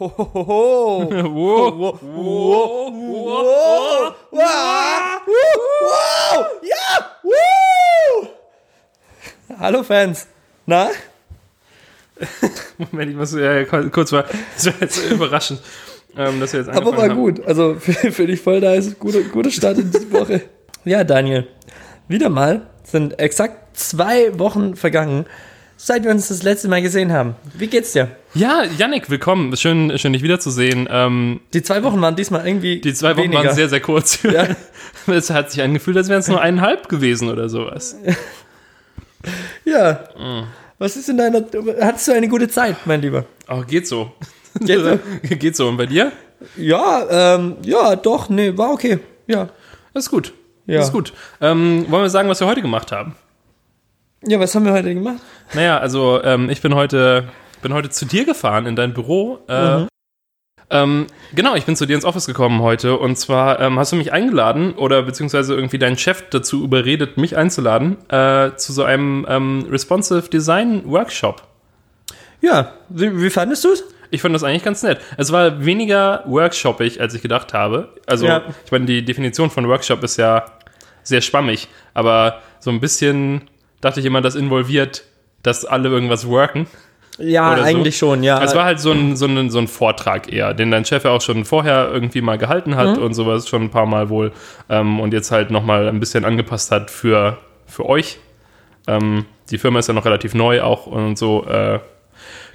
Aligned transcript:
Ja. 0.00 0.08
Hallo 9.58 9.82
Fans. 9.82 10.28
Na? 10.66 10.90
Moment, 12.78 13.10
ich 13.10 13.16
muss 13.16 13.34
äh, 13.34 13.64
kurz 13.64 14.12
mal. 14.12 14.24
Das 14.54 14.66
war 14.66 14.74
jetzt 14.80 15.10
überraschend. 15.10 15.60
Ähm, 16.16 16.38
dass 16.40 16.52
wir 16.52 16.60
jetzt 16.60 16.70
Aber 16.70 16.96
war 16.96 17.08
haben. 17.08 17.16
gut. 17.16 17.44
Also 17.44 17.74
finde 17.80 18.32
ich 18.32 18.40
voll 18.40 18.60
nice. 18.60 18.96
Gute, 18.98 19.24
gute 19.24 19.50
Start 19.50 19.78
in 19.78 19.90
die 19.90 20.12
Woche. 20.12 20.42
Ja, 20.84 21.02
Daniel. 21.02 21.48
Wieder 22.06 22.28
mal 22.28 22.68
sind 22.84 23.18
exakt 23.18 23.76
zwei 23.76 24.38
Wochen 24.38 24.76
vergangen, 24.76 25.26
seit 25.80 26.02
wir 26.04 26.10
uns 26.10 26.28
das 26.28 26.42
letzte 26.42 26.68
Mal 26.68 26.82
gesehen 26.82 27.12
haben. 27.12 27.36
Wie 27.54 27.68
geht's 27.68 27.92
dir? 27.92 28.08
Ja, 28.34 28.64
Yannick, 28.64 29.08
willkommen. 29.08 29.56
Schön, 29.56 29.96
schön 29.98 30.12
dich 30.12 30.22
wiederzusehen. 30.22 30.88
Ähm, 30.90 31.40
Die 31.54 31.62
zwei 31.62 31.82
Wochen 31.84 32.00
waren 32.02 32.16
diesmal 32.16 32.46
irgendwie 32.46 32.80
die 32.80 32.92
zwei 32.92 33.12
Wochen 33.16 33.24
weniger. 33.24 33.44
waren 33.44 33.54
sehr, 33.54 33.68
sehr 33.68 33.80
kurz. 33.80 34.18
Ja. 34.22 34.48
Es 35.06 35.30
hat 35.30 35.50
sich 35.50 35.62
angefühlt, 35.62 35.96
als 35.96 36.08
wären 36.10 36.20
es 36.20 36.28
nur 36.28 36.40
eineinhalb 36.40 36.88
gewesen 36.88 37.30
oder 37.30 37.48
sowas. 37.48 37.96
Ja. 39.64 40.04
Mm. 40.16 40.44
Was 40.78 40.96
ist 40.96 41.08
in 41.08 41.18
deiner. 41.18 41.44
Hattest 41.80 42.06
du 42.06 42.12
eine 42.12 42.28
gute 42.28 42.48
Zeit, 42.48 42.76
mein 42.86 43.02
Lieber? 43.02 43.24
Oh, 43.48 43.62
geht 43.66 43.88
so. 43.88 44.12
Geht 44.60 44.78
so? 44.80 44.98
geht 45.36 45.56
so. 45.56 45.66
Und 45.68 45.76
bei 45.76 45.86
dir? 45.86 46.12
Ja, 46.56 47.34
ähm, 47.34 47.56
ja, 47.62 47.96
doch, 47.96 48.28
nee, 48.28 48.56
war 48.56 48.70
okay. 48.70 49.00
Ja. 49.26 49.48
Das 49.92 50.04
ist 50.04 50.10
gut. 50.10 50.32
Ja. 50.66 50.76
Das 50.78 50.86
ist 50.86 50.92
gut. 50.92 51.12
Ähm, 51.40 51.84
wollen 51.88 52.04
wir 52.04 52.10
sagen, 52.10 52.28
was 52.28 52.38
wir 52.38 52.46
heute 52.46 52.62
gemacht 52.62 52.92
haben? 52.92 53.16
Ja, 54.26 54.40
was 54.40 54.54
haben 54.54 54.64
wir 54.64 54.72
heute 54.72 54.92
gemacht? 54.94 55.18
Naja, 55.54 55.78
also 55.78 56.22
ähm, 56.24 56.50
ich 56.50 56.60
bin 56.60 56.74
heute, 56.74 57.28
bin 57.62 57.72
heute 57.72 57.90
zu 57.90 58.04
dir 58.04 58.24
gefahren 58.24 58.66
in 58.66 58.74
dein 58.74 58.92
Büro. 58.92 59.38
Äh, 59.48 59.86
ähm, 60.70 61.06
genau, 61.34 61.54
ich 61.54 61.64
bin 61.64 61.76
zu 61.76 61.86
dir 61.86 61.94
ins 61.94 62.04
Office 62.04 62.26
gekommen 62.26 62.60
heute 62.60 62.98
und 62.98 63.16
zwar 63.16 63.60
ähm, 63.60 63.78
hast 63.78 63.92
du 63.92 63.96
mich 63.96 64.12
eingeladen 64.12 64.74
oder 64.74 65.02
beziehungsweise 65.02 65.54
irgendwie 65.54 65.78
dein 65.78 65.96
Chef 65.96 66.24
dazu 66.30 66.62
überredet, 66.64 67.16
mich 67.16 67.36
einzuladen 67.36 67.96
äh, 68.10 68.54
zu 68.56 68.72
so 68.72 68.82
einem 68.82 69.24
ähm, 69.28 69.66
Responsive 69.70 70.28
Design 70.28 70.82
Workshop. 70.84 71.42
Ja, 72.40 72.72
wie, 72.88 73.22
wie 73.22 73.30
fandest 73.30 73.64
du 73.64 73.72
es? 73.72 73.84
Ich 74.10 74.22
fand 74.22 74.34
das 74.34 74.42
eigentlich 74.42 74.64
ganz 74.64 74.82
nett. 74.82 75.00
Es 75.16 75.32
war 75.32 75.64
weniger 75.64 76.22
workshoppig, 76.26 77.00
als 77.00 77.14
ich 77.14 77.22
gedacht 77.22 77.52
habe. 77.54 77.90
Also, 78.06 78.26
Ja. 78.26 78.42
ich 78.64 78.72
meine, 78.72 78.86
die 78.86 79.04
Definition 79.04 79.50
von 79.50 79.68
Workshop 79.68 80.02
ist 80.02 80.16
ja 80.16 80.46
sehr 81.02 81.20
schwammig, 81.20 81.68
aber 81.94 82.40
so 82.58 82.70
ein 82.70 82.80
bisschen 82.80 83.42
dachte 83.80 84.00
ich 84.00 84.06
immer, 84.06 84.20
das 84.20 84.34
involviert, 84.34 85.04
dass 85.42 85.64
alle 85.64 85.88
irgendwas 85.88 86.26
worken. 86.28 86.66
Ja, 87.20 87.52
Oder 87.52 87.62
so. 87.62 87.64
eigentlich 87.68 87.96
schon, 87.98 88.22
ja. 88.22 88.40
Es 88.44 88.54
war 88.54 88.64
halt 88.64 88.78
so 88.78 88.92
ein, 88.92 89.16
so, 89.16 89.26
ein, 89.26 89.50
so 89.50 89.58
ein 89.58 89.66
Vortrag 89.66 90.32
eher, 90.32 90.54
den 90.54 90.70
dein 90.70 90.84
Chef 90.84 91.02
ja 91.04 91.10
auch 91.10 91.20
schon 91.20 91.44
vorher 91.44 91.90
irgendwie 91.92 92.20
mal 92.20 92.38
gehalten 92.38 92.76
hat 92.76 92.96
Mhm. 92.96 93.02
und 93.02 93.14
sowas 93.14 93.48
schon 93.48 93.62
ein 93.62 93.70
paar 93.70 93.86
Mal 93.86 94.08
wohl 94.08 94.30
ähm, 94.68 95.00
und 95.00 95.12
jetzt 95.12 95.32
halt 95.32 95.50
nochmal 95.50 95.88
ein 95.88 95.98
bisschen 95.98 96.24
angepasst 96.24 96.70
hat 96.70 96.90
für, 96.92 97.38
für 97.66 97.86
euch. 97.86 98.18
Ähm, 98.86 99.24
die 99.50 99.58
Firma 99.58 99.80
ist 99.80 99.88
ja 99.88 99.94
noch 99.94 100.04
relativ 100.04 100.34
neu 100.34 100.62
auch 100.62 100.86
und 100.86 101.18
so. 101.18 101.44
Äh, 101.44 101.80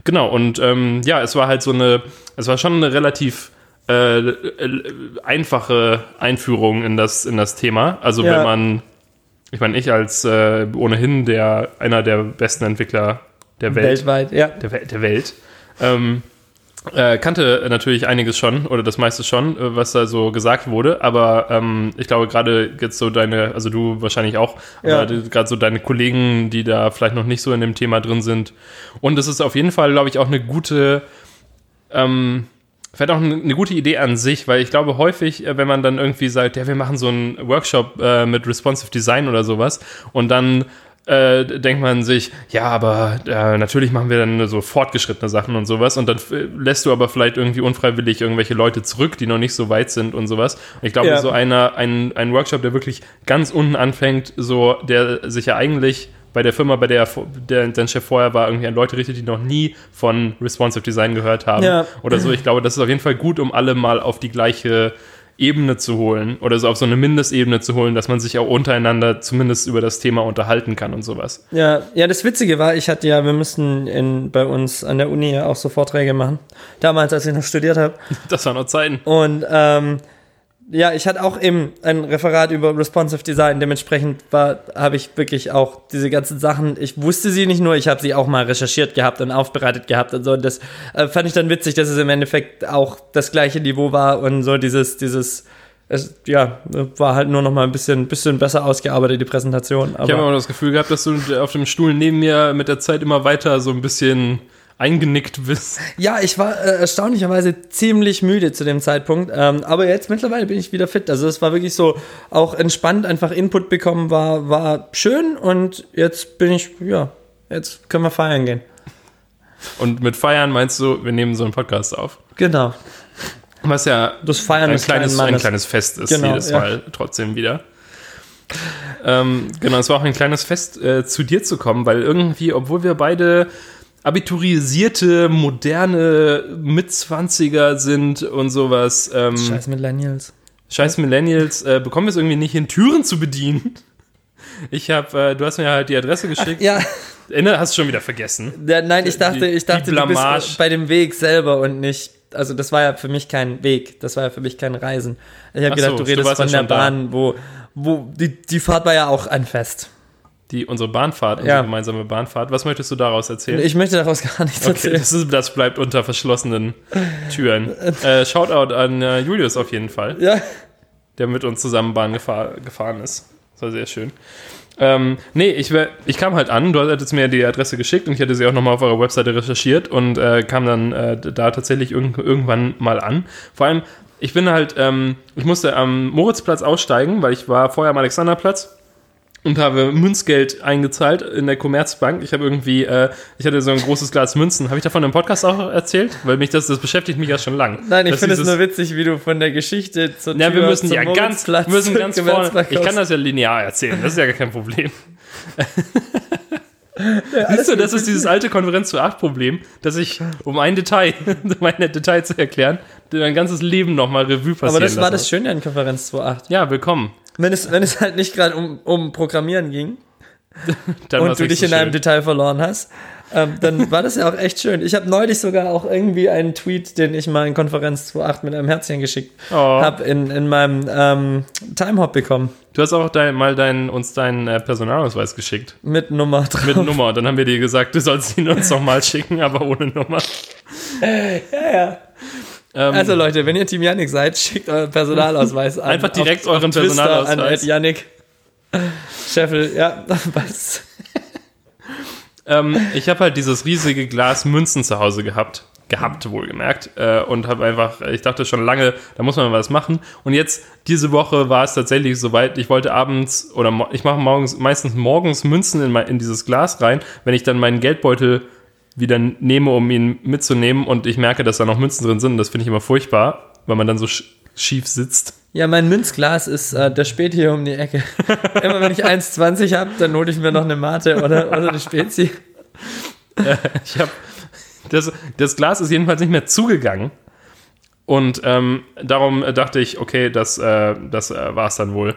genau, 0.05 0.27
und 0.29 0.59
ähm, 0.59 1.01
ja, 1.03 1.21
es 1.21 1.35
war 1.35 1.47
halt 1.47 1.61
so 1.61 1.71
eine, 1.71 2.01
es 2.37 2.47
war 2.47 2.57
schon 2.57 2.75
eine 2.75 2.93
relativ 2.93 3.51
äh, 3.89 4.19
äh, 4.19 4.83
einfache 5.23 6.03
Einführung 6.19 6.83
in 6.83 6.95
das, 6.95 7.25
in 7.25 7.35
das 7.37 7.55
Thema. 7.55 7.97
Also 8.01 8.23
Ja. 8.23 8.37
wenn 8.37 8.43
man, 8.43 8.81
ich 9.53 9.59
meine, 9.59 9.77
ich 9.77 9.91
als 9.91 10.25
äh, 10.25 10.65
ohnehin 10.75 11.25
der 11.25 11.69
einer 11.77 12.01
der 12.01 12.23
besten 12.23 12.65
Entwickler 12.65 13.19
der 13.61 13.75
Welt 13.75 13.85
weltweit, 13.85 14.31
ja. 14.31 14.47
der, 14.47 14.69
der 14.69 15.01
Welt. 15.03 15.35
Ähm, 15.79 16.23
äh, 16.91 17.19
kannte 17.19 17.63
natürlich 17.69 18.07
einiges 18.07 18.35
schon 18.35 18.65
oder 18.65 18.81
das 18.81 18.97
meiste 18.97 19.23
schon, 19.23 19.55
äh, 19.55 19.75
was 19.75 19.91
da 19.91 20.07
so 20.07 20.31
gesagt 20.31 20.67
wurde, 20.71 21.03
aber 21.03 21.47
ähm, 21.51 21.91
ich 21.97 22.07
glaube 22.07 22.27
gerade 22.27 22.71
jetzt 22.81 22.97
so 22.97 23.11
deine, 23.11 23.53
also 23.53 23.69
du 23.69 24.01
wahrscheinlich 24.01 24.37
auch, 24.37 24.57
Ja. 24.81 25.05
gerade 25.05 25.47
so 25.47 25.55
deine 25.55 25.79
Kollegen, 25.79 26.49
die 26.49 26.63
da 26.63 26.89
vielleicht 26.89 27.13
noch 27.13 27.25
nicht 27.25 27.43
so 27.43 27.53
in 27.53 27.61
dem 27.61 27.75
Thema 27.75 28.01
drin 28.01 28.23
sind. 28.23 28.53
Und 29.01 29.19
es 29.19 29.27
ist 29.27 29.39
auf 29.39 29.55
jeden 29.55 29.71
Fall, 29.71 29.91
glaube 29.91 30.09
ich, 30.09 30.17
auch 30.17 30.27
eine 30.27 30.43
gute, 30.43 31.03
ähm, 31.91 32.47
vielleicht 32.93 33.11
auch 33.11 33.21
eine, 33.21 33.55
gute 33.55 33.73
Idee 33.73 33.97
an 33.97 34.17
sich, 34.17 34.47
weil 34.47 34.61
ich 34.61 34.69
glaube 34.69 34.97
häufig, 34.97 35.45
äh, 35.45 35.57
wenn 35.57 35.67
man 35.67 35.81
dann 35.83 35.97
irgendwie 35.97 36.29
sagt, 36.29 36.55
ja, 36.57 36.67
wir 36.67 36.75
machen 36.75 36.97
so 36.97 37.07
einen 37.07 37.37
Workshop 37.47 37.99
äh, 38.01 38.25
mit 38.25 38.47
Responsive 38.47 38.91
Design 38.91 39.27
oder 39.27 39.43
sowas 39.43 39.79
und 40.11 40.29
dann 40.29 40.65
äh, 41.05 41.43
denkt 41.59 41.81
man 41.81 42.03
sich, 42.03 42.31
ja, 42.49 42.63
aber 42.63 43.19
äh, 43.27 43.57
natürlich 43.57 43.91
machen 43.91 44.09
wir 44.09 44.19
dann 44.19 44.47
so 44.47 44.61
fortgeschrittene 44.61 45.27
Sachen 45.27 45.57
und 45.57 45.65
sowas 45.65 45.97
und 45.97 46.07
dann 46.07 46.17
lässt 46.57 46.85
du 46.85 46.93
aber 46.93 47.09
vielleicht 47.09 47.35
irgendwie 47.35 47.59
unfreiwillig 47.59 48.21
irgendwelche 48.21 48.53
Leute 48.53 48.83
zurück, 48.83 49.17
die 49.17 49.27
noch 49.27 49.37
nicht 49.37 49.53
so 49.53 49.67
weit 49.67 49.91
sind 49.91 50.15
und 50.15 50.27
sowas. 50.27 50.55
Und 50.55 50.87
ich 50.87 50.93
glaube, 50.93 51.09
Ja. 51.09 51.17
so 51.19 51.29
einer, 51.29 51.75
ein, 51.75 52.15
ein 52.15 52.31
Workshop, 52.31 52.61
der 52.61 52.71
wirklich 52.71 53.01
ganz 53.25 53.51
unten 53.51 53.75
anfängt, 53.75 54.31
so, 54.37 54.77
der 54.87 55.29
sich 55.29 55.47
ja 55.47 55.57
eigentlich 55.57 56.07
bei 56.33 56.43
der 56.43 56.53
Firma, 56.53 56.75
bei 56.75 56.87
der, 56.87 57.01
er 57.03 57.07
der 57.49 57.67
dein 57.67 57.87
Chef 57.87 58.03
vorher 58.03 58.33
war, 58.33 58.47
irgendwie 58.47 58.67
an 58.67 58.75
Leute 58.75 58.97
richtet, 58.97 59.17
die 59.17 59.21
noch 59.23 59.39
nie 59.41 59.75
von 59.91 60.35
Responsive 60.41 60.83
Design 60.83 61.15
gehört 61.15 61.47
haben 61.47 61.63
Ja. 61.63 61.85
oder 62.01 62.19
so. 62.19 62.31
Ich 62.31 62.43
glaube, 62.43 62.61
das 62.61 62.73
ist 62.75 62.79
auf 62.83 62.89
jeden 62.89 62.99
Fall 62.99 63.15
gut, 63.15 63.39
um 63.39 63.53
alle 63.53 63.75
mal 63.75 63.99
auf 63.99 64.19
die 64.19 64.29
gleiche 64.29 64.93
Ebene 65.35 65.77
zu 65.77 65.97
holen 65.97 66.37
oder 66.41 66.59
so 66.59 66.69
auf 66.69 66.77
so 66.77 66.85
eine 66.85 66.95
Mindestebene 66.95 67.59
zu 67.59 67.73
holen, 67.73 67.95
dass 67.95 68.07
man 68.07 68.19
sich 68.19 68.37
auch 68.37 68.47
untereinander 68.47 69.19
zumindest 69.19 69.67
über 69.67 69.81
das 69.81 69.99
Thema 69.99 70.21
unterhalten 70.21 70.75
kann 70.75 70.93
und 70.93 71.01
sowas. 71.03 71.45
Ja, 71.49 71.81
ja, 71.95 72.05
das 72.05 72.23
Witzige 72.23 72.59
war, 72.59 72.75
ich 72.75 72.87
hatte 72.87 73.07
ja, 73.07 73.25
wir 73.25 73.33
mussten 73.33 73.87
in, 73.87 74.29
bei 74.29 74.45
uns 74.45 74.83
an 74.83 74.99
der 74.99 75.09
Uni 75.09 75.33
ja 75.33 75.47
auch 75.47 75.55
so 75.55 75.69
Vorträge 75.69 76.13
machen. 76.13 76.37
Damals, 76.81 77.13
als 77.13 77.25
ich 77.25 77.33
noch 77.33 77.41
studiert 77.43 77.77
habe. 77.77 77.95
Das 78.29 78.45
waren 78.45 78.55
noch 78.55 78.65
Zeiten. 78.67 78.99
Und 79.05 79.43
ähm, 79.49 79.97
ja, 80.71 80.93
ich 80.93 81.07
hatte 81.07 81.23
auch 81.23 81.41
eben 81.41 81.73
ein 81.81 82.03
Referat 82.05 82.51
über 82.51 82.75
Responsive 82.77 83.23
Design. 83.23 83.59
Dementsprechend 83.59 84.23
war, 84.31 84.59
habe 84.75 84.95
ich 84.95 85.09
wirklich 85.15 85.51
auch 85.51 85.81
diese 85.91 86.09
ganzen 86.09 86.39
Sachen. 86.39 86.77
Ich 86.79 87.01
wusste 87.01 87.31
sie 87.31 87.45
nicht 87.45 87.61
nur, 87.61 87.75
ich 87.75 87.87
habe 87.87 88.01
sie 88.01 88.13
auch 88.13 88.27
mal 88.27 88.45
recherchiert 88.45 88.95
gehabt 88.95 89.21
und 89.21 89.31
aufbereitet 89.31 89.87
gehabt 89.87 90.13
und 90.13 90.23
so. 90.23 90.33
Und 90.33 90.43
das 90.43 90.59
äh, 90.93 91.07
fand 91.07 91.27
ich 91.27 91.33
dann 91.33 91.49
witzig, 91.49 91.75
dass 91.75 91.89
es 91.89 91.97
im 91.97 92.09
Endeffekt 92.09 92.67
auch 92.67 92.97
das 93.11 93.31
gleiche 93.31 93.59
Niveau 93.59 93.91
war 93.91 94.19
und 94.19 94.43
so 94.43 94.57
dieses, 94.57 94.97
dieses, 94.97 95.45
es, 95.89 96.15
ja, 96.25 96.59
war 96.97 97.15
halt 97.15 97.29
nur 97.29 97.41
noch 97.41 97.51
mal 97.51 97.63
ein 97.63 97.71
bisschen, 97.71 98.07
bisschen 98.07 98.39
besser 98.39 98.65
ausgearbeitet 98.65 99.19
die 99.19 99.25
Präsentation. 99.25 99.91
Ich 99.93 99.99
habe 99.99 100.13
immer 100.13 100.31
das 100.31 100.47
Gefühl 100.47 100.71
gehabt, 100.71 100.89
dass 100.89 101.03
du 101.03 101.19
auf 101.41 101.51
dem 101.51 101.65
Stuhl 101.65 101.93
neben 101.93 102.19
mir 102.19 102.53
mit 102.53 102.67
der 102.67 102.79
Zeit 102.79 103.01
immer 103.01 103.23
weiter 103.25 103.59
so 103.59 103.71
ein 103.71 103.81
bisschen 103.81 104.39
eingenickt 104.83 105.45
bist. 105.45 105.79
ja, 105.97 106.19
ich 106.21 106.37
war 106.37 106.59
äh, 106.59 106.79
erstaunlicherweise 106.79 107.69
ziemlich 107.69 108.21
müde 108.21 108.51
zu 108.51 108.65
dem 108.65 108.81
Zeitpunkt. 108.81 109.31
Ähm, 109.33 109.63
aber 109.63 109.87
jetzt 109.87 110.09
mittlerweile 110.09 110.45
bin 110.45 110.59
ich 110.59 110.73
wieder 110.73 110.89
fit. 110.89 111.09
Also 111.09 111.25
es 111.27 111.41
war 111.41 111.53
wirklich 111.53 111.73
so 111.73 111.97
auch 112.29 112.53
entspannt, 112.53 113.05
einfach 113.05 113.31
Input 113.31 113.69
bekommen 113.69 114.09
war, 114.09 114.49
war 114.49 114.89
schön 114.91 115.37
und 115.37 115.87
jetzt 115.93 116.37
bin 116.37 116.51
ich, 116.51 116.71
ja, 116.81 117.11
jetzt 117.49 117.89
können 117.89 118.03
wir 118.03 118.11
feiern 118.11 118.45
gehen. 118.45 118.61
Und 119.79 120.01
mit 120.01 120.17
Feiern 120.17 120.51
meinst 120.51 120.77
du, 120.81 121.05
wir 121.05 121.13
nehmen 121.13 121.35
so 121.35 121.45
einen 121.45 121.53
Podcast 121.53 121.97
auf. 121.97 122.19
Genau. 122.35 122.73
Was 123.61 123.85
ja 123.85 124.15
Das 124.25 124.41
Feiern 124.41 124.71
ein 124.71 124.77
kleines, 124.77 125.17
ein 125.17 125.37
kleines 125.37 125.65
Fest 125.65 125.97
ist 125.97 126.09
Genau, 126.09 126.27
jedes 126.27 126.49
ja. 126.49 126.59
Mal 126.59 126.83
trotzdem 126.91 127.35
wieder. 127.35 127.63
Ähm, 129.05 129.47
genau, 129.61 129.77
es 129.77 129.87
war 129.87 129.97
auch 129.97 130.03
ein 130.03 130.11
kleines 130.11 130.43
Fest, 130.43 130.81
äh, 130.81 131.05
zu 131.05 131.23
dir 131.23 131.41
zu 131.41 131.55
kommen, 131.55 131.85
weil 131.85 132.01
irgendwie, 132.01 132.51
obwohl 132.51 132.83
wir 132.83 132.95
beide 132.95 133.47
abiturisierte, 134.03 135.29
moderne 135.29 136.43
Mitzwanziger 136.61 137.77
sind 137.77 138.23
und 138.23 138.49
sowas, 138.49 139.09
ähm, 139.13 139.37
scheiß, 139.37 139.47
Scheiß 139.47 139.67
Millennials. 139.67 140.33
Millennials, 140.97 141.61
äh, 141.63 141.81
bekommen 141.83 142.07
wir 142.07 142.09
es 142.11 142.17
irgendwie 142.17 142.35
nicht 142.35 142.51
hin, 142.51 142.67
Türen 142.67 143.03
zu 143.03 143.19
bedienen. 143.19 143.75
Ich 144.71 144.91
habe, 144.91 145.31
äh, 145.31 145.35
du 145.35 145.45
hast 145.45 145.57
mir 145.57 145.69
halt 145.69 145.89
die 145.89 145.97
Adresse 145.97 146.27
geschickt. 146.27 146.61
Ja, 146.61 146.79
Ende 147.29 147.57
hast 147.59 147.71
du 147.73 147.81
schon 147.81 147.87
wieder 147.87 148.01
vergessen. 148.01 148.53
der, 148.67 148.81
nein, 148.81 149.07
ich 149.07 149.17
dachte, 149.17 149.47
ich 149.47 149.65
dachte, 149.65 149.91
du 149.91 150.07
bist 150.07 150.57
bei 150.57 150.69
dem 150.69 150.89
Weg 150.89 151.13
selber 151.13 151.59
und 151.59 151.79
nicht. 151.79 152.11
Also 152.33 152.53
das 152.53 152.71
war 152.71 152.81
ja 152.81 152.93
für 152.95 153.07
mich 153.09 153.27
kein 153.27 153.63
Weg, 153.63 153.99
das 153.99 154.15
war 154.15 154.23
ja 154.23 154.29
für 154.31 154.41
mich 154.41 154.57
kein 154.57 154.73
Reisen. 154.75 155.17
Ich 155.53 155.61
habe 155.61 155.73
Ach 155.73 155.75
gedacht, 155.75 155.91
so, 155.91 155.97
du 155.97 156.03
du 156.03 156.09
redest 156.09 156.27
warst 156.27 156.41
von 156.41 156.47
ja 156.49 156.51
der 156.51 156.59
schon 156.59 156.67
da. 156.67 156.75
Bahn, 156.75 157.13
wo, 157.13 157.35
wo 157.75 158.11
die, 158.15 158.41
die 158.41 158.59
Fahrt 158.59 158.85
war 158.85 158.93
ja 158.93 159.07
auch 159.07 159.27
ein 159.27 159.45
Fest. 159.45 159.89
Die, 160.53 160.65
unsere 160.67 160.87
Bahnfahrt, 160.87 161.39
unsere 161.39 161.57
Ja. 161.57 161.61
gemeinsame 161.63 162.05
Bahnfahrt. 162.05 162.51
Was 162.51 162.63
möchtest 162.63 162.91
du 162.91 162.95
daraus 162.95 163.29
erzählen? 163.29 163.59
Ich 163.59 163.73
möchte 163.75 163.95
daraus 163.97 164.21
gar 164.21 164.45
nichts 164.45 164.61
Okay, 164.61 164.69
erzählen. 164.75 164.93
das, 164.93 165.11
ist, 165.11 165.33
das 165.33 165.53
bleibt 165.55 165.79
unter 165.79 166.03
verschlossenen 166.03 166.73
Türen. 167.33 167.71
Äh, 168.03 168.25
Shoutout 168.25 168.73
an 168.73 169.01
äh, 169.01 169.19
Julius 169.19 169.57
auf 169.57 169.71
jeden 169.71 169.89
Fall, 169.89 170.15
Ja, 170.19 170.39
der 171.17 171.27
mit 171.27 171.43
uns 171.43 171.59
zusammen 171.61 171.93
Bahn 171.93 172.13
gefahr, 172.13 172.53
gefahren 172.63 173.01
ist. 173.01 173.29
Das 173.53 173.63
war 173.63 173.71
sehr 173.71 173.85
schön. 173.87 174.11
Ähm, 174.77 175.17
nee, 175.33 175.49
ich, 175.51 175.71
wär, 175.71 175.89
ich 176.05 176.17
kam 176.17 176.33
halt 176.35 176.49
an, 176.49 176.71
du 176.73 176.79
hattest 176.81 177.13
mir 177.13 177.27
die 177.27 177.43
Adresse 177.45 177.75
geschickt 177.77 178.07
und 178.07 178.13
ich 178.13 178.21
hatte 178.21 178.33
sie 178.35 178.45
auch 178.45 178.51
nochmal 178.53 178.73
auf 178.75 178.81
eurer 178.81 178.99
Webseite 178.99 179.35
recherchiert 179.35 179.87
und 179.87 180.17
äh, 180.17 180.43
kam 180.43 180.65
dann 180.65 180.91
äh, 180.91 181.17
da 181.19 181.51
tatsächlich 181.51 181.91
irg 181.91 182.17
irgendwann 182.17 182.75
mal 182.79 182.99
an. 182.99 183.25
Vor 183.53 183.67
allem, 183.67 183.81
ich 184.19 184.33
bin 184.33 184.49
halt, 184.49 184.75
ähm, 184.77 185.15
ich 185.35 185.45
musste 185.45 185.75
am 185.75 186.09
Moritzplatz 186.09 186.61
aussteigen, 186.63 187.21
weil 187.21 187.33
ich 187.33 187.49
war 187.49 187.69
vorher 187.71 187.89
am 187.91 187.97
Alexanderplatz 187.97 188.77
und 189.43 189.57
habe 189.57 189.91
Münzgeld 189.91 190.61
eingezahlt 190.61 191.21
in 191.21 191.47
der 191.47 191.57
Commerzbank. 191.57 192.23
Ich 192.23 192.33
habe 192.33 192.43
irgendwie, 192.43 192.85
äh, 192.85 193.09
ich 193.37 193.45
hatte 193.45 193.61
so 193.61 193.71
ein 193.71 193.79
großes 193.79 194.11
Glas 194.11 194.35
Münzen. 194.35 194.69
Habe 194.69 194.77
ich 194.77 194.83
davon 194.83 195.03
im 195.03 195.11
Podcast 195.11 195.45
auch 195.45 195.71
erzählt? 195.71 196.17
Weil 196.23 196.37
mich 196.37 196.49
das, 196.49 196.67
das 196.67 196.79
beschäftigt 196.79 197.19
mich 197.19 197.29
ja 197.29 197.37
schon 197.37 197.55
lang. 197.55 197.79
Nein, 197.89 198.07
ich 198.07 198.15
finde 198.15 198.35
es 198.35 198.43
nur 198.45 198.59
witzig, 198.59 198.95
wie 198.95 199.03
du 199.03 199.17
von 199.17 199.39
der 199.39 199.51
Geschichte 199.51 200.17
zur 200.17 200.35
Ja, 200.37 200.53
wir 200.53 200.63
müssen 200.63 200.91
ja 200.91 201.03
ganz, 201.03 201.47
müssen 201.67 201.93
ganz 201.95 202.19
vorne. 202.19 202.65
Ich 202.69 202.81
kann 202.81 202.95
das 202.95 203.09
ja 203.09 203.17
linear 203.17 203.63
erzählen, 203.63 203.99
das 204.01 204.13
ist 204.13 204.17
ja 204.17 204.25
gar 204.25 204.35
kein 204.35 204.51
Problem. 204.51 204.91
Siehst 207.49 207.69
du, 207.69 207.75
das 207.75 207.91
ist 207.91 208.07
dieses 208.07 208.25
alte 208.25 208.49
Konferenz 208.49 208.89
zu 208.89 208.99
8 208.99 209.17
Problem, 209.17 209.61
dass 209.81 209.95
ich, 209.95 210.21
um 210.43 210.59
ein 210.59 210.75
Detail, 210.75 211.13
um 211.59 211.65
ein 211.65 211.91
Detail 211.91 212.23
zu 212.23 212.37
erklären, 212.37 212.77
dein 213.09 213.33
ganzes 213.33 213.61
Leben 213.61 213.95
nochmal 213.95 214.25
Revue 214.25 214.53
passieren 214.53 214.69
Aber 214.69 214.79
das 214.79 214.97
war 214.97 215.09
das 215.11 215.27
Schöne 215.27 215.49
an 215.49 215.61
Konferenz 215.61 216.13
2.8. 216.13 216.43
Ja, 216.49 216.69
willkommen. 216.69 217.11
Wenn 217.37 217.53
es, 217.53 217.71
wenn 217.71 217.83
es 217.83 217.99
halt 218.01 218.15
nicht 218.15 218.33
gerade 218.35 218.55
um, 218.55 218.79
um 218.83 219.11
Programmieren 219.11 219.71
ging 219.71 219.97
Dann 221.09 221.21
und 221.21 221.39
du 221.39 221.47
dich 221.47 221.59
so 221.59 221.65
in 221.65 221.73
einem. 221.73 221.91
Detail 221.91 222.21
verloren 222.21 222.61
hast, 222.61 222.91
ähm, 223.33 223.55
dann 223.59 223.89
war 223.89 224.03
das 224.03 224.15
ja 224.15 224.29
auch 224.29 224.37
echt 224.37 224.59
schön. 224.59 224.83
Ich 224.83 224.93
habe 224.93 225.09
neulich 225.09 225.39
sogar 225.39 225.71
auch 225.71 225.85
irgendwie 225.89 226.29
einen 226.29 226.53
Tweet, 226.53 226.97
den 226.99 227.15
ich 227.15 227.25
mal 227.27 227.47
in 227.47 227.55
Konferenz 227.55 228.13
2.8 228.15 228.39
mit 228.43 228.53
einem 228.53 228.67
Herzchen 228.67 228.99
geschickt 228.99 229.31
Oh. 229.49 229.55
habe, 229.55 230.03
in, 230.03 230.29
in 230.29 230.47
meinem 230.47 230.85
ähm, 230.87 231.45
Timehop 231.75 232.13
bekommen. 232.13 232.49
Du 232.73 232.83
hast 232.83 232.93
auch 232.93 233.09
dein, 233.09 233.33
mal 233.33 233.55
dein, 233.55 233.89
uns 233.89 234.13
deinen 234.13 234.47
äh, 234.47 234.59
Personalausweis 234.59 235.35
geschickt. 235.35 235.75
Mit 235.81 236.11
Nummer 236.11 236.43
drauf. 236.43 236.65
Mit 236.65 236.77
Nummer. 236.77 237.13
Dann 237.13 237.25
haben 237.25 237.37
wir 237.37 237.45
dir 237.45 237.57
gesagt, 237.59 237.95
du 237.95 238.01
sollst 238.01 238.37
ihn 238.37 238.47
uns 238.49 238.69
nochmal 238.69 239.01
schicken, 239.01 239.41
aber 239.41 239.61
ohne 239.61 239.87
Nummer. 239.87 240.19
ja, 241.01 241.73
ja. 241.73 241.97
Ähm, 242.73 242.93
Also 242.93 243.13
Leute, 243.15 243.45
wenn 243.45 243.55
ihr 243.55 243.65
Team 243.65 243.83
Yannick 243.83 244.09
seid, 244.09 244.37
schickt 244.37 244.69
euren 244.69 244.89
Personalausweis 244.89 245.77
an. 245.79 245.91
Einfach 245.91 246.09
direkt 246.09 246.47
auf, 246.47 246.53
euren 246.53 246.69
auf 246.69 246.75
Personalausweis. 246.75 247.61
An 247.63 247.67
Yannick. 247.67 248.05
Scheffel, 249.31 249.71
ja, 249.75 250.03
was? 250.33 250.81
ähm, 252.45 252.75
ich 252.93 253.09
habe 253.09 253.19
halt 253.19 253.37
dieses 253.37 253.65
riesige 253.65 254.07
Glas 254.07 254.45
Münzen 254.45 254.83
zu 254.83 254.99
Hause 254.99 255.23
gehabt. 255.23 255.65
Gehabt, 255.89 256.31
wohlgemerkt. 256.31 256.89
Äh, 256.95 257.21
und 257.21 257.47
habe 257.47 257.65
einfach, 257.65 258.01
ich 258.01 258.21
dachte 258.21 258.45
schon 258.45 258.65
lange, 258.65 258.95
da 259.15 259.21
muss 259.21 259.35
man 259.35 259.51
was 259.51 259.69
machen. 259.69 259.99
Und 260.23 260.33
jetzt, 260.33 260.63
diese 260.87 261.11
Woche 261.11 261.49
war 261.49 261.65
es 261.65 261.75
tatsächlich 261.75 262.19
soweit, 262.19 262.57
ich 262.57 262.69
wollte 262.69 262.91
abends, 262.93 263.51
oder 263.53 263.89
ich 263.91 264.03
mache 264.03 264.17
morgens, 264.17 264.57
meistens 264.57 264.95
morgens 264.95 265.43
Münzen 265.43 265.83
in, 265.83 265.91
mein, 265.91 266.07
in 266.07 266.17
dieses 266.17 266.45
Glas 266.45 266.81
rein, 266.81 267.01
wenn 267.25 267.35
ich 267.35 267.43
dann 267.43 267.59
meinen 267.59 267.79
Geldbeutel 267.79 268.47
wieder 268.95 269.17
nehme, 269.19 269.71
um 269.71 269.89
ihn 269.91 270.19
mitzunehmen 270.23 270.85
und 270.85 271.07
ich 271.07 271.17
merke, 271.17 271.43
dass 271.43 271.57
da 271.57 271.65
noch 271.65 271.77
Münzen 271.77 272.05
drin 272.05 272.19
sind. 272.19 272.37
Das 272.37 272.49
finde 272.49 272.63
ich 272.63 272.67
immer 272.67 272.81
furchtbar, 272.81 273.51
weil 273.65 273.75
man 273.75 273.87
dann 273.87 273.97
so 273.97 274.07
sch 274.07 274.23
schief 274.55 274.85
sitzt. 274.87 275.33
Ja, 275.53 275.67
mein 275.67 275.89
Münzglas 275.89 276.47
ist 276.47 276.73
äh, 276.73 276.93
der 276.93 277.05
Spät 277.05 277.33
hier 277.33 277.53
um 277.53 277.65
die 277.65 277.73
Ecke. 277.73 278.03
Immer 278.61 278.81
wenn 278.81 278.91
ich 278.91 279.03
1,20 279.03 279.75
habe, 279.75 279.91
dann 279.97 280.13
hole 280.15 280.29
ich 280.29 280.37
mir 280.37 280.51
noch 280.51 280.63
eine 280.63 280.75
Mate 280.75 281.17
oder, 281.17 281.47
oder 281.47 281.69
eine 281.69 281.79
Spezi. 281.79 282.31
Ich 283.83 283.97
habe 283.97 284.11
das, 284.89 285.11
das 285.37 285.55
Glas 285.55 285.81
ist 285.81 285.89
jedenfalls 285.89 286.21
nicht 286.21 286.29
mehr 286.29 286.45
zugegangen. 286.45 287.09
Und 288.05 288.41
ähm, 288.43 288.83
darum 289.01 289.43
dachte 289.55 289.79
ich, 289.79 289.99
okay, 289.99 290.29
das, 290.29 290.57
äh, 290.57 290.95
das 291.09 291.31
äh, 291.31 291.55
war 291.55 291.67
es 291.67 291.75
dann 291.75 291.93
wohl. 291.93 292.15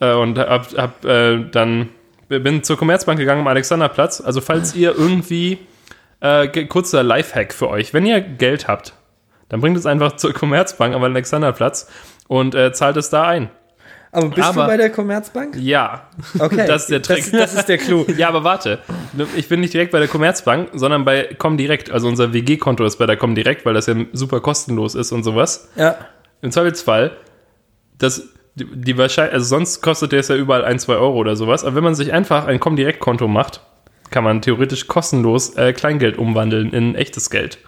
Äh, 0.00 0.14
und 0.14 0.38
hab, 0.38 0.76
hab 0.76 1.04
äh, 1.04 1.44
dann 1.50 1.90
bin 2.28 2.64
zur 2.64 2.76
Commerzbank 2.76 3.18
gegangen 3.18 3.42
am 3.42 3.46
Alexanderplatz. 3.46 4.20
Also 4.20 4.40
falls 4.40 4.74
ihr 4.74 4.96
irgendwie 4.96 5.58
äh, 6.20 6.48
kurzer 6.66 7.02
Lifehack 7.02 7.52
für 7.52 7.68
euch, 7.68 7.92
wenn 7.94 8.06
ihr 8.06 8.20
Geld 8.20 8.68
habt, 8.68 8.94
dann 9.48 9.60
bringt 9.60 9.76
es 9.76 9.86
einfach 9.86 10.16
zur 10.16 10.32
Commerzbank 10.32 10.94
am 10.94 11.02
Alexanderplatz 11.04 11.88
und 12.28 12.54
äh, 12.54 12.72
zahlt 12.72 12.96
es 12.96 13.10
da 13.10 13.24
ein. 13.28 13.50
Aber 14.12 14.28
bist 14.30 14.48
Aber- 14.48 14.62
du 14.62 14.68
bei 14.68 14.76
der 14.78 14.90
Commerzbank? 14.90 15.56
Ja, 15.58 16.08
Okay. 16.38 16.64
das 16.66 16.82
ist 16.82 16.90
der 16.90 17.02
Trick. 17.02 17.30
Das, 17.30 17.52
das 17.52 17.54
ist 17.54 17.68
der 17.68 17.76
Clou. 17.78 18.06
Ja, 18.16 18.28
aber 18.28 18.44
warte. 18.44 18.78
Ich 19.36 19.48
bin 19.48 19.60
nicht 19.60 19.74
direkt 19.74 19.92
bei 19.92 19.98
der 19.98 20.08
Commerzbank, 20.08 20.70
sondern 20.72 21.04
bei 21.04 21.24
Comdirect. 21.38 21.90
Also 21.90 22.08
unser 22.08 22.32
WG-Konto 22.32 22.84
ist 22.86 22.96
bei 22.96 23.04
der 23.06 23.16
Comdirect, 23.18 23.66
weil 23.66 23.74
das 23.74 23.86
ja 23.86 23.94
super 24.14 24.40
kostenlos 24.40 24.94
ist 24.94 25.12
und 25.12 25.22
sowas. 25.22 25.68
Ja. 25.76 25.96
Im 26.40 26.50
Zweifelsfall, 26.50 27.12
das, 27.98 28.22
die, 28.54 28.64
die 28.64 28.96
wahrscheinlich, 28.96 29.34
also 29.34 29.46
sonst 29.46 29.82
kostet 29.82 30.12
der 30.12 30.20
es 30.20 30.28
ja 30.28 30.36
überall 30.36 30.64
ein, 30.64 30.78
zwei 30.78 30.94
Euro 30.94 31.16
oder 31.16 31.36
sowas. 31.36 31.64
Aber 31.64 31.76
wenn 31.76 31.84
man 31.84 31.94
sich 31.94 32.12
einfach 32.12 32.46
ein 32.46 32.58
Comdirect-Konto 32.58 33.28
macht, 33.28 33.60
kann 34.10 34.24
man 34.24 34.42
theoretisch 34.42 34.86
kostenlos 34.86 35.56
äh, 35.56 35.72
Kleingeld 35.72 36.18
umwandeln 36.18 36.72
in 36.72 36.94
echtes 36.94 37.30
Geld. 37.30 37.58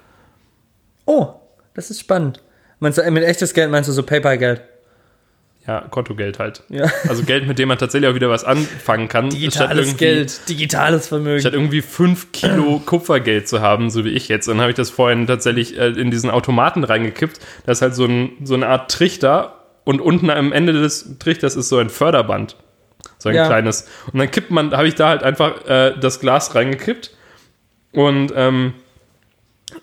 Oh, 1.05 1.35
das 1.75 1.91
ist 1.91 2.01
spannend. 2.01 2.43
Meinst 2.81 2.99
du, 2.99 3.03
äh, 3.03 3.11
mit 3.11 3.25
echtes 3.25 3.55
Geld 3.55 3.71
meinst 3.71 3.89
du 3.89 3.93
so 3.93 4.03
PayPal-Geld? 4.03 4.63
Ja, 5.69 5.83
Kontogeld 5.91 6.39
halt. 6.39 6.63
Ja. 6.71 6.91
Also 7.09 7.25
Geld, 7.25 7.47
mit 7.47 7.59
dem 7.59 7.69
man 7.69 7.77
tatsächlich 7.77 8.09
auch 8.09 8.15
wieder 8.15 8.31
was 8.31 8.43
anfangen 8.43 9.09
kann. 9.09 9.29
Digitales 9.29 9.99
Geld, 9.99 10.49
digitales 10.49 11.09
Vermögen. 11.09 11.41
Statt 11.41 11.53
irgendwie 11.53 11.83
5 11.83 12.33
Kilo 12.33 12.79
Kupfergeld 12.87 13.47
zu 13.49 13.61
haben, 13.61 13.91
so 13.91 14.07
wie 14.07 14.11
ich 14.11 14.29
jetzt, 14.29 14.49
dann 14.49 14.61
habe 14.61 14.71
ich 14.71 14.77
das 14.77 14.89
vorhin 14.89 15.27
tatsächlich 15.27 15.79
äh, 15.79 15.89
in 15.89 16.11
diesen 16.11 16.31
Automaten 16.31 16.85
reingekippt. 16.85 17.39
Da 17.67 17.73
ist 17.73 17.83
halt 17.83 17.95
so, 17.95 18.07
ein, 18.07 18.31
so 18.45 18.55
eine 18.55 18.67
Art 18.67 18.91
Trichter 18.91 19.57
und 19.85 20.01
unten 20.01 20.31
am 20.31 20.53
Ende 20.53 20.73
des 20.73 21.19
Trichters 21.19 21.55
ist 21.55 21.69
so 21.69 21.77
ein 21.77 21.91
Förderband. 21.91 22.57
So 23.19 23.29
ein 23.29 23.35
Ja. 23.35 23.47
kleines. 23.47 23.89
Und 24.13 24.19
dann 24.19 24.31
kippt 24.31 24.51
man, 24.51 24.73
habe 24.77 24.89
ich 24.89 24.95
da 24.95 25.09
halt 25.09 25.23
einfach 25.23 25.67
äh, 25.67 25.95
das 25.99 26.21
Glas 26.21 26.55
reingekippt. 26.55 27.11
Und 27.93 28.33
ähm, 28.37 28.75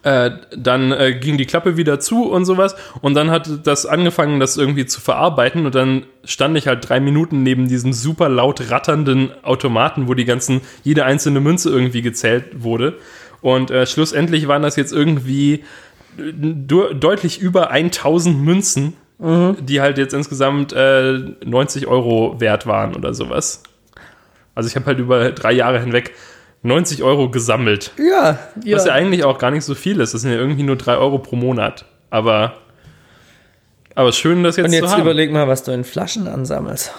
äh, 0.04 0.31
dann 0.56 0.92
äh, 0.92 1.13
ging 1.13 1.38
die 1.38 1.45
Klappe 1.45 1.77
wieder 1.77 2.00
zu 2.00 2.30
und 2.30 2.45
sowas. 2.45 2.75
Und 3.01 3.13
dann 3.16 3.31
hat 3.31 3.68
das 3.68 3.86
angefangen, 3.86 4.39
das 4.39 4.57
irgendwie 4.57 4.86
zu 4.86 5.01
verarbeiten. 5.01 5.66
Und 5.66 5.75
dann 5.75 6.06
stand 6.24 6.57
ich 6.57 6.68
halt 6.68 6.88
drei 6.88 7.00
Minuten 7.00 7.44
neben 7.44 7.68
diesem 7.68 7.94
super 7.94 8.30
laut 8.30 8.72
ratternden 8.72 9.31
Automaten, 9.44 10.07
wo 10.07 10.13
die 10.13 10.25
ganzen, 10.25 10.62
jede 10.83 11.06
einzelne 11.06 11.39
Münze 11.39 11.69
irgendwie 11.69 12.01
gezählt 12.01 12.45
wurde. 12.63 12.98
Und 13.42 13.69
äh, 13.69 13.86
schlussendlich 13.86 14.48
waren 14.48 14.63
das 14.63 14.75
jetzt 14.75 14.92
irgendwie 14.92 15.63
du, 16.18 16.94
deutlich 16.94 17.39
über 17.39 17.69
1000 17.71 18.39
Münzen, 18.39 18.94
die 19.17 19.79
halt 19.81 19.97
jetzt 19.97 20.13
insgesamt 20.13 20.73
äh, 20.73 21.13
90 21.45 21.88
Euro 21.88 22.39
wert 22.39 22.67
waren 22.67 22.95
oder 22.95 23.13
sowas. 23.13 23.63
Also 24.56 24.67
ich 24.67 24.75
habe 24.75 24.85
halt 24.88 25.00
über 25.00 25.31
drei 25.31 25.53
Jahre 25.53 25.79
hinweg 25.79 26.13
90 26.63 27.01
Euro 27.03 27.29
gesammelt. 27.29 27.91
ja, 27.97 28.39
ja. 28.63 28.75
Was 28.75 28.85
ja 28.85 28.94
eigentlich 28.94 29.23
auch 29.23 29.38
gar 29.38 29.51
nicht 29.51 29.63
so 29.63 29.73
viel 29.75 30.00
ist. 30.01 30.13
Das 30.13 30.21
sind 30.21 30.31
ja 30.31 30.38
irgendwie 30.38 30.63
nur 30.63 30.75
3 30.75 30.97
Euro 30.97 31.19
pro 31.19 31.35
Monat. 31.35 31.85
Aber, 32.09 32.53
aber 33.94 34.12
schön, 34.12 34.44
das 34.44 34.57
jetzt, 34.57 34.65
Und 34.65 34.71
zu 34.71 34.77
jetzt 34.77 34.91
haben. 34.91 35.01
überleg 35.01 35.31
mal, 35.31 35.47
was 35.47 35.63
du 35.63 35.71
in 35.71 35.83
Flaschen 35.83 36.27
ansammelst. 36.27 36.91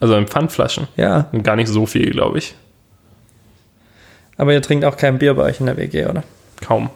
Also 0.00 0.14
in 0.16 0.26
Pfandflaschen. 0.26 0.88
Ja, 0.96 1.28
Und 1.32 1.42
Gar 1.42 1.56
nicht 1.56 1.68
so 1.68 1.86
viel, 1.86 2.10
glaube 2.10 2.38
ich. 2.38 2.54
aber 4.36 4.52
ihr 4.52 4.62
trinkt 4.62 4.84
auch 4.84 4.96
kein 4.96 5.18
Bier 5.18 5.34
bei 5.34 5.44
euch 5.44 5.60
in 5.60 5.66
der 5.66 5.76
WG, 5.76 6.06
oder? 6.06 6.22
Kaum. 6.60 6.90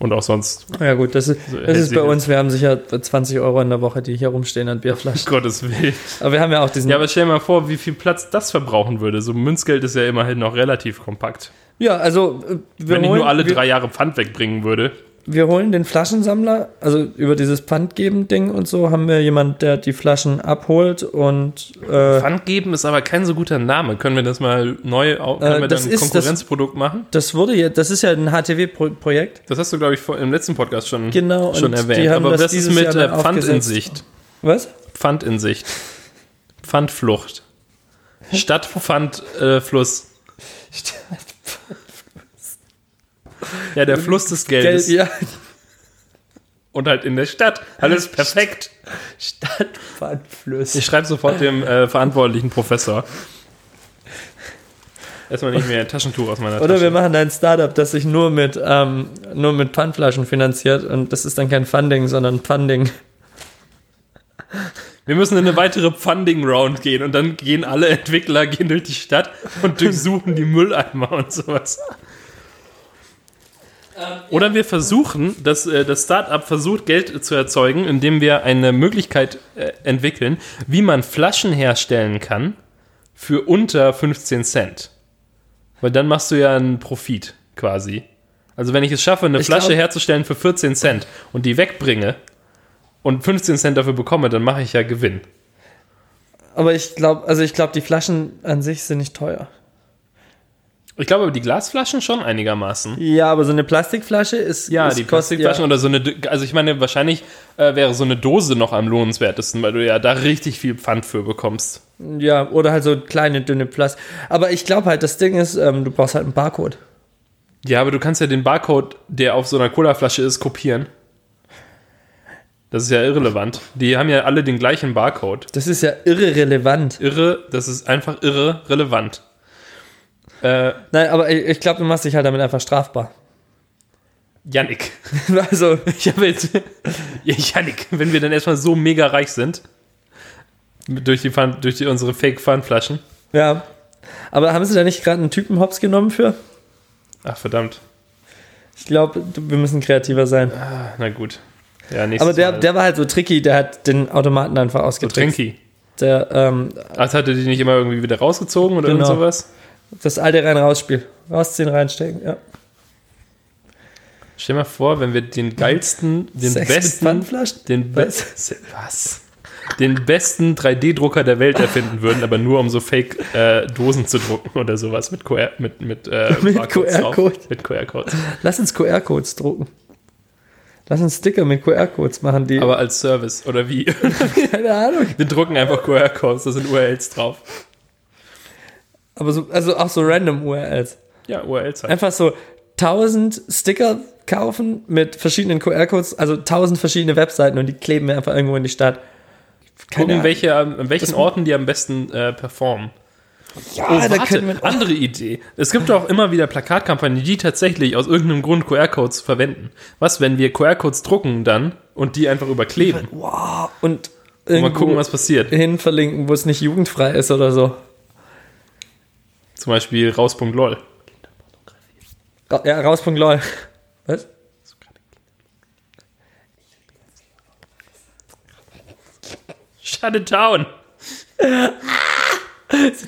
Und 0.00 0.12
auch 0.12 0.22
sonst, 0.22 0.66
Ja 0.80 0.94
gut, 0.94 1.14
das 1.14 1.28
ist, 1.28 1.40
das 1.66 1.78
ist 1.78 1.94
bei 1.94 2.02
uns, 2.02 2.28
wir 2.28 2.36
haben 2.36 2.50
sicher 2.50 2.80
20 2.88 3.38
Euro 3.40 3.60
in 3.60 3.70
der 3.70 3.80
Woche, 3.80 4.02
die 4.02 4.16
hier 4.16 4.28
rumstehen 4.28 4.68
an 4.68 4.80
Bierflaschen. 4.80 5.24
Gottes 5.30 5.62
Willen. 5.62 5.94
Aber 6.20 6.32
wir 6.32 6.40
haben 6.40 6.52
ja 6.52 6.62
auch 6.62 6.70
diesen, 6.70 6.88
Ja, 6.88 6.94
ja, 6.94 6.98
aber 6.98 7.08
stell 7.08 7.24
dir 7.24 7.32
mal 7.32 7.40
vor, 7.40 7.68
wie 7.68 7.76
viel 7.76 7.92
Platz 7.92 8.30
das 8.30 8.50
verbrauchen 8.50 9.00
würde. 9.00 9.22
So 9.22 9.32
Münzgeld 9.32 9.84
ist 9.84 9.94
ja 9.94 10.04
immerhin 10.04 10.38
noch 10.38 10.54
relativ 10.56 11.02
kompakt. 11.02 11.52
also 11.98 12.42
äh, 12.48 12.58
Wenn 12.78 13.04
ich 13.04 13.10
nur 13.10 13.26
alle 13.26 13.46
wir, 13.46 13.54
drei 13.54 13.66
Jahre 13.66 13.88
Pfand 13.88 14.16
wegbringen 14.16 14.64
würde. 14.64 14.92
Wir 15.26 15.46
holen 15.46 15.72
den 15.72 15.84
Flaschensammler, 15.84 16.68
also 16.80 16.98
über 17.16 17.34
dieses 17.36 17.60
Pfandgeben-Ding 17.60 18.50
und 18.50 18.68
so 18.68 18.90
haben 18.90 19.08
wir 19.08 19.22
jemand, 19.22 19.62
der 19.62 19.76
die 19.78 19.92
Flaschen 19.92 20.40
abholt 20.40 21.02
und 21.02 21.72
äh, 21.82 22.20
Pfand 22.20 22.44
geben 22.46 22.74
ist 22.74 22.84
aber 22.84 23.00
kein 23.02 23.24
so 23.24 23.34
guter 23.34 23.58
Name. 23.58 23.96
Können 23.96 24.16
wir 24.16 24.22
das 24.22 24.40
mal 24.40 24.76
neu, 24.82 25.16
können 25.16 25.40
Äh, 25.42 25.60
wir 25.62 25.68
das 25.68 25.82
dann 25.82 25.90
ein 25.90 25.94
ist 25.94 26.02
das- 26.02 26.10
Konkurrenzprodukt 26.12 26.76
machen? 26.76 27.06
das 27.10 27.34
wurde 27.34 27.54
jetzt, 27.54 27.78
das 27.78 27.90
ist 27.90 28.02
ja 28.02 28.10
ein 28.10 28.30
HTW-Projekt. 28.30 29.42
Das 29.48 29.58
hast 29.58 29.72
du, 29.72 29.78
glaube 29.78 29.94
ich, 29.94 30.00
vor, 30.00 30.18
im 30.18 30.30
letzten 30.30 30.54
Podcast 30.54 30.88
schon, 30.88 31.10
Genau, 31.10 31.54
schon 31.54 31.72
erwähnt. 31.72 32.08
aber 32.10 32.30
das 32.32 32.42
was 32.42 32.52
ist 32.52 32.70
mit 32.72 32.92
Jahr 32.94 33.18
äh, 33.18 33.22
Pfand 33.22 33.44
in. 33.44 33.60
Sicht? 33.60 34.04
Was? 34.42 34.68
Pfand 34.94 35.22
in 35.22 35.38
Sicht. 35.38 35.66
Pfandflucht. 36.62 37.42
Stadtpfandfluss. 38.32 39.40
Äh, 39.40 39.60
Fluss. 39.60 40.06
Ja, 43.74 43.84
der 43.84 43.96
Fluss 43.98 44.26
des 44.26 44.46
Geldes. 44.46 44.86
Geld, 44.86 44.98
ja, 44.98 45.10
Und 46.72 46.88
halt 46.88 47.04
in 47.04 47.16
der 47.16 47.26
Stadt. 47.26 47.62
Alles 47.78 48.08
perfekt. 48.08 48.70
Stadtpfandfluss. 49.18 50.74
Ich 50.74 50.84
schreibe 50.84 51.06
sofort 51.06 51.40
dem 51.40 51.62
äh, 51.62 51.86
verantwortlichen 51.88 52.50
Professor. 52.50 53.04
Erstmal 55.30 55.52
nicht 55.52 55.66
mehr 55.68 55.80
ein 55.80 55.88
Taschentuch 55.88 56.28
aus 56.28 56.38
meiner 56.38 56.60
Oder 56.60 56.74
wir 56.74 56.88
Tasche. 56.88 56.90
machen 56.90 57.16
ein 57.16 57.30
Startup, 57.30 57.74
das 57.74 57.92
sich 57.92 58.04
nur 58.04 58.30
mit, 58.30 58.60
ähm, 58.62 59.08
nur 59.34 59.52
mit 59.52 59.70
Pfandflaschen 59.72 60.26
finanziert 60.26 60.84
und 60.84 61.12
das 61.12 61.24
ist 61.24 61.38
dann 61.38 61.48
kein 61.48 61.64
Funding, 61.64 62.08
sondern 62.08 62.40
Funding. 62.42 62.90
Wir 65.06 65.16
müssen 65.16 65.36
in 65.36 65.46
eine 65.46 65.56
weitere 65.56 65.90
Funding-Round 65.90 66.82
gehen 66.82 67.02
und 67.02 67.12
dann 67.12 67.36
gehen 67.36 67.64
alle 67.64 67.88
Entwickler 67.88 68.46
gehen 68.46 68.68
durch 68.68 68.84
die 68.84 68.94
Stadt 68.94 69.30
und 69.62 69.80
durchsuchen 69.80 70.34
die 70.34 70.44
Mülleimer 70.44 71.12
und 71.12 71.32
sowas. 71.32 71.78
Oder 74.30 74.54
wir 74.54 74.64
versuchen, 74.64 75.36
dass 75.42 75.66
äh, 75.66 75.84
das 75.84 76.04
Startup 76.04 76.42
versucht, 76.42 76.86
Geld 76.86 77.24
zu 77.24 77.34
erzeugen, 77.34 77.84
indem 77.86 78.20
wir 78.20 78.42
eine 78.44 78.72
Möglichkeit 78.72 79.38
äh, 79.54 79.72
entwickeln, 79.84 80.38
wie 80.66 80.82
man 80.82 81.02
Flaschen 81.02 81.52
herstellen 81.52 82.18
kann, 82.20 82.54
für 83.14 83.42
unter 83.42 83.92
15 83.92 84.44
Cent. 84.44 84.90
Weil 85.80 85.90
dann 85.90 86.08
machst 86.08 86.30
du 86.30 86.34
ja 86.36 86.56
einen 86.56 86.78
Profit 86.80 87.34
quasi. 87.56 88.02
Also 88.56 88.72
wenn 88.72 88.82
ich 88.84 88.92
es 88.92 89.02
schaffe, 89.02 89.26
eine 89.26 89.38
Ich 89.38 89.46
Flasche 89.46 89.68
glaub- 89.68 89.78
herzustellen 89.78 90.24
für 90.24 90.34
14 90.34 90.74
Cent 90.74 91.06
und 91.32 91.46
die 91.46 91.56
wegbringe 91.56 92.16
und 93.02 93.22
15 93.22 93.56
Cent 93.58 93.76
dafür 93.76 93.92
bekomme, 93.92 94.28
dann 94.28 94.42
mache 94.42 94.62
ich 94.62 94.72
ja 94.72 94.82
Gewinn. 94.82 95.20
Aber 96.54 96.72
ich 96.74 96.94
glaube, 96.94 97.26
also 97.28 97.42
ich 97.42 97.52
glaube, 97.52 97.72
die 97.72 97.80
Flaschen 97.80 98.38
an 98.44 98.62
sich 98.62 98.84
sind 98.84 98.98
nicht 98.98 99.14
teuer. 99.14 99.48
Ich 100.96 101.08
glaube 101.08 101.24
aber 101.24 101.32
die 101.32 101.40
Glasflaschen 101.40 102.00
schon 102.00 102.22
einigermaßen. 102.22 103.00
Ja, 103.00 103.32
aber 103.32 103.44
so 103.44 103.50
eine 103.50 103.64
Plastikflasche 103.64 104.36
ist. 104.36 104.68
Ja, 104.68 104.86
ist 104.86 104.96
die 104.96 105.02
Plastikflaschen 105.02 105.62
ja. 105.62 105.66
oder 105.66 105.78
so 105.78 105.88
eine, 105.88 106.02
also 106.28 106.44
ich 106.44 106.52
meine, 106.52 106.80
wahrscheinlich 106.80 107.24
äh, 107.56 107.74
wäre 107.74 107.94
so 107.94 108.04
eine 108.04 108.16
Dose 108.16 108.54
noch 108.54 108.72
am 108.72 108.86
lohnenswertesten, 108.86 109.60
weil 109.62 109.72
du 109.72 109.84
ja 109.84 109.98
da 109.98 110.12
richtig 110.12 110.60
viel 110.60 110.76
Pfand 110.76 111.04
für 111.04 111.24
bekommst. 111.24 111.82
Ja, 112.18 112.48
oder 112.50 112.70
halt 112.70 112.84
so 112.84 112.96
kleine, 112.96 113.40
dünne 113.40 113.66
Plastik. 113.66 114.02
Aber 114.28 114.52
ich 114.52 114.64
glaube 114.64 114.88
halt, 114.88 115.02
das 115.02 115.16
Ding 115.16 115.34
ist, 115.34 115.56
ähm, 115.56 115.84
du 115.84 115.90
brauchst 115.90 116.14
halt 116.14 116.24
einen 116.24 116.32
Barcode. 116.32 116.78
Ja, 117.66 117.80
aber 117.80 117.90
du 117.90 117.98
kannst 117.98 118.20
ja 118.20 118.28
den 118.28 118.44
Barcode, 118.44 118.96
der 119.08 119.34
auf 119.34 119.48
so 119.48 119.58
einer 119.58 119.70
Colaflasche 119.70 120.22
ist, 120.22 120.38
kopieren. 120.38 120.86
Das 122.70 122.84
ist 122.84 122.90
ja 122.90 123.02
irrelevant. 123.02 123.60
Die 123.74 123.96
haben 123.96 124.08
ja 124.08 124.24
alle 124.24 124.44
den 124.44 124.58
gleichen 124.58 124.94
Barcode. 124.94 125.46
Das 125.52 125.66
ist 125.66 125.82
ja 125.82 125.92
irrelevant. 126.04 127.00
Irre, 127.00 127.44
das 127.50 127.68
ist 127.68 127.88
einfach 127.88 128.22
irre 128.22 128.62
relevant. 128.68 129.22
Äh, 130.44 130.72
Nein, 130.92 131.08
aber 131.08 131.30
ich, 131.30 131.44
ich 131.46 131.60
glaube, 131.60 131.78
du 131.78 131.84
machst 131.84 132.04
dich 132.04 132.14
halt 132.14 132.26
damit 132.26 132.40
einfach 132.40 132.60
strafbar. 132.60 133.10
Yannick. 134.44 134.92
also, 135.50 135.78
Ich 135.98 136.06
habe 136.08 136.26
jetzt. 136.26 136.50
Ja, 137.24 137.34
Yannick, 137.38 137.86
wenn 137.90 138.12
wir 138.12 138.20
dann 138.20 138.32
erstmal 138.32 138.58
so 138.58 138.76
mega 138.76 139.06
reich 139.06 139.32
sind, 139.32 139.62
durch, 140.86 141.22
die 141.22 141.30
Pfand, 141.30 141.64
durch 141.64 141.76
die, 141.76 141.86
unsere 141.86 142.12
Fake-Pfandflaschen. 142.14 142.98
ja. 143.32 143.62
Aber 144.30 144.52
haben 144.52 144.64
sie 144.66 144.74
da 144.74 144.84
nicht 144.84 145.02
gerade 145.02 145.22
einen 145.22 145.30
Typen 145.30 145.58
Hops 145.60 145.80
genommen 145.80 146.10
für? 146.10 146.34
Ach, 147.22 147.38
verdammt. 147.38 147.80
Ich 148.76 148.84
glaube, 148.84 149.22
wir 149.34 149.56
müssen 149.56 149.80
kreativer 149.80 150.26
sein. 150.26 150.52
Ah, 150.52 150.92
na 150.98 151.08
gut. 151.08 151.38
Ja, 151.90 152.04
Aber 152.20 152.34
der, 152.34 152.52
Mal. 152.52 152.60
der 152.60 152.74
war 152.74 152.82
halt 152.82 152.96
so 152.96 153.06
tricky, 153.06 153.40
der 153.40 153.54
hat 153.56 153.86
den 153.86 154.10
Automaten 154.10 154.58
einfach 154.58 154.80
so 154.80 154.86
ausgetrickst. 154.86 155.36
Trinky. 155.36 155.58
Der, 156.00 156.28
ähm, 156.32 156.68
Ach, 156.96 157.14
hatte 157.14 157.34
die 157.34 157.44
nicht 157.44 157.60
immer 157.60 157.72
irgendwie 157.76 158.02
wieder 158.02 158.18
rausgezogen 158.18 158.76
oder 158.76 158.88
Genau. 158.88 159.04
irgend 159.04 159.16
sowas? 159.16 159.50
Das 160.02 160.18
alte 160.18 160.42
rein-raus-Spiel. 160.44 161.06
Rausziehen, 161.30 161.68
reinstecken, 161.68 162.22
ja. 162.24 162.36
Stell 164.36 164.54
dir 164.54 164.60
mal 164.60 164.64
vor, 164.64 165.00
wenn 165.00 165.14
wir 165.14 165.22
den 165.22 165.56
geilsten, 165.56 166.28
den 166.32 166.52
mit 166.52 166.68
besten, 166.68 167.24
den 167.68 167.92
be 167.92 168.06
Was? 168.06 168.54
was? 168.72 169.20
Den 169.78 170.04
besten 170.04 170.54
3D-Drucker 170.54 171.24
der 171.24 171.38
Welt 171.38 171.58
erfinden 171.58 172.02
würden, 172.02 172.22
aber 172.22 172.36
nur 172.36 172.60
um 172.60 172.68
so 172.68 172.80
Fake-Dosen 172.80 174.06
zu 174.06 174.18
drucken 174.18 174.58
oder 174.58 174.76
sowas 174.76 175.10
mit 175.10 175.24
QR, 175.24 175.52
mit, 175.58 175.80
mit, 175.80 176.08
äh, 176.08 176.34
Mit. 176.42 176.56
QR-Code. 176.68 177.38
Mit 177.48 177.64
QR-Codes. 177.64 178.14
Lass 178.42 178.58
uns 178.58 178.74
QR-Codes 178.74 179.36
drucken. 179.36 179.66
Lass 180.88 181.00
uns 181.00 181.16
Sticker 181.16 181.46
mit 181.46 181.64
QR-Codes 181.64 182.20
machen, 182.20 182.46
die. 182.46 182.60
Aber 182.60 182.76
als 182.76 183.00
Service, 183.00 183.46
oder 183.46 183.68
wie? 183.68 183.84
keine 184.50 184.74
Ahnung. 184.74 185.06
Wir 185.16 185.26
drucken 185.26 185.56
einfach 185.56 185.82
QR-Codes, 185.82 186.44
da 186.44 186.52
sind 186.52 186.70
URLs 186.70 187.10
drauf. 187.10 187.38
Aber 189.16 189.32
so, 189.32 189.46
also 189.50 189.76
auch 189.76 189.88
so 189.88 190.02
random 190.02 190.46
URLs. 190.46 190.98
Ja, 191.26 191.42
URLs 191.44 191.82
halt. 191.82 191.92
Einfach 191.92 192.12
so 192.12 192.32
1000 192.80 193.42
Sticker 193.48 193.98
kaufen 194.26 194.82
mit 194.88 195.16
verschiedenen 195.16 195.58
QR-Codes, 195.58 196.18
also 196.18 196.34
1000 196.34 196.78
verschiedene 196.78 197.14
Webseiten 197.16 197.58
und 197.58 197.66
die 197.66 197.74
kleben 197.74 198.08
wir 198.08 198.16
einfach 198.16 198.34
irgendwo 198.34 198.56
in 198.56 198.62
die 198.62 198.68
Stadt. 198.68 198.98
Keine 199.90 200.06
Gucken, 200.06 200.22
welche, 200.24 200.54
an 200.54 200.88
welchen 200.90 201.14
Orten 201.14 201.44
die 201.44 201.52
am 201.54 201.66
besten 201.66 202.10
äh, 202.12 202.32
performen. 202.32 202.90
Ja, 203.74 203.86
Oh, 203.88 204.00
da 204.08 204.18
warte, 204.18 204.44
wir. 204.44 204.64
andere 204.64 204.92
Idee. 204.92 205.40
Es 205.56 205.70
gibt 205.70 205.88
auch 205.90 206.08
immer 206.08 206.32
wieder 206.32 206.46
Plakatkampagnen, 206.48 207.22
die 207.22 207.36
tatsächlich 207.36 207.94
aus 207.96 208.06
irgendeinem 208.08 208.42
Grund 208.42 208.66
QR-Codes 208.66 209.20
verwenden. 209.20 209.70
Was, 210.00 210.20
wenn 210.20 210.38
wir 210.38 210.52
QR-Codes 210.52 211.02
drucken 211.02 211.44
dann 211.44 211.72
und 211.94 212.16
die 212.16 212.28
einfach 212.28 212.48
überkleben? 212.48 213.06
Wow. 213.12 213.70
Und 213.80 214.10
Und 214.48 214.60
mal 214.60 214.72
gucken, 214.72 214.96
was 214.96 215.08
passiert. 215.10 215.50
hin 215.50 215.78
verlinken, 215.78 216.28
wo 216.28 216.32
es 216.32 216.46
nicht 216.46 216.60
jugendfrei 216.62 217.12
ist 217.12 217.30
oder 217.30 217.52
so. 217.52 217.76
Zum 219.64 219.70
Beispiel 219.70 220.10
raus.lol. 220.10 220.76
Ra 222.50 222.62
ja, 222.66 222.82
raus.lol. 222.82 223.40
Was? 224.04 224.26
Shut 229.82 230.16
it 230.16 230.30
down. 230.30 230.66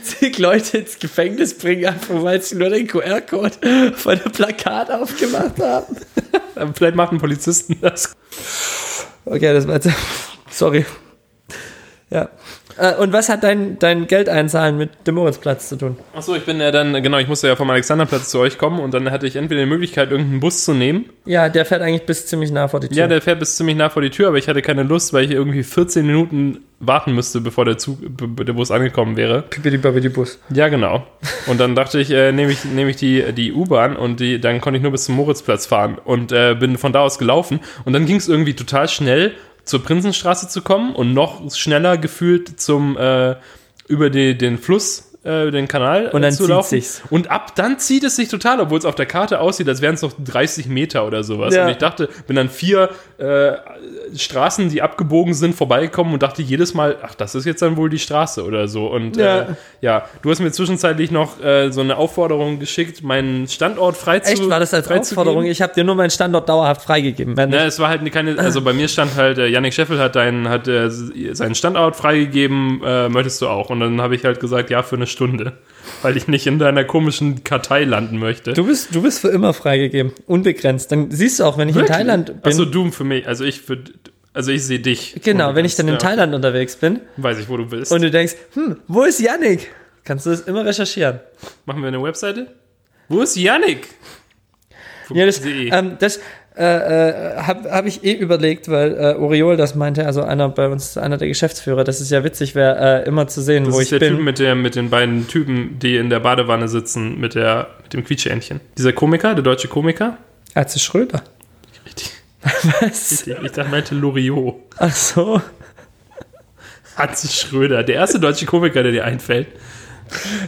Zig 0.03 0.39
Leute 0.39 0.79
ins 0.79 0.99
Gefängnis 0.99 1.59
bringen, 1.59 1.85
einfach 1.85 2.23
weil 2.23 2.41
sie 2.41 2.55
nur 2.55 2.71
den 2.71 2.87
QR-Code 2.87 3.93
von 3.95 4.19
dem 4.19 4.33
Plakat 4.33 4.91
aufgemacht 4.91 5.61
haben. 5.61 5.95
Vielleicht 6.75 6.97
macht 6.97 7.13
ein 7.13 7.19
Polizisten 7.19 7.79
das. 7.83 8.17
Okay, 9.27 9.53
das 9.53 9.67
war 9.69 9.75
jetzt. 9.75 9.91
Sorry. 10.51 10.87
Ja. 12.09 12.31
Äh, 12.79 12.95
Und 12.95 13.13
was 13.13 13.29
hat 13.29 13.43
dein, 13.43 13.79
dein 13.79 14.07
Geld 14.07 14.29
einzahlen 14.29 14.77
mit 14.77 14.91
dem 15.07 15.15
Moritzplatz 15.17 15.69
zu 15.69 15.77
tun? 15.77 15.97
Achso, 16.15 16.35
ich 16.35 16.45
bin 16.45 16.61
ja 16.61 16.71
dann, 16.71 17.03
genau, 17.03 17.19
ich 17.19 17.29
musste 17.29 17.49
ja 17.49 17.57
vom 17.57 17.71
Alexanderplatz 17.71 18.31
zu 18.31 18.39
euch 18.39 18.59
kommen 18.59 18.81
und 18.81 18.93
dann 18.95 19.11
hatte 19.11 19.27
ich 19.27 19.37
entweder 19.37 19.61
die 19.63 19.67
Möglichkeit, 19.69 20.11
irgendeinen 20.11 20.41
Bus 20.41 20.65
zu 20.65 20.75
nehmen. 20.75 21.07
Ja, 21.25 21.49
der 21.49 21.65
fährt 21.65 21.83
eigentlich 21.83 22.07
bis 22.07 22.27
ziemlich 22.27 22.51
nah 22.51 22.69
vor 22.69 22.81
die 22.81 22.89
Tür. 22.89 22.97
Ja, 22.97 23.07
der 23.07 23.21
fährt 23.23 23.39
bis 23.39 23.57
ziemlich 23.57 23.77
nah 23.77 23.89
vor 23.89 24.03
die 24.03 24.11
Tür, 24.11 24.29
aber 24.29 24.39
ich 24.39 24.49
hatte 24.49 24.63
keine 24.63 24.83
Lust, 24.83 25.13
weil 25.13 25.25
ich 25.25 25.31
irgendwie 25.31 25.63
14 25.63 26.07
Minuten 26.07 26.61
warten 26.79 27.15
müsste, 27.15 27.41
bevor 27.41 27.65
der 27.65 27.79
Zug, 27.79 27.99
der 28.01 28.53
Bus 28.53 28.71
angekommen 28.71 29.17
wäre. 29.17 29.43
Pipidi 29.43 29.79
Bus. 30.09 30.39
Ja, 30.51 30.69
genau. 30.69 31.07
Und 31.47 31.59
dann 31.59 31.75
dachte 31.75 31.99
ich, 31.99 32.11
äh, 32.11 32.33
nehme 32.33 32.53
ich, 32.53 32.65
nehme 32.65 32.91
ich 32.91 32.97
die, 32.97 33.33
die 33.33 33.53
U-Bahn 33.53 33.97
und 33.97 34.21
die, 34.21 34.41
dann 34.41 34.61
konnte 34.61 34.77
ich 34.77 34.83
nur 34.83 34.93
bis 34.93 35.05
zum 35.05 35.17
Moritzplatz 35.17 35.67
fahren 35.67 35.97
und 36.05 36.33
äh, 36.33 36.55
bin 36.59 36.77
von 36.77 36.93
da 36.93 37.01
aus 37.01 37.19
gelaufen. 37.19 37.61
Und 37.85 37.93
dann 37.95 38.05
ging 38.05 38.17
es 38.17 38.29
irgendwie 38.29 38.55
total 38.55 38.89
schnell, 38.89 39.33
zur 39.67 39.83
Prinzenstraße 39.83 40.49
zu 40.49 40.63
kommen 40.63 40.95
und 40.95 41.13
noch 41.13 41.55
schneller 41.55 41.99
gefühlt 41.99 42.59
zum 42.59 42.97
äh, 42.97 43.37
über 43.89 44.11
die, 44.11 44.37
den 44.37 44.59
Fluss, 44.59 45.06
äh, 45.27 45.51
den 45.51 45.69
Kanal 45.69 46.09
Und 46.13 46.23
dann 46.23 46.33
zu 46.33 46.45
zieht 46.45 46.49
laufen. 46.49 46.69
sich's. 46.69 47.03
Und 47.11 47.31
ab 47.31 47.55
dann 47.57 47.79
zieht 47.79 48.05
es 48.05 48.17
sich 48.17 48.29
total, 48.29 48.61
obwohl 48.61 48.79
es 48.79 48.85
auf 48.85 48.95
der 48.95 49.07
Karte 49.07 49.41
aussieht, 49.41 49.69
als 49.69 49.81
wären 49.83 49.95
es 49.95 50.03
noch 50.03 50.13
30 50.23 50.67
Meter 50.69 51.07
oder 51.07 51.23
sowas. 51.25 51.55
Ja. 51.55 51.65
Und 51.65 51.71
ich 51.73 51.79
dachte, 51.79 52.09
bin 52.27 52.37
dann 52.37 52.49
vier 52.49 52.91
äh, 53.19 53.53
Straßen, 54.15 54.69
die 54.69 54.83
abgebogen 54.83 55.35
sind, 55.35 55.55
vorbeigekommen 55.55 56.13
und 56.15 56.23
dachte 56.23 56.43
jedes 56.43 56.75
Mal, 56.75 56.97
ach, 57.03 57.15
das 57.15 57.35
ist 57.35 57.45
jetzt 57.45 57.63
dann 57.63 57.77
wohl 57.77 57.91
die 57.91 57.99
Straße 57.99 58.45
oder 58.45 58.69
so. 58.69 58.87
Und 58.87 59.17
Ja. 59.17 59.41
äh, 59.41 59.47
ja, 59.81 60.05
du 60.23 60.31
hast 60.31 60.41
mir 60.41 60.53
zwischenzeitlich 60.53 61.11
noch 61.11 61.43
äh, 61.43 61.71
so 61.71 61.81
eine 61.81 61.97
Aufforderung 61.97 62.59
geschickt, 62.59 63.03
meinen 63.03 63.49
Standort 63.49 63.97
frei 63.97 64.21
zu 64.21 64.33
Echt, 64.33 64.49
war 64.49 64.61
das 64.61 64.73
als 64.75 64.87
freizugeben. 64.87 65.19
Aufforderung? 65.19 65.45
Ich 65.51 65.61
habe 65.63 65.75
dir 65.75 65.85
nur 65.85 65.95
meinen 65.95 66.11
Standort 66.11 66.49
dauerhaft 66.49 66.83
freigegeben. 66.83 67.35
Ne, 67.35 67.65
es 67.65 67.79
war 67.79 67.89
halt 67.89 68.11
keine, 68.13 68.39
also 68.39 68.63
bei 68.63 68.73
mir 68.73 68.89
stand 68.89 69.15
halt, 69.17 69.39
äh, 69.39 69.47
Yannick 69.49 69.75
Scheffel 69.75 69.99
hat, 69.99 70.17
deinen, 70.17 70.49
hat 70.49 70.69
äh, 70.69 70.89
seinen 70.91 71.55
Standort 71.55 71.97
freigegeben, 71.97 72.81
äh, 72.85 73.09
möchtest 73.09 73.43
du 73.43 73.49
auch? 73.49 73.71
Und 73.71 73.81
dann 73.81 74.01
habe 74.01 74.15
ich 74.15 74.25
halt 74.25 74.41
gesagt, 74.41 74.71
ja, 74.71 74.83
für 74.83 74.97
eine 74.97 75.07
Stunde. 75.17 75.55
Weil 76.03 76.17
ich 76.17 76.29
nicht 76.29 76.47
in 76.47 76.59
deiner 76.59 76.85
komischen 76.85 77.43
Kartei 77.43 77.85
landen 77.85 78.19
möchte. 78.19 78.53
du, 78.53 78.67
bist, 78.67 78.95
du 78.95 79.03
bist 79.03 79.21
für 79.21 79.29
immer 79.29 79.55
freigegeben. 79.55 80.13
Unbegrenzt. 80.27 80.93
Dann 80.93 81.11
siehst 81.11 81.41
du 81.41 81.45
auch, 81.45 81.57
wenn 81.59 81.69
ich 81.69 81.77
in 81.77 81.87
Thailand 81.87 82.27
bin. 82.27 82.53
Achso, 82.53 82.65
du 82.65 82.91
für 82.91 83.05
mich. 83.05 83.27
Also 83.27 83.45
ich 83.45 83.61
für, 83.63 83.79
also 84.35 84.51
ich 84.53 84.65
sehe 84.65 84.81
dich. 84.81 85.15
genau, 85.25 85.55
wenn 85.55 85.65
ich 85.65 85.75
dann 85.77 85.87
in 85.89 85.95
Ja, 85.95 85.99
Thailand 85.99 86.35
unterwegs 86.35 86.77
bin 86.77 87.01
Weiß 87.17 87.39
ich, 87.39 87.49
wo 87.49 87.57
du 87.57 87.67
bist. 87.67 87.93
und 87.93 88.03
du 88.03 88.11
denkst, 88.11 88.35
hm, 88.55 88.77
wo 88.89 89.05
ist 89.05 89.21
Yannick? 89.21 89.71
Kannst 90.05 90.27
du 90.27 90.31
das 90.31 90.41
immer 90.43 90.65
recherchieren. 90.65 91.21
Machen 91.65 91.81
wir 91.81 91.89
eine 91.89 92.03
Webseite? 92.03 92.49
Wo 93.09 93.23
ist 93.23 93.37
Yannick? 93.37 93.87
Ja, 95.11 95.27
das, 95.27 95.41
De. 95.41 95.71
ähm, 95.73 95.97
das 95.99 96.21
äh, 96.57 96.63
äh, 96.63 97.37
habe 97.43 97.71
hab 97.71 97.87
ich 97.87 98.03
eh 98.03 98.13
überlegt, 98.15 98.71
weil 98.71 98.95
äh, 98.95 99.15
Oriol 99.19 99.57
das 99.59 99.75
meinte, 99.75 100.07
also 100.07 100.23
einer 100.23 100.49
bei 100.49 100.69
uns, 100.69 100.97
einer 100.97 101.19
der 101.19 101.29
Geschäftsführer, 101.29 101.85
dass 101.85 102.01
es 102.01 102.09
ja 102.09 102.25
witzig 102.25 102.55
wäre, 102.55 103.03
äh, 103.05 103.07
immer 103.07 103.29
zu 103.29 103.43
sehen, 103.43 103.65
das 103.65 103.75
wo 103.75 103.79
ist 103.79 103.85
ich 103.85 103.91
der 103.91 103.99
bin. 103.99 104.17
Typ 104.17 104.25
mit, 104.25 104.39
der, 104.39 104.55
mit 104.55 104.75
den 104.75 104.89
beiden 104.89 105.29
Typen, 105.29 105.79
die 105.79 105.97
in 105.97 106.09
der 106.09 106.21
Badewanne 106.21 106.69
sitzen, 106.69 107.21
mit, 107.21 107.35
der, 107.35 107.69
mit 107.83 107.93
dem 107.93 108.05
Quietscheentchen. 108.05 108.61
Dieser 108.79 108.95
Komiker, 108.95 109.35
der 109.35 109.45
deutsche 109.45 109.69
Komiker. 109.69 110.17
Atze 110.55 110.79
Schröder. 110.79 111.23
Richtig. 111.85 112.13
Was? 112.43 112.83
richtig. 113.11 113.37
Ich 113.43 113.53
dachte, 113.53 113.71
meinte 113.71 113.95
Loriot. 113.95 114.57
Ach 114.79 114.95
so. 114.95 115.43
Atze 116.97 117.29
Schröder, 117.29 117.83
der 117.83 117.97
erste 117.97 118.19
deutsche 118.19 118.47
Komiker, 118.47 118.83
der 118.83 118.93
dir 118.93 119.05
einfällt. 119.05 119.49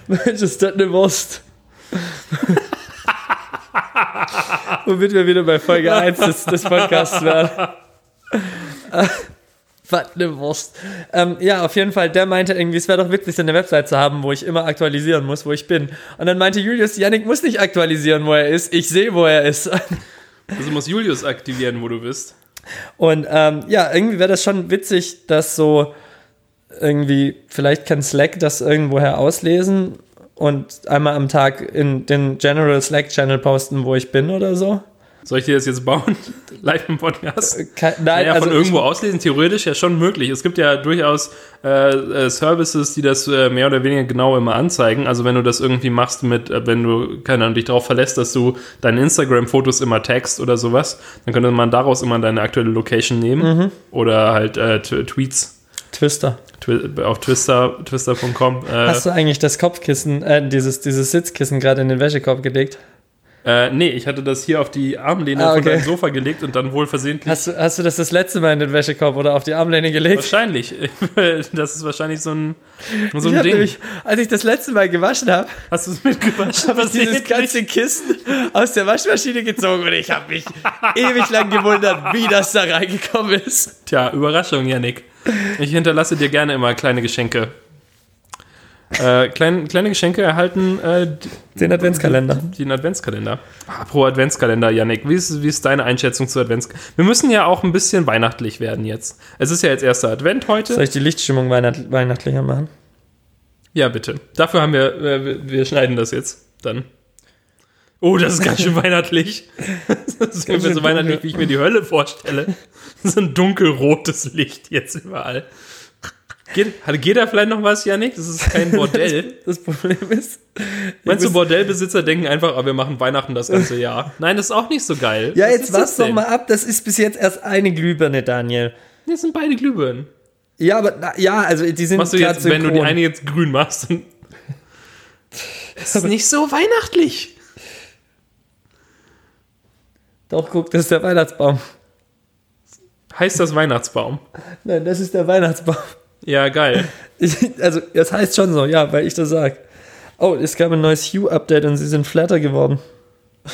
Mensch, 0.06 0.24
ist 0.40 0.62
das 0.62 0.72
eine 0.72 0.90
Wurst. 0.90 1.42
Womit 4.86 5.12
wir 5.12 5.26
wieder 5.26 5.42
bei 5.42 5.58
Folge 5.58 5.94
1 5.94 6.18
des, 6.18 6.44
des 6.44 6.62
Podcasts 6.62 7.22
werden. 7.22 7.50
Was 9.90 10.14
eine 10.14 10.36
Wurst. 10.36 10.76
Ähm, 11.14 11.38
ja, 11.40 11.64
auf 11.64 11.74
jeden 11.74 11.92
Fall, 11.92 12.10
der 12.10 12.26
meinte 12.26 12.52
irgendwie, 12.52 12.76
es 12.76 12.88
wäre 12.88 13.02
doch 13.02 13.10
witzig, 13.10 13.36
so 13.36 13.42
eine 13.42 13.54
Website 13.54 13.88
zu 13.88 13.96
haben, 13.96 14.22
wo 14.22 14.32
ich 14.32 14.44
immer 14.44 14.66
aktualisieren 14.66 15.24
muss, 15.24 15.46
wo 15.46 15.52
ich 15.52 15.66
bin. 15.66 15.88
Und 16.18 16.26
dann 16.26 16.36
meinte 16.36 16.60
Julius, 16.60 16.98
Yannick 16.98 17.24
muss 17.24 17.42
nicht 17.42 17.58
aktualisieren, 17.58 18.26
wo 18.26 18.34
er 18.34 18.48
ist. 18.48 18.74
Ich 18.74 18.88
sehe, 18.88 19.14
wo 19.14 19.24
er 19.24 19.44
ist. 19.44 19.70
Also 20.50 20.70
muss 20.70 20.86
Julius 20.86 21.24
aktivieren, 21.24 21.82
wo 21.82 21.88
du 21.88 22.00
bist. 22.00 22.34
Und 22.96 23.26
ähm, 23.28 23.66
ja, 23.68 23.92
irgendwie 23.92 24.18
wäre 24.18 24.30
das 24.30 24.42
schon 24.42 24.70
witzig, 24.70 25.26
das 25.26 25.56
so 25.56 25.94
irgendwie, 26.80 27.36
vielleicht 27.48 27.84
kann 27.84 28.00
Slack 28.00 28.40
das 28.40 28.62
irgendwoher 28.62 29.18
auslesen 29.18 29.98
und 30.38 30.88
einmal 30.88 31.14
am 31.14 31.28
Tag 31.28 31.60
in 31.74 32.06
den 32.06 32.38
General 32.38 32.80
Slack 32.80 33.08
Channel 33.08 33.38
posten, 33.38 33.84
wo 33.84 33.94
ich 33.94 34.12
bin 34.12 34.30
oder 34.30 34.54
so. 34.56 34.80
Soll 35.28 35.40
ich 35.40 35.44
dir 35.44 35.56
das 35.56 35.66
jetzt 35.66 35.84
bauen? 35.84 36.16
Live 36.62 36.88
im 36.88 36.96
Podcast? 36.96 37.76
Kein, 37.76 37.92
nein, 37.98 38.04
Naja, 38.04 38.32
also 38.32 38.46
von 38.46 38.56
irgendwo 38.56 38.78
auslesen, 38.78 39.18
theoretisch 39.18 39.66
ja 39.66 39.74
schon 39.74 39.98
möglich. 39.98 40.30
Es 40.30 40.42
gibt 40.42 40.56
ja 40.56 40.76
durchaus 40.76 41.30
äh, 41.62 41.90
äh, 41.90 42.30
Services, 42.30 42.94
die 42.94 43.02
das 43.02 43.28
äh, 43.28 43.50
mehr 43.50 43.66
oder 43.66 43.84
weniger 43.84 44.04
genau 44.04 44.38
immer 44.38 44.54
anzeigen. 44.54 45.06
Also 45.06 45.24
wenn 45.24 45.34
du 45.34 45.42
das 45.42 45.60
irgendwie 45.60 45.90
machst 45.90 46.22
mit, 46.22 46.48
äh, 46.48 46.66
wenn 46.66 46.82
du, 46.82 47.20
keine 47.20 47.44
Ahnung, 47.44 47.56
dich 47.56 47.66
darauf 47.66 47.84
verlässt, 47.84 48.16
dass 48.16 48.32
du 48.32 48.56
deine 48.80 49.02
Instagram-Fotos 49.02 49.82
immer 49.82 50.02
tagst 50.02 50.40
oder 50.40 50.56
sowas, 50.56 50.98
dann 51.26 51.34
könnte 51.34 51.50
man 51.50 51.70
daraus 51.70 52.00
immer 52.00 52.18
deine 52.20 52.40
aktuelle 52.40 52.70
Location 52.70 53.18
nehmen. 53.18 53.58
Mhm. 53.58 53.72
Oder 53.90 54.32
halt 54.32 54.56
äh, 54.56 54.80
Tweets 54.80 55.57
Twister. 55.92 56.38
Twi 56.60 57.02
auf 57.02 57.20
Twister, 57.20 57.76
twister.com. 57.84 58.64
Äh, 58.66 58.72
Hast 58.72 59.06
du 59.06 59.10
eigentlich 59.10 59.38
das 59.38 59.58
Kopfkissen, 59.58 60.22
äh, 60.22 60.46
dieses, 60.48 60.80
dieses 60.80 61.10
Sitzkissen 61.10 61.60
gerade 61.60 61.80
in 61.82 61.88
den 61.88 62.00
Wäschekorb 62.00 62.42
gelegt? 62.42 62.78
äh, 63.44 63.70
nee, 63.70 63.88
ich 63.88 64.06
hatte 64.06 64.22
das 64.22 64.44
hier 64.44 64.60
auf 64.60 64.70
die 64.70 64.98
Armlehne 64.98 65.42
Ah, 65.42 65.50
von 65.52 65.60
okay. 65.60 65.70
deinem 65.70 65.84
Sofa 65.84 66.08
gelegt 66.10 66.42
und 66.42 66.54
dann 66.56 66.72
wohl 66.72 66.86
versehentlich. 66.86 67.30
Hast 67.30 67.46
du, 67.46 67.56
hast 67.56 67.78
du 67.78 67.82
das 67.82 67.96
das 67.96 68.10
letzte 68.10 68.40
Mal 68.40 68.52
in 68.52 68.58
den 68.58 68.72
Wäschekorb 68.74 69.16
oder 69.16 69.34
auf 69.34 69.44
die 69.44 69.54
Armlehne 69.54 69.90
gelegt? 69.92 70.16
Wahrscheinlich. 70.16 70.74
Das 71.52 71.74
ist 71.76 71.84
wahrscheinlich 71.84 72.20
so 72.20 72.32
ein, 72.34 72.56
so 73.14 73.18
ich 73.18 73.32
ein 73.32 73.36
hab 73.36 73.42
Ding. 73.44 73.52
nämlich, 73.52 73.78
als 74.04 74.20
ich 74.20 74.28
das 74.28 74.42
letzte 74.42 74.72
Mal 74.72 74.88
gewaschen 74.90 75.30
habe, 75.30 75.48
Hast 75.70 75.86
du 75.86 75.92
es 75.92 76.04
mitgewaschen? 76.04 76.68
habe 76.68 76.82
ich 76.82 76.90
dieses 76.90 77.24
ganze 77.24 77.64
Kissen 77.64 78.16
aus 78.52 78.72
der 78.74 78.84
Waschmaschine 78.86 79.42
gezogen 79.44 79.84
und 79.84 79.92
ich 79.92 80.10
habe 80.10 80.30
mich 80.32 80.44
ewig 80.96 81.30
lang 81.30 81.48
gewundert, 81.48 82.12
wie 82.12 82.26
das 82.28 82.52
da 82.52 82.62
reingekommen 82.64 83.40
ist. 83.40 83.86
Tja, 83.86 84.10
Überraschung, 84.12 84.66
Yannick. 84.66 85.04
Ich 85.58 85.70
hinterlasse 85.70 86.16
dir 86.16 86.28
gerne 86.28 86.54
immer 86.54 86.74
kleine 86.74 87.02
Geschenke. 87.02 87.48
Äh, 88.90 89.28
klein, 89.28 89.68
kleine 89.68 89.90
Geschenke 89.90 90.22
erhalten 90.22 90.78
äh, 90.80 91.06
Den 91.60 91.72
Adventskalender. 91.72 92.36
den 92.36 92.72
Adventskalender. 92.72 93.38
Ah, 93.66 93.84
pro 93.84 94.04
Adventskalender, 94.04 94.70
Yannick. 94.70 95.06
Wie 95.06 95.14
ist, 95.14 95.42
wie 95.42 95.48
ist 95.48 95.64
deine 95.66 95.84
Einschätzung 95.84 96.26
zu 96.26 96.40
Advents? 96.40 96.70
Wir 96.96 97.04
müssen 97.04 97.30
ja 97.30 97.44
auch 97.44 97.64
ein 97.64 97.72
bisschen 97.72 98.06
weihnachtlich 98.06 98.60
werden 98.60 98.86
jetzt. 98.86 99.20
Es 99.38 99.50
ist 99.50 99.62
ja 99.62 99.68
jetzt 99.68 99.82
erster 99.84 100.08
Advent 100.08 100.48
heute. 100.48 100.74
Soll 100.74 100.84
ich 100.84 100.90
die 100.90 101.00
Lichtstimmung 101.00 101.50
weihnacht 101.50 101.90
weihnachtlicher 101.92 102.42
machen? 102.42 102.68
Ja, 103.74 103.88
bitte. 103.90 104.14
Dafür 104.34 104.62
haben 104.62 104.72
wir, 104.72 104.94
äh, 104.94 105.24
wir, 105.24 105.50
wir 105.50 105.64
schneiden 105.66 105.96
das 105.96 106.10
jetzt 106.10 106.46
dann. 106.62 106.84
Oh, 108.00 108.16
das 108.16 108.34
ist 108.34 108.42
ganz 108.42 108.62
schön 108.62 108.76
weihnachtlich. 108.76 109.48
Das 110.18 110.36
ist 110.36 110.48
ungefähr 110.48 110.74
so 110.74 110.82
weihnachtlich, 110.82 111.14
dunkel. 111.16 111.22
wie 111.24 111.28
ich 111.28 111.36
mir 111.36 111.46
die 111.46 111.58
Hölle 111.58 111.82
vorstelle. 111.82 112.54
So 113.02 113.20
ein 113.20 113.34
dunkelrotes 113.34 114.32
Licht 114.34 114.70
jetzt 114.70 114.94
überall. 114.96 115.44
Geht, 116.54 116.72
geht 117.02 117.16
da 117.16 117.26
vielleicht 117.26 117.50
noch 117.50 117.62
was, 117.62 117.84
Janik? 117.84 118.14
Das 118.16 118.26
ist 118.28 118.40
kein 118.50 118.70
Bordell. 118.76 119.34
Das 119.44 119.62
Problem 119.62 119.98
ist. 120.10 120.40
Meinst 121.04 121.24
du, 121.24 121.32
Bordellbesitzer 121.32 122.02
denken 122.02 122.26
einfach, 122.26 122.56
ah, 122.56 122.64
wir 122.64 122.72
machen 122.72 122.98
Weihnachten 123.00 123.34
das 123.34 123.48
ganze 123.48 123.76
Jahr? 123.80 124.14
Nein, 124.18 124.36
das 124.36 124.46
ist 124.46 124.52
auch 124.52 124.70
nicht 124.70 124.84
so 124.84 124.96
geil. 124.96 125.32
Ja, 125.34 125.46
Was 125.46 125.52
jetzt 125.52 125.64
ist 125.64 125.74
das 125.74 125.98
warte 125.98 126.08
doch 126.08 126.14
mal 126.14 126.24
ab. 126.26 126.46
Das 126.46 126.64
ist 126.64 126.84
bis 126.84 126.96
jetzt 126.96 127.18
erst 127.18 127.42
eine 127.42 127.72
Glühbirne, 127.72 128.22
Daniel. 128.22 128.72
Das 129.06 129.20
sind 129.20 129.34
beide 129.34 129.56
Glühbirnen. 129.56 130.06
Ja, 130.56 130.78
aber 130.78 130.96
na, 131.00 131.18
ja, 131.18 131.40
also 131.42 131.70
die 131.70 131.86
sind 131.86 131.98
Machst 131.98 132.12
du 132.14 132.16
jetzt, 132.18 132.44
wenn 132.44 132.62
du 132.62 132.68
die 132.68 132.74
synchron. 132.74 132.86
eine 132.86 133.00
jetzt 133.00 133.26
grün 133.26 133.50
machst, 133.52 133.90
dann. 133.90 134.02
Das 135.76 135.94
ist 135.94 136.04
nicht 136.04 136.26
so 136.26 136.50
weihnachtlich. 136.50 137.36
Doch, 140.28 140.50
guck, 140.50 140.70
das 140.70 140.82
ist 140.82 140.90
der 140.90 141.02
Weihnachtsbaum. 141.02 141.58
Heißt 143.18 143.40
das 143.40 143.54
Weihnachtsbaum? 143.54 144.18
Nein, 144.64 144.84
das 144.84 145.00
ist 145.00 145.14
der 145.14 145.26
Weihnachtsbaum. 145.26 145.76
Ja, 146.24 146.48
geil. 146.48 146.86
Ich, 147.18 147.36
also, 147.60 147.80
das 147.94 148.12
heißt 148.12 148.36
schon 148.36 148.52
so, 148.52 148.64
ja, 148.66 148.92
weil 148.92 149.06
ich 149.06 149.14
das 149.14 149.30
sag. 149.30 149.58
Oh, 150.18 150.34
es 150.34 150.56
gab 150.56 150.72
ein 150.72 150.80
neues 150.80 151.12
Hue-Update 151.12 151.64
und 151.64 151.76
sie 151.76 151.86
sind 151.86 152.06
flatter 152.06 152.40
geworden. 152.40 152.78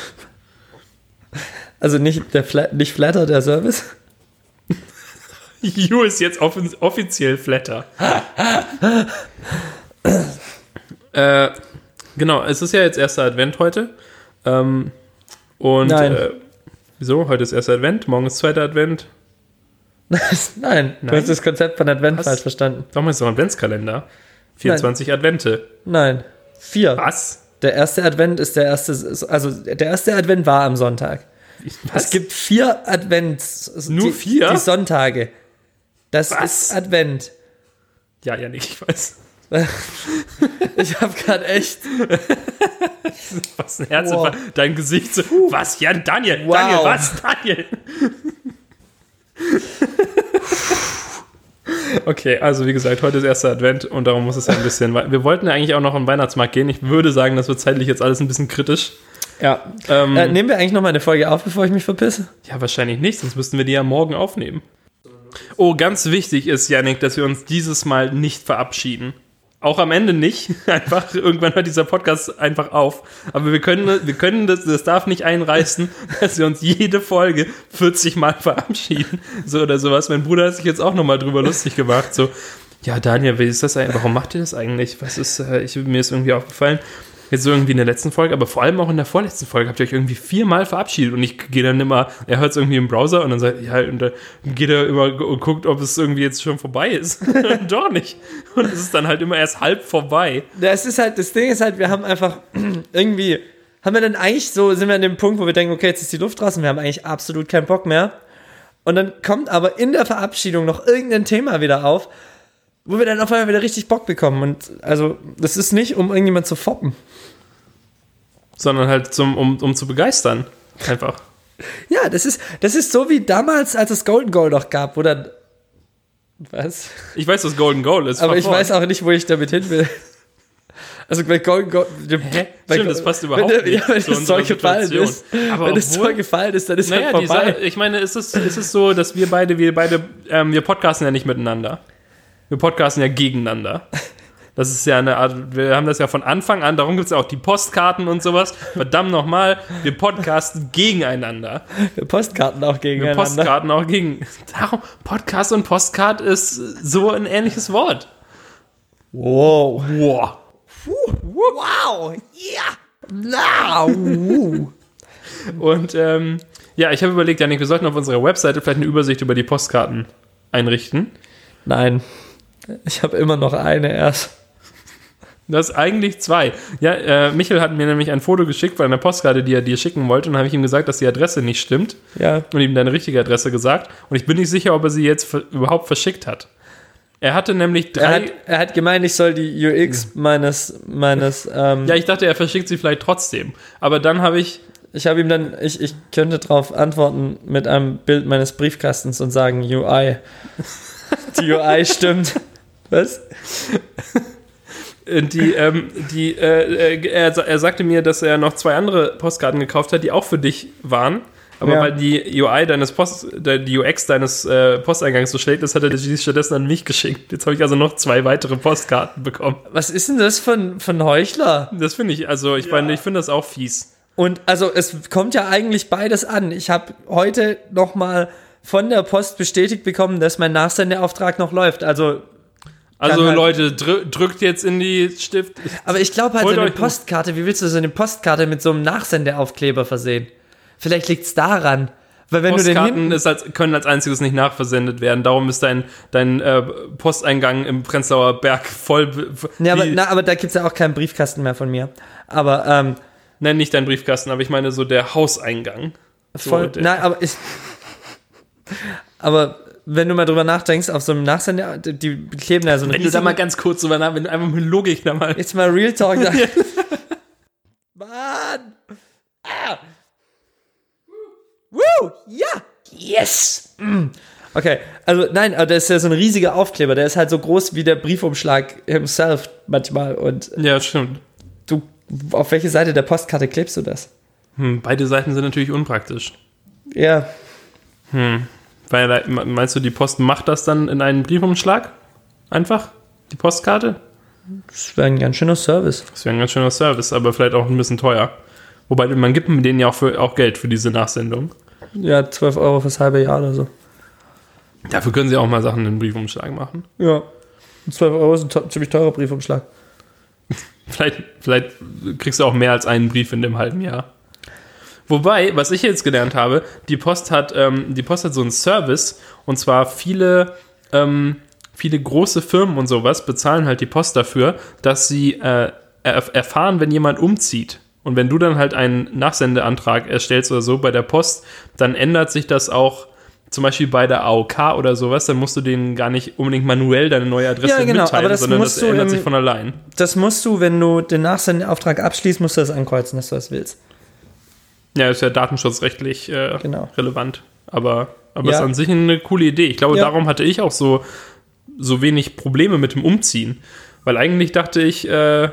Also 1.77 1.99
nicht, 1.99 2.33
der 2.33 2.43
Fla 2.43 2.69
nicht 2.71 2.93
flatter, 2.93 3.27
der 3.27 3.43
Service. 3.43 3.83
You 5.61 6.01
ist 6.01 6.19
jetzt 6.19 6.41
offi 6.41 6.71
offiziell 6.79 7.37
Flatter. 7.37 7.85
äh, 11.11 11.49
genau, 12.17 12.43
es 12.43 12.63
ist 12.63 12.73
ja 12.73 12.81
jetzt 12.81 12.97
erster 12.97 13.23
Advent 13.23 13.59
heute. 13.59 13.89
Ähm, 14.45 14.91
und 15.59 15.87
Nein. 15.87 16.15
Äh, 16.15 16.29
wieso? 16.99 17.27
Heute 17.27 17.43
ist 17.43 17.51
erster 17.51 17.73
Advent, 17.73 18.07
morgen 18.07 18.25
ist 18.27 18.37
zweiter 18.37 18.61
Advent. 18.61 19.07
Nein, 20.09 20.95
du 21.01 21.07
Nein. 21.07 21.15
hast 21.15 21.29
das 21.29 21.41
Konzept 21.41 21.77
von 21.77 21.89
Advent 21.89 22.19
Was? 22.19 22.25
falsch 22.27 22.41
verstanden. 22.41 22.85
Warum 22.93 23.09
ist 23.09 23.15
es 23.15 23.19
doch 23.19 23.27
ein 23.27 23.33
Adventskalender? 23.33 24.07
24 24.57 25.11
Advente. 25.11 25.67
Nein, 25.85 26.23
vier. 26.59 26.95
Was? 26.97 27.41
Der 27.61 27.73
erste 27.73 28.03
Advent 28.03 28.39
ist 28.39 28.55
der 28.55 28.65
erste, 28.65 28.91
also 29.27 29.51
der 29.51 29.87
erste 29.87 30.15
Advent 30.15 30.45
war 30.45 30.63
am 30.63 30.75
Sonntag. 30.75 31.25
Was? 31.91 32.05
Es 32.05 32.09
gibt 32.11 32.31
vier 32.31 32.87
Advents. 32.87 33.89
Nur 33.89 34.07
die, 34.07 34.11
vier? 34.11 34.49
Die 34.51 34.57
Sonntage. 34.57 35.29
Das 36.11 36.31
Was? 36.31 36.63
ist 36.63 36.75
Advent. 36.75 37.31
ja, 38.23 38.35
ja, 38.35 38.47
nicht, 38.49 38.69
ich 38.69 38.87
weiß. 38.87 39.17
Ich 40.77 40.99
habe 40.99 41.13
gerade 41.13 41.45
echt. 41.45 41.79
Was 43.57 43.79
ein 43.79 43.87
Herzinfarkt. 43.87 44.37
Dein 44.55 44.75
Gesicht 44.75 45.15
so. 45.15 45.23
Was? 45.49 45.79
Ja, 45.79 45.93
Daniel, 45.93 46.41
Wow. 46.45 46.53
Daniel, 46.55 46.79
was? 46.83 47.13
Daniel. 47.21 47.65
Okay, 52.05 52.37
also 52.39 52.65
wie 52.67 52.73
gesagt, 52.73 53.01
heute 53.01 53.17
ist 53.17 53.23
erster 53.23 53.49
Advent 53.51 53.85
und 53.85 54.05
darum 54.05 54.23
muss 54.25 54.35
es 54.35 54.45
ja 54.47 54.53
ein 54.53 54.61
bisschen. 54.61 54.93
Wir 54.93 55.23
wollten 55.23 55.47
ja 55.47 55.53
eigentlich 55.53 55.73
auch 55.73 55.79
noch 55.81 55.95
am 55.95 56.05
Weihnachtsmarkt 56.05 56.53
gehen. 56.53 56.69
Ich 56.69 56.83
würde 56.83 57.11
sagen, 57.11 57.35
das 57.35 57.47
wird 57.47 57.59
zeitlich 57.59 57.87
jetzt 57.87 58.01
alles 58.03 58.19
ein 58.19 58.27
bisschen 58.27 58.47
kritisch. 58.47 58.91
Ja. 59.41 59.61
Ähm, 59.89 60.15
Äh, 60.15 60.27
nehmen 60.27 60.47
wir 60.49 60.57
eigentlich 60.57 60.73
noch 60.73 60.81
mal 60.83 60.89
eine 60.89 60.99
Folge 60.99 61.29
auf, 61.31 61.43
bevor 61.43 61.65
ich 61.65 61.71
mich 61.71 61.83
verpisse? 61.83 62.27
ja, 62.43 62.61
wahrscheinlich 62.61 62.99
nicht, 62.99 63.19
sonst 63.19 63.35
müssten 63.35 63.57
wir 63.57 63.65
die 63.65 63.71
ja 63.71 63.81
morgen 63.83 64.13
aufnehmen. 64.13 64.61
Oh, 65.57 65.75
ganz 65.75 66.05
wichtig 66.05 66.47
ist, 66.47 66.69
Janik, 66.69 66.99
dass 66.99 67.17
wir 67.17 67.25
uns 67.25 67.45
dieses 67.45 67.83
Mal 67.85 68.11
nicht 68.13 68.43
verabschieden. 68.45 69.13
Auch 69.65 69.79
am 69.79 69.91
Ende 69.91 70.13
nicht. 70.13 70.51
Einfach, 70.67 71.15
irgendwann 71.15 71.55
hört 71.55 71.65
dieser 71.65 71.85
Podcast 71.85 72.37
einfach 72.37 72.71
auf. 72.71 73.01
Aber 73.33 73.51
wir 73.51 73.59
können, 73.59 74.05
wir 74.05 74.13
können 74.13 74.45
das, 74.45 74.63
das 74.63 74.83
darf 74.83 75.07
nicht 75.07 75.23
einreißen, 75.23 75.89
dass 76.21 76.37
wir 76.37 76.45
uns 76.45 76.61
jede 76.61 77.01
Folge 77.01 77.47
40 77.71 78.15
Mal 78.15 78.35
verabschieden. 78.39 79.19
So 79.43 79.61
oder 79.61 79.79
sowas. 79.79 80.07
Mein 80.09 80.21
Bruder 80.21 80.45
hat 80.45 80.57
sich 80.57 80.65
jetzt 80.65 80.79
auch 80.79 80.93
nochmal 80.93 81.17
drüber 81.17 81.41
lustig 81.41 81.75
gemacht. 81.75 82.13
So, 82.13 82.29
ja, 82.83 82.99
Daniel, 82.99 83.39
wie 83.39 83.45
ist 83.45 83.63
das 83.63 83.75
eigentlich? 83.75 83.95
Warum 83.95 84.13
macht 84.13 84.35
ihr 84.35 84.41
das 84.41 84.53
eigentlich? 84.53 85.01
Was 85.01 85.17
ist, 85.17 85.39
äh, 85.39 85.63
ich, 85.63 85.75
mir 85.77 85.99
ist 85.99 86.11
irgendwie 86.11 86.33
aufgefallen. 86.33 86.77
Jetzt 87.31 87.43
so 87.43 87.51
irgendwie 87.51 87.71
in 87.71 87.77
der 87.77 87.85
letzten 87.85 88.11
Folge, 88.11 88.33
aber 88.33 88.45
vor 88.45 88.63
allem 88.63 88.79
auch 88.79 88.89
in 88.89 88.97
der 88.97 89.05
vorletzten 89.05 89.45
Folge 89.45 89.69
habt 89.69 89.79
ihr 89.79 89.85
euch 89.85 89.93
irgendwie 89.93 90.15
viermal 90.15 90.65
verabschiedet 90.65 91.13
und 91.13 91.23
ich 91.23 91.37
gehe 91.49 91.63
dann 91.63 91.79
immer, 91.79 92.09
er 92.27 92.39
hört 92.39 92.51
es 92.51 92.57
irgendwie 92.57 92.77
im 92.77 92.87
Browser 92.87 93.23
und 93.23 93.31
dann 93.31 93.39
sagt, 93.39 93.61
ja, 93.61 93.79
und 93.79 93.99
dann 93.99 94.11
geht 94.43 94.69
er 94.69 94.87
immer 94.87 95.19
und 95.25 95.39
guckt, 95.39 95.65
ob 95.65 95.81
es 95.81 95.97
irgendwie 95.97 96.21
jetzt 96.21 96.43
schon 96.43 96.59
vorbei 96.59 96.89
ist. 96.89 97.23
Doch 97.67 97.89
nicht. 97.89 98.17
Und 98.55 98.65
es 98.65 98.79
ist 98.79 98.93
dann 98.93 99.07
halt 99.07 99.21
immer 99.21 99.37
erst 99.37 99.59
halb 99.59 99.83
vorbei. 99.83 100.43
Das 100.59 100.85
ist 100.85 100.99
halt, 100.99 101.17
das 101.17 101.33
Ding 101.33 101.49
ist 101.49 101.61
halt, 101.61 101.79
wir 101.79 101.89
haben 101.89 102.05
einfach 102.05 102.39
irgendwie, 102.93 103.39
haben 103.81 103.93
wir 103.93 104.01
dann 104.01 104.15
eigentlich 104.15 104.51
so, 104.51 104.73
sind 104.73 104.87
wir 104.87 104.95
an 104.95 105.01
dem 105.01 105.17
Punkt, 105.17 105.39
wo 105.39 105.45
wir 105.45 105.53
denken, 105.53 105.73
okay, 105.73 105.87
jetzt 105.87 106.01
ist 106.01 106.13
die 106.13 106.17
Luft 106.17 106.39
draußen, 106.41 106.61
wir 106.61 106.69
haben 106.69 106.79
eigentlich 106.79 107.05
absolut 107.05 107.49
keinen 107.49 107.65
Bock 107.65 107.85
mehr. 107.85 108.13
Und 108.83 108.95
dann 108.95 109.13
kommt 109.25 109.49
aber 109.49 109.79
in 109.79 109.93
der 109.93 110.05
Verabschiedung 110.05 110.65
noch 110.65 110.85
irgendein 110.85 111.25
Thema 111.25 111.59
wieder 111.59 111.85
auf, 111.85 112.07
wo 112.85 112.97
wir 112.99 113.05
dann 113.05 113.19
auf 113.19 113.31
einmal 113.31 113.47
wieder 113.47 113.61
richtig 113.61 113.87
Bock 113.87 114.05
bekommen. 114.05 114.41
Und 114.43 114.83
also, 114.83 115.17
das 115.37 115.57
ist 115.57 115.73
nicht, 115.73 115.95
um 115.95 116.09
irgendjemand 116.09 116.45
zu 116.47 116.55
foppen. 116.55 116.95
Sondern 118.57 118.87
halt 118.87 119.13
zum, 119.13 119.37
um, 119.37 119.57
um 119.57 119.75
zu 119.75 119.85
begeistern. 119.87 120.45
Einfach. 120.87 121.19
Ja, 121.89 122.09
das 122.09 122.25
ist, 122.25 122.39
das 122.61 122.75
ist 122.75 122.91
so 122.91 123.09
wie 123.09 123.21
damals, 123.21 123.75
als 123.75 123.91
es 123.91 124.05
Golden 124.05 124.31
Goal 124.31 124.49
noch 124.49 124.69
gab, 124.69 124.97
wo 124.97 125.01
dann. 125.01 125.29
Was? 126.51 126.89
Ich 127.15 127.25
weiß, 127.27 127.45
was 127.45 127.55
Golden 127.55 127.81
Goal 127.81 128.07
ist. 128.07 128.21
Aber 128.21 128.37
ich 128.37 128.45
weiß 128.45 128.71
auch 128.71 128.85
nicht, 128.85 129.03
wo 129.03 129.11
ich 129.11 129.25
damit 129.25 129.51
hin 129.51 129.69
will. 129.69 129.89
Also 131.07 131.23
bei 131.23 131.37
Golden 131.39 131.71
Goal. 131.71 131.85
Hä? 132.09 132.47
Stimmt, 132.69 132.89
das 132.89 133.03
passt 133.03 133.23
überhaupt 133.23 133.51
wenn, 133.51 133.63
nicht 133.63 133.73
Ja, 133.75 133.87
wenn 133.87 134.15
unserer 134.15 134.43
so 134.43 134.53
gefallen 134.53 134.91
ist. 134.91 135.23
Aber 135.53 135.67
wenn 135.67 135.77
es 135.77 135.93
so 135.93 136.01
obwohl- 136.01 136.15
gefallen 136.15 136.53
ist, 136.55 136.69
dann 136.69 136.77
ist 136.77 136.89
Naja, 136.89 137.13
halt 137.13 137.27
vorbei. 137.27 137.51
Sache, 137.53 137.61
ich 137.61 137.77
meine, 137.77 137.99
ist 137.99 138.15
es, 138.15 138.33
ist 138.33 138.57
es 138.57 138.71
so, 138.71 138.93
dass 138.93 139.15
wir 139.15 139.27
beide, 139.29 139.57
wir 139.57 139.73
beide, 139.73 140.03
ähm, 140.29 140.51
wir 140.51 140.61
podcasten 140.61 141.05
ja 141.05 141.11
nicht 141.11 141.25
miteinander. 141.25 141.79
Wir 142.47 142.57
podcasten 142.57 143.01
ja 143.01 143.09
gegeneinander. 143.09 143.87
Das 144.53 144.69
ist 144.69 144.85
ja 144.85 144.99
eine 144.99 145.17
Art, 145.17 145.55
wir 145.55 145.75
haben 145.75 145.85
das 145.85 145.97
ja 145.97 146.07
von 146.07 146.23
Anfang 146.23 146.63
an, 146.63 146.77
darum 146.77 146.95
gibt 146.95 147.05
es 147.05 147.11
ja 147.11 147.17
auch 147.17 147.25
die 147.25 147.37
Postkarten 147.37 148.07
und 148.07 148.23
sowas. 148.23 148.51
Verdammt 148.51 149.11
nochmal, 149.11 149.57
wir 149.83 149.97
podcasten 149.97 150.69
gegeneinander. 150.71 151.65
Postkarten 152.07 152.63
auch 152.63 152.75
Wir 152.75 152.91
gegeneinander. 152.91 153.23
Postkarten 153.23 153.71
auch 153.71 153.85
gegen. 153.85 154.25
Darum, 154.57 154.79
Podcast 155.03 155.51
und 155.51 155.63
Postkart 155.63 156.21
ist 156.21 156.55
so 156.55 157.09
ein 157.09 157.25
ähnliches 157.25 157.73
Wort. 157.73 158.07
Wow. 159.11 159.83
Wow. 159.89 160.37
Wow. 161.23 162.15
Ja. 162.33 162.61
Na. 163.11 163.85
uh. 163.87 164.71
Und 165.59 165.95
ähm, 165.95 166.37
ja, 166.75 166.91
ich 166.91 167.03
habe 167.03 167.11
überlegt, 167.11 167.39
Janik, 167.39 167.59
wir 167.59 167.67
sollten 167.67 167.87
auf 167.87 167.95
unserer 167.95 168.23
Webseite 168.23 168.61
vielleicht 168.61 168.77
eine 168.77 168.85
Übersicht 168.85 169.21
über 169.21 169.35
die 169.35 169.43
Postkarten 169.43 170.05
einrichten. 170.51 171.11
Nein. 171.65 172.01
Ich 172.85 173.03
habe 173.03 173.17
immer 173.17 173.37
noch 173.37 173.53
eine 173.53 173.93
erst. 173.93 174.31
Das 175.47 175.69
ist 175.69 175.75
eigentlich 175.75 176.19
zwei. 176.19 176.53
Ja, 176.79 176.93
äh, 176.93 177.31
Michel 177.31 177.61
hat 177.61 177.71
mir 177.71 177.85
nämlich 177.85 178.09
ein 178.09 178.19
Foto 178.19 178.45
geschickt 178.45 178.77
von 178.77 178.85
einer 178.85 178.97
Postkarte, 178.97 179.43
die 179.43 179.53
er 179.53 179.61
dir 179.61 179.77
schicken 179.77 180.09
wollte. 180.09 180.29
Und 180.29 180.33
dann 180.33 180.39
habe 180.39 180.47
ich 180.47 180.53
ihm 180.53 180.63
gesagt, 180.63 180.87
dass 180.87 180.97
die 180.97 181.07
Adresse 181.07 181.41
nicht 181.41 181.61
stimmt. 181.61 181.95
Ja. 182.17 182.43
Und 182.51 182.61
ihm 182.61 182.73
deine 182.73 182.91
richtige 182.91 183.19
Adresse 183.19 183.51
gesagt. 183.51 183.91
Und 184.09 184.15
ich 184.15 184.25
bin 184.25 184.37
nicht 184.37 184.49
sicher, 184.49 184.73
ob 184.73 184.83
er 184.83 184.89
sie 184.89 185.03
jetzt 185.03 185.31
überhaupt 185.51 185.87
verschickt 185.87 186.25
hat. 186.25 186.47
Er 187.19 187.33
hatte 187.33 187.53
nämlich 187.53 187.91
drei. 187.91 188.01
Er 188.01 188.13
hat, 188.13 188.33
er 188.45 188.57
hat 188.57 188.73
gemeint, 188.73 189.05
ich 189.05 189.13
soll 189.13 189.33
die 189.33 189.65
UX 189.65 190.15
meines, 190.15 190.81
meines, 190.87 191.49
ähm, 191.53 191.85
ja, 191.85 191.95
ich 191.95 192.05
dachte, 192.05 192.25
er 192.25 192.35
verschickt 192.35 192.67
sie 192.67 192.77
vielleicht 192.77 193.01
trotzdem. 193.01 193.53
Aber 193.79 193.99
dann 193.99 194.21
habe 194.21 194.39
ich. 194.39 194.61
ich 194.93 195.05
habe 195.07 195.21
ihm 195.21 195.29
dann, 195.29 195.55
ich, 195.61 195.79
ich 195.79 195.93
könnte 196.11 196.39
darauf 196.39 196.73
antworten 196.73 197.37
mit 197.45 197.67
einem 197.67 197.97
Bild 197.97 198.25
meines 198.25 198.53
Briefkastens 198.53 199.21
und 199.21 199.29
sagen 199.29 199.61
UI. 199.61 200.17
Die 201.39 201.51
UI 201.51 201.85
stimmt. 201.85 202.33
Was? 203.01 203.21
äh, 205.05 205.21
Die, 205.21 205.53
ähm, 205.53 205.89
die, 206.11 206.35
äh, 206.37 206.95
äh, 206.95 207.07
er, 207.07 207.37
er 207.37 207.59
sagte 207.59 207.83
mir, 207.83 208.01
dass 208.01 208.21
er 208.21 208.37
noch 208.37 208.53
zwei 208.53 208.75
andere 208.75 209.13
Postkarten 209.17 209.59
gekauft 209.59 209.93
hat, 209.93 210.03
die 210.03 210.11
auch 210.11 210.23
für 210.23 210.39
dich 210.39 210.69
waren. 210.81 211.21
Aber 211.59 211.73
Ja. 211.73 211.79
weil 211.79 211.93
die 211.93 212.41
UI 212.41 212.65
deines 212.65 212.91
Post, 212.91 213.27
die 213.33 213.77
UX 213.77 214.07
deines 214.07 214.43
äh, 214.43 214.77
Posteingangs 214.79 215.31
so 215.31 215.37
schlecht 215.37 215.63
ist, 215.63 215.73
hat 215.73 215.83
er 215.83 215.89
die 215.89 216.17
stattdessen 216.17 216.53
an 216.55 216.67
mich 216.67 216.83
geschickt. 216.83 217.31
Jetzt 217.31 217.45
habe 217.45 217.55
ich 217.55 217.61
also 217.61 217.75
noch 217.75 217.95
zwei 217.95 218.25
weitere 218.25 218.57
Postkarten 218.57 219.23
bekommen. 219.23 219.55
Was 219.71 219.89
ist 219.89 220.09
denn 220.09 220.17
das 220.17 220.37
von, 220.39 220.81
von 220.81 221.01
Heuchler? 221.01 221.71
Das 221.71 221.93
finde 221.93 222.13
ich, 222.13 222.27
also 222.27 222.57
ich 222.57 222.69
meine, 222.69 222.91
ich 222.93 222.99
finde 222.99 223.19
das 223.19 223.29
auch 223.29 223.45
fies. 223.45 223.93
Und 224.15 224.41
also 224.45 224.69
es 224.73 225.09
kommt 225.09 225.33
ja 225.33 225.47
eigentlich 225.47 225.89
beides 225.89 226.25
an. 226.25 226.51
Ich 226.51 226.69
habe 226.69 226.93
heute 227.07 227.57
noch 227.71 227.95
mal 227.95 228.27
von 228.61 228.89
der 228.89 229.03
Post 229.03 229.37
bestätigt 229.37 229.83
bekommen, 229.85 230.19
dass 230.19 230.37
mein 230.39 230.51
Nachsendeauftrag 230.51 231.39
noch 231.39 231.51
läuft. 231.53 231.83
Also, 231.85 232.21
Also 232.97 233.25
halt- 233.25 233.35
Leute, 233.35 233.71
drü 233.73 234.05
drückt 234.09 234.41
jetzt 234.41 234.63
in 234.63 234.79
die 234.79 235.09
Stift. 235.17 235.53
aber 235.83 235.99
ich 235.99 236.11
glaube 236.13 236.37
halt 236.39 236.47
so 236.47 236.59
eine 236.61 236.71
Postkarte, 236.71 237.35
wie 237.35 237.45
willst 237.45 237.61
du 237.61 237.67
so 237.67 237.77
eine 237.77 237.89
Postkarte 237.89 238.47
mit 238.47 238.61
so 238.61 238.71
einem 238.71 238.81
Nachsendeaufkleber 238.83 239.83
versehen? 239.85 240.27
Vielleicht 240.77 241.07
liegt's 241.09 241.33
daran. 241.33 241.91
Weil 242.31 242.41
wenn 242.41 242.55
du 242.55 242.63
den 242.63 242.73
Postkarten 242.73 242.95
hinten, 242.95 243.11
ist 243.11 243.27
als, 243.27 243.45
können 243.53 243.75
als 243.75 243.85
einziges 243.85 244.19
nicht 244.19 244.33
nachversendet 244.33 244.99
werden. 244.99 245.23
Darum 245.23 245.47
ist 245.47 245.61
dein, 245.61 245.83
dein 246.11 246.39
äh, 246.41 246.63
Posteingang 246.97 247.65
im 247.65 247.83
Prenzlauer 247.83 248.41
Berg 248.41 248.65
voll. 248.65 249.29
ja, 249.59 249.73
aber, 249.73 249.85
na, 249.85 250.07
aber 250.07 250.23
da 250.23 250.33
gibt's 250.33 250.55
ja 250.55 250.65
auch 250.65 250.73
keinen 250.73 250.93
Briefkasten 250.95 251.43
mehr 251.43 251.53
von 251.53 251.69
mir. 251.69 251.89
Aber 252.27 252.65
ähm, 252.65 252.95
Nenn 253.39 253.57
nicht 253.57 253.73
deinen 253.73 253.85
Briefkasten, 253.85 254.31
aber 254.31 254.41
ich 254.41 254.49
meine 254.49 254.71
so 254.71 254.85
der 254.85 255.13
Hauseingang. 255.13 255.91
voll, 256.35 256.69
der- 256.69 256.81
nein, 256.81 256.99
aber 257.01 257.21
ich, 257.21 257.31
aber 259.19 259.59
wenn 259.85 260.09
du 260.09 260.15
mal 260.15 260.25
drüber 260.25 260.43
nachdenkst, 260.43 260.89
auf 260.89 261.03
so 261.03 261.11
einem 261.11 261.23
Nachsender, 261.23 261.77
die 261.77 262.27
kleben 262.27 262.67
ja 262.67 262.77
so 262.77 262.85
ein 262.85 262.91
Wenn 262.93 263.03
du 263.03 263.11
da 263.11 263.21
mal 263.21 263.35
ganz 263.35 263.55
kurz 263.57 263.81
drüber 263.81 263.99
nach, 263.99 264.15
wenn 264.15 264.23
du 264.23 264.31
einfach 264.31 264.47
mit 264.47 264.65
Logik 264.65 265.03
da 265.03 265.13
mal. 265.13 265.35
Jetzt 265.37 265.53
mal 265.53 265.69
Real 265.69 265.93
Talk. 265.93 266.21
Da. 266.21 266.31
Mann! 267.93 268.73
Ah! 269.43 269.77
Woo! 271.71 272.11
Ja! 272.27 272.61
Yes! 272.91 273.75
Mm. 273.77 274.07
Okay, 274.53 274.79
also 275.05 275.27
nein, 275.33 275.53
aber 275.53 275.65
das 275.65 275.83
ist 275.83 275.89
ja 275.89 275.99
so 275.99 276.07
ein 276.07 276.13
riesiger 276.13 276.55
Aufkleber. 276.55 276.95
Der 276.95 277.05
ist 277.05 277.17
halt 277.17 277.29
so 277.29 277.37
groß 277.37 277.75
wie 277.75 277.83
der 277.83 277.95
Briefumschlag 277.95 278.83
himself 278.87 279.49
manchmal. 279.67 280.15
Und 280.15 280.51
Ja, 280.57 280.79
stimmt. 280.79 281.19
du, 281.65 281.81
auf 282.31 282.51
welche 282.51 282.69
Seite 282.69 282.93
der 282.93 283.01
Postkarte 283.01 283.47
klebst 283.49 283.75
du 283.75 283.81
das? 283.81 284.09
Hm, 284.55 284.81
beide 284.81 285.05
Seiten 285.07 285.33
sind 285.33 285.43
natürlich 285.43 285.71
unpraktisch. 285.71 286.33
Ja, 286.93 287.27
Weil, 288.89 289.07
da- 289.07 289.45
meinst 289.45 289.75
du, 289.75 289.79
die 289.79 289.89
Post 289.91 290.19
macht 290.19 290.47
das 290.47 290.63
dann 290.63 290.87
in 290.89 291.01
einen 291.01 291.23
Briefumschlag? 291.23 291.91
Einfach? 292.49 292.89
Die 293.31 293.35
Postkarte? 293.35 293.95
das 294.67 294.95
wäre 294.95 295.07
ein 295.07 295.17
ganz 295.17 295.37
schöner 295.37 295.55
Service. 295.55 296.05
Das 296.11 296.23
wäre 296.25 296.35
ein 296.35 296.39
ganz 296.39 296.51
schöner 296.51 296.69
Service, 296.69 297.11
aber 297.13 297.33
vielleicht 297.33 297.55
auch 297.55 297.67
ein 297.67 297.77
bisschen 297.77 297.97
teuer. 297.97 298.31
Wobei, 298.89 299.07
man 299.07 299.33
gibt 299.33 299.47
denen 299.49 299.79
ja 299.79 299.87
auch, 299.87 299.95
für, 299.95 300.19
auch 300.21 300.35
Geld 300.35 300.57
für 300.59 300.67
diese 300.67 300.91
Nachsendung. 300.91 301.51
Ja, 301.93 302.29
12 302.29 302.57
Euro 302.57 302.79
fürs 302.79 302.99
halbe 302.99 303.23
Jahr 303.23 303.39
oder 303.39 303.53
so. 303.53 303.67
Dafür 304.91 305.11
können 305.11 305.29
sie 305.29 305.37
auch 305.37 305.47
mal 305.47 305.63
Sachen 305.63 305.79
in 305.79 305.93
den 305.93 305.99
Briefumschlag 305.99 306.51
machen. 306.53 306.83
Ja. 306.99 307.23
12 307.89 308.13
Euro 308.13 308.33
ist 308.35 308.55
ein 308.55 308.69
ziemlich 308.69 308.89
teurer 308.89 309.11
Briefumschlag. 309.11 309.63
Vielleicht, 310.87 311.23
vielleicht 311.39 311.71
kriegst 312.19 312.39
du 312.39 312.45
auch 312.45 312.53
mehr 312.53 312.71
als 312.71 312.85
einen 312.85 313.09
Brief 313.09 313.33
in 313.33 313.41
dem 313.41 313.57
halben 313.57 313.81
Jahr. 313.81 314.13
Wobei, 315.07 315.55
was 315.55 315.71
ich 315.71 315.81
jetzt 315.83 316.03
gelernt 316.03 316.33
habe, 316.35 316.63
die 316.89 316.97
Post 316.97 317.31
hat, 317.31 317.53
ähm, 317.55 317.93
die 317.93 318.03
Post 318.03 318.25
hat 318.25 318.33
so 318.33 318.41
einen 318.41 318.51
Service 318.51 319.19
und 319.45 319.57
zwar 319.57 319.85
viele, 319.85 320.53
ähm, 320.91 321.37
viele 321.73 321.99
große 321.99 322.41
Firmen 322.41 322.77
und 322.77 322.87
sowas 322.87 323.25
bezahlen 323.25 323.65
halt 323.65 323.81
die 323.81 323.85
Post 323.85 324.15
dafür, 324.15 324.55
dass 324.81 325.07
sie 325.07 325.33
äh, 325.39 325.71
erf 326.03 326.31
erfahren, 326.33 326.79
wenn 326.79 326.91
jemand 326.91 327.19
umzieht. 327.19 327.79
Und 328.03 328.15
wenn 328.15 328.29
du 328.29 328.37
dann 328.37 328.57
halt 328.57 328.73
einen 328.75 329.09
Nachsendeantrag 329.17 330.07
erstellst 330.09 330.51
oder 330.51 330.61
so 330.61 330.77
bei 330.77 330.91
der 330.91 331.01
Post, 331.01 331.43
dann 331.77 331.95
ändert 331.95 332.31
sich 332.31 332.45
das 332.47 332.69
auch 332.69 333.07
zum 333.49 333.63
Beispiel 333.63 333.87
bei 333.87 334.05
der 334.05 334.23
AOK 334.25 334.75
oder 334.77 334.95
sowas, 334.95 335.25
dann 335.25 335.37
musst 335.37 335.55
du 335.55 335.61
denen 335.61 335.95
gar 335.95 336.09
nicht 336.09 336.37
unbedingt 336.37 336.65
manuell 336.65 337.09
deine 337.09 337.25
neue 337.25 337.49
Adresse 337.49 337.69
Ja, 337.79 337.83
genau, 337.85 338.03
mitteilen, 338.03 338.29
das 338.29 338.41
sondern 338.41 338.59
das 338.61 338.75
du 338.75 338.87
ändert 338.87 339.03
im- 339.03 339.09
sich 339.09 339.21
von 339.21 339.33
allein. 339.33 339.73
Das 339.97 340.15
musst 340.15 340.43
du, 340.45 340.59
wenn 340.59 340.79
du 340.79 341.01
den 341.01 341.21
Nachsendeauftrag 341.21 341.99
abschließt, 341.99 342.41
musst 342.41 342.57
du 342.57 342.61
das 342.61 342.69
ankreuzen, 342.71 343.17
dass 343.17 343.29
du 343.29 343.35
das 343.35 343.51
willst. 343.51 343.79
Ja, 344.97 345.09
ist 345.09 345.21
ja 345.21 345.29
datenschutzrechtlich 345.29 346.29
äh, 346.31 346.57
Genau. 346.61 346.89
relevant. 346.97 347.43
Aber, 347.67 348.15
aber 348.33 348.51
Ja. 348.51 348.57
ist 348.57 348.63
an 348.63 348.73
sich 348.73 348.89
eine 348.89 349.19
coole 349.19 349.45
Idee. 349.45 349.65
Ich 349.67 349.77
glaube, 349.77 349.97
Ja. 349.97 350.03
darum 350.05 350.27
hatte 350.27 350.43
ich 350.43 350.61
auch 350.61 350.71
so, 350.71 351.03
so 351.77 352.01
wenig 352.01 352.37
Probleme 352.37 352.77
mit 352.77 352.95
dem 352.95 353.03
Umziehen. 353.03 353.61
Weil 354.03 354.17
eigentlich 354.17 354.51
dachte 354.51 354.81
ich, 354.81 355.07
äh, 355.09 355.49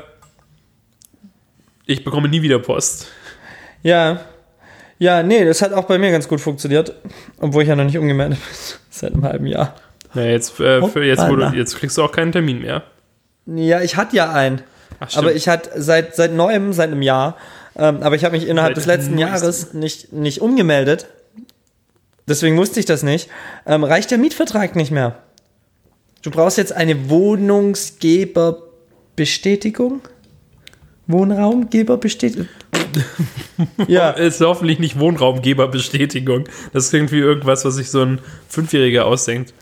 ich 1.85 2.03
bekomme 2.03 2.29
nie 2.29 2.41
wieder 2.41 2.59
Post. 2.59 3.07
Ja. 3.81 4.21
Ja, 4.99 5.23
nee, 5.23 5.43
das 5.43 5.61
hat 5.61 5.73
auch 5.73 5.85
bei 5.85 5.97
mir 5.97 6.11
ganz 6.11 6.27
gut 6.27 6.39
funktioniert. 6.39 6.93
Obwohl 7.39 7.63
ich 7.63 7.69
ja 7.69 7.75
noch 7.75 7.83
nicht 7.83 7.97
umgemeldet 7.97 8.39
bin. 8.39 8.55
Seit 8.89 9.13
einem 9.13 9.23
halben 9.25 9.47
Jahr. 9.47 9.75
Ja, 10.13 10.21
jetzt, 10.23 10.59
äh, 10.59 10.85
für 10.87 11.03
jetzt, 11.03 11.23
Hoppala. 11.23 11.53
jetzt 11.53 11.75
kriegst 11.77 11.97
du 11.97 12.03
auch 12.03 12.11
keinen 12.11 12.31
Termin 12.31 12.61
mehr. 12.61 12.83
Ja, 13.47 13.81
ich 13.81 13.97
hatte 13.97 14.15
ja 14.15 14.31
einen. 14.31 14.61
Ach. 14.99 15.17
Aber 15.17 15.33
ich 15.33 15.49
hatte 15.49 15.81
seit, 15.81 16.15
seit 16.15 16.33
neuem, 16.33 16.71
seit 16.71 16.91
einem 16.91 17.01
Jahr, 17.01 17.35
ähm, 17.75 18.03
aber 18.03 18.15
ich 18.15 18.23
habe 18.23 18.37
mich 18.37 18.47
innerhalb 18.47 18.75
des 18.75 18.85
letzten. 18.85 19.17
Jahres 19.17 19.73
nicht, 19.73 20.13
nicht 20.13 20.41
umgemeldet. 20.41 21.07
Deswegen 22.27 22.57
wusste 22.57 22.79
ich 22.79 22.85
das 22.85 23.01
nicht. 23.03 23.29
Ähm, 23.65 23.83
reicht 23.83 24.11
der 24.11 24.17
Mietvertrag 24.17 24.75
nicht 24.75 24.91
mehr? 24.91 25.19
Du 26.21 26.31
brauchst 26.31 26.57
jetzt 26.57 26.71
eine 26.71 27.09
Wohnungsgeberbestätigung? 27.09 30.01
Wohnraumgeberbestätigung? 31.07 32.47
ja, 33.87 34.11
ist 34.11 34.39
hoffentlich 34.39 34.79
nicht 34.79 34.97
Wohnraumgeberbestätigung. 34.99 36.45
Das 36.71 36.91
klingt 36.91 37.11
wie 37.11 37.19
irgendwas, 37.19 37.65
was 37.65 37.75
sich 37.75 37.89
so 37.89 38.03
ein 38.03 38.21
Fünfjähriger 38.47 39.05
ausdenkt. 39.05 39.53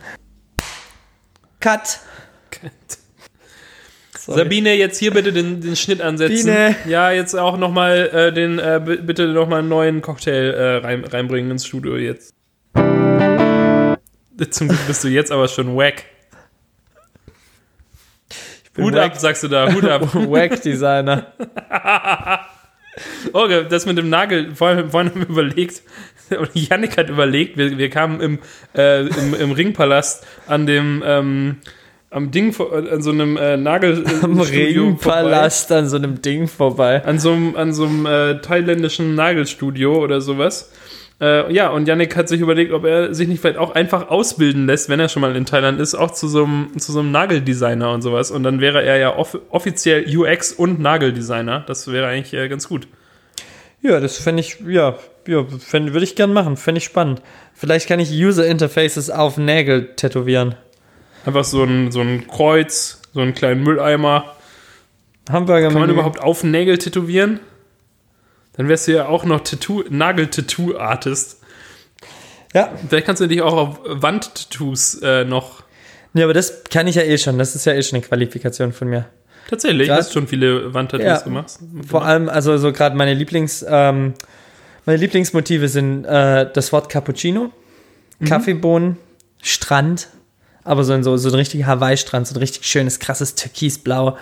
Cut. 1.59 1.99
Sorry. 4.21 4.37
Sabine, 4.37 4.75
jetzt 4.75 4.99
hier 4.99 5.11
bitte 5.11 5.33
den, 5.33 5.61
den 5.61 5.75
Schnitt 5.75 5.99
ansetzen. 5.99 6.45
Biene. 6.45 6.75
Ja, 6.85 7.09
jetzt 7.09 7.33
auch 7.33 7.57
nochmal 7.57 8.07
äh, 8.13 8.31
den, 8.31 8.59
äh, 8.59 8.79
bitte 9.01 9.27
nochmal 9.29 9.59
einen 9.59 9.69
neuen 9.69 10.01
Cocktail 10.03 10.51
äh, 10.51 10.75
rein, 10.75 11.03
reinbringen 11.03 11.49
ins 11.49 11.65
Studio 11.65 11.97
jetzt. 11.97 12.31
Zum 14.51 14.67
Glück 14.67 14.85
bist 14.85 15.03
du 15.03 15.07
jetzt 15.07 15.31
aber 15.31 15.47
schon 15.47 15.75
wack. 15.75 16.05
Hut 18.77 18.93
wack. 18.93 19.13
ab, 19.13 19.17
sagst 19.17 19.41
du 19.41 19.47
da, 19.47 19.73
Hut 19.73 19.85
ab. 19.85 20.13
Wack-Designer. 20.13 21.33
Okay, 23.31 23.65
das 23.69 23.85
mit 23.85 23.97
dem 23.97 24.09
Nagel, 24.09 24.53
vorhin, 24.53 24.89
vorhin 24.89 25.11
haben 25.11 25.21
wir 25.21 25.29
überlegt, 25.29 25.81
oder 26.29 26.49
Yannick 26.53 26.97
hat 26.97 27.09
überlegt, 27.09 27.55
wir, 27.55 27.77
wir 27.77 27.89
kamen 27.89 28.19
im, 28.19 28.39
äh, 28.75 29.07
im, 29.07 29.33
im 29.33 29.51
Ringpalast 29.53 30.27
an 30.45 30.65
dem, 30.65 31.01
ähm, 31.05 31.61
am 32.11 32.29
Ding, 32.29 32.53
vor- 32.53 32.71
an 32.73 33.01
so 33.01 33.09
einem 33.11 33.37
äh, 33.37 33.57
Nagel. 33.57 34.03
äh, 34.05 34.23
Am 34.23 34.39
Ringpalast 34.39 35.71
an 35.71 35.87
so 35.89 35.95
einem 35.97 36.21
Ding 36.21 36.47
vorbei. 36.47 37.03
an 37.05 37.17
so 37.19 37.31
einem, 37.31 37.55
an 37.55 37.73
so 37.73 37.85
einem 37.85 38.05
äh, 38.05 38.39
thailändischen 38.41 39.15
Nagelstudio 39.15 39.95
oder 40.03 40.21
sowas. 40.21 40.71
Äh, 41.21 41.53
ja, 41.53 41.69
und 41.69 41.87
Yannick 41.87 42.15
hat 42.15 42.27
sich 42.27 42.41
überlegt, 42.41 42.73
ob 42.73 42.83
er 42.83 43.13
sich 43.13 43.27
nicht 43.27 43.39
vielleicht 43.41 43.57
auch 43.59 43.75
einfach 43.75 44.09
ausbilden 44.09 44.65
lässt, 44.65 44.89
wenn 44.89 44.99
er 44.99 45.07
schon 45.07 45.21
mal 45.21 45.35
in 45.35 45.45
Thailand 45.45 45.79
ist, 45.79 45.93
auch 45.95 46.11
zu 46.11 46.27
so 46.27 46.43
einem, 46.45 46.77
zu 46.79 46.91
so 46.91 46.99
einem 46.99 47.11
Nageldesigner 47.11 47.91
und 47.93 48.01
sowas. 48.01 48.31
Und 48.31 48.43
dann 48.43 48.59
wäre 48.59 48.83
er 48.83 48.97
ja 48.97 49.15
off 49.15 49.37
offiziell 49.49 50.03
UX 50.17 50.51
und 50.51 50.79
Nageldesigner. 50.79 51.63
Das 51.67 51.91
wäre 51.91 52.07
eigentlich 52.07 52.33
äh, 52.33 52.47
ganz 52.49 52.67
gut. 52.67 52.87
Ja, 53.83 53.99
das 53.99 54.17
fände 54.17 54.41
ich, 54.41 54.57
ja, 54.67 54.95
ja 55.27 55.45
würde 55.71 56.03
ich 56.03 56.15
gern 56.15 56.33
machen. 56.33 56.57
Fände 56.57 56.79
ich 56.79 56.85
spannend. 56.85 57.21
Vielleicht 57.53 57.87
kann 57.87 57.99
ich 57.99 58.11
User 58.11 58.45
Interfaces 58.47 59.09
auf 59.11 59.37
Nägel 59.37 59.95
tätowieren. 59.95 60.55
Einfach 61.25 61.43
so 61.43 61.63
ein, 61.63 61.91
so 61.91 62.01
ein 62.01 62.27
Kreuz, 62.27 63.01
so 63.13 63.21
einen 63.21 63.33
kleinen 63.33 63.63
Mülleimer. 63.63 64.35
Hamburger 65.29 65.69
Kann 65.69 65.79
man 65.79 65.89
überhaupt 65.89 66.19
auf 66.19 66.43
Nägel 66.43 66.77
tätowieren? 66.77 67.39
Dann 68.53 68.67
wärst 68.67 68.87
du 68.87 68.93
ja 68.93 69.07
auch 69.07 69.23
noch 69.23 69.41
Tattoo, 69.41 69.83
Nagel-Tattoo-Artist. 69.89 71.39
Ja, 72.53 72.69
Vielleicht 72.89 73.05
kannst 73.05 73.21
du 73.21 73.27
dich 73.27 73.41
auch 73.41 73.53
auf 73.55 73.79
Wandtattoos 73.85 74.95
äh, 75.03 75.23
noch 75.23 75.63
Ja, 76.13 76.25
aber 76.25 76.33
das 76.33 76.63
kann 76.69 76.85
ich 76.87 76.95
ja 76.95 77.03
eh 77.03 77.17
schon. 77.17 77.37
Das 77.37 77.55
ist 77.55 77.65
ja 77.65 77.73
eh 77.73 77.81
schon 77.81 77.97
eine 77.97 78.05
Qualifikation 78.05 78.73
von 78.73 78.89
mir. 78.89 79.05
Tatsächlich, 79.49 79.87
Grad- 79.87 79.99
hast 79.99 80.13
schon 80.13 80.27
viele 80.27 80.73
Wandtattoos 80.73 81.05
Ja. 81.05 81.19
gemacht. 81.19 81.51
Vor 81.87 82.03
allem, 82.03 82.27
also 82.27 82.57
so 82.57 82.73
gerade 82.73 82.95
meine 82.97 83.13
Lieblings, 83.13 83.65
ähm, 83.67 84.15
meine 84.85 84.97
Lieblingsmotive 84.97 85.69
sind 85.69 86.03
äh, 86.05 86.49
das 86.51 86.73
Wort 86.73 86.89
Cappuccino, 86.89 87.51
Kaffeebohnen, 88.25 88.97
Strand, 89.41 90.09
aber 90.63 90.83
so 90.83 90.93
ein, 90.93 91.03
so, 91.03 91.17
so 91.17 91.29
ein 91.29 91.35
richtiger 91.35 91.65
Hawaii-Strand, 91.65 92.27
so 92.27 92.35
ein 92.35 92.39
richtig 92.39 92.65
schönes, 92.65 92.99
krasses 92.99 93.35
Türkisblau 93.35 94.17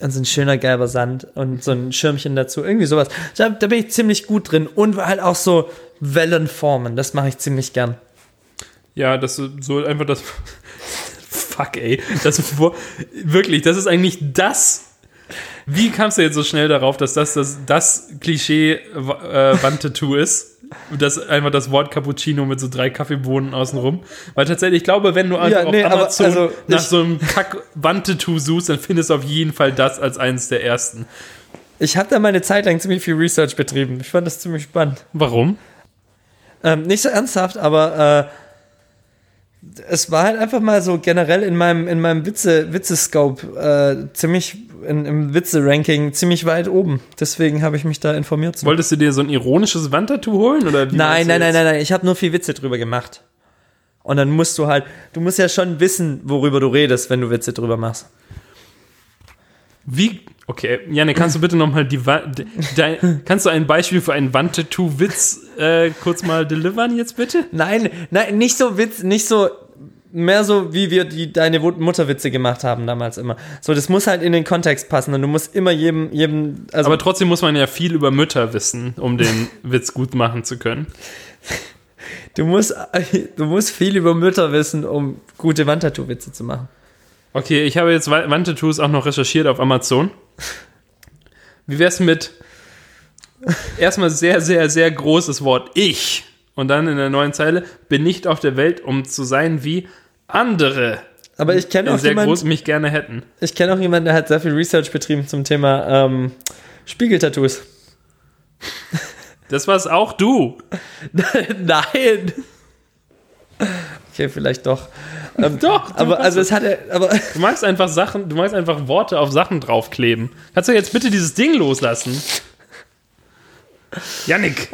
und 0.00 0.10
so 0.10 0.20
ein 0.20 0.24
schöner 0.24 0.56
gelber 0.58 0.88
Sand 0.88 1.26
und 1.34 1.62
so 1.62 1.72
ein 1.72 1.92
Schirmchen 1.92 2.36
dazu, 2.36 2.64
irgendwie 2.64 2.86
sowas. 2.86 3.08
Da, 3.36 3.50
da 3.50 3.66
bin 3.66 3.80
ich 3.80 3.90
ziemlich 3.90 4.26
gut 4.26 4.50
drin 4.50 4.66
und 4.66 4.96
halt 4.96 5.20
auch 5.20 5.36
so 5.36 5.70
Wellenformen, 6.00 6.96
das 6.96 7.14
mache 7.14 7.28
ich 7.28 7.38
ziemlich 7.38 7.72
gern. 7.72 7.96
Ja, 8.94 9.16
das 9.18 9.36
so 9.36 9.84
einfach 9.84 10.06
das. 10.06 10.22
Fuck, 11.28 11.76
ey. 11.76 12.02
Das 12.22 12.58
wirklich, 12.58 13.62
das 13.62 13.76
ist 13.76 13.86
eigentlich 13.86 14.18
das. 14.20 14.90
Wie 15.66 15.90
kamst 15.90 16.18
du 16.18 16.22
jetzt 16.22 16.34
so 16.34 16.44
schnell 16.44 16.68
darauf, 16.68 16.96
dass 16.96 17.14
das 17.14 17.34
das, 17.34 17.58
das 17.66 18.08
Klischee 18.20 18.72
äh, 18.72 19.56
ist? 20.18 20.53
Das 20.98 21.18
einfach 21.18 21.50
das 21.50 21.70
Wort 21.70 21.90
Cappuccino 21.90 22.44
mit 22.44 22.60
so 22.60 22.68
drei 22.68 22.90
Kaffeebohnen 22.90 23.54
außenrum. 23.54 24.02
Weil 24.34 24.46
tatsächlich, 24.46 24.78
ich 24.78 24.84
glaube, 24.84 25.14
wenn 25.14 25.28
du 25.30 25.36
einfach 25.36 25.64
Ja, 25.64 25.70
nee, 25.70 25.84
auf 25.84 25.92
Amazon 25.92 26.26
also 26.26 26.50
nach 26.68 26.80
so 26.80 27.00
einem 27.00 27.18
Kack-Wandtattoo 27.18 28.38
suchst, 28.38 28.68
dann 28.68 28.78
findest 28.78 29.10
du 29.10 29.14
auf 29.14 29.24
jeden 29.24 29.52
Fall 29.52 29.72
das 29.72 29.98
als 29.98 30.18
eines 30.18 30.48
der 30.48 30.64
ersten. 30.64 31.06
Ich 31.78 31.96
habe 31.96 32.08
da 32.08 32.18
meine 32.18 32.42
Zeit 32.42 32.66
lang 32.66 32.78
ziemlich 32.80 33.02
viel 33.02 33.14
Research 33.14 33.56
betrieben. 33.56 33.98
Ich 34.00 34.08
fand 34.08 34.26
das 34.26 34.40
ziemlich 34.40 34.64
spannend. 34.64 35.04
Warum? 35.12 35.58
Ähm, 36.62 36.82
nicht 36.82 37.02
so 37.02 37.08
ernsthaft, 37.08 37.58
aber 37.58 38.30
äh, 38.30 38.43
es 39.88 40.10
war 40.10 40.24
halt 40.24 40.38
einfach 40.38 40.60
mal 40.60 40.82
so 40.82 40.98
generell 40.98 41.42
in 41.42 41.56
meinem, 41.56 41.88
in 41.88 42.00
meinem 42.00 42.26
Witze, 42.26 42.72
Witze-Scope 42.72 44.08
äh, 44.10 44.14
ziemlich, 44.14 44.56
in, 44.86 45.04
im 45.04 45.34
Witze-Ranking 45.34 46.12
ziemlich 46.12 46.44
weit 46.44 46.68
oben. 46.68 47.00
Deswegen 47.18 47.62
habe 47.62 47.76
ich 47.76 47.84
mich 47.84 48.00
da 48.00 48.14
informiert. 48.14 48.64
Wolltest 48.64 48.92
du 48.92 48.96
dir 48.96 49.12
so 49.12 49.20
ein 49.20 49.28
ironisches 49.30 49.90
Wandtattoo 49.90 50.32
holen? 50.32 50.66
Oder 50.66 50.86
Nein, 50.86 51.26
nein, 51.26 51.40
nein, 51.40 51.52
nein, 51.52 51.64
nein. 51.64 51.80
Ich 51.80 51.92
habe 51.92 52.04
nur 52.06 52.14
viel 52.14 52.32
Witze 52.32 52.54
drüber 52.54 52.78
gemacht. 52.78 53.22
Und 54.02 54.18
dann 54.18 54.30
musst 54.30 54.58
du 54.58 54.66
halt, 54.66 54.84
du 55.14 55.20
musst 55.20 55.38
ja 55.38 55.48
schon 55.48 55.80
wissen, 55.80 56.20
worüber 56.24 56.60
du 56.60 56.68
redest, 56.68 57.08
wenn 57.08 57.20
du 57.20 57.30
Witze 57.30 57.52
drüber 57.52 57.76
machst. 57.76 58.06
Wie? 59.86 60.20
Okay, 60.46 60.80
Janne, 60.90 61.14
kannst 61.14 61.36
du 61.36 61.40
bitte 61.40 61.56
nochmal 61.56 61.86
die 61.86 62.00
dein, 62.76 63.22
kannst 63.24 63.46
du 63.46 63.50
ein 63.50 63.66
Beispiel 63.66 64.02
für 64.02 64.12
einen 64.12 64.34
Wandtattoo-Witz 64.34 65.40
äh, 65.58 65.90
kurz 66.02 66.22
mal 66.22 66.46
delivern 66.46 66.96
jetzt 66.96 67.16
bitte? 67.16 67.46
Nein, 67.50 67.88
nein, 68.10 68.36
nicht 68.36 68.58
so 68.58 68.76
Witz, 68.76 69.02
nicht 69.02 69.26
so, 69.26 69.48
mehr 70.14 70.44
so, 70.44 70.72
wie 70.72 70.90
wir 70.90 71.04
die 71.04 71.32
deine 71.32 71.58
Mutterwitze 71.58 72.30
gemacht 72.30 72.62
haben 72.62 72.86
damals 72.86 73.18
immer. 73.18 73.36
So, 73.60 73.74
das 73.74 73.88
muss 73.88 74.06
halt 74.06 74.22
in 74.22 74.32
den 74.32 74.44
Kontext 74.44 74.88
passen 74.88 75.12
und 75.12 75.22
du 75.22 75.28
musst 75.28 75.54
immer 75.54 75.72
jedem, 75.72 76.12
jedem, 76.12 76.66
also 76.72 76.88
Aber 76.88 76.98
trotzdem 76.98 77.28
muss 77.28 77.42
man 77.42 77.56
ja 77.56 77.66
viel 77.66 77.94
über 77.94 78.10
Mütter 78.10 78.52
wissen, 78.52 78.94
um 78.96 79.18
den 79.18 79.48
Witz 79.62 79.92
gut 79.92 80.14
machen 80.14 80.44
zu 80.44 80.56
können. 80.58 80.86
du 82.36 82.44
musst, 82.44 82.74
du 83.36 83.44
musst 83.46 83.70
viel 83.70 83.96
über 83.96 84.14
Mütter 84.14 84.52
wissen, 84.52 84.84
um 84.84 85.20
gute 85.36 85.66
Wandtattoo-Witze 85.66 86.32
zu 86.32 86.44
machen. 86.44 86.68
Okay, 87.34 87.64
ich 87.64 87.76
habe 87.76 87.92
jetzt 87.92 88.08
Wa- 88.10 88.30
Wandtattoos 88.30 88.78
auch 88.80 88.88
noch 88.88 89.04
recherchiert 89.06 89.46
auf 89.46 89.58
Amazon. 89.60 90.10
Wie 91.66 91.78
wär's 91.78 91.98
mit 92.00 92.30
erstmal 93.78 94.08
sehr, 94.10 94.40
sehr, 94.40 94.70
sehr 94.70 94.90
großes 94.90 95.42
Wort 95.44 95.70
Ich 95.74 96.24
und 96.54 96.68
dann 96.68 96.86
in 96.88 96.96
der 96.96 97.10
neuen 97.10 97.32
Zeile 97.32 97.64
bin 97.88 98.02
nicht 98.04 98.26
auf 98.26 98.38
der 98.40 98.56
Welt, 98.56 98.80
um 98.80 99.04
zu 99.04 99.24
sein 99.24 99.64
wie 99.64 99.88
andere, 100.28 101.00
Aber 101.36 101.54
ich 101.56 101.68
kenne 101.68 101.88
die 101.90 101.94
auch 101.94 101.98
sehr 101.98 102.12
jemanden, 102.12 102.30
groß 102.30 102.44
mich 102.44 102.64
gerne 102.64 102.88
hätten. 102.88 103.22
ich 103.40 103.54
kenne 103.54 103.74
auch 103.74 103.78
jemanden, 103.80 104.06
der 104.06 104.14
hat 104.14 104.28
sehr 104.28 104.40
viel 104.40 104.52
Research 104.54 104.90
betrieben 104.92 105.26
zum 105.26 105.44
Thema 105.44 106.04
ähm, 106.06 106.32
Spiegeltattoos. 106.86 107.62
Das 109.48 109.66
war's 109.68 109.86
auch 109.86 110.12
du. 110.14 110.56
Nein. 111.12 112.32
Okay, 114.14 114.28
vielleicht 114.28 114.66
doch. 114.66 114.88
Ähm, 115.36 115.58
Doch, 115.58 115.90
du 115.90 115.98
aber 115.98 116.20
also 116.20 116.38
es 116.38 116.52
hat 116.52 116.62
er, 116.62 116.78
aber 116.94 117.08
Du 117.34 117.40
magst 117.40 117.64
einfach 117.64 117.88
Sachen, 117.88 118.28
du 118.28 118.36
magst 118.36 118.54
einfach 118.54 118.86
Worte 118.86 119.18
auf 119.18 119.32
Sachen 119.32 119.58
draufkleben. 119.58 120.30
Kannst 120.54 120.68
du 120.68 120.72
jetzt 120.72 120.92
bitte 120.92 121.10
dieses 121.10 121.34
Ding 121.34 121.54
loslassen? 121.54 122.22
Yannick. 124.28 124.68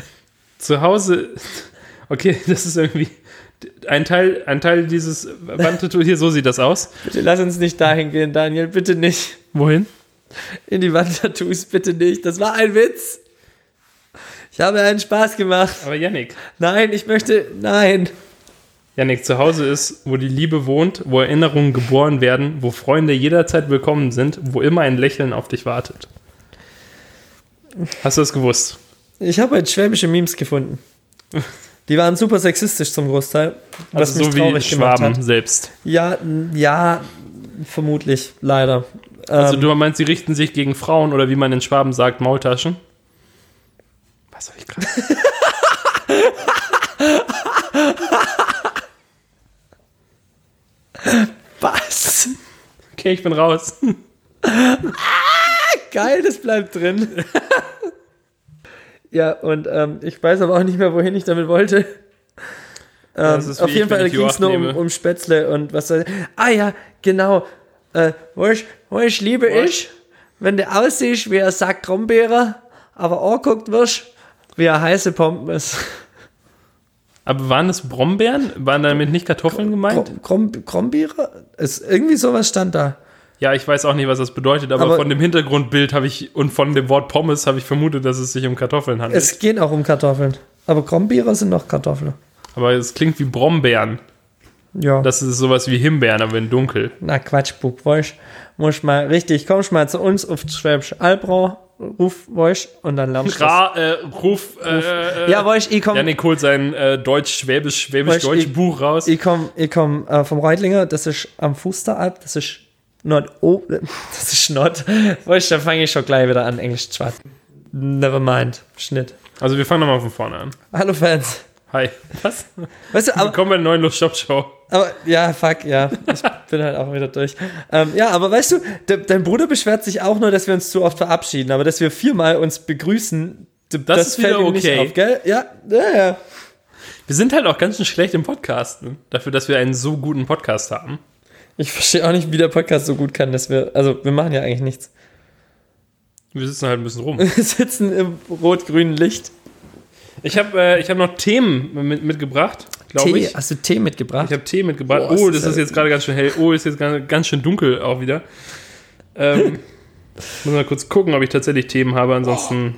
Zu 0.58 0.82
Hause. 0.82 1.30
Okay, 2.10 2.38
das 2.46 2.66
ist 2.66 2.76
irgendwie. 2.76 3.08
Ein 3.88 4.04
Teil, 4.04 4.42
ein 4.44 4.60
Teil 4.60 4.86
dieses 4.86 5.26
Wandtattoo 5.40 6.02
hier, 6.02 6.18
so 6.18 6.28
sieht 6.28 6.44
das 6.44 6.58
aus. 6.58 6.90
bitte 7.04 7.22
lass 7.22 7.40
uns 7.40 7.56
nicht 7.56 7.80
dahin 7.80 8.10
gehen, 8.10 8.34
Daniel, 8.34 8.68
bitte 8.68 8.94
nicht. 8.94 9.38
Wohin? 9.54 9.86
In 10.66 10.82
die 10.82 10.92
Wandtattoos, 10.92 11.64
bitte 11.64 11.94
nicht. 11.94 12.26
Das 12.26 12.38
war 12.40 12.52
ein 12.52 12.74
Witz. 12.74 13.20
Ich 14.52 14.60
habe 14.60 14.82
einen 14.82 15.00
Spaß 15.00 15.38
gemacht. 15.38 15.74
Aber 15.86 15.94
Yannick. 15.94 16.34
Nein, 16.58 16.92
ich 16.92 17.06
möchte. 17.06 17.46
Nein. 17.58 18.10
Yannick, 18.96 19.24
zu 19.24 19.38
Hause 19.38 19.66
ist, 19.66 20.02
wo 20.04 20.16
die 20.16 20.28
Liebe 20.28 20.66
wohnt, 20.66 21.02
wo 21.04 21.20
Erinnerungen 21.20 21.72
geboren 21.72 22.20
werden, 22.20 22.58
wo 22.60 22.70
Freunde 22.70 23.12
jederzeit 23.12 23.68
willkommen 23.68 24.12
sind, 24.12 24.38
wo 24.42 24.60
immer 24.60 24.82
ein 24.82 24.98
Lächeln 24.98 25.32
auf 25.32 25.48
dich 25.48 25.66
wartet. 25.66 26.06
Hast 28.04 28.18
du 28.18 28.22
das 28.22 28.32
gewusst? 28.32 28.78
Ich 29.18 29.40
habe 29.40 29.56
heute 29.56 29.70
schwäbische 29.70 30.06
Memes 30.06 30.36
gefunden. 30.36 30.78
Die 31.88 31.98
waren 31.98 32.14
super 32.16 32.38
sexistisch 32.38 32.92
zum 32.92 33.08
Großteil. 33.08 33.56
Was 33.90 34.10
Also 34.10 34.20
mich 34.20 34.28
so 34.28 34.34
wie 34.36 34.40
traurig 34.40 34.70
gemacht 34.70 34.98
Schwaben 34.98 35.16
hat. 35.16 35.24
selbst. 35.24 35.72
Ja, 35.82 36.16
ja, 36.54 37.00
vermutlich, 37.64 38.32
leider. 38.40 38.84
Also 39.28 39.54
Ähm, 39.54 39.60
du 39.60 39.74
meinst, 39.74 39.96
sie 39.98 40.04
richten 40.04 40.36
sich 40.36 40.52
gegen 40.52 40.76
Frauen 40.76 41.12
oder 41.12 41.28
wie 41.28 41.36
man 41.36 41.50
in 41.52 41.60
Schwaben 41.60 41.92
sagt, 41.92 42.20
Maultaschen? 42.20 42.76
Was 44.30 44.46
soll 44.46 44.54
ich 44.58 44.66
gerade? 44.66 44.86
was? 51.60 52.28
Okay, 53.04 53.12
ich 53.12 53.22
bin 53.22 53.34
raus. 53.34 53.82
Geil, 55.92 56.22
das 56.22 56.38
bleibt 56.38 56.74
drin. 56.74 57.22
ja, 59.10 59.32
und 59.32 59.68
ähm, 59.70 60.00
ich 60.00 60.22
weiß 60.22 60.40
aber 60.40 60.56
auch 60.56 60.62
nicht 60.62 60.78
mehr, 60.78 60.94
wohin 60.94 61.14
ich 61.14 61.24
damit 61.24 61.46
wollte. 61.46 61.84
Ähm, 63.14 63.40
ist 63.40 63.58
wie 63.58 63.62
auf 63.62 63.68
ich, 63.68 63.76
jeden 63.76 63.90
Fall 63.90 64.06
ich 64.06 64.12
ging 64.14 64.26
es 64.26 64.38
nur 64.38 64.54
um, 64.54 64.74
um 64.74 64.88
Spätzle 64.88 65.50
und 65.50 65.74
was 65.74 65.88
soll 65.88 66.06
Ah 66.36 66.48
ja, 66.48 66.72
genau. 67.02 67.46
Äh, 67.92 68.12
weißt 68.36 68.62
du, 68.62 68.66
was 68.88 69.04
ich 69.04 69.20
liebe 69.20 69.50
Was? 69.50 69.68
ist, 69.68 69.88
wenn 70.40 70.56
du 70.56 70.66
aussiehst 70.66 71.30
wie 71.30 71.42
ein 71.42 71.52
Sack 71.52 71.82
Brombeere, 71.82 72.54
aber 72.94 73.20
anguckt 73.20 73.70
wirst 73.70 74.04
wie 74.56 74.70
eine 74.70 74.80
heiße 74.80 75.12
Pommes. 75.12 75.76
Aber 77.24 77.48
waren 77.48 77.68
es 77.70 77.82
Brombeeren? 77.82 78.50
Waren 78.56 78.82
damit 78.82 79.10
nicht 79.10 79.26
Kartoffeln 79.26 79.70
gemeint? 79.70 80.04
Krom, 80.22 80.50
Krom, 80.52 80.64
Krombeere? 80.64 81.44
Ist 81.56 81.78
irgendwie 81.88 82.16
sowas 82.16 82.48
stand 82.48 82.74
da. 82.74 82.96
Ja, 83.40 83.52
ich 83.52 83.66
weiß 83.66 83.84
auch 83.86 83.94
nicht, 83.94 84.06
was 84.08 84.18
das 84.18 84.32
bedeutet, 84.32 84.72
aber, 84.72 84.84
Aber- 84.84 84.96
von 84.96 85.08
dem 85.08 85.20
Hintergrundbild 85.20 85.92
habe 85.92 86.06
ich 86.06 86.34
und 86.36 86.50
von 86.50 86.74
dem 86.74 86.88
Wort 86.88 87.08
Pommes 87.08 87.46
habe 87.46 87.58
ich 87.58 87.64
vermutet, 87.64 88.04
dass 88.04 88.18
es 88.18 88.32
sich 88.32 88.46
um 88.46 88.54
Kartoffeln 88.54 89.00
handelt. 89.02 89.20
Es 89.22 89.38
geht 89.38 89.58
auch 89.58 89.72
um 89.72 89.82
Kartoffeln. 89.82 90.36
Aber 90.66 90.84
Krombeere 90.84 91.34
sind 91.34 91.48
noch 91.50 91.66
Kartoffeln. 91.68 92.14
aber 92.56 92.72
es 92.72 92.94
klingt 92.94 93.18
wie 93.18 93.24
Brombeeren. 93.24 93.98
Ja. 94.74 95.02
Das 95.02 95.22
ist 95.22 95.38
sowas 95.38 95.68
wie 95.68 95.78
Himbeeren, 95.78 96.22
aber 96.22 96.36
in 96.38 96.50
dunkel. 96.50 96.90
Na 97.00 97.18
Quatsch, 97.18 97.54
Bub, 97.60 97.84
weißt 97.84 98.14
muss 98.56 98.82
mal 98.82 99.06
richtig, 99.06 99.46
kommst 99.46 99.72
mal 99.72 99.88
zu 99.88 100.00
uns 100.00 100.24
auf 100.28 100.42
Schwäbisch 100.48 100.94
Albrau, 101.00 101.58
ruf, 101.78 102.24
weißt 102.28 102.68
und 102.82 102.96
dann 102.96 103.12
lernst 103.12 103.40
du 103.40 103.44
Ra, 103.44 103.74
äh, 103.74 103.92
Ruf, 104.22 104.56
äh, 104.64 105.24
äh, 105.26 105.30
Ja, 105.30 105.44
weißt 105.44 105.72
ich 105.72 105.82
komm, 105.82 105.96
Janik 105.96 106.22
holt 106.22 106.40
sein 106.40 106.72
äh, 106.74 106.98
Deutsch-Schwäbisch, 106.98 107.82
Schwäbisch-Deutsch 107.82 108.38
ich- 108.44 108.52
Buch 108.52 108.80
raus. 108.80 109.06
ich 109.08 109.20
komm, 109.20 109.50
ich 109.56 109.70
komm 109.70 110.06
äh, 110.08 110.24
vom 110.24 110.38
Reutlinger, 110.38 110.86
das 110.86 111.06
ist 111.06 111.28
am 111.38 111.54
Fuß 111.54 111.84
der 111.84 111.98
Alp, 111.98 112.20
das 112.20 112.36
ist 112.36 112.60
Nord, 113.02 113.30
oh, 113.40 113.62
das 113.68 114.32
ist 114.32 114.50
Nord, 114.50 114.84
weißt 115.26 115.50
da 115.50 115.58
fange 115.58 115.82
ich 115.84 115.90
schon 115.90 116.04
gleich 116.04 116.28
wieder 116.28 116.44
an, 116.46 116.58
Englisch 116.58 116.88
zu 116.90 116.96
schwatzen. 116.96 117.30
Never 117.72 118.20
mind, 118.20 118.62
Schnitt. 118.76 119.14
also 119.40 119.56
wir 119.56 119.66
fangen 119.66 119.80
nochmal 119.80 120.00
von 120.00 120.10
vorne 120.10 120.36
an. 120.36 120.50
Hallo 120.72 120.94
Fans. 120.94 121.40
Hi. 121.72 121.88
Was? 122.22 122.44
Weißt 122.92 123.08
du, 123.08 123.16
aber, 123.16 123.24
Willkommen 123.24 123.50
bei 123.50 123.56
der 123.56 123.64
neuen 123.64 123.80
Lust 123.82 123.98
Shop 123.98 124.14
Show. 124.16 124.44
Aber, 124.74 124.90
ja, 125.06 125.32
fuck, 125.32 125.64
ja, 125.64 125.90
ich 126.12 126.22
bin 126.50 126.62
halt 126.62 126.76
auch 126.76 126.92
wieder 126.92 127.08
durch. 127.08 127.36
Ähm, 127.72 127.92
ja, 127.94 128.10
aber 128.10 128.30
weißt 128.30 128.52
du, 128.52 128.58
de, 128.88 129.04
dein 129.06 129.22
Bruder 129.22 129.46
beschwert 129.46 129.84
sich 129.84 130.02
auch 130.02 130.18
nur, 130.18 130.30
dass 130.30 130.46
wir 130.46 130.54
uns 130.54 130.70
zu 130.70 130.82
oft 130.82 130.98
verabschieden, 130.98 131.52
aber 131.52 131.64
dass 131.64 131.80
wir 131.80 131.90
viermal 131.90 132.36
uns 132.36 132.58
begrüßen, 132.58 133.46
d- 133.72 133.78
Das 133.86 134.08
ist 134.08 134.18
wieder 134.18 134.38
ihm 134.40 134.46
okay. 134.46 134.90
gell? 134.92 135.20
Ja, 135.24 135.46
ja, 135.68 135.96
ja. 135.96 136.16
Wir 137.06 137.16
sind 137.16 137.32
halt 137.32 137.46
auch 137.46 137.58
ganz 137.58 137.76
schön 137.76 137.84
schlecht 137.86 138.14
im 138.14 138.22
Podcasten. 138.22 138.98
Dafür, 139.10 139.30
dass 139.32 139.48
wir 139.48 139.58
einen 139.58 139.74
so 139.74 139.96
guten 139.96 140.26
Podcast 140.26 140.70
haben. 140.70 140.98
Ich 141.56 141.70
verstehe 141.70 142.06
auch 142.06 142.12
nicht, 142.12 142.32
wie 142.32 142.38
der 142.38 142.48
Podcast 142.48 142.86
so 142.86 142.94
gut 142.96 143.14
kann, 143.14 143.30
dass 143.30 143.48
wir, 143.50 143.70
also 143.74 144.04
wir 144.04 144.12
machen 144.12 144.32
ja 144.32 144.40
eigentlich 144.40 144.60
nichts. 144.62 144.90
Wir 146.32 146.48
sitzen 146.48 146.66
halt 146.66 146.80
ein 146.80 146.84
bisschen 146.84 147.02
rum. 147.02 147.18
Wir 147.20 147.26
sitzen 147.28 147.96
im 147.96 148.18
rot-grünen 148.28 148.96
Licht. 148.96 149.30
Ich 150.24 150.36
habe 150.36 150.58
äh, 150.60 150.80
ich 150.80 150.90
hab 150.90 150.96
noch 150.98 151.16
Themen 151.16 151.70
mit, 151.86 152.02
mitgebracht. 152.02 152.66
Glaube 152.94 153.18
ich. 153.18 153.34
hast 153.34 153.50
du 153.50 153.56
Tee 153.56 153.78
mitgebracht? 153.78 154.26
Ich 154.26 154.32
habe 154.32 154.44
Tee 154.44 154.62
mitgebracht. 154.62 155.08
Boah, 155.08 155.10
oh, 155.10 155.28
ist 155.28 155.36
das 155.36 155.50
ist 155.50 155.56
ja- 155.56 155.62
jetzt 155.62 155.74
gerade 155.74 155.90
ganz 155.90 156.04
schön 156.04 156.14
hell. 156.14 156.32
Oh, 156.38 156.52
ist 156.52 156.64
jetzt 156.64 156.78
ganz, 156.78 157.06
ganz 157.08 157.26
schön 157.26 157.42
dunkel 157.42 157.80
auch 157.82 158.00
wieder. 158.00 158.22
Ähm, 159.14 159.58
muss 160.44 160.54
mal 160.54 160.64
kurz 160.64 160.88
gucken, 160.88 161.14
ob 161.14 161.22
ich 161.22 161.28
tatsächlich 161.28 161.66
Themen 161.66 161.94
habe. 161.94 162.14
Ansonsten. 162.14 162.76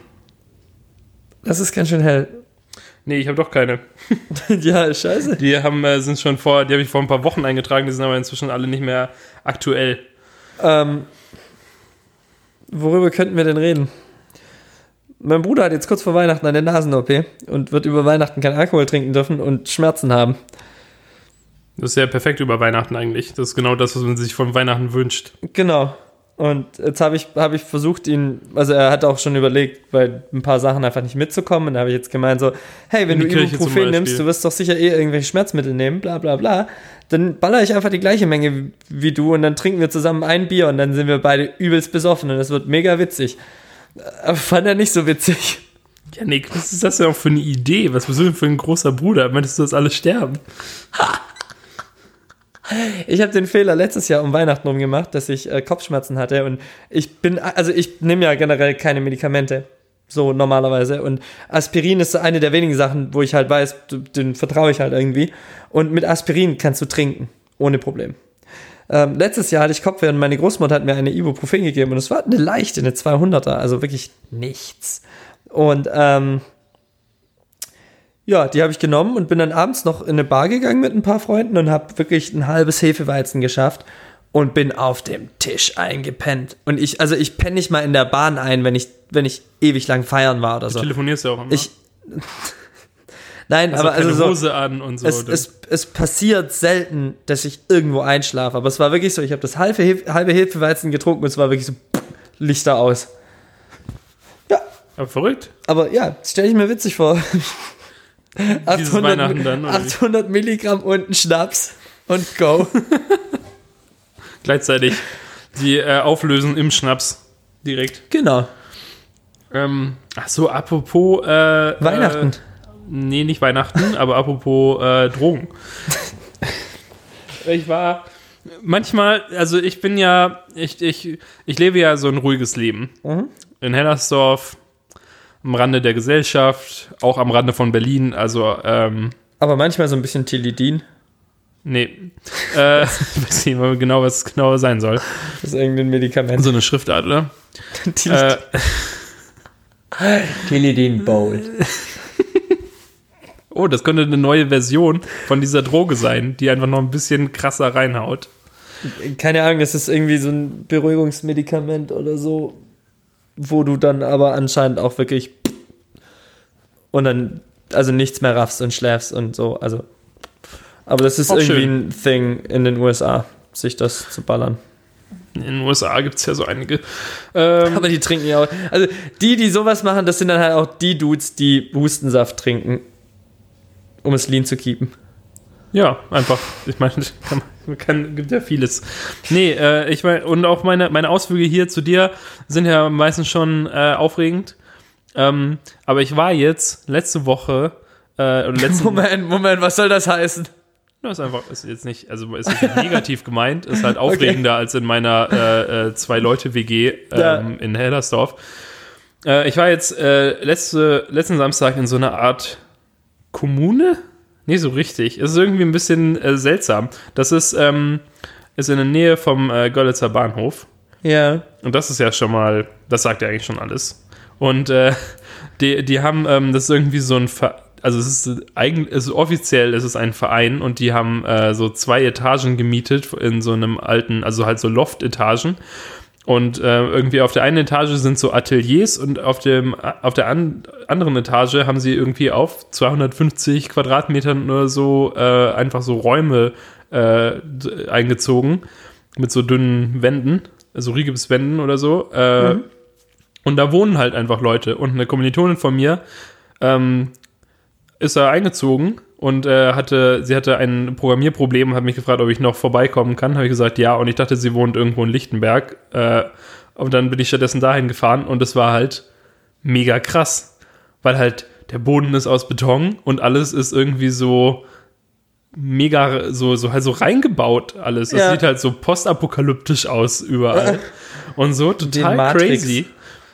das 1.45 1.61
ist 1.61 1.73
ganz 1.73 1.89
schön 1.89 2.01
hell. 2.01 2.29
Nee, 3.05 3.19
ich 3.19 3.29
habe 3.29 3.37
doch 3.37 3.53
keine. 3.53 3.79
ja, 4.49 4.93
scheiße. 4.93 5.37
Die 5.37 5.57
haben, 5.63 5.85
äh, 5.85 6.01
sind 6.01 6.19
schon 6.19 6.39
vor, 6.39 6.65
die 6.65 6.75
habe 6.75 6.83
ich 6.83 6.89
vor 6.89 7.01
ein 7.01 7.07
paar 7.07 7.23
Wochen 7.23 7.45
eingetragen, 7.45 7.87
die 7.87 7.93
sind 7.93 8.05
aber 8.05 8.17
inzwischen 8.17 8.51
alle 8.51 8.67
nicht 8.67 8.83
mehr 8.83 9.11
aktuell. 9.45 10.01
Ähm, 10.61 11.05
worüber 12.67 13.11
könnten 13.11 13.37
wir 13.37 13.45
denn 13.45 13.59
reden? 13.59 13.89
Mein 15.19 15.43
Bruder 15.43 15.65
hat 15.65 15.73
jetzt 15.73 15.89
kurz 15.89 16.03
vor 16.03 16.15
Weihnachten 16.15 16.47
eine 16.47 16.63
Nasen-OP 16.63 17.25
und 17.47 17.73
wird 17.73 17.87
über 17.87 18.05
Weihnachten 18.05 18.41
keinen 18.41 18.57
Alkohol 18.57 18.87
trinken 18.87 19.13
dürfen 19.13 19.41
und 19.41 19.69
Schmerzen 19.69 20.13
haben. 20.13 20.37
Das 21.79 21.91
ist 21.91 21.97
ja 21.97 22.07
perfekt 22.07 22.41
über 22.41 22.61
Weihnachten 22.61 22.97
eigentlich. 22.97 23.35
Das 23.35 23.51
ist 23.51 23.55
genau 23.55 23.77
das, 23.77 23.97
was 23.97 24.03
man 24.03 24.17
sich 24.17 24.35
von 24.35 24.55
Weihnachten 24.55 24.93
wünscht. 24.93 25.33
Genau. 25.53 25.95
Und 26.37 26.67
jetzt 26.79 27.01
habe 27.01 27.17
ich, 27.17 27.29
hab 27.35 27.55
ich 27.55 27.63
versucht, 27.63 28.07
ihn, 28.07 28.43
also 28.55 28.75
er 28.75 28.91
hat 28.91 29.07
auch 29.07 29.19
schon 29.19 29.37
überlegt, 29.37 29.91
bei 29.91 30.23
ein 30.33 30.43
paar 30.43 30.61
Sachen 30.61 30.85
einfach 30.85 31.03
nicht 31.03 31.15
mitzukommen. 31.15 31.69
Und 31.69 31.75
da 31.75 31.81
habe 31.81 31.91
ich 31.91 31.97
jetzt 31.97 32.11
gemeint 32.11 32.41
so, 32.41 32.53
hey, 32.89 33.09
wenn 33.09 33.21
du 33.21 33.27
Ibuprofen 33.27 33.91
nimmst, 33.91 34.19
du 34.19 34.27
wirst 34.27 34.45
doch 34.45 34.53
sicher 34.53 34.77
eh 34.77 34.89
irgendwelche 34.89 35.27
Schmerzmittel 35.27 35.73
nehmen, 35.73 36.01
bla 36.01 36.19
bla 36.19 36.37
bla. 36.37 36.69
Dann 37.09 37.39
baller 37.39 37.63
ich 37.63 37.75
einfach 37.75 37.89
die 37.89 38.01
gleiche 38.01 38.27
Menge 38.27 38.55
wie, 38.55 38.73
wie 38.89 39.13
du 39.13 39.33
und 39.33 39.43
dann 39.43 39.57
trinken 39.57 39.81
wir 39.81 39.89
zusammen 39.89 40.25
ein 40.25 40.49
Bier 40.49 40.69
und 40.69 40.77
dann 40.77 40.93
sind 40.93 41.07
wir 41.07 41.19
beide 41.19 41.55
übelst 41.59 41.91
besoffen 41.91 42.31
und 42.31 42.37
das 42.37 42.51
wird 42.51 42.69
mega 42.69 42.99
witzig. 42.99 43.39
Aber 44.23 44.37
fand 44.37 44.67
er 44.67 44.75
nicht 44.75 44.93
so 44.93 45.07
witzig. 45.07 45.59
Ja, 46.15 46.25
Nick, 46.25 46.55
was 46.55 46.73
ist 46.73 46.85
das 46.85 46.99
denn 46.99 47.07
auch 47.07 47.17
für 47.17 47.29
eine 47.29 47.41
Idee? 47.41 47.93
Was 47.93 48.07
bist 48.07 48.21
du 48.21 48.25
denn 48.25 48.35
für 48.35 48.47
ein 48.47 48.57
großer 48.57 48.93
Bruder? 48.93 49.29
Meintest 49.29 49.59
du, 49.59 49.63
dass 49.63 49.75
alle 49.75 49.91
sterben? 49.91 50.39
Ich 53.07 53.21
habe 53.21 53.33
den 53.33 53.47
Fehler 53.47 53.77
letztes 53.77 54.09
Jahr 54.09 54.25
um 54.25 54.33
Weihnachten 54.33 54.67
rum 54.67 54.79
gemacht, 54.79 55.15
dass 55.15 55.29
ich 55.29 55.49
äh, 55.49 55.63
Kopfschmerzen 55.63 56.19
hatte 56.19 56.45
und 56.45 56.61
ich 56.91 57.19
bin, 57.19 57.39
also 57.39 57.71
ich 57.71 58.01
nehme 58.01 58.25
ja 58.25 58.35
generell 58.35 58.75
keine 58.75 59.01
Medikamente, 59.01 59.67
so 60.09 60.33
normalerweise 60.33 61.01
und 61.01 61.21
Aspirin 61.49 62.01
ist 62.01 62.11
so 62.11 62.19
eine 62.19 62.41
der 62.41 62.51
wenigen 62.51 62.75
Sachen, 62.75 63.15
wo 63.15 63.23
ich 63.23 63.35
halt 63.35 63.49
weiß, 63.49 63.77
den 64.17 64.35
vertraue 64.35 64.73
ich 64.73 64.81
halt 64.81 64.93
irgendwie 64.93 65.33
und 65.71 65.93
mit 65.93 66.05
Aspirin 66.05 66.59
kannst 66.59 66.83
du 66.83 66.87
trinken, 66.87 67.29
ohne 67.59 67.79
Problem. 67.79 68.17
Ähm, 68.89 69.15
letztes 69.17 69.51
Jahr 69.51 69.65
hatte 69.65 69.73
ich 69.73 69.83
Kopfweh 69.83 70.09
und 70.09 70.19
meine 70.19 70.37
Großmutter 70.37 70.75
hat 70.77 70.85
mir 70.85 70.95
eine 70.95 71.11
Ibuprofen 71.11 71.65
gegeben 71.65 71.93
und 71.93 71.99
es 71.99 72.11
war 72.11 72.25
eine 72.25 72.37
leichte, 72.37 72.81
eine 72.81 72.91
200er, 72.91 73.51
also 73.51 73.83
wirklich 73.83 74.11
nichts. 74.31 75.03
Und 75.49 75.89
ähm, 75.93 76.41
ja, 78.25 78.49
die 78.49 78.63
habe 78.63 78.73
ich 78.73 78.79
genommen 78.79 79.17
und 79.17 79.29
bin 79.29 79.39
dann 79.39 79.53
abends 79.53 79.85
noch 79.85 80.03
in 80.03 80.11
eine 80.11 80.25
Bar 80.25 80.49
gegangen 80.49 80.81
mit 80.81 80.93
ein 80.95 81.03
paar 81.03 81.21
Freunden 81.21 81.57
und 81.57 81.71
habe 81.71 81.97
wirklich 81.99 82.33
ein 82.33 82.47
halbes 82.47 82.83
Hefeweizen 82.83 83.41
geschafft 83.41 83.85
und 84.33 84.53
bin 84.53 84.73
auf 84.73 85.03
dem 85.03 85.31
Tisch 85.39 85.79
eingepennt. 85.79 86.57
Und 86.65 86.79
ich, 86.79 87.01
also 87.01 87.15
ich 87.15 87.39
penne 87.39 87.55
nicht 87.55 87.71
mal 87.71 87.81
in 87.81 87.93
der 87.93 88.05
Bahn 88.05 88.39
ein, 88.39 88.65
wenn 88.65 88.75
ich, 88.75 88.89
wenn 89.11 89.25
ich 89.25 89.43
ewig 89.61 89.87
lang 89.89 90.03
feiern 90.03 90.43
war 90.43 90.57
oder 90.59 90.67
Du 90.67 90.75
so. 90.75 90.81
telefonierst 90.81 91.25
ja 91.25 91.31
auch 91.31 91.43
immer. 91.43 91.53
Ich, 91.53 91.71
nein, 93.49 93.73
Hast 93.73 93.81
aber 93.81 93.93
keine 93.93 94.07
also 94.07 94.19
so, 94.19 94.27
Hose 94.29 94.55
an 94.55 94.81
und 94.81 94.99
so. 94.99 95.07
es, 95.07 95.27
es, 95.29 95.61
es 95.69 95.87
passiert 95.87 96.53
selten, 96.53 97.15
dass 97.27 97.45
ich 97.45 97.61
irgendwo 97.69 98.01
einschlafe. 98.01 98.57
Aber 98.57 98.69
es 98.69 98.79
war 98.81 98.93
wirklich 98.93 99.15
so, 99.15 99.23
ich 99.23 99.33
habe 99.33 99.43
das 99.43 99.57
halbe, 99.57 99.83
halbe 100.13 100.33
Hefeweizen 100.33 100.91
getrunken 100.91 101.25
und 101.25 101.29
es 101.29 101.39
war 101.39 101.51
wirklich 101.51 101.67
so 101.67 101.75
Lichter 102.39 102.77
aus. 102.77 103.09
Ja, 104.51 104.61
aber 104.97 105.07
verrückt. 105.07 105.51
aber 105.67 105.91
ja, 105.93 106.17
stelle 106.23 106.49
ich 106.49 106.55
mir 106.55 106.69
witzig 106.69 106.97
vor. 106.97 107.21
Dieses 108.39 108.93
Weihnachten 108.93 109.45
dann, 109.45 109.65
oder 109.65 109.83
wie? 109.83 109.87
800 109.87 110.29
Milligramm 110.29 110.81
und 110.83 111.09
ein 111.09 111.15
Schnaps 111.15 111.75
und 112.07 112.37
go. 112.37 112.67
Gleichzeitig 114.43 114.95
die 115.61 115.79
äh, 115.79 116.01
auflösen 116.01 116.57
im 116.57 116.71
Schnaps 116.71 117.25
direkt. 117.65 118.11
genau. 118.11 118.47
Ähm, 119.53 119.97
ach 120.17 120.29
so, 120.29 120.51
apropos 120.51 121.25
äh, 121.25 121.29
Weihnachten. 121.81 122.29
Äh, 122.29 122.56
nee, 122.89 123.25
nicht 123.25 123.41
Weihnachten, 123.41 123.95
aber 123.97 124.17
apropos 124.17 124.83
äh, 124.83 125.09
Drogen. 125.11 125.49
ich 127.47 127.69
war 127.69 128.05
manchmal, 128.63 129.23
also 129.37 129.59
ich 129.59 129.81
bin 129.81 129.99
ja, 129.99 130.45
ich, 130.55 130.81
ich, 130.83 131.19
ich 131.47 131.59
lebe 131.59 131.79
ja 131.79 131.97
so 131.97 132.09
ein 132.09 132.17
ruhiges 132.19 132.57
Leben. 132.57 132.91
Mhm. 133.03 133.29
In 133.61 133.75
Hellersdorf, 133.75 134.57
am 135.43 135.55
Rande 135.55 135.81
der 135.81 135.95
Gesellschaft, 135.95 136.91
auch 137.03 137.19
am 137.19 137.31
Rande 137.31 137.53
von 137.53 137.73
Berlin, 137.73 138.13
also 138.15 138.57
ähm, 138.65 139.11
Aber 139.39 139.57
manchmal 139.57 139.89
so 139.89 139.97
ein 139.97 140.03
bisschen 140.03 140.27
Tilidin. 140.27 140.83
nee, 141.65 141.89
äh, 142.57 142.83
ich 142.85 142.89
weiß 143.29 143.47
nicht 143.47 143.59
mal 143.59 143.77
genau, 143.77 144.03
was 144.03 144.19
es 144.19 144.25
genau 144.35 144.57
sein 144.57 144.81
soll. 144.81 144.97
Das 145.43 145.53
ist 145.53 145.55
irgendein 145.55 145.89
Medikament. 145.91 146.43
So 146.43 146.51
eine 146.51 146.63
Schriftart, 146.63 147.07
oder? 147.07 147.31
Tilidin, 147.95 148.37
Äh, 149.99 150.21
Tilidin 150.49 151.05
Bowl. 151.05 151.41
Oh, 153.57 153.69
das 153.69 153.85
könnte 153.85 154.03
eine 154.03 154.17
neue 154.17 154.49
Version 154.49 155.01
von 155.27 155.41
dieser 155.41 155.63
Droge 155.63 155.97
sein, 155.97 156.37
die 156.39 156.51
einfach 156.51 156.67
noch 156.67 156.79
ein 156.79 156.91
bisschen 156.91 157.33
krasser 157.33 157.75
reinhaut. 157.75 158.29
Keine 159.19 159.43
Ahnung, 159.43 159.61
das 159.61 159.75
ist 159.75 159.89
irgendwie 159.89 160.19
so 160.19 160.29
ein 160.29 160.67
Beruhigungsmedikament 160.69 161.91
oder 161.93 162.19
so, 162.19 162.55
wo 163.37 163.65
du 163.65 163.77
dann 163.77 164.03
aber 164.03 164.35
anscheinend 164.35 164.79
auch 164.79 164.99
wirklich 164.99 165.31
und 166.91 167.05
dann 167.05 167.41
also 167.73 167.93
nichts 167.93 168.21
mehr 168.21 168.37
raffst 168.37 168.61
und 168.63 168.73
schläfst 168.73 169.13
und 169.13 169.35
so. 169.35 169.59
Also, 169.61 169.85
aber 170.85 171.05
das 171.05 171.19
ist 171.19 171.31
Auch 171.31 171.37
irgendwie 171.37 171.63
schön. 171.63 171.89
ein 171.89 171.91
Thing 171.91 172.41
in 172.49 172.65
den 172.65 172.77
USA, 172.79 173.25
sich 173.53 173.77
das 173.77 174.11
zu 174.11 174.23
ballern. 174.23 174.59
In 175.35 175.43
den 175.43 175.61
USA 175.61 176.01
gibt 176.01 176.17
es 176.17 176.27
ja 176.27 176.35
so 176.35 176.45
einige. 176.45 176.81
Ähm, 177.35 177.77
Aber 177.77 177.89
die 177.89 178.01
trinken 178.01 178.27
ja 178.27 178.43
auch. 178.43 178.49
Also 178.71 178.87
die, 179.21 179.37
die 179.37 179.51
sowas 179.51 179.83
machen, 179.83 180.07
das 180.07 180.19
sind 180.19 180.29
dann 180.29 180.41
halt 180.41 180.55
auch 180.55 180.79
die 180.79 180.97
Dudes, 180.97 181.35
die 181.35 181.71
Hustensaft 181.75 182.39
trinken, 182.39 182.81
um 184.07 184.15
es 184.15 184.29
lean 184.29 184.45
zu 184.45 184.57
keepen. 184.57 184.93
ja, 185.73 185.99
einfach. 186.11 186.39
Ich 186.67 186.79
meine, 186.79 186.95
kann, 187.29 187.43
kann, 187.79 188.17
gibt 188.17 188.31
ja 188.31 188.41
vieles. 188.41 188.83
Nee, 189.31 189.53
äh, 189.53 189.91
ich 189.91 190.05
meine, 190.05 190.25
und 190.25 190.45
auch 190.45 190.63
meine, 190.65 190.89
meine 190.91 191.11
Ausflüge 191.11 191.45
hier 191.45 191.69
zu 191.69 191.81
dir 191.83 192.13
sind 192.49 192.65
ja 192.67 192.89
meistens 192.89 193.29
schon 193.29 193.67
äh, 193.67 193.95
aufregend. 193.97 194.57
Ähm, 195.15 195.59
aber 195.85 196.03
ich 196.03 196.15
war 196.17 196.33
jetzt 196.33 196.89
letzte 196.89 197.27
Woche, 197.27 197.73
äh, 198.19 198.51
Moment, 198.83 199.29
Moment, 199.29 199.61
was 199.61 199.77
soll 199.77 199.89
das 199.89 200.07
heißen? 200.07 200.49
Das 201.03 201.19
ist 201.19 201.25
einfach, 201.25 201.49
ist 201.51 201.65
jetzt 201.65 201.85
nicht, 201.85 202.11
also 202.11 202.35
ist 202.37 202.49
nicht 202.49 202.77
negativ 202.77 203.23
gemeint, 203.25 203.65
ist 203.67 203.85
halt 203.85 203.97
aufregender 203.99 204.55
als 204.55 204.75
in 204.75 204.85
meiner 204.85 205.29
äh, 205.31 205.89
äh, 205.89 205.95
Zwei-Leute-WG 205.95 206.89
ähm, 206.89 207.19
Ja. 207.19 207.39
in 207.39 207.75
Hellersdorf. 207.77 208.35
Äh, 209.25 209.49
ich 209.49 209.57
war 209.57 209.69
jetzt 209.69 209.99
letzte, 209.99 211.07
letzten 211.11 211.37
Samstag 211.39 211.77
in 211.77 211.87
so 211.87 211.97
einer 211.97 212.19
Art 212.19 212.59
Kommune? 213.37 213.99
Nee, 214.47 214.57
so 214.57 214.71
richtig. 214.71 215.19
Es 215.19 215.33
ist 215.33 215.37
irgendwie 215.37 215.65
ein 215.65 215.71
bisschen 215.71 216.17
äh, 216.23 216.39
seltsam. 216.39 216.89
Das 217.15 217.33
ist, 217.33 217.53
ähm, 217.53 218.01
ist 218.57 218.71
in 218.71 218.77
der 218.77 218.87
Nähe 218.87 219.19
vom 219.19 219.51
äh, 219.51 219.69
Görlitzer 219.69 220.09
Bahnhof. 220.09 220.67
Ja. 221.03 221.43
Und 221.61 221.75
das 221.75 221.91
ist 221.91 222.01
ja 222.01 222.11
schon 222.13 222.33
mal, 222.33 222.67
das 222.89 223.03
sagt 223.03 223.21
ja 223.21 223.29
eigentlich 223.29 223.45
schon 223.45 223.59
alles. 223.59 224.07
Und 224.39 224.71
äh, 224.71 224.95
die, 225.61 225.85
die 225.85 226.01
haben, 226.01 226.25
ähm, 226.27 226.55
das 226.55 226.63
ist 226.63 226.71
irgendwie 226.71 226.99
so 226.99 227.17
ein, 227.17 227.29
Ver 227.29 227.63
also 227.83 227.99
es 227.99 228.07
ist 228.27 228.47
eigentlich, 228.55 228.97
es 228.97 229.05
ist 229.05 229.13
offiziell, 229.13 229.75
es 229.75 229.85
ist 229.85 229.97
ein 229.97 230.15
Verein 230.15 230.63
und 230.63 230.79
die 230.79 230.95
haben 230.95 231.27
äh, 231.27 231.53
so 231.53 231.69
zwei 231.69 232.03
Etagen 232.05 232.57
gemietet 232.57 233.13
in 233.13 233.43
so 233.43 233.53
einem 233.53 233.79
alten, 233.79 234.25
also 234.25 234.47
halt 234.47 234.59
so 234.61 234.69
Loft-Etagen. 234.69 235.57
Und 236.27 236.59
äh, 236.59 236.85
irgendwie 236.85 237.21
auf 237.21 237.33
der 237.33 237.45
einen 237.45 237.59
Etage 237.59 237.91
sind 237.91 238.19
so 238.19 238.33
Ateliers 238.33 238.99
und 238.99 239.21
auf, 239.21 239.39
dem, 239.39 239.77
auf 239.77 240.13
der 240.13 240.27
an, 240.27 240.65
anderen 240.89 241.17
Etage 241.17 241.67
haben 241.67 241.79
sie 241.79 241.95
irgendwie 241.95 242.33
auf 242.33 242.69
250 242.71 243.69
Quadratmetern 243.69 244.51
oder 244.51 244.69
so 244.69 245.15
äh, 245.17 245.53
einfach 245.53 245.83
so 245.83 245.95
Räume 245.95 246.53
äh, 246.91 247.35
eingezogen 247.89 248.63
mit 249.17 249.31
so 249.31 249.41
dünnen 249.41 250.03
Wänden, 250.03 250.43
also 250.75 250.91
Rigipswänden 250.93 251.61
oder 251.61 251.79
so. 251.79 252.11
Äh, 252.13 252.57
Und 253.45 253.57
da 253.57 253.71
wohnen 253.71 253.97
halt 253.97 254.17
einfach 254.17 254.41
Leute. 254.41 254.77
Und 254.77 254.91
eine 254.91 255.07
Kommilitonin 255.07 255.57
von 255.57 255.77
mir 255.77 256.01
ähm, 256.61 257.13
ist 258.01 258.17
da 258.17 258.29
eingezogen 258.29 259.01
und 259.19 259.47
äh, 259.47 259.73
hatte, 259.73 260.25
sie 260.25 260.37
hatte 260.37 260.59
ein 260.59 260.95
Programmierproblem 260.97 261.71
und 261.71 261.77
hat 261.77 261.85
mich 261.85 261.97
gefragt, 261.97 262.21
ob 262.21 262.29
ich 262.29 262.39
noch 262.41 262.55
vorbeikommen 262.55 263.17
kann. 263.17 263.35
Habe 263.35 263.45
ich 263.47 263.51
gesagt, 263.51 263.79
ja. 263.79 263.95
Und 263.95 264.09
ich 264.09 264.15
dachte, 264.15 264.37
sie 264.37 264.53
wohnt 264.53 264.77
irgendwo 264.77 265.05
in 265.05 265.11
Lichtenberg. 265.11 265.77
Äh, 265.93 266.25
und 266.75 266.93
dann 266.93 267.09
bin 267.09 267.19
ich 267.19 267.29
stattdessen 267.29 267.61
dahin 267.61 267.89
gefahren 267.89 268.27
und 268.27 268.43
es 268.43 268.55
war 268.55 268.73
halt 268.73 269.05
mega 269.63 269.99
krass, 269.99 270.59
weil 271.03 271.17
halt 271.17 271.47
der 271.71 271.79
Boden 271.79 272.13
ist 272.15 272.27
aus 272.27 272.47
Beton 272.49 272.99
und 273.05 273.23
alles 273.23 273.53
ist 273.55 273.73
irgendwie 273.73 274.11
so 274.11 274.65
mega 275.57 276.33
so 276.33 276.55
so 276.55 276.73
halt 276.73 276.83
so 276.83 276.91
reingebaut 276.91 277.77
alles. 277.77 278.13
Es 278.13 278.21
Ja. 278.21 278.31
sieht 278.33 278.43
halt 278.43 278.61
so 278.61 278.73
postapokalyptisch 278.73 279.87
aus 279.87 280.21
überall 280.21 280.79
und 281.37 281.55
so 281.55 281.73
total 281.73 282.35
crazy. 282.37 282.85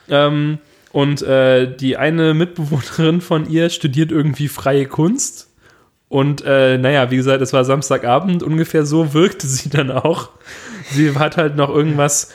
Ähm, 0.09 0.59
und 0.93 1.21
äh, 1.23 1.75
die 1.75 1.97
eine 1.97 2.33
Mitbewohnerin 2.33 3.19
von 3.19 3.49
ihr 3.49 3.69
studiert 3.69 4.11
irgendwie 4.11 4.47
freie 4.47 4.85
Kunst 4.85 5.49
Und 6.13 6.43
äh, 6.45 6.77
naja, 6.77 7.09
wie 7.09 7.15
gesagt, 7.15 7.41
es 7.41 7.53
war 7.53 7.65
Samstagabend, 7.65 8.43
ungefähr 8.43 8.85
so 8.85 9.15
wirkte 9.15 9.47
sie 9.47 9.71
dann 9.71 9.89
auch. 9.89 10.29
Sie 10.91 11.17
hat 11.17 11.37
halt 11.37 11.55
noch 11.55 11.69
irgendwas. 11.69 12.31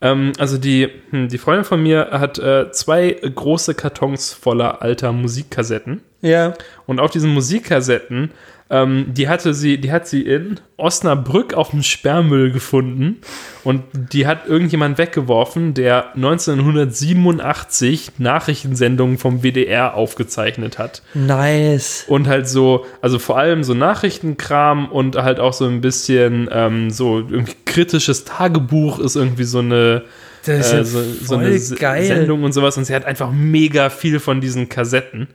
Ähm, 0.00 0.32
also 0.38 0.56
die, 0.56 0.88
hm, 1.10 1.26
die 1.26 1.38
Freundin 1.38 1.64
von 1.64 1.82
mir 1.82 2.10
hat 2.12 2.38
äh, 2.38 2.70
zwei 2.70 3.10
große 3.10 3.74
Kartons 3.74 4.32
voller 4.32 4.82
alter 4.82 5.10
Musikkassetten. 5.10 6.00
Ja. 6.22 6.54
Und 6.86 7.00
auf 7.00 7.10
diesen 7.10 7.34
Musikkassetten, 7.34 8.30
ähm, 8.72 9.06
die 9.08 9.28
hatte 9.28 9.52
sie, 9.52 9.78
die 9.78 9.92
hat 9.92 10.08
sie 10.08 10.22
in 10.22 10.58
Osnabrück 10.78 11.52
auf 11.52 11.70
dem 11.70 11.82
Sperrmüll 11.82 12.52
gefunden 12.52 13.18
und 13.64 13.82
die 13.92 14.26
hat 14.26 14.46
irgendjemand 14.48 14.96
weggeworfen, 14.96 15.74
der 15.74 16.14
1987 16.14 18.12
Nachrichtensendungen 18.16 19.18
vom 19.18 19.42
WDR 19.42 19.94
aufgezeichnet 19.94 20.78
hat. 20.78 21.02
Nice. 21.12 22.06
Und 22.08 22.28
halt 22.28 22.48
so, 22.48 22.86
also 23.02 23.18
vor 23.18 23.36
allem 23.36 23.62
so 23.62 23.74
Nachrichtenkram 23.74 24.90
und 24.90 25.16
halt 25.16 25.38
auch 25.38 25.52
so 25.52 25.66
ein 25.66 25.82
bisschen 25.82 26.48
ähm, 26.50 26.88
so 26.88 27.18
irgendwie 27.18 27.56
kritisches 27.66 28.24
Tagebuch 28.24 28.98
ist 29.00 29.16
irgendwie 29.16 29.44
so 29.44 29.58
eine 29.58 30.04
Das 30.46 30.72
ist 30.72 30.72
äh, 30.72 30.84
so, 30.84 31.02
so 31.22 31.36
eine 31.36 31.60
geil. 31.78 32.06
Sendung 32.06 32.42
und 32.42 32.52
sowas 32.52 32.78
und 32.78 32.86
sie 32.86 32.94
hat 32.94 33.04
einfach 33.04 33.30
mega 33.32 33.90
viel 33.90 34.18
von 34.18 34.40
diesen 34.40 34.70
Kassetten. 34.70 35.28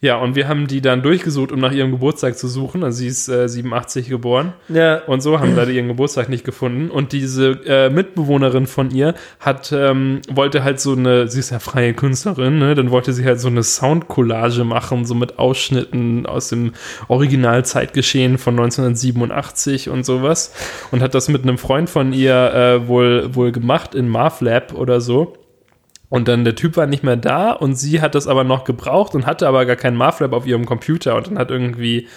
Ja, 0.00 0.16
und 0.18 0.36
wir 0.36 0.46
haben 0.46 0.68
die 0.68 0.80
dann 0.80 1.02
durchgesucht, 1.02 1.50
um 1.50 1.58
nach 1.58 1.72
ihrem 1.72 1.90
Geburtstag 1.90 2.38
zu 2.38 2.46
suchen. 2.46 2.84
Also 2.84 2.98
sie 2.98 3.08
ist 3.08 3.28
äh, 3.28 3.48
87 3.48 4.08
geboren. 4.08 4.52
Ja. 4.68 5.02
Und 5.04 5.22
so 5.22 5.40
haben 5.40 5.56
leider 5.56 5.72
ihren 5.72 5.88
Geburtstag 5.88 6.28
nicht 6.28 6.44
gefunden. 6.44 6.88
Und 6.88 7.10
diese 7.10 7.50
äh, 7.66 7.90
Mitbewohnerin 7.90 8.68
von 8.68 8.92
ihr 8.92 9.14
hat, 9.40 9.72
ähm, 9.72 10.20
wollte 10.30 10.62
halt 10.62 10.78
so 10.78 10.92
eine, 10.92 11.26
sie 11.26 11.40
ist 11.40 11.50
ja 11.50 11.58
freie 11.58 11.94
Künstlerin, 11.94 12.60
ne? 12.60 12.76
Dann 12.76 12.92
wollte 12.92 13.12
sie 13.12 13.24
halt 13.24 13.40
so 13.40 13.48
eine 13.48 13.64
Soundcollage 13.64 14.62
machen, 14.62 15.04
so 15.04 15.16
mit 15.16 15.40
Ausschnitten 15.40 16.26
aus 16.26 16.48
dem 16.48 16.74
Originalzeitgeschehen 17.08 18.38
von 18.38 18.54
1987 18.54 19.88
und 19.88 20.06
sowas. 20.06 20.54
Und 20.92 21.02
hat 21.02 21.16
das 21.16 21.28
mit 21.28 21.42
einem 21.42 21.58
Freund 21.58 21.90
von 21.90 22.12
ihr 22.12 22.54
äh, 22.54 22.86
wohl, 22.86 23.34
wohl 23.34 23.50
gemacht 23.50 23.96
in 23.96 24.08
MarfLab 24.08 24.74
oder 24.74 25.00
so. 25.00 25.37
Und 26.10 26.28
dann 26.28 26.44
der 26.44 26.54
Typ 26.54 26.76
war 26.76 26.86
nicht 26.86 27.02
mehr 27.04 27.16
da 27.16 27.52
und 27.52 27.74
sie 27.74 28.00
hat 28.00 28.14
das 28.14 28.26
aber 28.26 28.44
noch 28.44 28.64
gebraucht 28.64 29.14
und 29.14 29.26
hatte 29.26 29.46
aber 29.46 29.66
gar 29.66 29.76
keinen 29.76 29.96
MarfLab 29.96 30.32
auf 30.32 30.46
ihrem 30.46 30.64
Computer 30.64 31.16
und 31.16 31.26
dann 31.26 31.38
hat 31.38 31.50
irgendwie 31.50 32.08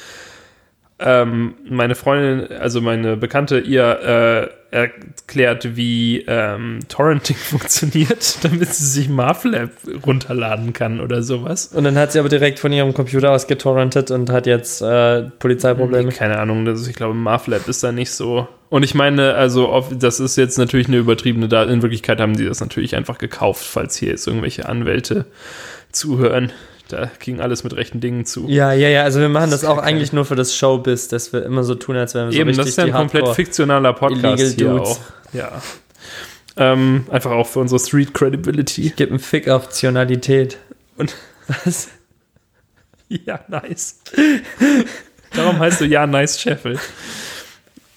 ähm, 1.04 1.56
meine 1.68 1.96
Freundin, 1.96 2.56
also 2.58 2.80
meine 2.80 3.18
Bekannte, 3.18 3.60
ihr 3.60 4.52
äh, 4.72 4.76
erklärt, 4.76 5.76
wie 5.76 6.24
ähm, 6.28 6.80
Torrenting 6.88 7.36
funktioniert, 7.38 8.44
damit 8.44 8.70
sie 8.74 8.86
sich 8.86 9.10
MarfLab 9.10 9.72
runterladen 10.06 10.74
kann 10.74 11.02
oder 11.02 11.24
sowas. 11.24 11.68
Und 11.68 11.84
dann 11.84 11.98
hat 11.98 12.12
sie 12.12 12.20
aber 12.20 12.30
direkt 12.30 12.60
von 12.60 12.72
ihrem 12.72 12.94
Computer 12.94 13.32
aus 13.32 13.48
getorrentet 13.48 14.12
und 14.12 14.30
hat 14.30 14.46
jetzt 14.46 14.82
äh, 14.82 15.24
Polizeiprobleme. 15.40 16.12
Keine 16.12 16.40
Ahnung, 16.40 16.66
das 16.66 16.82
ist, 16.82 16.88
ich 16.88 16.96
glaube, 16.96 17.16
MarfLab 17.16 17.68
ist 17.68 17.84
da 17.84 17.92
nicht 17.92 18.12
so. 18.12 18.48
Und 18.72 18.84
ich 18.84 18.96
meine, 18.96 19.36
also 19.36 19.86
das 19.92 20.22
ist 20.22 20.38
jetzt 20.38 20.58
natürlich 20.58 20.88
eine 20.88 20.96
übertriebene 20.96 21.50
Daten. 21.50 21.72
In 21.72 21.82
Wirklichkeit 21.82 22.22
haben 22.22 22.38
die 22.38 22.46
das 22.46 22.62
natürlich 22.62 22.96
einfach 22.96 23.18
gekauft, 23.18 23.66
falls 23.66 23.98
hier 23.98 24.12
jetzt 24.12 24.26
irgendwelche 24.28 24.70
Anwälte 24.70 25.26
zuhören. 25.92 26.54
Da 26.88 27.12
ging 27.20 27.42
alles 27.42 27.66
mit 27.66 27.76
rechten 27.76 28.00
Dingen 28.00 28.26
zu. 28.26 28.48
Ja, 28.48 28.72
ja, 28.72 28.88
ja, 28.88 29.04
also 29.04 29.20
wir 29.20 29.28
machen 29.28 29.52
das, 29.52 29.64
ist 29.64 29.68
auch 29.68 29.78
eigentlich 29.78 30.14
nur 30.14 30.24
für 30.24 30.38
das 30.38 30.56
Showbiz, 30.56 31.10
dass 31.10 31.34
wir 31.34 31.44
immer 31.44 31.66
so 31.66 31.76
tun, 31.76 31.98
als 31.98 32.16
wären 32.16 32.28
wir 32.28 32.32
so 32.32 32.40
Eben, 32.40 32.48
richtig 32.48 32.64
das 32.64 32.70
ist 32.70 32.78
ja 32.78 32.86
ein 32.86 32.92
komplett 32.94 33.24
Hardcore- 33.26 33.36
fiktionaler 33.36 33.92
Podcast 33.92 34.56
hier 34.56 34.70
Dudes. 34.70 34.90
auch. 34.90 35.00
Ja. 35.34 35.62
Ähm, 36.56 37.06
einfach 37.12 37.32
auch 37.32 37.48
für 37.48 37.60
unsere 37.60 37.80
Street 37.82 38.14
Credibility. 38.14 38.94
Gib 38.96 39.10
einen 39.10 39.20
Fick 39.20 39.50
auf 39.50 39.68
Tionalität. 39.68 40.58
Und 40.96 41.14
Was? 41.66 41.90
ja, 43.10 43.42
nice. 43.50 44.00
Darum 45.36 45.60
heißt 45.60 45.82
du 45.82 45.86
ja 45.86 46.08
nice 46.08 46.40
Scheffel. 46.40 46.80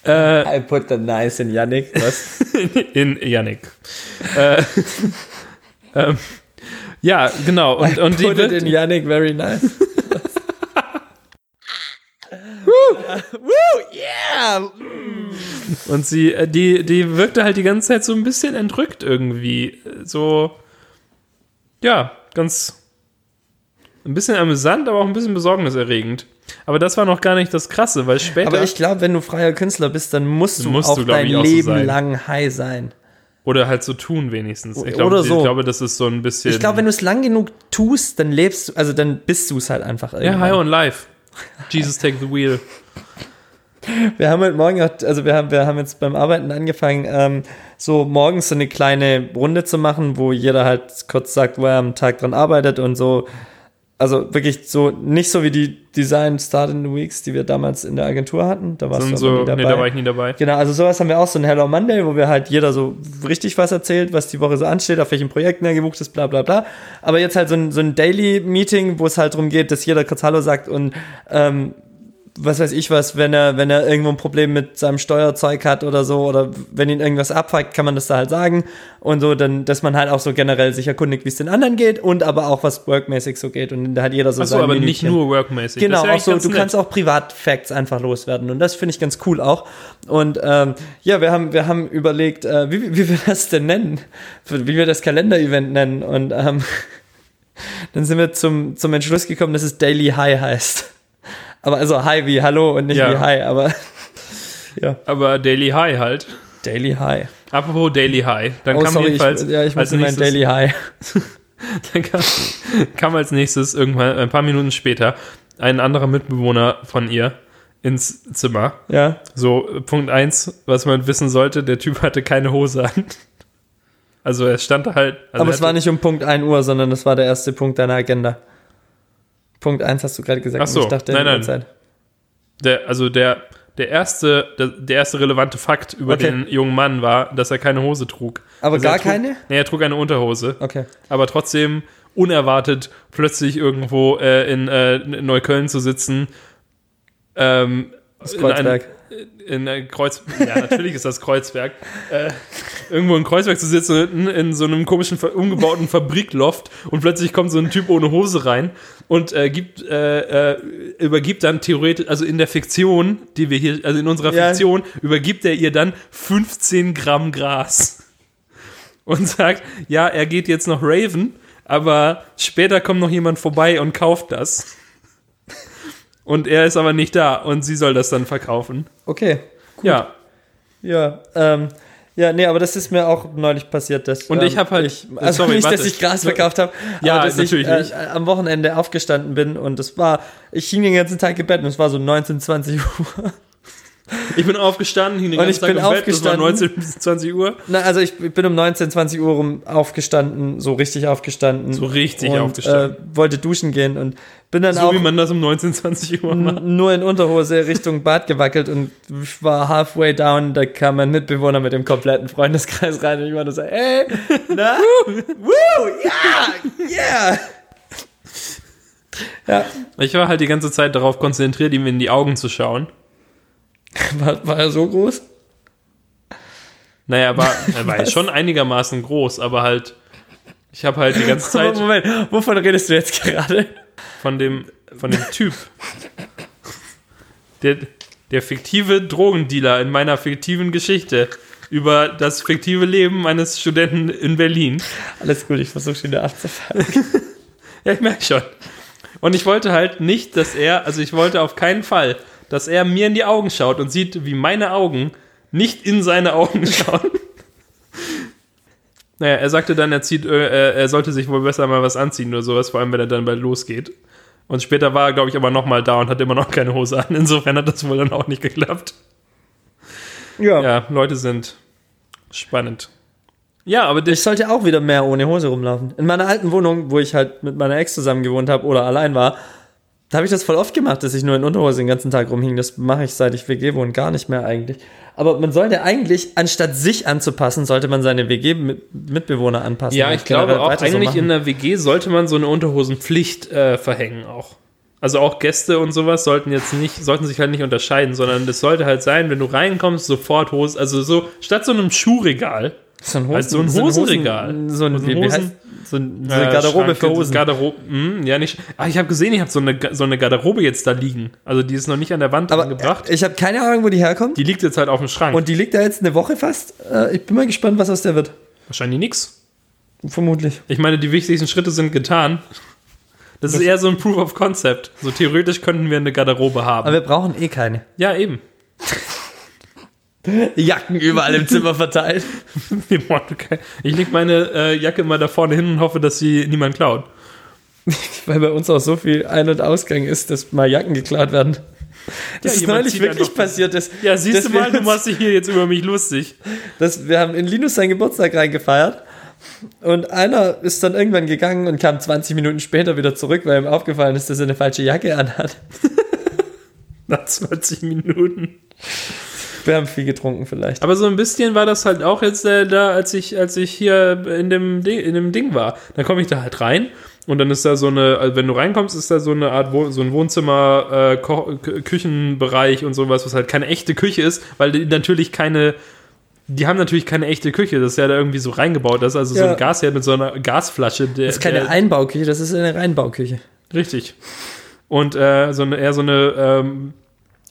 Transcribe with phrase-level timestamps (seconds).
[0.06, 1.90] Äh, I put the nice in Yannick.
[1.94, 2.40] Was?
[2.94, 3.60] in Yannick.
[4.36, 4.62] Äh,
[5.94, 6.18] ähm,
[7.00, 7.78] ja, genau.
[7.78, 9.62] Und, und die put it wird, in Yannick, very nice.
[12.64, 12.96] Woo!
[13.40, 13.50] Woo!
[13.92, 14.70] Yeah!
[15.86, 19.80] und sie, äh, die, die wirkte halt die ganze Zeit so ein bisschen entrückt irgendwie.
[20.04, 20.58] So,
[21.82, 22.82] ja, ganz
[24.04, 26.26] ein bisschen amüsant, aber auch ein bisschen besorgniserregend.
[26.66, 28.48] Aber das war noch gar nicht das Krasse, weil später.
[28.48, 31.18] Aber ich glaube, wenn du freier Künstler bist, dann musst du Musst auch du, glaub
[31.18, 31.86] dein ich, auch so Leben sein.
[31.86, 32.92] lang high sein.
[33.44, 34.78] Oder halt so tun wenigstens.
[34.78, 35.36] Ich Oder glaube, so.
[35.36, 36.52] ich glaube, das ist so ein bisschen.
[36.52, 39.58] Ich glaube, wenn du es lang genug tust, dann lebst du, also dann bist du
[39.58, 40.40] es halt einfach ja, irgendwann.
[40.40, 41.06] high on life.
[41.68, 42.58] Jesus take the wheel.
[44.16, 47.42] Wir haben heute Morgen auch, also wir haben, wir haben jetzt beim Arbeiten angefangen, ähm,
[47.76, 51.76] so morgens so eine kleine Runde zu machen, wo jeder halt kurz sagt, wo er
[51.76, 53.28] am Tag dran arbeitet und so.
[54.04, 57.86] Also wirklich so, nicht so wie die Design Start in the Weeks, die wir damals
[57.86, 58.76] in der Agentur hatten.
[58.76, 59.62] Da warst Und du so, nie dabei.
[59.62, 60.34] nee, da war ich nie dabei.
[60.34, 62.96] Genau, also sowas haben wir auch so ein Hello Monday, wo wir halt jeder so
[63.26, 66.26] richtig was erzählt, was die Woche so ansteht, auf welchen Projekten er gebucht ist, bla
[66.26, 66.66] bla bla.
[67.00, 69.86] Aber jetzt halt so ein, so ein Daily Meeting, wo es halt darum geht, dass
[69.86, 70.92] jeder kurz Hallo sagt und
[71.30, 71.72] ähm,
[72.36, 75.84] was weiß ich was, wenn er, wenn er irgendwo ein Problem mit seinem Steuerzeug hat
[75.84, 78.64] oder so, oder wenn ihn irgendwas abfuckt, kann man das da halt sagen.
[78.98, 81.76] Und so, dann, dass man halt auch so generell sich erkundigt, wie es den anderen
[81.76, 83.72] geht und aber auch was workmäßig so geht.
[83.72, 85.10] Und da hat jeder so Achso, sein aber nicht Minütchen.
[85.10, 85.80] nur workmäßig.
[85.80, 86.56] Genau, auch so, du nett.
[86.56, 89.68] kannst auch Privat-Facts einfach loswerden und das finde ich ganz cool auch.
[90.08, 94.00] Und ähm, ja, wir haben, wir haben überlegt, äh, wie, wie wir das denn nennen,
[94.48, 96.64] wie wir das Kalender-Event nennen und ähm,
[97.92, 100.90] dann sind wir zum, zum Entschluss gekommen, dass es Daily High heißt.
[101.64, 103.10] Aber also Hi wie Hallo und nicht Ja.
[103.12, 103.72] wie Hi, aber
[104.80, 106.26] ja, Aber Daily High halt.
[106.64, 107.28] Daily High.
[107.50, 108.52] Apropos Daily High.
[108.64, 109.42] Dann Oh, kam sorry, jedenfalls.
[109.42, 110.74] ich, ja, ich als mein nächstes- Daily High.
[111.92, 112.20] Dann kam,
[112.96, 115.14] kam als nächstes irgendwann ein paar Minuten später
[115.58, 117.32] ein anderer Mitbewohner von ihr
[117.82, 118.74] ins Zimmer.
[118.88, 123.04] Ja, So, Punkt eins, was man wissen sollte, der Typ hatte keine Hose an.
[124.24, 125.16] Also er stand da halt.
[125.32, 127.52] Also aber er es war nicht um Punkt 1 Uhr, sondern das war der erste
[127.52, 128.38] Punkt deiner Agenda.
[129.64, 130.62] Punkt 1 hast du gerade gesagt.
[130.62, 131.38] Ach so, ich dachte, nein, nein.
[131.38, 131.66] Uhrzeit.
[132.62, 133.38] Der, also der,
[133.78, 136.30] der erste, der, der erste relevante Fakt über Okay.
[136.30, 138.42] den jungen Mann war, dass er keine Hose trug.
[138.60, 139.36] Aber Also gar trug, keine?
[139.48, 140.56] Nee, er trug eine Unterhose.
[140.60, 140.84] Okay.
[141.08, 141.82] aber trotzdem
[142.14, 146.28] unerwartet plötzlich irgendwo äh, in äh, Neukölln zu sitzen.
[147.36, 148.86] Ähm, Das Kreuzberg.
[149.46, 151.72] In, ein Kreuz, ja, natürlich ist das Kreuzberg.
[152.10, 152.30] Äh,
[152.90, 157.50] irgendwo in Kreuzberg zu sitzen, in, in so einem komischen, umgebauten Fabrikloft und plötzlich kommt
[157.50, 158.70] so ein Typ ohne Hose rein
[159.08, 160.60] und äh, gibt, äh, äh,
[160.98, 164.48] übergibt dann theoretisch, also in der Fiktion, die wir hier, also in unserer Ja.
[164.48, 168.04] Fiktion, übergibt er ihr dann 15 Gramm Gras
[169.04, 171.34] und sagt, ja, er geht jetzt noch Raven,
[171.64, 174.76] aber später kommt noch jemand vorbei und kauft das.
[176.24, 178.86] Und er ist aber nicht da und sie soll das dann verkaufen.
[179.06, 179.40] Okay.
[179.82, 180.08] Ja.
[180.82, 181.68] Ja, ähm,
[182.16, 184.86] ja, nee, aber das ist mir auch neulich passiert, dass Und ich ähm, hab halt-
[184.86, 185.78] ich, also sorry, nicht, warte.
[185.78, 186.72] dass ich Gras verkauft habe,
[187.02, 187.94] Ja, aber dass natürlich ich äh, nicht.
[187.94, 190.20] am Wochenende aufgestanden bin und es war,
[190.52, 193.32] ich hing den ganzen Tag im Bett und es war so 19, 20 Uhr.
[194.36, 196.40] Ich bin aufgestanden, hing den Und ich Tag bin im Bett, das war aufgestanden.
[196.40, 197.56] 19 bis 20 Uhr.
[197.68, 201.72] Na, also ich bin um 19, 20 Uhr rum aufgestanden, so richtig aufgestanden.
[201.72, 202.96] So richtig und, aufgestanden.
[202.96, 204.16] Äh, wollte duschen gehen und
[204.50, 206.62] bin dann So auch wie man das um 19, 20 Uhr macht.
[206.62, 208.90] nur in Unterhose Richtung Bad gewackelt und
[209.22, 213.34] ich war halfway down, da kam mein Mitbewohner mit dem kompletten Freundeskreis rein und ich
[213.34, 214.06] war nur so, ey,
[214.54, 214.76] na,
[215.06, 217.38] woo, ja, yeah.
[219.46, 219.64] Ja,
[219.98, 222.88] Ich war halt die ganze Zeit darauf konzentriert, ihm in die Augen zu schauen.
[224.18, 225.22] war, war er so groß?
[227.06, 229.94] Naja, er war, er war schon einigermaßen groß, aber halt,
[230.72, 233.66] ich habe halt die ganze Zeit Moment, wovon redest du jetzt gerade?
[234.24, 234.64] von dem,
[234.96, 235.52] von dem Typ,
[237.62, 237.76] der,
[238.30, 241.28] der fiktive Drogendealer in meiner fiktiven Geschichte
[241.68, 244.82] über das fiktive Leben eines Studenten in Berlin.
[245.20, 246.86] Alles gut, ich versuche schon wieder abzufangen.
[247.84, 248.42] Ja, ich merke schon.
[249.20, 252.16] Und ich wollte halt nicht, dass er, also ich wollte auf keinen Fall,
[252.48, 255.12] dass er mir in die Augen schaut und sieht, wie meine Augen
[255.52, 257.10] nicht in seine Augen schauen.
[259.18, 262.28] Naja, er sagte dann, er, zieht, äh, er sollte sich wohl besser mal was anziehen
[262.30, 263.92] oder sowas, vor allem wenn er dann bald losgeht.
[264.48, 266.98] Und später war er, glaube ich, aber nochmal da und hat immer noch keine Hose
[266.98, 267.14] an.
[267.14, 268.94] Insofern hat das wohl dann auch nicht geklappt.
[270.38, 270.60] Ja.
[270.60, 271.56] Ja, Leute sind
[272.30, 272.90] spannend.
[273.64, 275.94] Ja, aber Ich sollte auch wieder mehr ohne Hose rumlaufen.
[275.96, 279.14] In meiner alten Wohnung, wo ich halt mit meiner Ex zusammen gewohnt habe oder allein
[279.14, 279.38] war,
[280.14, 282.30] da habe ich das voll oft gemacht, dass ich nur in Unterhose den ganzen Tag
[282.30, 282.54] rumhing.
[282.54, 284.76] Das mache ich, seit ich WG wohne, gar nicht mehr eigentlich.
[285.16, 289.98] Aber man sollte eigentlich, anstatt sich anzupassen, sollte man seine WG-Mitbewohner anpassen.
[289.98, 291.18] Ja, ich glaube auch, so eigentlich machen.
[291.18, 294.54] in der WG sollte man so eine Unterhosenpflicht äh, verhängen auch.
[295.00, 298.60] Also auch Gäste und sowas sollten jetzt nicht, sollten sich halt nicht unterscheiden, sondern es
[298.60, 303.18] sollte halt sein, wenn du reinkommst, sofort Hose, also so, statt so einem Schuhregal, so
[303.18, 304.50] ein, halt so ein Hosenregal.
[304.68, 305.52] So ein, So ein wie, wie Hosen-
[305.84, 307.32] so ein, so eine äh, Garderobe Schrank, für Hosen.
[307.32, 308.58] Garderobe, hm, ja nicht.
[308.76, 311.30] Ah, ich habe gesehen, ich habe so eine, so eine Garderobe jetzt da liegen.
[311.44, 313.08] Also die ist noch nicht an der Wand Aber angebracht.
[313.10, 314.36] ich habe keine Ahnung, wo die herkommt.
[314.36, 315.34] Die liegt jetzt halt auf dem Schrank.
[315.36, 316.74] Und die liegt da jetzt eine Woche fast.
[316.90, 318.32] Äh, ich bin mal gespannt, was aus der wird.
[318.68, 319.40] Wahrscheinlich nix.
[320.06, 320.60] Vermutlich.
[320.68, 322.40] Ich meine, die wichtigsten Schritte sind getan.
[323.40, 324.90] Das ist eher so ein Proof of Concept.
[325.02, 326.86] So theoretisch könnten wir eine Garderobe haben.
[326.86, 327.82] Aber wir brauchen eh keine.
[327.96, 328.40] ja, eben.
[330.56, 332.24] Jacken überall im Zimmer verteilt.
[333.82, 337.04] Ich lege meine äh, Jacke immer da vorne hin und hoffe, dass sie niemand klaut.
[338.26, 341.58] Weil bei uns auch so viel Ein- und Ausgang ist, dass mal Jacken geklaut werden.
[342.42, 343.74] Das ist jemand neulich wirklich passiert.
[343.74, 346.36] Dass, Ja, siehst du mal, du machst dich hier jetzt über mich lustig.
[346.78, 349.02] dass wir haben in Linus seinen Geburtstag reingefeiert
[349.80, 353.66] und einer ist dann irgendwann gegangen und kam 20 Minuten später wieder zurück, weil ihm
[353.66, 355.56] aufgefallen ist, dass er eine falsche Jacke anhat.
[357.06, 358.60] Nach 20 Minuten.
[359.64, 360.82] Wir haben viel getrunken vielleicht.
[360.82, 363.70] Aber so ein bisschen war das halt auch jetzt äh, da, als ich, als ich
[363.70, 365.76] hier in dem, Ding, in dem Ding war.
[365.94, 366.88] Dann komme ich da halt rein
[367.26, 369.72] und dann ist da so eine, also wenn du reinkommst, ist da so eine Art,
[369.72, 374.72] Wohn so ein Wohnzimmer, äh, Küchenbereich und sowas, was halt keine echte Küche ist, weil
[374.72, 375.74] die natürlich keine,
[376.46, 379.02] die haben natürlich keine echte Küche, das ist ja da irgendwie so reingebaut.
[379.02, 379.52] Das ist also so Ja.
[379.52, 381.06] ein Gasherd mit so einer Gasflasche.
[381.08, 383.40] Der, Das ist keine der, Einbauküche, das ist eine Reinbauküche.
[383.72, 384.14] Richtig.
[384.88, 386.92] Und äh, so eine, eher so eine ähm,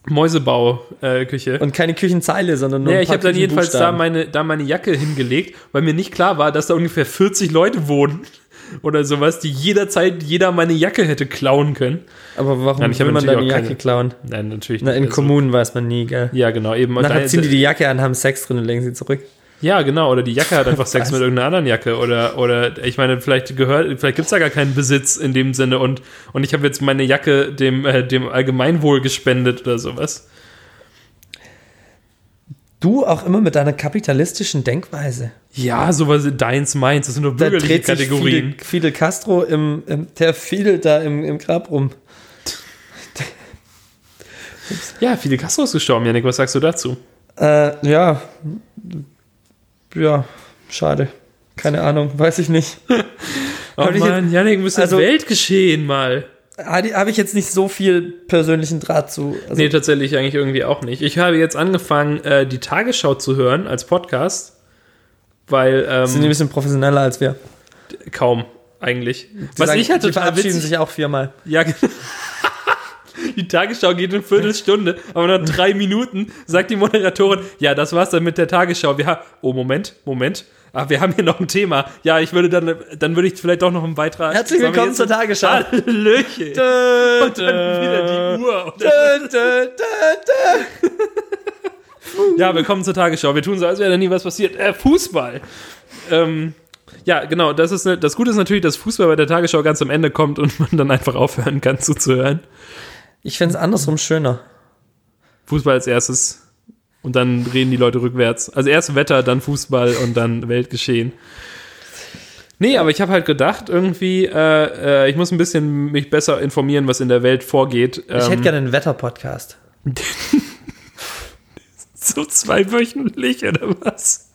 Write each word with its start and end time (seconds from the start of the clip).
Mäusebau-Küche. 0.10 1.60
Und 1.60 1.74
keine 1.74 1.93
Küchenzeile, 1.93 2.58
sondern 2.58 2.84
nur 2.84 2.93
Ja, 2.93 2.99
ein 2.99 3.04
ich 3.04 3.10
habe 3.10 3.20
dann 3.24 3.36
jedenfalls 3.36 3.72
da 3.72 3.91
meine, 3.91 4.28
da 4.28 4.43
meine 4.43 4.64
Jacke 4.64 4.93
hingelegt, 4.95 5.56
weil 5.72 5.82
mir 5.82 5.93
nicht 5.93 6.12
klar 6.12 6.38
war, 6.38 6.51
dass 6.51 6.68
da 6.68 6.74
ungefähr 6.74 7.06
40 7.06 7.51
Leute 7.51 7.88
wohnen 7.88 8.22
oder 8.82 9.04
sowas, 9.04 9.39
die 9.39 9.49
jederzeit 9.49 10.24
jeder 10.24 10.51
meine 10.51 10.74
Jacke 10.74 11.06
hätte 11.06 11.26
klauen 11.26 11.74
können. 11.74 11.99
Aber 12.38 12.66
warum 12.66 12.82
Nein, 12.82 12.91
ich 12.91 12.99
will 12.99 13.08
habe 13.08 13.14
man 13.14 13.26
deine 13.26 13.43
Jacke 13.43 13.64
keine- 13.64 13.76
klauen? 13.76 14.14
Nein, 14.28 14.49
natürlich 14.49 14.82
Na, 14.82 14.93
in 14.93 15.04
Also, 15.04 15.16
Kommunen 15.16 15.54
weiß 15.54 15.74
man 15.76 15.88
nie, 15.88 16.06
gell? 16.06 16.30
Ja, 16.34 16.51
genau, 16.51 16.74
eben. 16.76 16.95
Und 16.97 17.04
Nachher 17.04 17.22
da- 17.22 17.28
ziehen 17.28 17.41
die 17.41 17.49
die 17.49 17.62
Jacke 17.62 17.88
an, 17.88 18.01
haben 18.01 18.14
Sex 18.14 18.47
drin 18.47 18.58
und 18.58 18.66
legen 18.66 18.82
sie 18.84 18.93
zurück. 18.93 19.20
Ja, 19.64 19.82
genau, 19.82 20.11
oder 20.11 20.24
die 20.24 20.34
Jacke 20.34 20.55
hat 20.55 20.68
einfach 20.68 20.86
Sex 20.88 21.11
mit 21.11 21.22
irgendeiner 21.22 21.47
anderen 21.47 21.66
Jacke 21.66 21.97
oder, 21.97 22.38
oder 22.38 22.86
ich 22.86 22.97
meine, 22.97 23.22
vielleicht 23.22 23.55
gehört, 23.55 23.88
vielleicht 23.99 24.18
gibt 24.18 24.26
es 24.26 24.30
da 24.30 24.38
gar 24.38 24.49
keinen 24.49 24.76
Besitz 24.76 25.16
in 25.16 25.34
dem 25.34 25.53
Sinne 25.53 25.80
und, 25.80 26.01
und 26.34 26.43
ich 26.43 26.53
habe 26.53 26.66
jetzt 26.66 26.82
meine 26.82 27.03
Jacke 27.03 27.53
dem, 27.53 27.86
äh, 27.86 28.05
dem 28.05 28.28
Allgemeinwohl 28.28 29.01
gespendet 29.01 29.61
oder 29.61 29.80
sowas. 29.80 30.28
Du 32.82 33.05
auch 33.05 33.26
immer 33.26 33.39
mit 33.39 33.55
deiner 33.55 33.72
kapitalistischen 33.72 34.66
Denkweise. 34.66 35.32
Ja, 35.53 35.93
sowas 35.93 36.28
deins, 36.36 36.76
meins, 36.76 37.05
das 37.05 37.16
sind 37.16 37.24
nur 37.24 37.32
Da 37.32 37.45
bürgerliche 37.45 37.76
dreht 37.76 37.86
sich 37.86 38.09
Kategorien. 38.09 38.51
Fidel, 38.51 38.66
Fidel 38.66 38.91
Castro 38.91 39.43
im, 39.43 39.84
im 39.88 40.07
der 40.20 40.34
Fidel 40.34 40.80
da 40.80 41.01
im, 41.01 41.24
im 41.24 41.38
Grab 41.38 41.72
rum. 41.72 41.91
Ja, 44.99 45.16
Fidel 45.16 45.38
Castro 45.38 45.64
ist 45.64 45.72
gestorben, 45.72 46.05
Janik, 46.05 46.26
was 46.26 46.36
sagst 46.36 46.55
du 46.55 46.59
dazu? 46.59 46.97
Äh, 47.38 47.89
ja. 47.89 48.22
Ja, 49.96 50.26
schade. 50.70 51.08
Keine 51.56 51.82
Ahnung, 51.82 52.12
weiß 52.18 52.39
ich 52.39 52.50
nicht. 52.50 52.78
Oh 53.76 53.88
ich 53.91 54.00
Mann, 54.02 54.32
Janik, 54.32 54.60
müsste 54.60 54.82
also- 54.82 55.00
Weltgeschehen 55.00 55.88
mal. 55.88 56.26
Habe 56.64 57.10
ich 57.10 57.18
jetzt 57.18 57.34
nicht 57.34 57.52
so 57.52 57.68
viel 57.68 58.04
persönlichen 58.28 58.80
Draht 58.80 59.12
zu. 59.12 59.36
Also, 59.50 59.60
Nee, 59.60 59.70
tatsächlich 59.70 60.16
eigentlich 60.16 60.36
irgendwie 60.36 60.64
auch 60.64 60.84
nicht. 60.84 61.02
Ich 61.02 61.18
habe 61.18 61.38
jetzt 61.38 61.56
angefangen, 61.56 62.24
äh, 62.24 62.46
die 62.46 62.60
Tagesschau 62.60 63.16
zu 63.16 63.36
hören 63.36 63.66
als 63.66 63.86
Podcast, 63.86 64.58
weil 65.48 65.80
sind 66.06 66.18
die 66.18 66.20
ein 66.20 66.24
ähm, 66.26 66.30
bisschen 66.30 66.50
professioneller 66.50 67.02
als 67.02 67.20
wir. 67.20 67.36
kaum 68.12 68.46
eigentlich. 68.80 69.30
Die 69.34 69.48
Was 69.58 69.70
sagen, 69.70 69.80
ich 69.82 69.89
halt 69.89 70.04
die 70.04 70.12
verabschieden 70.14 70.50
witzig, 70.50 70.62
sich 70.70 70.78
auch 70.78 70.89
viermal. 70.89 71.34
ja, 71.46 71.64
genau. 71.64 71.76
Die 73.36 73.47
Tagesschau 73.47 73.93
geht 73.95 74.13
eine 74.13 74.23
Viertelstunde, 74.23 74.97
aber 75.13 75.27
nach 75.27 75.45
drei 75.45 75.73
Minuten 75.73 76.31
sagt 76.45 76.71
die 76.71 76.75
Moderatorin, 76.75 77.39
ja, 77.59 77.75
das 77.75 77.93
war's 77.93 78.09
dann 78.09 78.23
mit 78.23 78.38
der 78.38 78.47
Tagesschau. 78.47 78.97
Wir 78.97 79.19
oh, 79.41 79.53
Moment, 79.53 79.95
Moment. 80.05 80.45
Ach, 80.75 80.89
wir 80.89 80.99
haben 81.01 81.13
hier 81.13 81.23
noch 81.23 81.39
ein 81.39 81.47
Thema. 81.47 81.86
Ja, 82.01 82.19
ich 82.19 82.34
würde 82.34 82.49
dann, 82.49 82.75
dann 82.97 83.15
würde 83.15 83.27
ich 83.27 83.39
vielleicht 83.39 83.61
doch 83.61 83.71
noch 83.71 83.84
einen 83.84 83.93
Beitrag. 83.93 84.34
Herzlich 84.34 84.59
willkommen 84.59 84.93
zur 84.93 85.07
Tagesschau. 85.07 85.47
Hallöchen. 85.47 86.53
Dö, 86.53 87.23
Und 87.25 87.38
dann 87.38 87.81
wieder 87.81 88.38
die 88.38 88.43
Uhr. 88.43 88.73
dö, 88.79 89.27
dö, 89.31 89.65
dö, 89.67 90.89
dö. 90.89 90.89
Ja, 92.38 92.53
willkommen 92.53 92.84
zur 92.84 92.93
Tagesschau. 92.93 93.34
Wir 93.34 93.41
tun 93.41 93.57
so, 93.57 93.65
als 93.65 93.79
wäre 93.79 93.89
da 93.89 93.97
nie 93.97 94.09
was 94.09 94.23
passiert. 94.23 94.55
Äh, 94.55 94.73
Fußball. 94.73 95.41
Ähm, 96.11 96.53
ja, 97.05 97.25
genau. 97.25 97.53
Das, 97.53 97.71
ist 97.71 97.86
ne, 97.86 97.97
das 97.97 98.15
Gute 98.15 98.31
ist 98.31 98.38
natürlich, 98.38 98.61
dass 98.61 98.75
Fußball 98.77 99.07
bei 99.07 99.15
der 99.15 99.27
Tagesschau 99.27 99.63
ganz 99.63 99.81
am 99.81 99.89
Ende 99.89 100.11
kommt 100.11 100.38
und 100.39 100.59
man 100.59 100.69
dann 100.73 100.91
einfach 100.91 101.15
aufhören 101.15 101.61
kann 101.61 101.79
zuzuhören. 101.79 102.41
Ich 103.24 103.38
finde 103.38 103.55
es 103.55 103.59
andersrum 103.59 103.97
schöner. 103.97 104.41
Fußball 105.45 105.74
als 105.76 105.88
erstes. 105.88 106.41
Und 107.01 107.15
dann 107.15 107.45
reden 107.53 107.71
die 107.71 107.78
Leute 107.78 108.01
rückwärts. 108.01 108.49
Also 108.49 108.69
erst 108.69 108.95
Wetter, 108.95 109.24
dann 109.24 109.41
Fußball 109.41 109.95
und 110.03 110.15
dann 110.15 110.47
Weltgeschehen. 110.47 111.13
Nee, 112.59 112.78
aber 112.78 112.91
ich 112.91 113.01
habe 113.01 113.11
halt 113.11 113.26
gedacht, 113.26 113.67
irgendwie, 113.67 114.26
äh, 114.26 115.05
äh, 115.05 115.09
ich 115.09 115.17
muss 115.17 115.32
ein 115.32 115.38
bisschen 115.38 115.91
mich 115.91 116.09
besser 116.09 116.39
informieren, 116.41 116.88
was 116.88 117.01
in 117.01 117.09
der 117.09 117.24
Welt 117.24 117.43
vorgeht. 117.43 118.03
Ich 118.07 118.30
hätte 118.30 118.41
gerne 118.41 118.59
einen 118.59 118.71
Wetter-Podcast. 118.71 119.57
so 121.93 122.24
zweiwöchentlich 122.24 123.43
oder 123.43 123.76
was? 123.82 124.30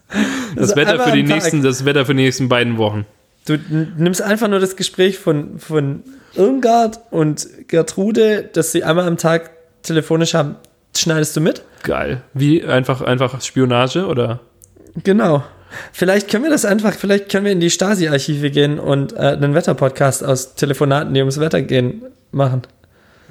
Das 0.55 0.72
Also 0.72 0.76
Wetter 0.76 1.01
für 1.01 1.12
die 1.12 1.22
nächsten, 1.22 1.62
das 1.62 1.84
Wetter 1.84 2.05
für 2.05 2.14
die 2.14 2.22
nächsten 2.22 2.49
beiden 2.49 2.76
Wochen. 2.76 3.07
Du 3.49 3.59
nimmst 3.96 4.20
einfach 4.20 4.49
nur 4.49 4.61
das 4.61 4.76
Gespräch 4.76 5.18
von, 5.18 5.59
von 5.59 6.03
Irmgard 6.34 7.01
und 7.11 7.49
Gertrude, 7.68 8.49
das 8.53 8.72
sie 8.72 8.84
einmal 8.84 9.07
am 9.07 9.16
Tag 9.16 9.51
telefonisch 9.82 10.34
haben, 10.34 10.57
schneidest 10.96 11.36
du 11.36 11.40
mit? 11.40 11.62
Geil. 11.82 12.22
Wie 12.34 12.64
einfach 12.64 13.01
einfach 13.01 13.40
Spionage 13.40 14.07
oder? 14.07 14.40
Genau. 15.03 15.44
Vielleicht 15.92 16.30
können 16.30 16.44
wir 16.44 16.51
das 16.51 16.64
einfach, 16.64 16.94
vielleicht 16.94 17.30
können 17.30 17.44
wir 17.44 17.53
in 17.53 17.61
die 17.61 17.70
Stasi-Archive 17.70 18.51
gehen 18.51 18.78
und 18.78 19.12
äh, 19.12 19.18
einen 19.18 19.55
Wetterpodcast 19.55 20.24
aus 20.24 20.55
Telefonaten, 20.55 21.12
die 21.14 21.20
ums 21.20 21.40
Wetter 21.40 21.62
gehen, 21.62 22.03
machen. 22.32 22.62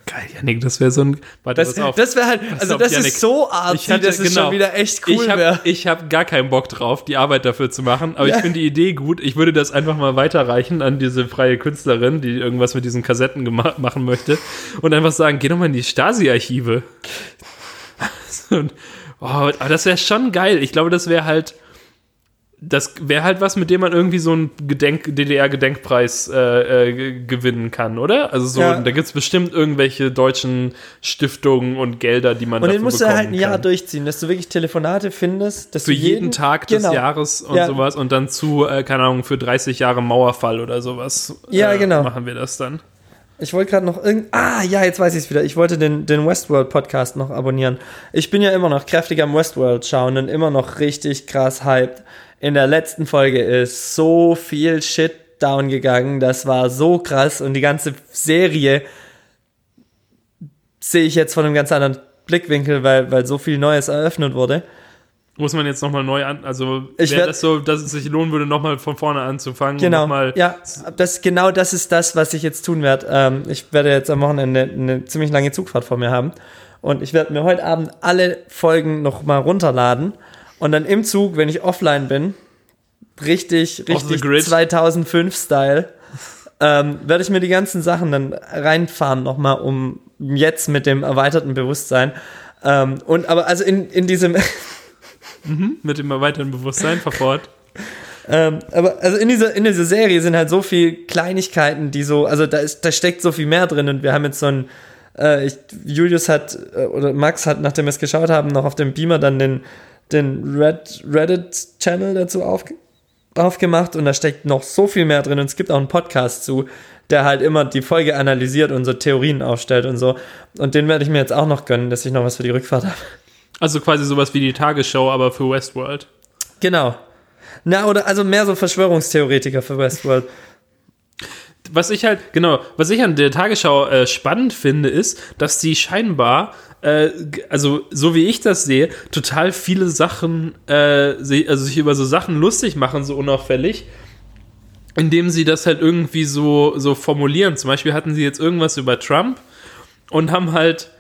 Geil, 0.08 0.26
Janik, 0.36 0.62
das 0.62 0.80
wäre 0.80 0.90
so 0.90 1.02
ein. 1.04 1.20
Warte, 1.44 1.62
Das, 1.62 1.78
auf. 1.78 1.94
das 1.96 2.16
wäre 2.16 2.26
halt, 2.28 2.40
also 2.60 2.76
auf, 2.76 2.80
das 2.82 2.94
Yannick. 2.94 3.08
ist 3.10 3.20
so 3.20 3.52
artig, 3.52 3.92
hatte- 3.92 4.08
es 4.08 4.18
genau. 4.18 4.44
schon 4.44 4.52
wieder 4.54 4.74
echt 4.74 5.06
cool 5.08 5.16
ich 5.26 5.30
habe 5.30 6.02
hab 6.02 6.10
gar 6.10 6.24
keinen 6.24 6.50
Bock 6.50 6.70
drauf, 6.70 7.04
die 7.04 7.18
Arbeit 7.18 7.44
dafür 7.44 7.70
zu 7.70 7.84
machen, 7.84 8.16
aber 8.16 8.28
Ja. 8.28 8.38
ich 8.38 8.42
finde 8.42 8.60
die 8.60 8.66
Idee 8.66 8.94
gut. 8.94 9.20
Ich 9.20 9.36
würde 9.36 9.52
das 9.54 9.72
einfach 9.72 9.98
mal 9.98 10.16
weiterreichen 10.16 10.82
an 10.82 10.98
diese 10.98 11.28
freie 11.28 11.58
Künstlerin, 11.58 12.22
die 12.22 12.38
irgendwas 12.38 12.74
mit 12.74 12.86
diesen 12.86 13.04
Kassetten 13.04 13.44
machen 13.54 14.06
möchte 14.06 14.38
und 14.82 14.94
einfach 14.94 15.12
sagen, 15.12 15.40
geh 15.40 15.50
doch 15.50 15.58
mal 15.58 15.66
in 15.66 15.74
die 15.74 15.84
Stasi-Archive. 15.84 16.84
So, 18.30 18.64
oh, 19.20 19.26
aber 19.26 19.70
das 19.70 19.86
wäre 19.86 19.98
schon 19.98 20.32
geil. 20.32 20.62
Ich 20.62 20.72
glaube, 20.72 20.90
das 20.90 21.08
wäre 21.10 21.26
halt 21.26 21.54
das 22.60 22.96
wäre 23.02 23.22
halt 23.24 23.40
was, 23.40 23.56
mit 23.56 23.70
dem 23.70 23.82
man 23.82 23.94
irgendwie 23.94 24.18
so 24.18 24.32
einen 24.32 24.50
Gedenk 24.68 25.16
DDR-Gedenkpreis 25.16 26.28
äh, 26.34 26.90
äh, 26.90 27.20
gewinnen 27.26 27.70
kann, 27.72 27.98
oder? 28.00 28.34
Also 28.34 28.48
so, 28.48 28.62
Ja. 28.62 28.80
da 28.80 28.92
gibt 28.92 29.06
es 29.06 29.14
bestimmt 29.14 29.54
irgendwelche 29.54 30.12
deutschen 30.12 30.74
Stiftungen 31.02 31.78
und 31.78 32.00
Gelder, 32.00 32.34
die 32.36 32.46
man 32.46 32.62
Und 32.64 32.70
den 32.70 32.78
dafür 32.78 32.84
musst 32.84 33.02
du 33.02 33.08
halt 33.08 33.28
ein 33.28 33.34
Jahr 33.34 33.52
kann. 33.54 33.62
durchziehen, 33.62 34.06
dass 34.06 34.20
du 34.20 34.28
wirklich 34.28 34.48
Telefonate 34.50 35.12
findest, 35.12 35.76
dass 35.76 35.84
Für 35.86 35.92
du 35.92 35.98
jeden, 35.98 36.32
Tag 36.32 36.66
des 36.68 36.82
genau. 36.82 36.94
Jahres 36.96 37.42
und 37.42 37.56
Ja. 37.56 37.68
sowas 37.68 37.96
und 37.96 38.12
dann 38.12 38.28
zu, 38.28 38.66
äh, 38.68 38.84
keine 38.84 39.04
Ahnung, 39.04 39.24
für 39.24 39.38
30 39.38 39.80
Jahre 39.80 40.02
Mauerfall 40.02 40.60
oder 40.60 40.82
sowas. 40.82 41.36
Ja, 41.50 41.74
äh, 41.74 41.78
genau. 41.78 42.04
Machen 42.04 42.26
wir 42.26 42.34
das 42.34 42.58
dann. 42.58 42.80
Ich 43.40 43.54
wollte 43.54 43.70
gerade 43.70 43.86
noch 43.86 44.04
irgend. 44.04 44.30
Ah, 44.32 44.64
ja, 44.64 44.84
jetzt 44.84 45.00
weiß 45.00 45.14
ich 45.14 45.26
es 45.26 45.30
wieder. 45.30 45.44
Ich 45.44 45.56
wollte 45.56 45.78
den, 45.78 46.08
den 46.08 46.26
Westworld-Podcast 46.26 47.18
noch 47.18 47.30
abonnieren. 47.30 47.78
Ich 48.12 48.32
bin 48.32 48.42
ja 48.42 48.50
immer 48.50 48.68
noch 48.68 48.88
kräftig 48.88 49.22
am 49.22 49.36
Westworld 49.36 49.86
schauen 49.86 50.18
und 50.18 50.28
immer 50.28 50.50
noch 50.50 50.80
richtig 50.80 51.28
krass 51.28 51.64
hyped. 51.64 52.02
In 52.40 52.54
der 52.54 52.68
letzten 52.68 53.06
Folge 53.06 53.42
ist 53.42 53.96
so 53.96 54.36
viel 54.36 54.82
Shit 54.82 55.14
down 55.40 55.70
gegangen. 55.70 56.20
Das 56.20 56.46
war 56.46 56.70
so 56.70 57.00
krass 57.00 57.42
und 57.42 57.54
die 57.54 57.62
ganze 57.62 57.94
Serie 58.12 58.84
sehe 60.80 61.04
ich 61.04 61.16
jetzt 61.16 61.34
von 61.34 61.46
einem 61.46 61.54
ganz 61.54 61.72
anderen 61.72 61.98
Blickwinkel, 62.26 62.84
weil, 62.84 63.12
weil 63.12 63.26
so 63.26 63.38
viel 63.38 63.58
Neues 63.58 63.88
eröffnet 63.88 64.34
wurde. 64.34 64.64
Muss 65.40 65.54
man 65.54 65.68
jetzt 65.68 65.84
nochmal 65.84 66.04
neu 66.04 66.26
an, 66.26 66.44
also 66.44 66.90
Ich 66.98 67.12
wäre 67.12 67.28
das 67.28 67.40
so, 67.40 67.60
dass 67.60 67.82
es 67.82 67.92
sich 67.92 68.06
lohnen 68.06 68.32
würde, 68.32 68.48
nochmal 68.48 68.80
von 68.80 68.98
vorne 68.98 69.22
anzufangen? 69.22 69.78
Genau. 69.78 70.08
Ja, 70.36 70.56
das, 70.96 71.22
genau 71.22 71.52
das 71.52 71.74
ist 71.74 71.92
das, 71.92 72.16
was 72.16 72.34
ich 72.34 72.42
jetzt 72.42 72.64
tun 72.64 72.82
werde. 72.82 73.08
Ähm, 73.10 73.44
ich 73.48 73.72
werde 73.72 73.92
jetzt 73.92 74.10
am 74.10 74.22
Wochenende 74.22 74.62
eine 74.62 75.06
ziemlich 75.06 75.32
lange 75.32 75.52
Zugfahrt 75.52 75.86
vor 75.86 75.98
mir 75.98 76.10
haben. 76.10 76.32
Und 76.82 77.04
ich 77.04 77.14
werde 77.14 77.34
mir 77.34 77.44
heute 77.44 77.64
Abend 77.64 77.92
alle 78.02 78.40
Folgen 78.48 79.04
noch 79.04 79.24
mal 79.24 79.38
runterladen. 79.38 80.14
Und 80.60 80.72
dann 80.72 80.86
im 80.86 81.04
Zug, 81.04 81.38
wenn 81.38 81.50
ich 81.50 81.64
offline 81.64 82.08
bin, 82.08 82.34
richtig, 83.24 83.86
richtig 83.88 84.22
grid. 84.22 84.44
2005-Style, 84.44 85.94
ähm, 86.60 87.00
werde 87.04 87.24
ich 87.24 87.30
mir 87.30 87.40
die 87.40 87.48
ganzen 87.48 87.82
Sachen 87.82 88.12
dann 88.12 88.34
reinfahren 88.34 89.24
noch 89.24 89.38
mal, 89.38 89.54
um 89.54 90.00
jetzt 90.20 90.70
mit 90.70 90.86
dem 90.86 91.04
erweiterten 91.04 91.54
Bewusstsein. 91.54 92.12
Ähm, 92.64 92.96
und 93.06 93.30
aber 93.30 93.48
also 93.48 93.64
in, 93.64 93.90
in 93.90 94.08
diesem 94.08 94.36
Mit 95.84 95.98
dem 95.98 96.12
erweiterten 96.12 96.52
Bewusstsein 96.52 97.00
verfort. 97.00 97.50
Ähm, 98.28 98.60
aber 98.72 98.98
also 99.02 99.18
in 99.18 99.30
dieser, 99.30 99.54
in 99.54 99.64
dieser 99.64 99.86
Serie 99.86 100.20
sind 100.22 100.36
halt 100.36 100.50
so 100.50 100.62
viele 100.62 100.94
Kleinigkeiten, 100.94 101.92
die 101.92 102.04
so, 102.04 102.26
also 102.26 102.46
da, 102.46 102.58
ist, 102.58 102.82
da 102.82 102.92
steckt 102.92 103.22
so 103.22 103.32
viel 103.32 103.46
mehr 103.46 103.68
drin 103.68 103.88
und 103.88 104.04
wir 104.04 104.12
haben 104.12 104.26
jetzt 104.26 104.40
so 104.40 104.48
ein, 104.48 104.70
äh, 105.18 105.46
ich, 105.46 105.58
Julius 105.86 106.28
hat, 106.28 106.58
äh, 106.76 106.86
oder 106.86 107.14
Max 107.14 107.46
hat, 107.46 107.62
nachdem 107.62 107.86
wir 107.86 107.90
es 107.90 108.00
geschaut 108.00 108.30
haben, 108.30 108.50
noch 108.50 108.66
auf 108.66 108.76
dem 108.76 108.94
Beamer 108.94 109.20
dann 109.20 109.40
den, 109.40 109.62
den 110.12 110.58
Red, 110.58 111.04
Reddit-Channel 111.10 112.14
dazu 112.14 112.44
aufge 112.44 112.76
aufgemacht 113.36 113.96
und 113.96 114.06
da 114.06 114.16
steckt 114.16 114.46
noch 114.46 114.64
so 114.64 114.88
viel 114.88 115.06
mehr 115.06 115.22
drin 115.22 115.38
und 115.38 115.46
es 115.46 115.56
gibt 115.56 115.70
auch 115.70 115.78
einen 115.78 115.88
Podcast 115.88 116.44
zu, 116.44 116.66
der 117.12 117.24
halt 117.24 117.42
immer 117.42 117.66
die 117.66 117.84
Folge 117.84 118.18
analysiert 118.18 118.72
und 118.72 118.84
so 118.84 118.94
Theorien 118.94 119.44
aufstellt 119.44 119.86
und 119.86 119.98
so. 119.98 120.18
Und 120.58 120.74
den 120.76 120.88
werde 120.88 121.04
ich 121.04 121.10
mir 121.10 121.20
jetzt 121.20 121.34
auch 121.34 121.48
noch 121.48 121.66
gönnen, 121.66 121.92
dass 121.92 122.06
ich 122.06 122.12
noch 122.12 122.24
was 122.24 122.38
für 122.38 122.44
die 122.44 122.50
Rückfahrt 122.50 122.86
habe. 122.86 122.96
Also 123.60 123.80
quasi 123.80 124.06
sowas 124.06 124.34
wie 124.34 124.40
die 124.40 124.54
Tagesschau, 124.54 125.12
aber 125.12 125.32
für 125.32 125.50
Westworld. 125.50 126.08
Genau. 126.60 126.96
Na, 127.64 127.86
oder 127.86 128.06
also 128.08 128.24
mehr 128.24 128.46
so 128.46 128.56
Verschwörungstheoretiker 128.56 129.62
für 129.62 129.78
Westworld. 129.78 130.26
Was 131.72 131.90
ich 131.90 132.06
halt, 132.06 132.34
genau, 132.34 132.60
was 132.78 132.90
ich 132.90 133.04
an 133.04 133.16
der 133.16 133.32
Tagesschau 133.32 133.88
äh, 133.88 134.08
spannend 134.08 134.54
finde, 134.54 134.90
ist, 134.90 135.20
dass 135.38 135.60
die 135.60 135.76
scheinbar, 135.76 136.54
äh, 136.82 137.10
also 137.50 137.82
so 137.92 138.16
wie 138.16 138.26
ich 138.26 138.42
das 138.42 138.66
sehe, 138.66 138.90
total 139.12 139.52
viele 139.52 139.90
Sachen, 139.90 140.56
äh, 140.68 141.16
also 141.48 141.66
sich 141.66 141.78
über 141.78 141.96
so 141.96 142.06
Sachen 142.06 142.40
lustig 142.40 142.76
machen, 142.76 143.04
so 143.04 143.16
unauffällig, 143.16 143.86
indem 144.96 145.30
sie 145.30 145.46
das 145.46 145.66
halt 145.66 145.80
irgendwie 145.82 146.26
so, 146.26 146.78
so 146.78 146.96
formulieren. 146.96 147.58
Zum 147.58 147.70
Beispiel 147.70 147.94
hatten 147.94 148.14
sie 148.16 148.24
jetzt 148.24 148.40
irgendwas 148.40 148.78
über 148.78 149.00
Trump 149.00 149.40
und 150.12 150.32
haben 150.32 150.52
halt, 150.54 150.92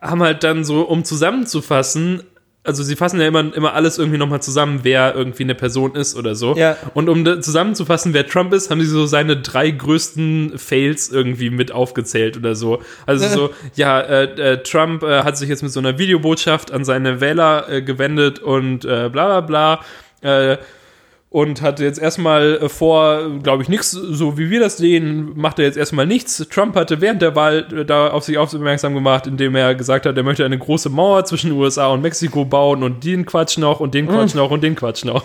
haben 0.00 0.22
halt 0.22 0.44
dann 0.44 0.64
so, 0.64 0.82
um 0.82 1.04
zusammenzufassen, 1.04 2.22
also 2.64 2.82
sie 2.82 2.96
fassen 2.96 3.20
ja 3.20 3.28
immer, 3.28 3.54
immer 3.54 3.74
alles 3.74 3.98
irgendwie 3.98 4.18
nochmal 4.18 4.42
zusammen, 4.42 4.80
wer 4.82 5.14
irgendwie 5.14 5.42
eine 5.44 5.54
Person 5.54 5.94
ist 5.94 6.16
oder 6.16 6.34
so. 6.34 6.56
Ja. 6.56 6.76
Und 6.94 7.08
um 7.10 7.24
zusammenzufassen, 7.42 8.14
wer 8.14 8.26
Trump 8.26 8.52
ist, 8.54 8.70
haben 8.70 8.80
sie 8.80 8.86
so 8.86 9.04
seine 9.06 9.36
drei 9.36 9.70
größten 9.70 10.58
Fails 10.58 11.10
irgendwie 11.10 11.50
mit 11.50 11.72
aufgezählt 11.72 12.38
oder 12.38 12.54
so. 12.54 12.82
Also 13.04 13.28
so, 13.28 13.50
ja, 13.74 14.00
äh, 14.00 14.24
äh, 14.52 14.62
Trump 14.62 15.02
äh, 15.02 15.22
hat 15.22 15.36
sich 15.36 15.50
jetzt 15.50 15.62
mit 15.62 15.72
so 15.72 15.80
einer 15.80 15.98
Videobotschaft 15.98 16.72
an 16.72 16.84
seine 16.84 17.20
Wähler 17.20 17.68
äh, 17.68 17.82
gewendet 17.82 18.38
und 18.38 18.84
äh, 18.84 19.10
bla 19.10 19.40
bla 19.40 19.40
bla. 19.42 19.80
Äh, 21.34 21.38
und 21.38 21.62
hat 21.62 21.80
jetzt 21.80 21.98
erstmal 21.98 22.58
äh, 22.58 22.68
vor, 22.68 23.28
glaube 23.42 23.62
ich, 23.62 23.68
nichts, 23.68 23.90
so 23.90 24.38
wie 24.38 24.50
wir 24.50 24.60
das 24.60 24.76
sehen, 24.76 25.32
macht 25.34 25.58
er 25.58 25.64
jetzt 25.64 25.76
erstmal 25.76 26.06
nichts. 26.06 26.46
Trump 26.48 26.76
hatte 26.76 27.00
während 27.00 27.22
der 27.22 27.34
Wahl 27.34 27.66
äh, 27.76 27.84
da 27.84 28.08
auf 28.08 28.24
sich 28.24 28.38
aufmerksam 28.38 28.94
gemacht, 28.94 29.26
indem 29.26 29.56
er 29.56 29.74
gesagt 29.74 30.06
hat, 30.06 30.16
er 30.16 30.22
möchte 30.22 30.44
eine 30.44 30.58
große 30.58 30.88
Mauer 30.88 31.24
zwischen 31.24 31.52
USA 31.52 31.88
und 31.88 32.02
Mexiko 32.02 32.44
bauen 32.44 32.82
und 32.82 33.04
den 33.04 33.26
Quatsch 33.26 33.58
noch 33.58 33.80
und 33.80 33.94
den 33.94 34.06
Quatsch 34.06 34.34
noch 34.34 34.50
und 34.50 34.62
den 34.62 34.76
Quatsch 34.76 35.04
noch. 35.04 35.24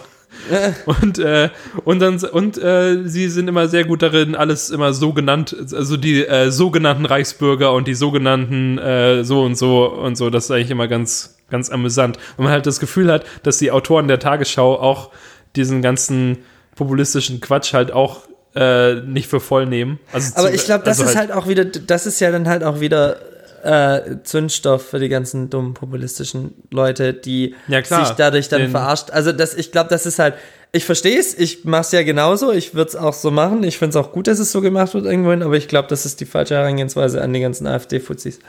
Und, 0.85 1.17
äh, 1.19 1.49
und 1.85 1.99
dann 1.99 2.17
und 2.23 2.57
äh, 2.57 3.03
sie 3.03 3.29
sind 3.29 3.47
immer 3.47 3.67
sehr 3.67 3.83
gut 3.83 4.03
darin, 4.03 4.35
alles 4.35 4.69
immer 4.69 4.93
so 4.93 5.11
genannt, 5.11 5.55
also 5.73 5.97
die 5.97 6.25
äh, 6.25 6.51
sogenannten 6.51 7.05
Reichsbürger 7.05 7.73
und 7.73 7.87
die 7.87 7.95
sogenannten 7.95 8.77
äh, 8.77 9.23
so 9.23 9.43
und 9.43 9.57
so 9.57 9.85
und 9.85 10.17
so, 10.17 10.29
das 10.29 10.45
ist 10.45 10.51
eigentlich 10.51 10.71
immer 10.71 10.87
ganz, 10.87 11.35
ganz 11.49 11.69
amüsant. 11.71 12.17
Und 12.37 12.45
man 12.45 12.53
halt 12.53 12.67
das 12.67 12.79
Gefühl 12.79 13.11
hat, 13.11 13.25
dass 13.43 13.57
die 13.57 13.71
Autoren 13.71 14.07
der 14.07 14.19
Tagesschau 14.19 14.79
auch 14.79 15.09
diesen 15.55 15.81
ganzen 15.81 16.39
populistischen 16.75 17.41
Quatsch 17.41 17.73
halt 17.73 17.91
auch 17.91 18.21
äh, 18.55 18.95
nicht 19.01 19.27
für 19.27 19.39
voll 19.39 19.65
nehmen. 19.65 19.99
Also 20.11 20.31
Aber 20.35 20.49
zu- 20.49 20.55
ich 20.55 20.65
glaube, 20.65 20.83
das 20.83 20.99
also 20.99 21.11
ist 21.11 21.17
halt 21.17 21.31
auch 21.31 21.47
wieder, 21.47 21.65
das 21.65 22.05
ist 22.05 22.19
ja 22.19 22.31
dann 22.31 22.47
halt 22.47 22.63
auch 22.63 22.79
wieder 22.79 23.17
äh, 23.63 24.17
Zündstoff 24.23 24.87
für 24.89 24.99
die 24.99 25.09
ganzen 25.09 25.49
dummen 25.49 25.73
populistischen 25.73 26.53
Leute, 26.71 27.13
die 27.13 27.55
Ja, 27.67 27.81
klar. 27.81 28.05
sich 28.05 28.15
dadurch 28.15 28.47
dann 28.49 28.61
Den- 28.61 28.71
verarscht. 28.71 29.11
Also 29.11 29.31
das, 29.33 29.53
ich 29.53 29.71
glaube, 29.71 29.89
das 29.89 30.05
ist 30.05 30.17
halt, 30.19 30.35
ich 30.71 30.85
verstehe 30.85 31.19
es, 31.19 31.37
ich 31.37 31.65
mache 31.65 31.81
es 31.81 31.91
ja 31.91 32.03
genauso, 32.03 32.51
ich 32.51 32.73
würde 32.73 32.89
es 32.89 32.95
auch 32.95 33.13
so 33.13 33.31
machen, 33.31 33.63
ich 33.63 33.77
finde 33.77 33.97
es 33.99 34.05
auch 34.05 34.11
gut, 34.13 34.27
dass 34.27 34.39
es 34.39 34.51
so 34.51 34.61
gemacht 34.61 34.93
wird 34.93 35.05
irgendwohin, 35.05 35.43
aber 35.43 35.57
ich 35.57 35.67
glaube, 35.67 35.87
das 35.89 36.05
ist 36.05 36.21
die 36.21 36.25
falsche 36.25 36.55
Herangehensweise 36.55 37.21
an 37.21 37.33
die 37.33 37.39
ganzen 37.41 37.67
AfD-Fuzis. 37.67 38.39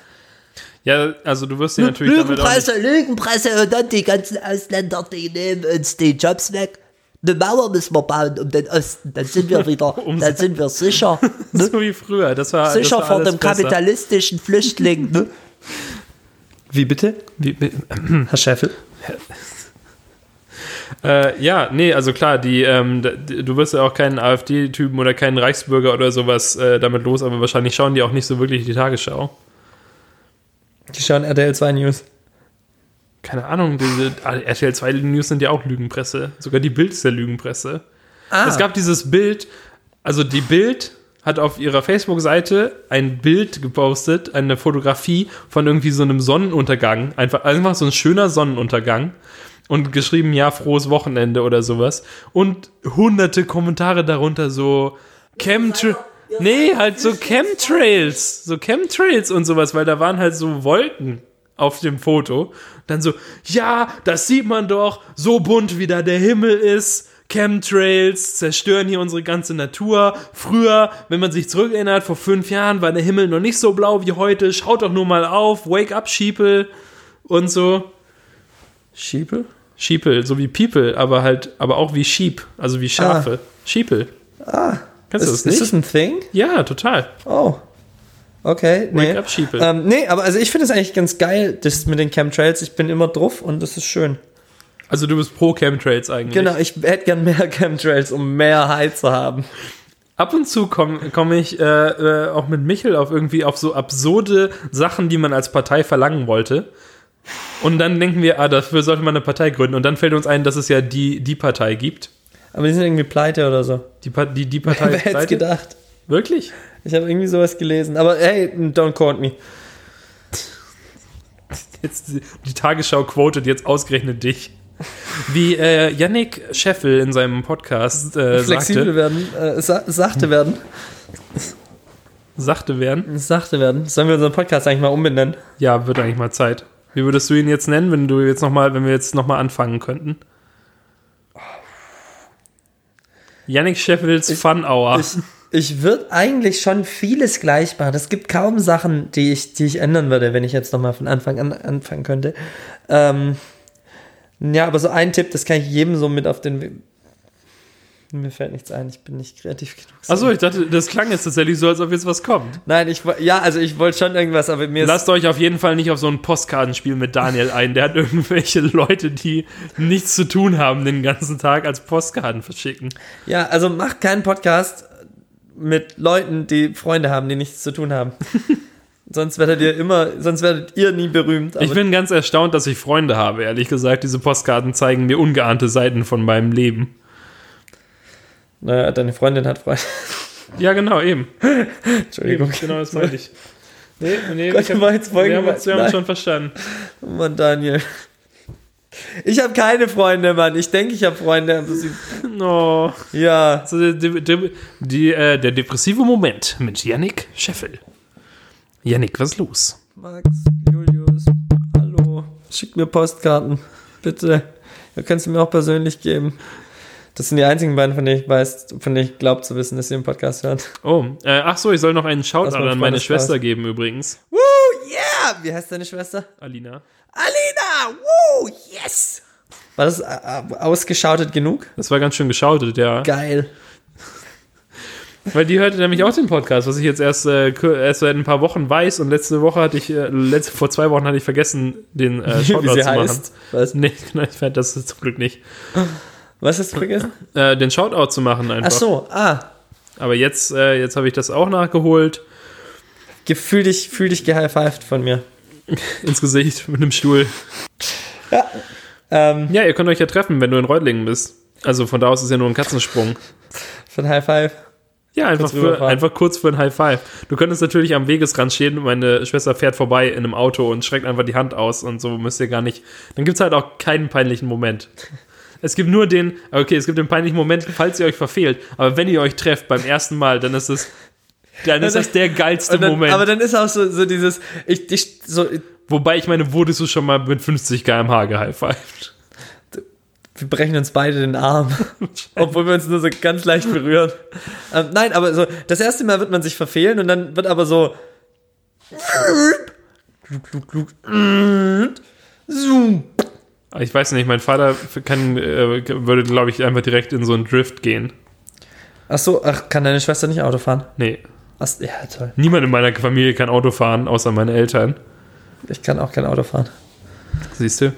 Ja, 0.84 1.14
also 1.24 1.44
du 1.46 1.58
wirst 1.58 1.76
dir 1.76 1.82
natürlich 1.86 2.16
damit 2.16 2.40
auch 2.40 2.54
nicht, 2.54 2.66
Lügenpresse, 2.68 2.80
Lügenpresse 2.98 3.62
und 3.62 3.72
dann 3.72 3.88
die 3.88 4.02
ganzen 4.04 4.38
Ausländer, 4.42 5.04
die 5.12 5.28
nehmen 5.30 5.64
uns 5.76 5.96
die 5.96 6.12
Jobs 6.12 6.52
weg. 6.52 6.78
Eine 7.22 7.34
Mauer 7.34 7.70
müssen 7.70 7.94
wir 7.94 8.02
bauen 8.02 8.38
um 8.38 8.50
den 8.50 8.66
Osten, 8.68 9.12
dann 9.12 9.24
sind 9.24 9.50
wir 9.50 9.66
wieder, 9.66 9.94
dann 10.06 10.36
sind 10.36 10.58
wir 10.58 10.68
sicher, 10.70 11.18
ne? 11.52 11.64
So 11.64 11.80
wie 11.80 11.92
früher. 11.92 12.34
Das 12.34 12.52
war, 12.52 12.70
sicher 12.70 12.98
das 12.98 13.08
war 13.08 13.16
vor 13.16 13.24
dem 13.24 13.36
besser. 13.36 13.62
kapitalistischen 13.62 14.38
Flüchtling. 14.38 15.10
Ne? 15.10 15.26
Wie 16.70 16.84
bitte? 16.84 17.14
Wie, 17.36 17.56
wie, 17.60 17.72
Herr 18.28 18.36
Scheffel? 18.36 18.70
Äh, 21.02 21.40
ja, 21.42 21.70
nee, 21.72 21.94
also 21.94 22.12
klar, 22.12 22.36
die, 22.36 22.62
ähm, 22.62 23.00
du 23.00 23.56
wirst 23.56 23.72
ja 23.72 23.82
auch 23.82 23.94
keinen 23.94 24.18
AfD-Typen 24.18 24.98
oder 24.98 25.14
keinen 25.14 25.38
Reichsbürger 25.38 25.94
oder 25.94 26.12
sowas 26.12 26.56
äh, 26.56 26.78
damit 26.78 27.04
los, 27.04 27.22
aber 27.22 27.40
wahrscheinlich 27.40 27.74
schauen 27.74 27.94
die 27.94 28.02
auch 28.02 28.12
nicht 28.12 28.26
so 28.26 28.38
wirklich 28.38 28.66
die 28.66 28.74
Tagesschau. 28.74 29.30
Die 30.94 31.00
schauen 31.00 31.24
RTL 31.24 31.54
2 31.54 31.72
News. 31.72 32.04
Keine 33.22 33.44
Ahnung, 33.44 33.76
diese 33.76 34.12
RTL 34.24 34.74
2 34.74 34.92
News 34.92 35.28
sind 35.28 35.42
ja 35.42 35.50
auch 35.50 35.64
Lügenpresse. 35.64 36.32
Sogar 36.38 36.60
die 36.60 36.70
Bild 36.70 36.92
ist 36.92 37.04
ja 37.04 37.10
Lügenpresse. 37.10 37.82
Ah, 38.30 38.46
Es 38.48 38.56
gab 38.56 38.74
dieses 38.74 39.10
Bild, 39.10 39.46
also 40.02 40.24
die 40.24 40.40
Bild 40.40 40.92
hat 41.22 41.38
auf 41.38 41.58
ihrer 41.58 41.82
Facebook-Seite 41.82 42.72
ein 42.88 43.18
Bild 43.18 43.60
gepostet, 43.60 44.34
eine 44.34 44.56
Fotografie 44.56 45.28
von 45.48 45.66
irgendwie 45.66 45.90
so 45.90 46.02
einem 46.02 46.20
Sonnenuntergang. 46.20 47.12
Einfach, 47.16 47.44
einfach 47.44 47.74
so 47.74 47.84
ein 47.84 47.92
schöner 47.92 48.30
Sonnenuntergang. 48.30 49.12
Und 49.68 49.92
geschrieben, 49.92 50.32
ja, 50.32 50.50
frohes 50.50 50.90
Wochenende 50.90 51.42
oder 51.42 51.62
sowas. 51.62 52.02
Und 52.32 52.70
hunderte 52.96 53.44
Kommentare 53.44 54.04
darunter 54.04 54.50
so 54.50 54.96
Chemtra 55.38 55.96
Nee, 56.38 56.74
halt 56.76 57.00
so 57.00 57.12
Chemtrails. 57.14 58.44
So 58.44 58.56
Chemtrails 58.58 59.30
und 59.30 59.44
sowas, 59.44 59.74
weil 59.74 59.84
da 59.84 59.98
waren 59.98 60.18
halt 60.18 60.34
so 60.34 60.64
Wolken 60.64 61.20
auf 61.60 61.80
dem 61.80 61.98
Foto. 61.98 62.52
Dann 62.86 63.02
so, 63.02 63.12
ja, 63.44 63.88
das 64.04 64.26
sieht 64.26 64.46
man 64.46 64.68
doch, 64.68 65.00
so 65.14 65.40
bunt 65.40 65.78
wie 65.78 65.86
da 65.86 66.02
der 66.02 66.18
Himmel 66.18 66.56
ist. 66.58 67.08
Chemtrails 67.28 68.36
zerstören 68.36 68.88
hier 68.88 68.98
unsere 68.98 69.22
ganze 69.22 69.54
Natur. 69.54 70.14
Früher, 70.32 70.90
wenn 71.08 71.20
man 71.20 71.30
sich 71.30 71.48
zurückerinnert, 71.48 72.02
vor 72.02 72.16
fünf 72.16 72.50
Jahren 72.50 72.82
war 72.82 72.90
der 72.92 73.02
Himmel 73.04 73.28
noch 73.28 73.38
nicht 73.38 73.58
so 73.58 73.72
blau 73.72 74.04
wie 74.04 74.12
heute. 74.12 74.52
Schaut 74.52 74.82
doch 74.82 74.90
nur 74.92 75.06
mal 75.06 75.24
auf, 75.24 75.66
wake 75.68 75.92
up, 75.92 76.08
Sheeple 76.08 76.66
und 77.24 77.48
so. 77.48 77.92
Schiepel? 78.94 79.44
Sheeple, 79.76 80.26
so 80.26 80.36
wie 80.38 80.48
People, 80.48 80.96
aber 80.98 81.22
halt, 81.22 81.50
aber 81.58 81.76
auch 81.76 81.94
wie 81.94 82.04
Sheep, 82.04 82.44
also 82.58 82.80
wie 82.80 82.88
Schafe. 82.88 83.38
Sheeple. 83.64 84.08
Ah. 84.44 84.78
Kennst 85.10 85.26
du 85.26 85.30
das 85.30 85.38
Ist, 85.40 85.46
nicht? 85.46 85.54
ist 85.54 85.60
das 85.60 85.72
ein 85.72 85.82
Thing? 85.82 86.20
ja, 86.32 86.62
total. 86.64 87.08
Oh. 87.24 87.54
Okay, 88.42 88.88
nee. 88.92 89.16
Up. 89.16 89.26
Ähm, 89.54 89.84
nee, 89.86 90.06
aber 90.06 90.22
also 90.24 90.38
ich 90.38 90.50
finde 90.50 90.64
es 90.64 90.70
eigentlich 90.70 90.94
ganz 90.94 91.18
geil, 91.18 91.58
das 91.60 91.86
mit 91.86 91.98
den 91.98 92.10
Chemtrails. 92.10 92.62
Ich 92.62 92.72
bin 92.72 92.88
immer 92.88 93.08
drauf 93.08 93.42
und 93.42 93.62
das 93.62 93.76
ist 93.76 93.84
schön. 93.84 94.18
Also 94.88 95.06
du 95.06 95.16
bist 95.16 95.36
pro 95.36 95.52
Chemtrails 95.54 96.10
eigentlich. 96.10 96.34
Genau, 96.34 96.56
ich 96.56 96.74
hätte 96.82 97.04
gern 97.04 97.22
mehr 97.24 97.34
Chemtrails, 97.50 98.12
um 98.12 98.36
mehr 98.36 98.68
High 98.68 98.94
zu 98.94 99.10
haben. 99.12 99.44
Ab 100.16 100.34
und 100.34 100.46
zu 100.48 100.66
komme 100.66 100.98
komm 101.12 101.32
ich 101.32 101.60
äh, 101.60 101.64
äh, 101.64 102.28
auch 102.30 102.48
mit 102.48 102.60
Michel 102.62 102.96
auf 102.96 103.10
irgendwie 103.10 103.44
auf 103.44 103.56
so 103.56 103.74
absurde 103.74 104.50
Sachen, 104.70 105.08
die 105.08 105.16
man 105.18 105.32
als 105.32 105.52
Partei 105.52 105.84
verlangen 105.84 106.26
wollte. 106.26 106.68
Und 107.62 107.78
dann 107.78 108.00
denken 108.00 108.22
wir, 108.22 108.40
ah, 108.40 108.48
dafür 108.48 108.82
sollte 108.82 109.02
man 109.02 109.14
eine 109.14 109.24
Partei 109.24 109.50
gründen. 109.50 109.74
Und 109.74 109.82
dann 109.84 109.96
fällt 109.96 110.12
uns 110.14 110.26
ein, 110.26 110.44
dass 110.44 110.56
es 110.56 110.68
ja 110.68 110.80
die, 110.80 111.20
die 111.20 111.34
Partei 111.36 111.74
gibt. 111.74 112.10
Aber 112.52 112.66
die 112.66 112.72
sind 112.72 112.82
irgendwie 112.82 113.04
pleite 113.04 113.46
oder 113.46 113.62
so. 113.64 113.84
Die, 114.04 114.10
Pa- 114.10 114.24
die, 114.24 114.46
die 114.46 114.60
Partei. 114.60 114.86
Wer 114.92 114.98
hätte 114.98 115.08
es 115.08 115.12
pleite? 115.12 115.26
gedacht? 115.34 115.76
Wirklich? 116.06 116.52
Ich 116.84 116.94
habe 116.94 117.08
irgendwie 117.08 117.26
sowas 117.26 117.58
gelesen. 117.58 117.96
Aber 117.96 118.16
hey, 118.16 118.48
don't 118.54 118.92
quote 118.92 119.20
me. 119.20 119.32
Jetzt, 121.82 122.08
die- 122.44 122.54
Tagesschau 122.54 123.04
quotet 123.04 123.46
jetzt 123.46 123.66
ausgerechnet 123.66 124.22
dich. 124.22 124.56
Wie 125.32 125.56
äh, 125.56 125.90
Yannick 125.92 126.42
Scheffel 126.52 127.00
in 127.00 127.12
seinem 127.12 127.42
Podcast 127.42 128.16
äh, 128.16 128.42
Flexibel 128.42 128.84
sagte, 128.84 128.94
werden, 128.94 129.34
äh, 129.34 129.60
sa 129.60 129.82
sachte 129.86 130.30
werden. 130.30 130.54
sachte 132.36 132.80
werden. 132.80 133.18
Sachte 133.18 133.60
werden. 133.60 133.84
Sollen 133.86 134.08
wir 134.08 134.14
unseren 134.14 134.32
Podcast 134.32 134.66
eigentlich 134.66 134.80
mal 134.80 134.88
umbenennen? 134.88 135.36
Ja, 135.58 135.86
wird 135.86 135.98
eigentlich 135.98 136.16
mal 136.16 136.30
Zeit. 136.32 136.64
Wie 136.94 137.04
würdest 137.04 137.28
du 137.28 137.34
ihn 137.34 137.46
jetzt 137.48 137.68
nennen, 137.68 137.92
wenn 137.92 138.08
du 138.08 138.20
jetzt 138.20 138.40
noch 138.40 138.50
mal, 138.50 138.72
wenn 138.72 138.84
wir 138.86 138.92
jetzt 138.92 139.14
noch 139.14 139.26
mal 139.26 139.38
anfangen 139.38 139.80
könnten? 139.80 140.16
Yannick 143.46 143.76
Scheffels 143.76 144.32
Fun 144.40 144.64
Hour. 144.64 144.98
Ich, 145.00 145.16
ich 145.52 145.82
würde 145.82 146.10
eigentlich 146.12 146.60
schon 146.60 146.84
vieles 146.84 147.40
gleich 147.40 147.78
machen. 147.78 147.94
Es 147.94 148.08
gibt 148.08 148.28
kaum 148.28 148.58
Sachen, 148.58 149.10
die 149.12 149.32
ich, 149.32 149.54
die 149.54 149.64
ich 149.66 149.76
ändern 149.76 150.10
würde, 150.10 150.32
wenn 150.32 150.44
ich 150.44 150.52
jetzt 150.52 150.72
nochmal 150.72 150.92
von 150.92 151.08
Anfang 151.08 151.40
an 151.40 151.52
anfangen 151.52 152.02
könnte. 152.04 152.34
Ähm, 152.88 153.36
ja, 154.40 154.66
aber 154.66 154.78
so 154.78 154.88
ein 154.88 155.12
Tipp, 155.12 155.30
das 155.32 155.44
kann 155.44 155.58
ich 155.58 155.68
jedem 155.68 155.96
so 155.96 156.08
mit 156.08 156.26
auf 156.26 156.40
den. 156.40 156.62
We- 156.62 156.70
Mir 158.12 158.30
fällt 158.30 158.52
nichts 158.52 158.72
ein, 158.72 158.88
ich 158.88 159.00
bin 159.00 159.16
nicht 159.18 159.40
kreativ 159.42 159.76
genug. 159.76 159.90
Achso, 160.08 160.30
ich 160.30 160.38
dachte, 160.38 160.66
das 160.66 160.86
klang 160.88 161.10
jetzt 161.10 161.24
tatsächlich 161.24 161.58
so, 161.58 161.68
als 161.68 161.78
ob 161.80 161.92
jetzt 161.92 162.06
was 162.06 162.22
kommt. 162.22 162.60
Nein, 162.66 162.88
ich 162.88 163.02
ja, 163.20 163.38
also 163.40 163.58
ich 163.60 163.78
wollte 163.78 163.98
schon 163.98 164.14
irgendwas, 164.16 164.48
aber 164.50 164.66
mir 164.66 164.84
ist. 164.84 164.88
Lasst 164.88 165.08
euch 165.08 165.26
auf 165.26 165.38
jeden 165.38 165.58
Fall 165.58 165.76
nicht 165.76 165.90
auf 165.90 165.98
so 165.98 166.08
ein 166.08 166.22
Postkartenspiel 166.22 166.96
mit 166.96 167.14
Daniel 167.16 167.50
ein. 167.50 167.74
Der 167.74 167.84
hat 167.84 167.94
irgendwelche 167.96 168.60
Leute, 168.60 169.10
die 169.10 169.44
nichts 169.76 170.14
zu 170.16 170.24
tun 170.24 170.58
haben, 170.58 170.84
den 170.84 171.02
ganzen 171.02 171.38
Tag 171.38 171.66
als 171.66 171.80
Postkarten 171.80 172.42
verschicken. 172.42 172.88
Ja, 173.26 173.46
also 173.46 173.68
macht 173.68 174.00
keinen 174.00 174.22
Podcast 174.22 174.84
mit 175.56 175.98
Leuten, 175.98 176.46
die 176.46 176.74
Freunde 176.74 177.10
haben, 177.10 177.28
die 177.28 177.36
nichts 177.36 177.62
zu 177.62 177.72
tun 177.72 177.92
haben. 177.92 178.12
sonst 179.10 179.38
werdet 179.38 179.60
ihr 179.60 179.76
immer, 179.76 180.20
sonst 180.20 180.42
werdet 180.42 180.76
ihr 180.76 180.92
nie 180.92 181.08
berühmt. 181.08 181.56
Ich 181.60 181.72
bin 181.72 181.90
ganz 181.90 182.10
erstaunt, 182.10 182.54
dass 182.54 182.66
ich 182.66 182.78
Freunde 182.78 183.16
habe, 183.16 183.42
ehrlich 183.42 183.68
gesagt. 183.68 184.04
Diese 184.04 184.18
Postkarten 184.18 184.74
zeigen 184.74 185.06
mir 185.06 185.18
ungeahnte 185.18 185.68
Seiten 185.68 186.04
von 186.04 186.22
meinem 186.22 186.52
Leben. 186.52 186.94
naja, 188.60 188.90
deine 188.92 189.12
Freundin 189.12 189.46
hat 189.46 189.58
Freunde. 189.58 189.82
Ja, 190.58 190.72
genau, 190.72 191.00
eben. 191.00 191.28
Entschuldigung. 191.84 192.48
eben 192.48 192.58
genau, 192.60 192.80
das 192.80 192.92
meinte 192.92 193.14
ich. 193.14 193.30
Nee, 194.00 194.16
nee, 194.34 194.50
Gott, 194.50 194.62
ich 194.62 194.70
hab, 194.72 194.80
wir 194.80 195.36
haben 195.36 195.46
uns, 195.46 195.64
wir 195.64 195.74
haben 195.74 195.82
uns 195.82 195.90
schon 195.92 196.04
verstanden. 196.04 196.50
Oh 197.02 197.06
Mann, 197.06 197.36
Daniel. 197.36 197.80
Ich 199.24 199.40
habe 199.40 199.52
keine 199.52 199.88
Freunde, 199.88 200.34
Mann. 200.34 200.56
Ich 200.56 200.70
denke, 200.70 200.94
ich 200.94 201.04
habe 201.04 201.16
Freunde, 201.16 201.58
aber 201.58 201.74
sie. 201.74 201.90
No. 202.28 202.92
Ja. 203.12 203.60
Also, 203.60 203.92
die, 203.92 204.22
die, 204.22 204.50
die, 204.80 205.12
äh, 205.12 205.38
der 205.38 205.52
depressive 205.52 206.02
Moment 206.04 206.56
mit 206.58 206.84
Yannick 206.84 207.28
Scheffel. 207.34 207.78
Yannick, 208.82 209.20
was 209.20 209.32
ist 209.32 209.38
los? 209.38 209.80
Max, 209.94 210.24
Julius, 210.72 211.26
hallo. 211.78 212.24
Schickt 212.50 212.76
mir 212.76 212.86
Postkarten. 212.86 213.58
Bitte. 214.02 214.42
Ihr 214.96 215.02
könnt 215.02 215.20
sie 215.20 215.30
mir 215.30 215.40
auch 215.42 215.50
persönlich 215.50 216.00
geben. 216.00 216.38
Das 217.14 217.28
sind 217.28 217.36
die 217.36 217.44
einzigen 217.44 217.76
beiden, 217.76 217.94
von 217.94 218.04
denen 218.04 218.20
ich 218.22 218.28
weiß, 218.28 218.68
von 218.80 218.94
denen 218.94 219.08
ich 219.08 219.18
glaube 219.18 219.42
zu 219.42 219.54
wissen, 219.56 219.76
dass 219.76 219.88
sie 219.88 219.94
den 219.94 220.04
Podcast 220.04 220.42
hören. 220.42 220.58
Oh, 220.82 221.04
äh, 221.24 221.40
ach 221.44 221.58
so, 221.58 221.70
ich 221.72 221.80
soll 221.80 221.92
noch 221.92 222.06
einen 222.06 222.24
Shoutout 222.24 222.56
an 222.56 222.78
meine. 222.78 222.98
Schwester 222.98 223.38
geben 223.38 223.66
übrigens. 223.66 224.20
Woo, 224.30 224.38
yeah! 224.88 225.36
Wie 225.42 225.52
heißt 225.52 225.70
deine 225.70 225.84
Schwester? 225.84 226.24
Alina. 226.38 226.82
Alina! 227.12 227.98
Woo, 227.98 228.48
yes! 228.70 229.22
War 229.76 229.86
das 229.86 230.00
äh, 230.00 230.04
äh, 230.04 230.54
ausgeschautet 230.58 231.32
genug? 231.32 231.66
Das 231.76 231.90
war 231.90 232.00
ganz 232.00 232.14
schön 232.14 232.28
geschautet, 232.28 232.76
ja. 232.76 233.02
Geil. 233.02 233.48
Weil 235.32 235.46
die 235.46 235.58
hörte 235.58 235.78
nämlich 235.78 236.02
auch 236.02 236.14
den 236.14 236.26
Podcast, 236.26 236.66
was 236.66 236.76
ich 236.76 236.84
jetzt 236.84 237.00
erst, 237.00 237.26
äh, 237.26 237.52
erst 237.52 238.00
seit 238.00 238.16
ein 238.16 238.24
paar 238.24 238.40
Wochen 238.40 238.68
weiß. 238.68 239.00
Und 239.00 239.10
letzte 239.10 239.40
Woche 239.40 239.60
hatte 239.60 239.76
ich, 239.78 239.90
äh, 239.90 240.08
letzte, 240.08 240.56
vor 240.56 240.70
zwei 240.70 240.90
Wochen 240.90 241.04
hatte 241.04 241.16
ich 241.16 241.24
vergessen, 241.24 241.74
den 241.92 242.22
äh, 242.22 242.44
Shoutout 242.44 242.64
Wie 242.64 242.68
sie 242.68 242.80
zu 242.80 242.86
machen. 242.88 243.00
heißt? 243.00 243.32
Was? 243.52 243.74
Nee, 243.74 243.92
nein, 244.14 244.28
ich 244.30 244.36
fand 244.36 244.56
das 244.56 244.74
zum 244.74 245.00
Glück 245.00 245.18
nicht. 245.18 245.40
Was 246.40 246.58
hast 246.58 246.72
du 246.72 246.78
vergessen? 246.78 247.12
Äh, 247.34 247.56
den 247.56 247.70
Shoutout 247.70 248.10
zu 248.10 248.20
machen 248.20 248.50
einfach. 248.50 248.70
Ach 248.72 248.78
so, 248.78 249.06
ah. 249.10 249.40
Aber 249.98 250.14
jetzt, 250.14 250.52
äh, 250.52 250.78
jetzt 250.78 250.96
habe 250.96 251.06
ich 251.06 251.12
das 251.12 251.30
auch 251.30 251.48
nachgeholt. 251.48 252.22
Gefühl 253.26 253.64
dich, 253.64 253.90
fühl 253.90 254.08
dich 254.08 254.24
gehighfived 254.24 254.82
von 254.82 255.02
mir. 255.02 255.22
Ins 256.02 256.20
Gesicht 256.20 256.68
mit 256.68 256.80
einem 256.80 256.90
Stuhl. 256.92 257.26
Ja. 258.30 258.44
Ähm, 259.10 259.48
Ja, 259.52 259.64
ihr 259.64 259.74
könnt 259.74 259.88
euch 259.88 259.98
ja 259.98 260.06
treffen, 260.06 260.40
wenn 260.40 260.50
du 260.50 260.58
in 260.58 260.64
Reutlingen 260.64 261.04
bist. 261.04 261.36
Also 261.64 261.86
von 261.86 262.00
da 262.00 262.08
aus 262.08 262.22
ist 262.22 262.30
ja 262.30 262.36
nur 262.36 262.48
ein 262.48 262.54
Katzensprung. 262.54 263.16
von 263.88 264.08
High 264.08 264.24
Five. 264.24 264.52
Ja, 265.12 265.26
einfach, 265.26 265.50
Kurz 265.50 265.60
für, 265.60 265.86
einfach 265.86 266.14
kurz 266.14 266.38
für 266.38 266.48
ein 266.48 266.56
High 266.56 266.72
Five. 266.74 267.00
Du 267.28 267.34
könntest 267.36 267.60
natürlich 267.60 267.94
am 267.96 268.06
Wegesrand 268.06 268.52
stehen 268.52 268.78
und 268.78 268.84
meine 268.84 269.26
Schwester 269.26 269.54
fährt 269.56 269.74
vorbei 269.74 270.08
in 270.08 270.18
einem 270.18 270.34
Auto 270.34 270.70
und 270.70 270.84
schreckt 270.84 271.04
einfach 271.04 271.24
die 271.24 271.34
Hand 271.34 271.52
aus 271.52 271.82
und 271.82 272.00
so 272.00 272.16
müsst 272.16 272.38
ihr 272.38 272.46
gar 272.46 272.62
nicht. 272.62 272.84
Dann 273.16 273.24
gibt 273.24 273.34
es 273.34 273.40
halt 273.40 273.52
auch 273.52 273.78
keinen 273.78 274.08
peinlichen 274.08 274.46
Moment. 274.46 274.88
Es 275.62 275.74
gibt 275.74 275.90
nur 275.90 276.06
den, 276.06 276.34
okay, 276.52 276.76
es 276.76 276.86
gibt 276.86 276.96
den 276.96 277.08
peinlichen 277.08 277.36
Moment, 277.36 277.64
falls 277.64 277.98
ihr 278.00 278.06
euch 278.06 278.14
verfehlt, 278.14 278.58
aber 278.76 278.96
wenn 278.96 279.08
ihr 279.08 279.20
euch 279.20 279.34
trefft 279.34 279.66
beim 279.68 279.84
ersten 279.84 280.16
Mal, 280.16 280.38
dann 280.40 280.54
ist 280.54 280.70
es, 280.70 280.90
dann 281.64 281.82
ist 281.82 281.96
das 281.96 282.12
der 282.12 282.28
geilste 282.28 282.78
dann, 282.78 282.92
Moment. 282.92 283.12
Aber 283.12 283.26
dann 283.26 283.40
ist 283.40 283.54
auch 283.54 283.68
so, 283.68 283.90
so 283.90 284.04
dieses, 284.04 284.40
ich, 284.66 284.90
ich, 284.90 285.20
so, 285.26 285.46
Wobei, 285.88 286.16
ich 286.16 286.28
meine, 286.28 286.52
wurdest 286.52 286.78
du 286.80 286.86
schon 286.86 287.04
mal 287.04 287.18
mit 287.18 287.42
50 287.42 287.84
km/h 287.84 288.26
gehighfived? 288.26 289.14
wir 290.40 290.48
brechen 290.48 290.76
uns 290.76 290.90
beide 290.90 291.20
den 291.20 291.36
Arm, 291.36 291.74
obwohl 292.34 292.66
wir 292.66 292.74
uns 292.74 292.86
nur 292.86 293.00
so 293.00 293.08
ganz 293.20 293.44
leicht 293.44 293.70
berühren. 293.70 294.10
Ähm, 294.72 294.86
nein, 294.92 295.12
aber 295.12 295.34
so, 295.34 295.46
das 295.66 295.80
erste 295.80 296.04
Mal 296.04 296.18
wird 296.20 296.30
man 296.30 296.42
sich 296.42 296.56
verfehlen 296.56 296.98
und 296.98 297.08
dann 297.08 297.36
wird 297.36 297.46
aber 297.46 297.66
so, 297.66 297.94
Zoom. 302.46 303.04
Ich 303.78 303.94
weiß 303.94 304.12
nicht, 304.12 304.26
mein 304.26 304.40
Vater 304.40 304.74
kann, 305.04 305.36
äh, 305.36 305.84
würde, 306.06 306.22
glaube 306.24 306.50
ich, 306.50 306.64
einfach 306.64 306.82
direkt 306.82 307.12
in 307.12 307.24
so 307.24 307.34
einen 307.34 307.44
Drift 307.44 307.82
gehen. 307.82 308.12
Ach 309.08 309.18
so, 309.18 309.44
ach, 309.44 309.68
kann 309.68 309.84
deine 309.84 310.00
Schwester 310.00 310.26
nicht 310.26 310.42
Auto 310.42 310.58
fahren? 310.58 310.84
Nee. 310.96 311.18
Ach, 311.60 311.68
ja, 311.78 312.06
toll. 312.06 312.32
Niemand 312.36 312.64
in 312.64 312.70
meiner 312.70 312.92
Familie 312.94 313.34
kann 313.34 313.50
Auto 313.50 313.70
fahren, 313.70 314.08
außer 314.08 314.32
meine 314.32 314.52
Eltern. 314.52 314.96
Ich 315.68 315.82
kann 315.82 315.98
auch 315.98 316.10
kein 316.10 316.24
Auto 316.24 316.42
fahren. 316.42 316.68
Siehst 317.52 317.82
du? 317.82 317.92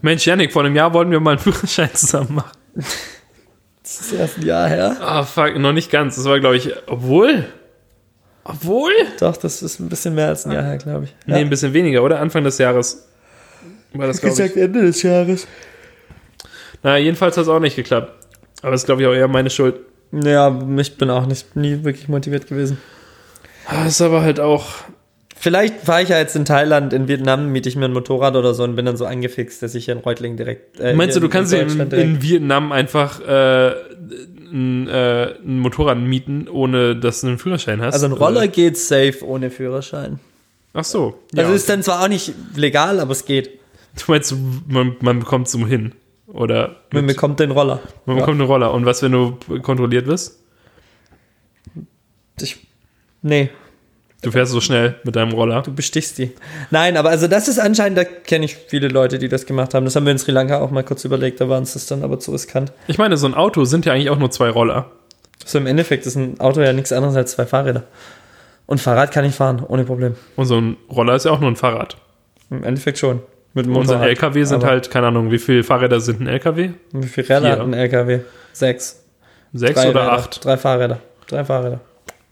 Mensch, 0.00 0.24
Janik, 0.24 0.52
vor 0.52 0.64
einem 0.64 0.76
Jahr 0.76 0.94
wollten 0.94 1.10
wir 1.10 1.18
mal 1.20 1.32
einen 1.32 1.38
Führerschein 1.40 1.92
zusammen 1.92 2.36
machen. 2.36 2.52
Das 3.82 4.00
ist 4.00 4.12
erst 4.12 4.38
ein 4.38 4.46
Jahr 4.46 4.68
her. 4.68 4.96
Ah, 5.00 5.24
fuck, 5.24 5.58
noch 5.58 5.72
nicht 5.72 5.90
ganz. 5.90 6.14
Das 6.14 6.24
war, 6.26 6.38
glaube 6.38 6.56
ich, 6.56 6.72
obwohl. 6.86 7.44
Obwohl? 8.44 8.92
Doch, 9.18 9.36
das 9.36 9.60
ist 9.60 9.80
ein 9.80 9.88
bisschen 9.88 10.14
mehr 10.14 10.28
als 10.28 10.46
ein 10.46 10.52
Jahr 10.52 10.62
her, 10.62 10.78
glaube 10.78 11.04
ich. 11.04 11.16
Nee, 11.26 11.40
ein 11.40 11.50
bisschen 11.50 11.72
weniger, 11.72 12.02
oder? 12.04 12.20
Anfang 12.20 12.44
des 12.44 12.58
Jahres 12.58 13.08
war 13.92 14.06
das, 14.06 14.20
glaube 14.20 14.40
ich. 14.40 14.56
Ende 14.56 14.82
des 14.82 15.02
Jahres. 15.02 15.48
Na, 16.84 16.96
jedenfalls 16.96 17.36
hat 17.36 17.42
es 17.42 17.48
auch 17.48 17.58
nicht 17.58 17.74
geklappt. 17.74 18.12
Aber 18.62 18.70
das 18.72 18.82
ist, 18.82 18.86
glaube 18.86 19.02
ich, 19.02 19.08
auch 19.08 19.12
eher 19.12 19.28
meine 19.28 19.50
Schuld. 19.50 19.80
Ja, 20.12 20.58
ich 20.78 20.96
bin 20.96 21.10
auch 21.10 21.26
nicht 21.26 21.54
nie 21.56 21.84
wirklich 21.84 22.08
motiviert 22.08 22.46
gewesen. 22.46 22.78
Ah, 23.66 23.86
ist 23.86 24.00
aber 24.00 24.22
halt 24.22 24.40
auch. 24.40 24.66
Vielleicht 25.40 25.82
fahre 25.84 26.02
ich 26.02 26.08
ja 26.08 26.18
jetzt 26.18 26.34
in 26.34 26.44
Thailand, 26.44 26.92
in 26.92 27.06
Vietnam 27.06 27.52
miete 27.52 27.68
ich 27.68 27.76
mir 27.76 27.84
ein 27.84 27.92
Motorrad 27.92 28.34
oder 28.34 28.54
so 28.54 28.64
und 28.64 28.74
bin 28.74 28.86
dann 28.86 28.96
so 28.96 29.04
angefixt, 29.06 29.62
dass 29.62 29.74
ich 29.76 29.84
hier 29.84 29.94
in 29.94 30.00
Reutling 30.00 30.36
direkt. 30.36 30.80
äh, 30.80 30.94
Meinst 30.94 31.14
du, 31.16 31.20
du 31.20 31.28
kannst 31.28 31.52
in, 31.52 31.68
direkt- 31.68 31.92
in 31.92 32.22
Vietnam 32.22 32.72
einfach 32.72 33.20
äh, 33.20 33.72
ein, 34.50 34.88
äh, 34.88 35.34
ein 35.44 35.58
Motorrad 35.60 35.98
mieten, 35.98 36.48
ohne 36.48 36.96
dass 36.96 37.20
du 37.20 37.28
einen 37.28 37.38
Führerschein 37.38 37.80
hast? 37.82 37.94
Also 37.94 38.06
ein 38.06 38.12
Roller 38.12 38.48
geht 38.48 38.76
safe 38.78 39.24
ohne 39.24 39.50
Führerschein. 39.50 40.18
Ach 40.72 40.84
so. 40.84 41.18
Ja. 41.34 41.42
Also 41.44 41.54
ist 41.54 41.68
dann 41.68 41.82
zwar 41.84 42.02
auch 42.02 42.08
nicht 42.08 42.32
legal, 42.56 42.98
aber 42.98 43.12
es 43.12 43.24
geht. 43.24 43.50
du 43.96 44.04
meinst, 44.10 44.34
man, 44.66 44.96
man 45.00 45.20
bekommt 45.20 45.48
so 45.48 45.64
hin? 45.66 45.92
Oder 46.32 46.76
Man 46.92 47.06
bekommt 47.06 47.40
den 47.40 47.50
Roller. 47.50 47.80
man 48.04 48.16
Ja. 48.16 48.22
bekommt 48.22 48.40
einen 48.40 48.48
Roller. 48.50 48.72
Und 48.72 48.84
was, 48.86 49.02
wenn 49.02 49.12
du 49.12 49.38
kontrolliert 49.62 50.06
wirst? 50.06 50.38
Ich, 52.40 52.66
nee, 53.22 53.50
Du 54.20 54.32
fährst 54.32 54.50
so 54.50 54.60
schnell 54.60 54.96
mit 55.04 55.14
deinem 55.14 55.30
Roller. 55.32 55.62
du 55.62 55.72
bestichst 55.72 56.18
die. 56.18 56.32
Nein, 56.72 56.96
aber 56.96 57.08
also 57.10 57.28
das 57.28 57.46
ist 57.46 57.60
anscheinend, 57.60 57.98
da 57.98 58.02
kenne 58.04 58.46
ich 58.46 58.56
viele 58.56 58.88
Leute, 58.88 59.20
die 59.20 59.28
das 59.28 59.46
gemacht 59.46 59.74
haben. 59.74 59.84
Das 59.84 59.94
haben 59.94 60.06
wir 60.06 60.10
in 60.10 60.18
Sri 60.18 60.32
Lanka 60.32 60.58
auch 60.60 60.72
mal 60.72 60.82
kurz 60.82 61.04
überlegt, 61.04 61.40
da 61.40 61.48
war 61.48 61.56
uns 61.56 61.74
das 61.74 61.86
dann 61.86 62.02
aber 62.02 62.18
zu 62.18 62.32
riskant. 62.32 62.72
Ich 62.88 62.98
meine, 62.98 63.16
so 63.16 63.28
ein 63.28 63.34
Auto 63.34 63.64
sind 63.64 63.86
ja 63.86 63.92
eigentlich 63.92 64.10
auch 64.10 64.18
nur 64.18 64.32
zwei 64.32 64.50
Roller. 64.50 64.90
So 65.44 65.58
im 65.58 65.68
Endeffekt 65.68 66.04
ist 66.04 66.16
ein 66.16 66.40
Auto 66.40 66.60
ja 66.60 66.72
nichts 66.72 66.90
anderes 66.90 67.14
als 67.14 67.30
zwei 67.30 67.46
Fahrräder. 67.46 67.84
Und 68.66 68.80
Fahrrad 68.80 69.12
kann 69.12 69.24
ich 69.24 69.36
fahren, 69.36 69.64
ohne 69.66 69.84
Problem. 69.84 70.16
Und 70.34 70.46
so 70.46 70.60
ein 70.60 70.76
Roller 70.90 71.14
ist 71.14 71.24
ja 71.24 71.30
auch 71.30 71.38
nur 71.40 71.50
ein 71.50 71.56
Fahrrad. 71.56 71.96
Im 72.50 72.64
Endeffekt 72.64 72.98
schon. 72.98 73.20
Mit 73.58 73.66
Motorrad. 73.66 74.06
LKW 74.08 74.44
sind 74.44 74.62
Aber 74.62 74.72
halt, 74.72 74.90
keine 74.90 75.08
Ahnung, 75.08 75.30
wie 75.32 75.38
viele 75.38 75.64
Fahrräder 75.64 76.00
sind 76.00 76.20
ein 76.20 76.26
LKW? 76.28 76.70
Wie 76.92 77.06
viele 77.06 77.28
Räder 77.28 77.40
Vier. 77.40 77.50
hat 77.50 77.60
ein 77.60 77.72
LKW? 77.74 78.20
Sechs. 78.52 79.02
Sechs 79.52 79.74
Drei 79.80 79.90
oder 79.90 80.02
Räder. 80.02 80.12
acht? 80.12 80.44
Drei 80.44 80.56
Fahrräder. 80.56 80.98
Drei 81.26 81.44
Fahrräder. 81.44 81.80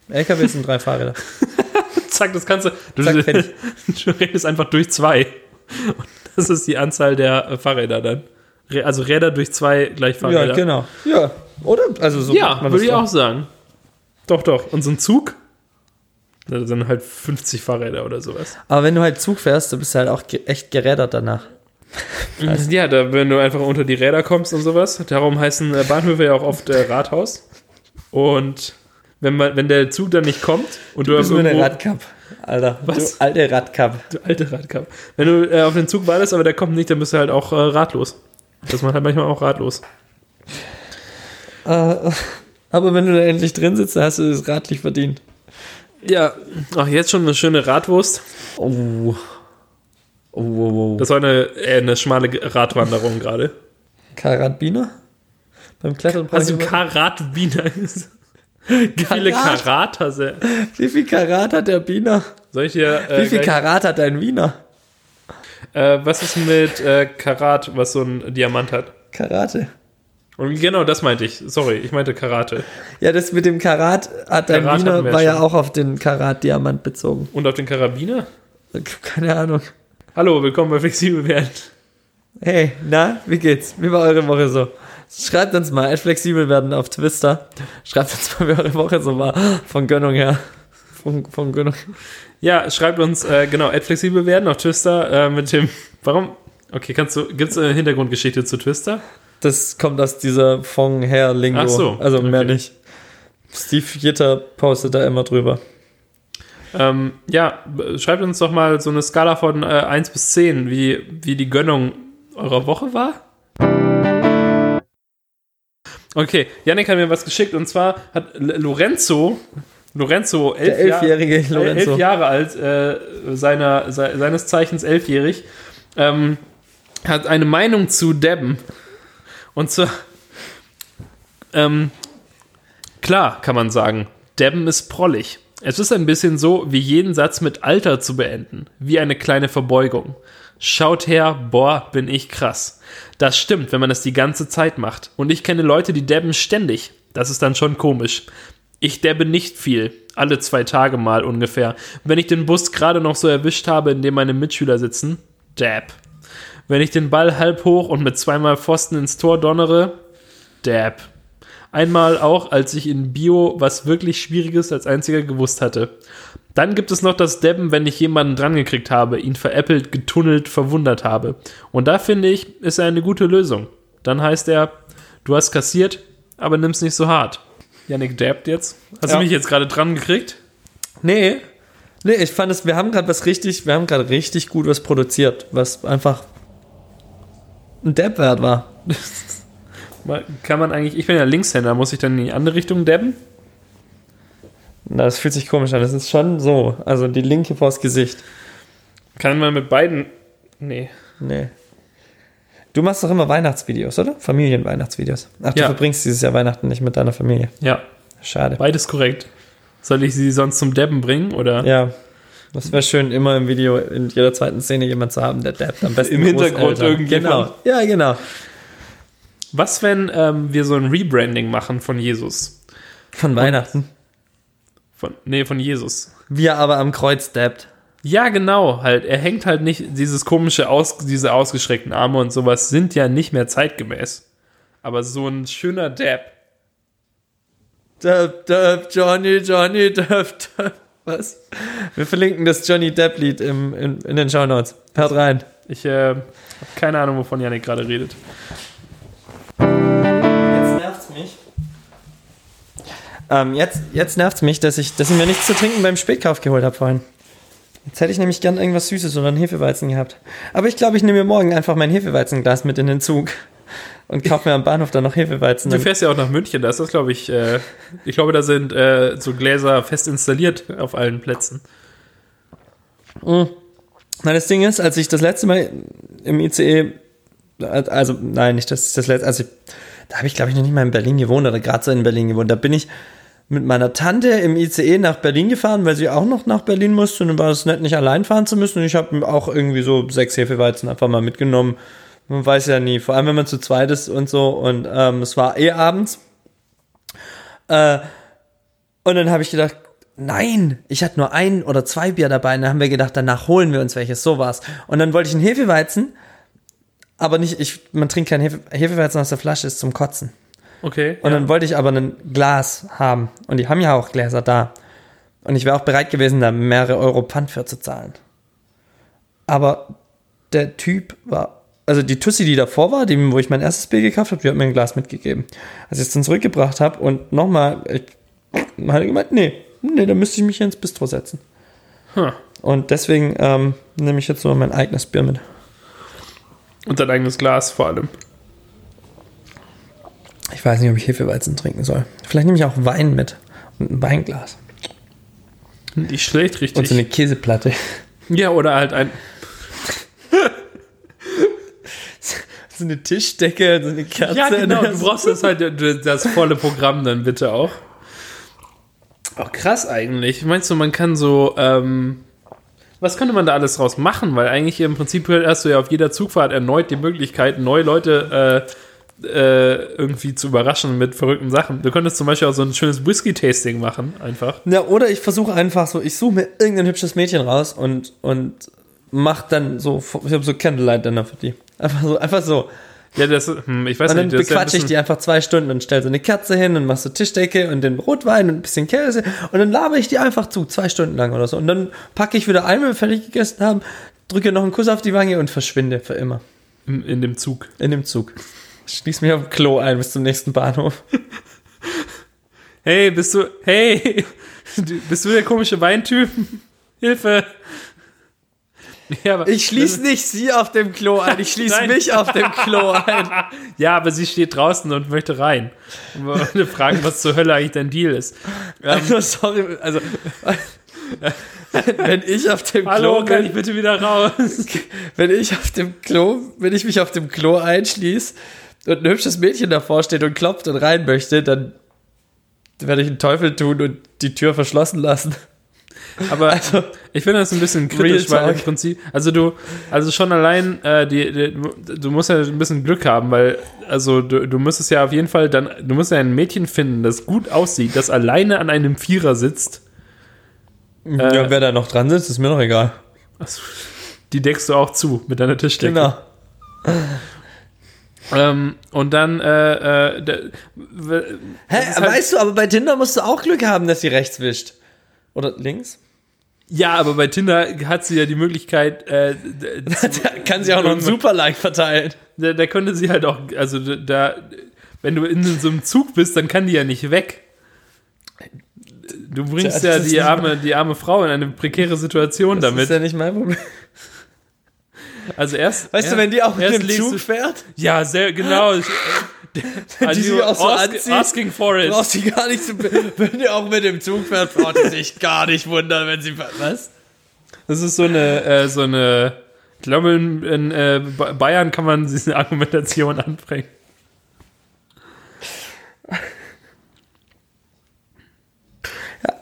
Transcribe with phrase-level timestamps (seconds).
[0.09, 1.15] LKW sind drei Fahrräder.
[2.11, 2.71] Zack, das kannst du.
[2.95, 5.27] Du, Zack, du redest einfach durch zwei.
[5.87, 6.07] Und
[6.37, 8.23] das ist die Anzahl der äh, Fahrräder dann.
[8.85, 10.47] Also Räder durch zwei gleich Fahrräder.
[10.49, 10.85] Ja, genau.
[11.05, 11.31] Ja,
[11.65, 11.83] oder?
[12.01, 13.47] Also so Ja, würde ich auch sagen.
[14.27, 14.73] Doch, doch.
[14.73, 15.35] Und so ein Zug?
[16.49, 18.57] Da sind halt 50 Fahrräder oder sowas.
[18.69, 21.45] Aber wenn du halt Zug fährst, du bist halt auch echt gerädert danach.
[22.69, 25.01] Ja, da, wenn du einfach unter die Räder kommst und sowas.
[25.09, 27.49] Darum heißen äh, Bahnhöfe ja auch oft äh, Rathaus.
[28.11, 28.75] Und
[29.21, 31.63] wenn, man, wenn der Zug dann nicht kommt und du, Du bist nur eine irgendwo-
[31.65, 32.01] Radkapp,
[32.43, 32.79] Alter.
[32.85, 33.17] Was?
[33.17, 34.11] Du alte Radkapp.
[34.11, 34.87] Du alte Radkapp.
[35.17, 37.31] Wenn du äh, auf den Zug wartest, aber der kommt nicht, dann bist du halt
[37.31, 38.21] auch äh, ratlos.
[38.71, 39.81] Das macht halt manchmal auch ratlos.
[41.65, 41.71] Äh,
[42.71, 45.23] aber wenn du da endlich drin sitzt, dann hast du das Rad nicht verdient.
[46.03, 46.33] Ja,
[46.77, 48.23] ach, jetzt schon eine schöne Radwurst.
[48.57, 49.15] Oh.
[50.33, 50.97] Oh, oh, oh.
[50.99, 53.53] Das war eine, äh, eine schmale Radwanderung gerade.
[54.17, 54.91] Karabiner?
[55.81, 57.65] Beim Klettern Also brauche ich- Karatbiner.
[58.69, 59.63] Wie viele Karat?
[59.65, 60.37] Karat hast du?
[60.77, 62.23] Wie viel Karat hat der Biener?
[62.51, 63.09] Soll ich dir.
[63.09, 64.55] Äh, Wie viel Karat hat dein Wiener?
[65.73, 68.93] äh, was ist mit äh, Karat, was so ein Diamant hat?
[69.13, 69.69] Karate.
[70.37, 71.43] Und genau das meinte ich.
[71.47, 72.63] Sorry, ich meinte Karate.
[73.01, 75.43] Ja, das mit dem Karat hat dein Karat Wiener war ja schon.
[75.43, 77.29] auch auf den Karat-Diamant bezogen.
[77.33, 78.27] Und auf den Karabiner?
[79.03, 79.63] Keine Ahnung.
[80.15, 81.49] Hallo, willkommen bei Flexibel werden.
[82.41, 83.77] Hey, na, wie geht's?
[83.79, 84.69] Wie war eure Woche so?
[85.11, 87.49] Schreibt uns mal, flexibel werden auf Twister.
[87.85, 89.35] Schreibt uns mal, wie eure Woche so war.
[89.67, 90.39] Von Gönnung her.
[91.03, 91.75] Von, von Gönnung.
[92.43, 95.71] Ja, schreibt uns, äh, genau, flexibel werden auf Twister äh, mit dem.
[96.03, 96.37] Warum?
[96.73, 97.27] Okay, kannst du.
[97.29, 99.01] Gibt es eine Hintergrundgeschichte zu Twister?
[99.47, 101.61] Das kommt aus dieser von her Lingo.
[101.61, 102.55] Ach so, Also mehr okay.
[102.55, 102.73] nicht.
[103.53, 105.61] Steve Jitter postet da immer drüber.
[106.77, 107.61] Ähm, ja,
[107.97, 111.49] schreibt uns doch mal so eine Skala von äh, 1 bis 10, wie, wie die
[111.49, 111.93] Gönnung
[112.35, 113.15] eurer Woche war.
[116.15, 119.39] Okay, Yannick hat mir was geschickt und zwar hat Lorenzo,
[119.95, 121.91] Lorenzo, elf, Der Jahr- elfjährige el- Lorenzo.
[121.93, 122.99] elf Jahre alt, äh,
[123.37, 125.45] seiner, se seines Zeichens elfjährig,
[125.97, 126.37] ähm,
[127.07, 128.59] hat eine Meinung zu Debben.
[129.57, 129.89] Und zwar,
[131.55, 131.91] ähm,
[133.01, 134.07] klar kann man sagen,
[134.39, 135.39] Debben ist prollig.
[135.63, 139.49] Es ist ein bisschen so, wie jeden Satz mit Alter zu beenden, wie eine kleine
[139.49, 140.15] Verbeugung.
[140.59, 142.81] Schaut her, boah, bin ich krass.
[143.17, 145.11] Das stimmt, wenn man es die ganze Zeit macht.
[145.17, 146.93] Und ich kenne Leute, die debben ständig.
[147.15, 148.25] Das ist dann schon komisch.
[148.79, 151.77] Ich debbe nicht viel, alle zwei Tage mal ungefähr.
[152.05, 155.17] Wenn ich den Bus gerade noch so erwischt habe, in dem meine Mitschüler sitzen,
[155.55, 155.95] dab.
[156.69, 159.99] Wenn ich den Ball halb hoch und mit zweimal Pfosten ins Tor donnere,
[160.63, 161.01] dab.
[161.73, 165.91] Einmal auch, als ich in Bio was wirklich Schwieriges als einziger gewusst hatte.
[166.55, 171.05] Dann gibt es noch das Debben, wenn ich jemanden drangekriegt habe, ihn veräppelt, getunnelt, verwundert
[171.05, 171.35] habe.
[171.71, 173.67] Und da finde ich, ist er eine gute Lösung.
[174.03, 174.73] Dann heißt er,
[175.25, 175.99] du hast kassiert,
[176.39, 177.41] aber nimm's nicht so hart.
[177.89, 178.77] Yannick dabbt jetzt.
[179.03, 179.19] Hast Ja.
[179.19, 180.37] du mich jetzt gerade dran gekriegt?
[181.03, 181.37] Nee.
[182.05, 184.81] Nee, ich fand es, wir haben gerade was richtig, wir haben gerade richtig gut was
[184.81, 186.23] produziert, was einfach
[187.85, 188.67] ein Depp wert war.
[190.43, 193.15] Kann man eigentlich, ich bin ja Linkshänder, muss ich dann in die andere Richtung dabben?
[194.89, 195.81] Na, das fühlt sich komisch an.
[195.81, 196.77] Das ist schon so.
[196.85, 198.19] Also die linke vors Gesicht.
[199.19, 200.07] Kann man mit beiden.
[200.61, 200.91] Nee.
[201.19, 201.49] Nee.
[202.73, 204.15] Du machst doch immer Weihnachtsvideos, oder?
[204.19, 205.29] Familienweihnachtsvideos.
[205.43, 205.67] Ach, du Ja.
[205.67, 207.49] verbringst dieses Jahr Weihnachten nicht mit deiner Familie.
[207.61, 207.81] Ja,
[208.21, 208.57] Schade.
[208.57, 209.27] beides korrekt.
[209.83, 211.65] Soll ich sie sonst zum Deppen bringen oder?
[211.65, 211.91] Ja.
[212.53, 215.85] Das wäre schön, immer im Video in jeder zweiten Szene jemand zu haben, der dappt.
[215.85, 216.87] Am besten Im Hintergrund Großeltern.
[216.87, 217.53] irgendjemand.
[217.65, 217.79] Genau.
[217.79, 218.17] Ja, genau.
[219.53, 222.63] Was, wenn ähm, wir so ein Rebranding machen von Jesus?
[223.13, 223.89] Von Weihnachten.
[224.95, 226.15] Von, nee, von Jesus.
[226.29, 227.69] Wie er aber am Kreuz dappt.
[228.03, 229.05] Ja, genau, halt.
[229.05, 233.33] Er hängt halt nicht, dieses komische, aus, diese ausgestreckten Arme und sowas sind ja nicht
[233.33, 234.31] mehr zeitgemäß.
[234.83, 236.21] Aber so ein schöner Dab.
[238.01, 240.27] Dab, dab, Johnny, Johnny, dab,
[240.57, 240.86] dab.
[241.07, 241.39] Was?
[241.95, 244.75] Wir verlinken das Johnny Depp-Lied im, in, in den Shownotes.
[244.97, 245.45] Hört rein.
[245.69, 246.23] Ich äh, habe
[246.75, 248.17] keine Ahnung, wovon Janik gerade redet.
[249.61, 249.69] Jetzt
[250.81, 251.37] nervt's mich.
[253.31, 256.41] Ähm, jetzt jetzt nervt's mich, dass ich, dass ich mir nichts zu trinken beim Spätkauf
[256.41, 257.01] geholt habe vorhin.
[257.87, 260.17] Jetzt hätte ich nämlich gern irgendwas Süßes oder einen Hefeweizen gehabt.
[260.53, 263.31] Aber ich glaube, ich nehme mir morgen einfach mein Hefeweizenglas mit in den Zug
[264.09, 265.71] und kaufe mir am Bahnhof dann noch Hefeweizen.
[265.71, 267.59] Du fährst ja auch nach München, da ist das, glaube ich, äh,
[268.05, 271.61] ich glaube, da sind äh, so Gläser fest installiert auf allen Plätzen.
[273.23, 275.71] Na, das Ding ist, als ich das letzte Mal
[276.25, 276.93] im ICE,
[277.59, 279.45] also nein, nicht das, das letzte, also
[280.09, 282.03] da habe ich glaube ich noch nicht mal in Berlin gewohnt oder gerade so in
[282.03, 282.51] Berlin gewohnt.
[282.51, 282.89] Da bin ich
[283.49, 287.25] mit meiner Tante im ICE nach Berlin gefahren, weil sie auch noch nach Berlin musste
[287.25, 288.81] und dann war es nett, nicht allein fahren zu müssen.
[288.81, 291.77] Und ich habe auch irgendwie so sechs Hefeweizen einfach mal mitgenommen.
[292.29, 294.51] Man weiß ja nie, vor allem wenn man zu zweit ist und so.
[294.51, 296.19] Und ähm, es war eh abends.
[297.69, 297.99] Äh,
[299.05, 299.77] und dann habe ich gedacht,
[300.17, 302.57] nein, ich hatte nur ein oder zwei Bier dabei.
[302.57, 304.23] Und dann haben wir gedacht, danach holen wir uns welches.
[304.23, 304.61] So war's.
[304.87, 306.15] Und dann wollte ich einen Hefeweizen,
[307.19, 310.33] aber nicht, ich, man trinkt keinen Hefe, Hefeweizen aus der Flasche, ist zum Kotzen.
[310.83, 311.19] Okay.
[311.23, 311.39] Und ja.
[311.39, 313.31] dann wollte ich aber ein Glas haben.
[313.47, 314.73] Und die haben ja auch Gläser da.
[315.45, 318.13] Und ich wäre auch bereit gewesen, da mehrere Euro Pfand für zu zahlen.
[319.47, 319.95] Aber
[320.53, 324.01] der Typ war, also die Tussi, die davor war, die, wo ich mein erstes Bier
[324.01, 325.45] gekauft habe, die hat mir ein Glas mitgegeben.
[325.89, 328.03] Als ich es dann zurückgebracht habe und nochmal, ich
[328.53, 331.39] hat er gemeint, nee, nee, da müsste ich mich hier ins Bistro setzen.
[332.15, 332.33] Huh.
[332.63, 335.41] Und deswegen ähm, nehme ich jetzt nur mein eigenes Bier mit.
[336.87, 338.09] Und dein eigenes Glas vor allem.
[340.55, 342.07] Ich weiß nicht, ob ich Hefeweizen trinken soll.
[342.27, 343.37] Vielleicht nehme ich auch Wein mit
[343.79, 344.57] und ein Weinglas.
[345.95, 346.79] Nicht schlecht, richtig.
[346.79, 347.73] Und so eine Käseplatte.
[348.29, 349.11] ja, oder halt ein.
[352.77, 354.37] So eine Tischdecke, so eine Kerze.
[354.37, 354.81] Ja, genau.
[354.81, 355.61] und Du brauchst das halt,
[356.05, 357.71] das volle Programm dann bitte auch.
[359.37, 360.45] Auch krass eigentlich.
[360.45, 362.25] Meinst du, man kann so, ähm,
[363.01, 364.35] was könnte man da alles draus machen?
[364.37, 368.67] Weil eigentlich im Prinzip hast du ja auf jeder Zugfahrt erneut die Möglichkeit, neue Leute
[369.23, 371.83] äh, äh, irgendwie zu überraschen mit verrückten Sachen.
[371.83, 374.61] Du könntest zum Beispiel auch so ein schönes Whisky-Tasting machen, einfach.
[374.67, 378.55] Ja, oder ich versuche einfach so, ich suche mir irgendein hübsches Mädchen raus und, und
[379.11, 381.55] mach dann so, ich habe so Candlelight-Dinner für die.
[381.79, 382.71] Einfach so, einfach so.
[383.17, 385.19] Ja, das, hm, ich weiß Und dann nicht, das ist ja bequatsche ich die einfach
[385.19, 388.51] zwei Stunden und stell so eine Kerze hin und mach so Tischdecke und den Rotwein
[388.51, 389.23] und ein bisschen Käse
[389.53, 391.57] und dann laber ich die einfach zu, zwei Stunden lang oder so.
[391.57, 393.81] Und dann packe ich wieder ein, wenn wir fertig gegessen haben,
[394.29, 396.41] drücke noch einen Kuss auf die Wange und verschwinde für immer
[396.87, 397.69] in, in dem Zug.
[397.79, 398.35] in dem Zug.
[398.87, 401.03] Schließ mich auf dem Klo ein bis zum nächsten Bahnhof.
[402.83, 404.25] Hey, bist du, hey,
[405.09, 406.29] bist du der komische Weintyp?
[407.01, 407.45] Hilfe!
[409.25, 412.91] Ja, Ich schließe nicht sie auf dem Klo ein, ich schließe mich auf dem Klo
[412.91, 413.29] ein.
[413.79, 415.71] Ja, aber sie steht draußen und möchte rein.
[416.15, 418.35] Und wir fragen, was zur Hölle eigentlich dein Deal ist.
[418.83, 420.01] Also, sorry, also,
[421.99, 424.33] wenn ich auf dem Hallo, Klo kann bin, ich bitte wieder raus?
[425.17, 428.35] wenn ich auf dem Klo, wenn ich mich auf dem Klo einschließe
[428.87, 431.75] und ein hübsches Mädchen davor steht und klopft und rein möchte, dann
[432.79, 435.35] werde ich einen Teufel tun und die Tür verschlossen lassen.
[436.31, 438.61] Aber Also, ich finde das ein bisschen kritisch, weil im.
[438.61, 439.53] Prinzip, also du,
[439.91, 441.57] also schon allein, äh, die, die,
[442.01, 443.59] du musst ja ein bisschen Glück haben, weil,
[443.89, 447.03] also du, du müsstest ja auf jeden Fall dann, du musst ja ein Mädchen finden,
[447.03, 449.83] das gut aussieht, das alleine an einem Vierer sitzt.
[451.05, 452.93] ja, wer da noch dran sitzt, ist mir doch egal.
[453.39, 453.61] Also,
[454.33, 455.93] die deckst du auch zu mit deiner Tischdecke.
[455.93, 456.15] Genau.
[458.33, 460.51] Ähm, und dann, äh, äh,
[461.69, 464.41] Hä, halt- weißt du, aber bei Tinder musst du auch Glück haben, dass sie rechts
[464.41, 464.75] wischt.
[465.35, 465.99] Oder links?
[466.69, 469.35] Ja, aber bei Tinder hat sie ja die Möglichkeit, äh,
[470.23, 472.13] Da kann sie auch noch einen Super-Like verteilen.
[472.37, 474.35] da, da könnte sie halt auch, also da,
[475.03, 477.43] wenn du in so einem Zug bist, dann kann die ja nicht weg.
[479.31, 482.71] Du bringst ja das ist die arme, die arme Frau in eine prekäre Situation Das
[482.71, 482.85] damit.
[482.85, 483.57] ist ja nicht mein Problem.
[485.37, 488.33] also erst, Weißt du, erst- wenn die auch mit dem Zug du- fährt, Ja, sehr
[488.33, 488.75] genau.
[488.75, 488.87] Ich-
[490.01, 491.91] Also die sich auch so ask, anzieht, asking for it.
[491.91, 492.79] brauchst du gar nicht zu.
[493.17, 496.37] Wenn die auch mit dem Zug fährt, braucht die sich gar nicht wundern, wenn sie.
[496.39, 496.91] Was?
[497.67, 499.33] Das ist so eine, äh, so eine
[499.79, 503.69] Ich glaube, in, in äh, Ba- Bayern kann man diese Argumentation anbringen.
[509.27, 509.35] Ja,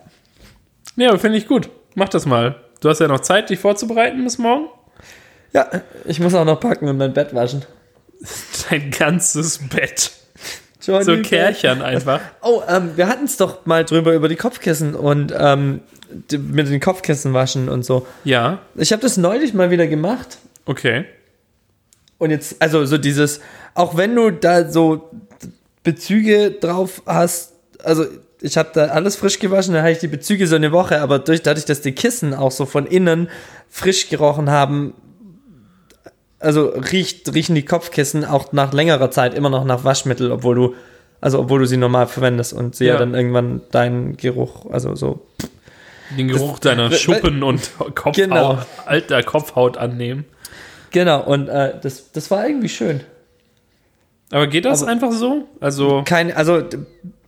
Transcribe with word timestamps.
ja 0.97 1.19
finde 1.19 1.39
ich 1.39 1.47
gut. 1.47 1.69
Mach 1.95 2.09
das 2.09 2.27
mal. 2.27 2.57
Du 2.81 2.89
hast 2.89 3.01
ja 3.01 3.09
noch 3.09 3.21
Zeit, 3.21 3.51
dich 3.51 3.59
vorzubereiten 3.59 4.23
bis 4.25 4.39
morgen. 4.39 4.69
Ja, 5.53 5.71
ich 6.05 6.19
muss 6.21 6.35
auch 6.35 6.45
noch 6.45 6.59
packen 6.61 6.89
und 6.89 6.99
mein 6.99 7.15
Bett 7.15 7.35
waschen. 7.35 7.65
Dein 8.71 8.91
ganzes 8.91 9.59
Bett. 9.69 10.13
Johnny 10.83 11.05
So. 11.05 11.23
Kärchern 11.23 11.83
einfach. 11.83 12.21
Oh, 12.43 12.63
ähm, 12.69 12.91
wir 12.97 13.09
hatten 13.09 13.25
es 13.25 13.37
doch 13.37 13.65
mal 13.67 13.85
drüber 13.85 14.13
über 14.13 14.29
die 14.29 14.37
Kopfkissen 14.37 14.95
und 14.95 15.33
ähm, 15.37 15.81
die, 16.31 16.39
mit 16.39 16.69
den 16.69 16.81
Kopfkissen 16.81 17.33
waschen 17.33 17.69
und 17.69 17.85
so. 17.85 18.07
Ja, 18.25 18.59
Ich 18.75 18.93
habe 18.93 19.01
das 19.03 19.17
neulich 19.17 19.55
mal 19.55 19.71
wieder 19.71 19.87
gemacht. 19.87 20.39
okay. 20.67 21.05
Und 22.19 22.31
jetzt, 22.31 22.63
also 22.63 22.87
so 22.87 22.97
dieses, 22.97 23.41
auch 23.75 23.97
wenn 23.97 24.15
du 24.15 24.31
da 24.31 24.71
so 24.71 25.11
Bezüge 25.83 26.53
drauf 26.53 27.03
hast, 27.07 27.53
also 27.83 28.07
ich 28.41 28.57
habe 28.57 28.71
da 28.73 28.87
alles 28.87 29.17
frisch 29.17 29.41
gewaschen, 29.41 29.75
dann 29.75 29.83
hatte 29.83 29.93
ich 29.93 29.99
die 29.99 30.07
Bezüge 30.09 30.47
so 30.47 30.55
eine 30.57 30.71
Woche, 30.71 31.01
aber 31.01 31.19
durch, 31.19 31.43
dadurch, 31.43 31.65
dass 31.67 31.81
die 31.81 31.93
Kissen 31.93 32.33
auch 32.33 32.53
so 32.53 32.67
von 32.67 32.87
innen 32.87 33.29
frisch 33.69 34.09
gerochen 34.09 34.49
haben, 34.49 34.95
also 36.45 36.67
riecht, 36.69 37.33
riechen 37.35 37.55
die 37.55 37.65
Kopfkissen 37.65 38.25
auch 38.25 38.53
nach 38.53 38.73
längerer 38.73 39.11
Zeit 39.11 39.35
immer 39.35 39.51
noch 39.51 39.65
nach 39.65 39.85
Waschmittel, 39.85 40.31
obwohl 40.31 40.55
du, 40.55 40.75
also 41.21 41.41
obwohl 41.41 41.61
du 41.61 41.67
sie 41.67 41.77
normal 41.77 42.07
verwendest 42.07 42.53
und 42.53 42.77
sie 42.77 42.87
ja, 42.87 42.95
Ja. 42.95 42.99
dann 43.01 43.15
irgendwann 43.15 43.63
deinen 43.71 44.17
Geruch, 44.17 44.67
also 44.71 44.95
so 44.95 45.27
Den 46.19 46.29
Geruch 46.29 46.59
deiner 46.59 46.91
weil- 46.91 46.99
Schuppen 46.99 47.43
und 47.43 47.71
Kopfhaut, 47.79 48.15
Genau. 48.15 48.59
alter 48.87 49.23
Kopfhaut 49.23 49.77
annehmen. 49.79 50.25
Genau, 50.91 51.23
und 51.23 51.49
äh, 51.49 51.75
das, 51.83 52.13
das 52.13 52.31
war 52.31 52.47
irgendwie 52.47 52.69
schön. 52.69 53.01
Aber 54.31 54.47
geht 54.47 54.65
das 54.65 54.83
Aber- 54.83 54.91
einfach 54.91 55.13
so? 55.13 55.47
Also, 55.61 56.03
Kein, 56.05 56.33
also 56.35 56.63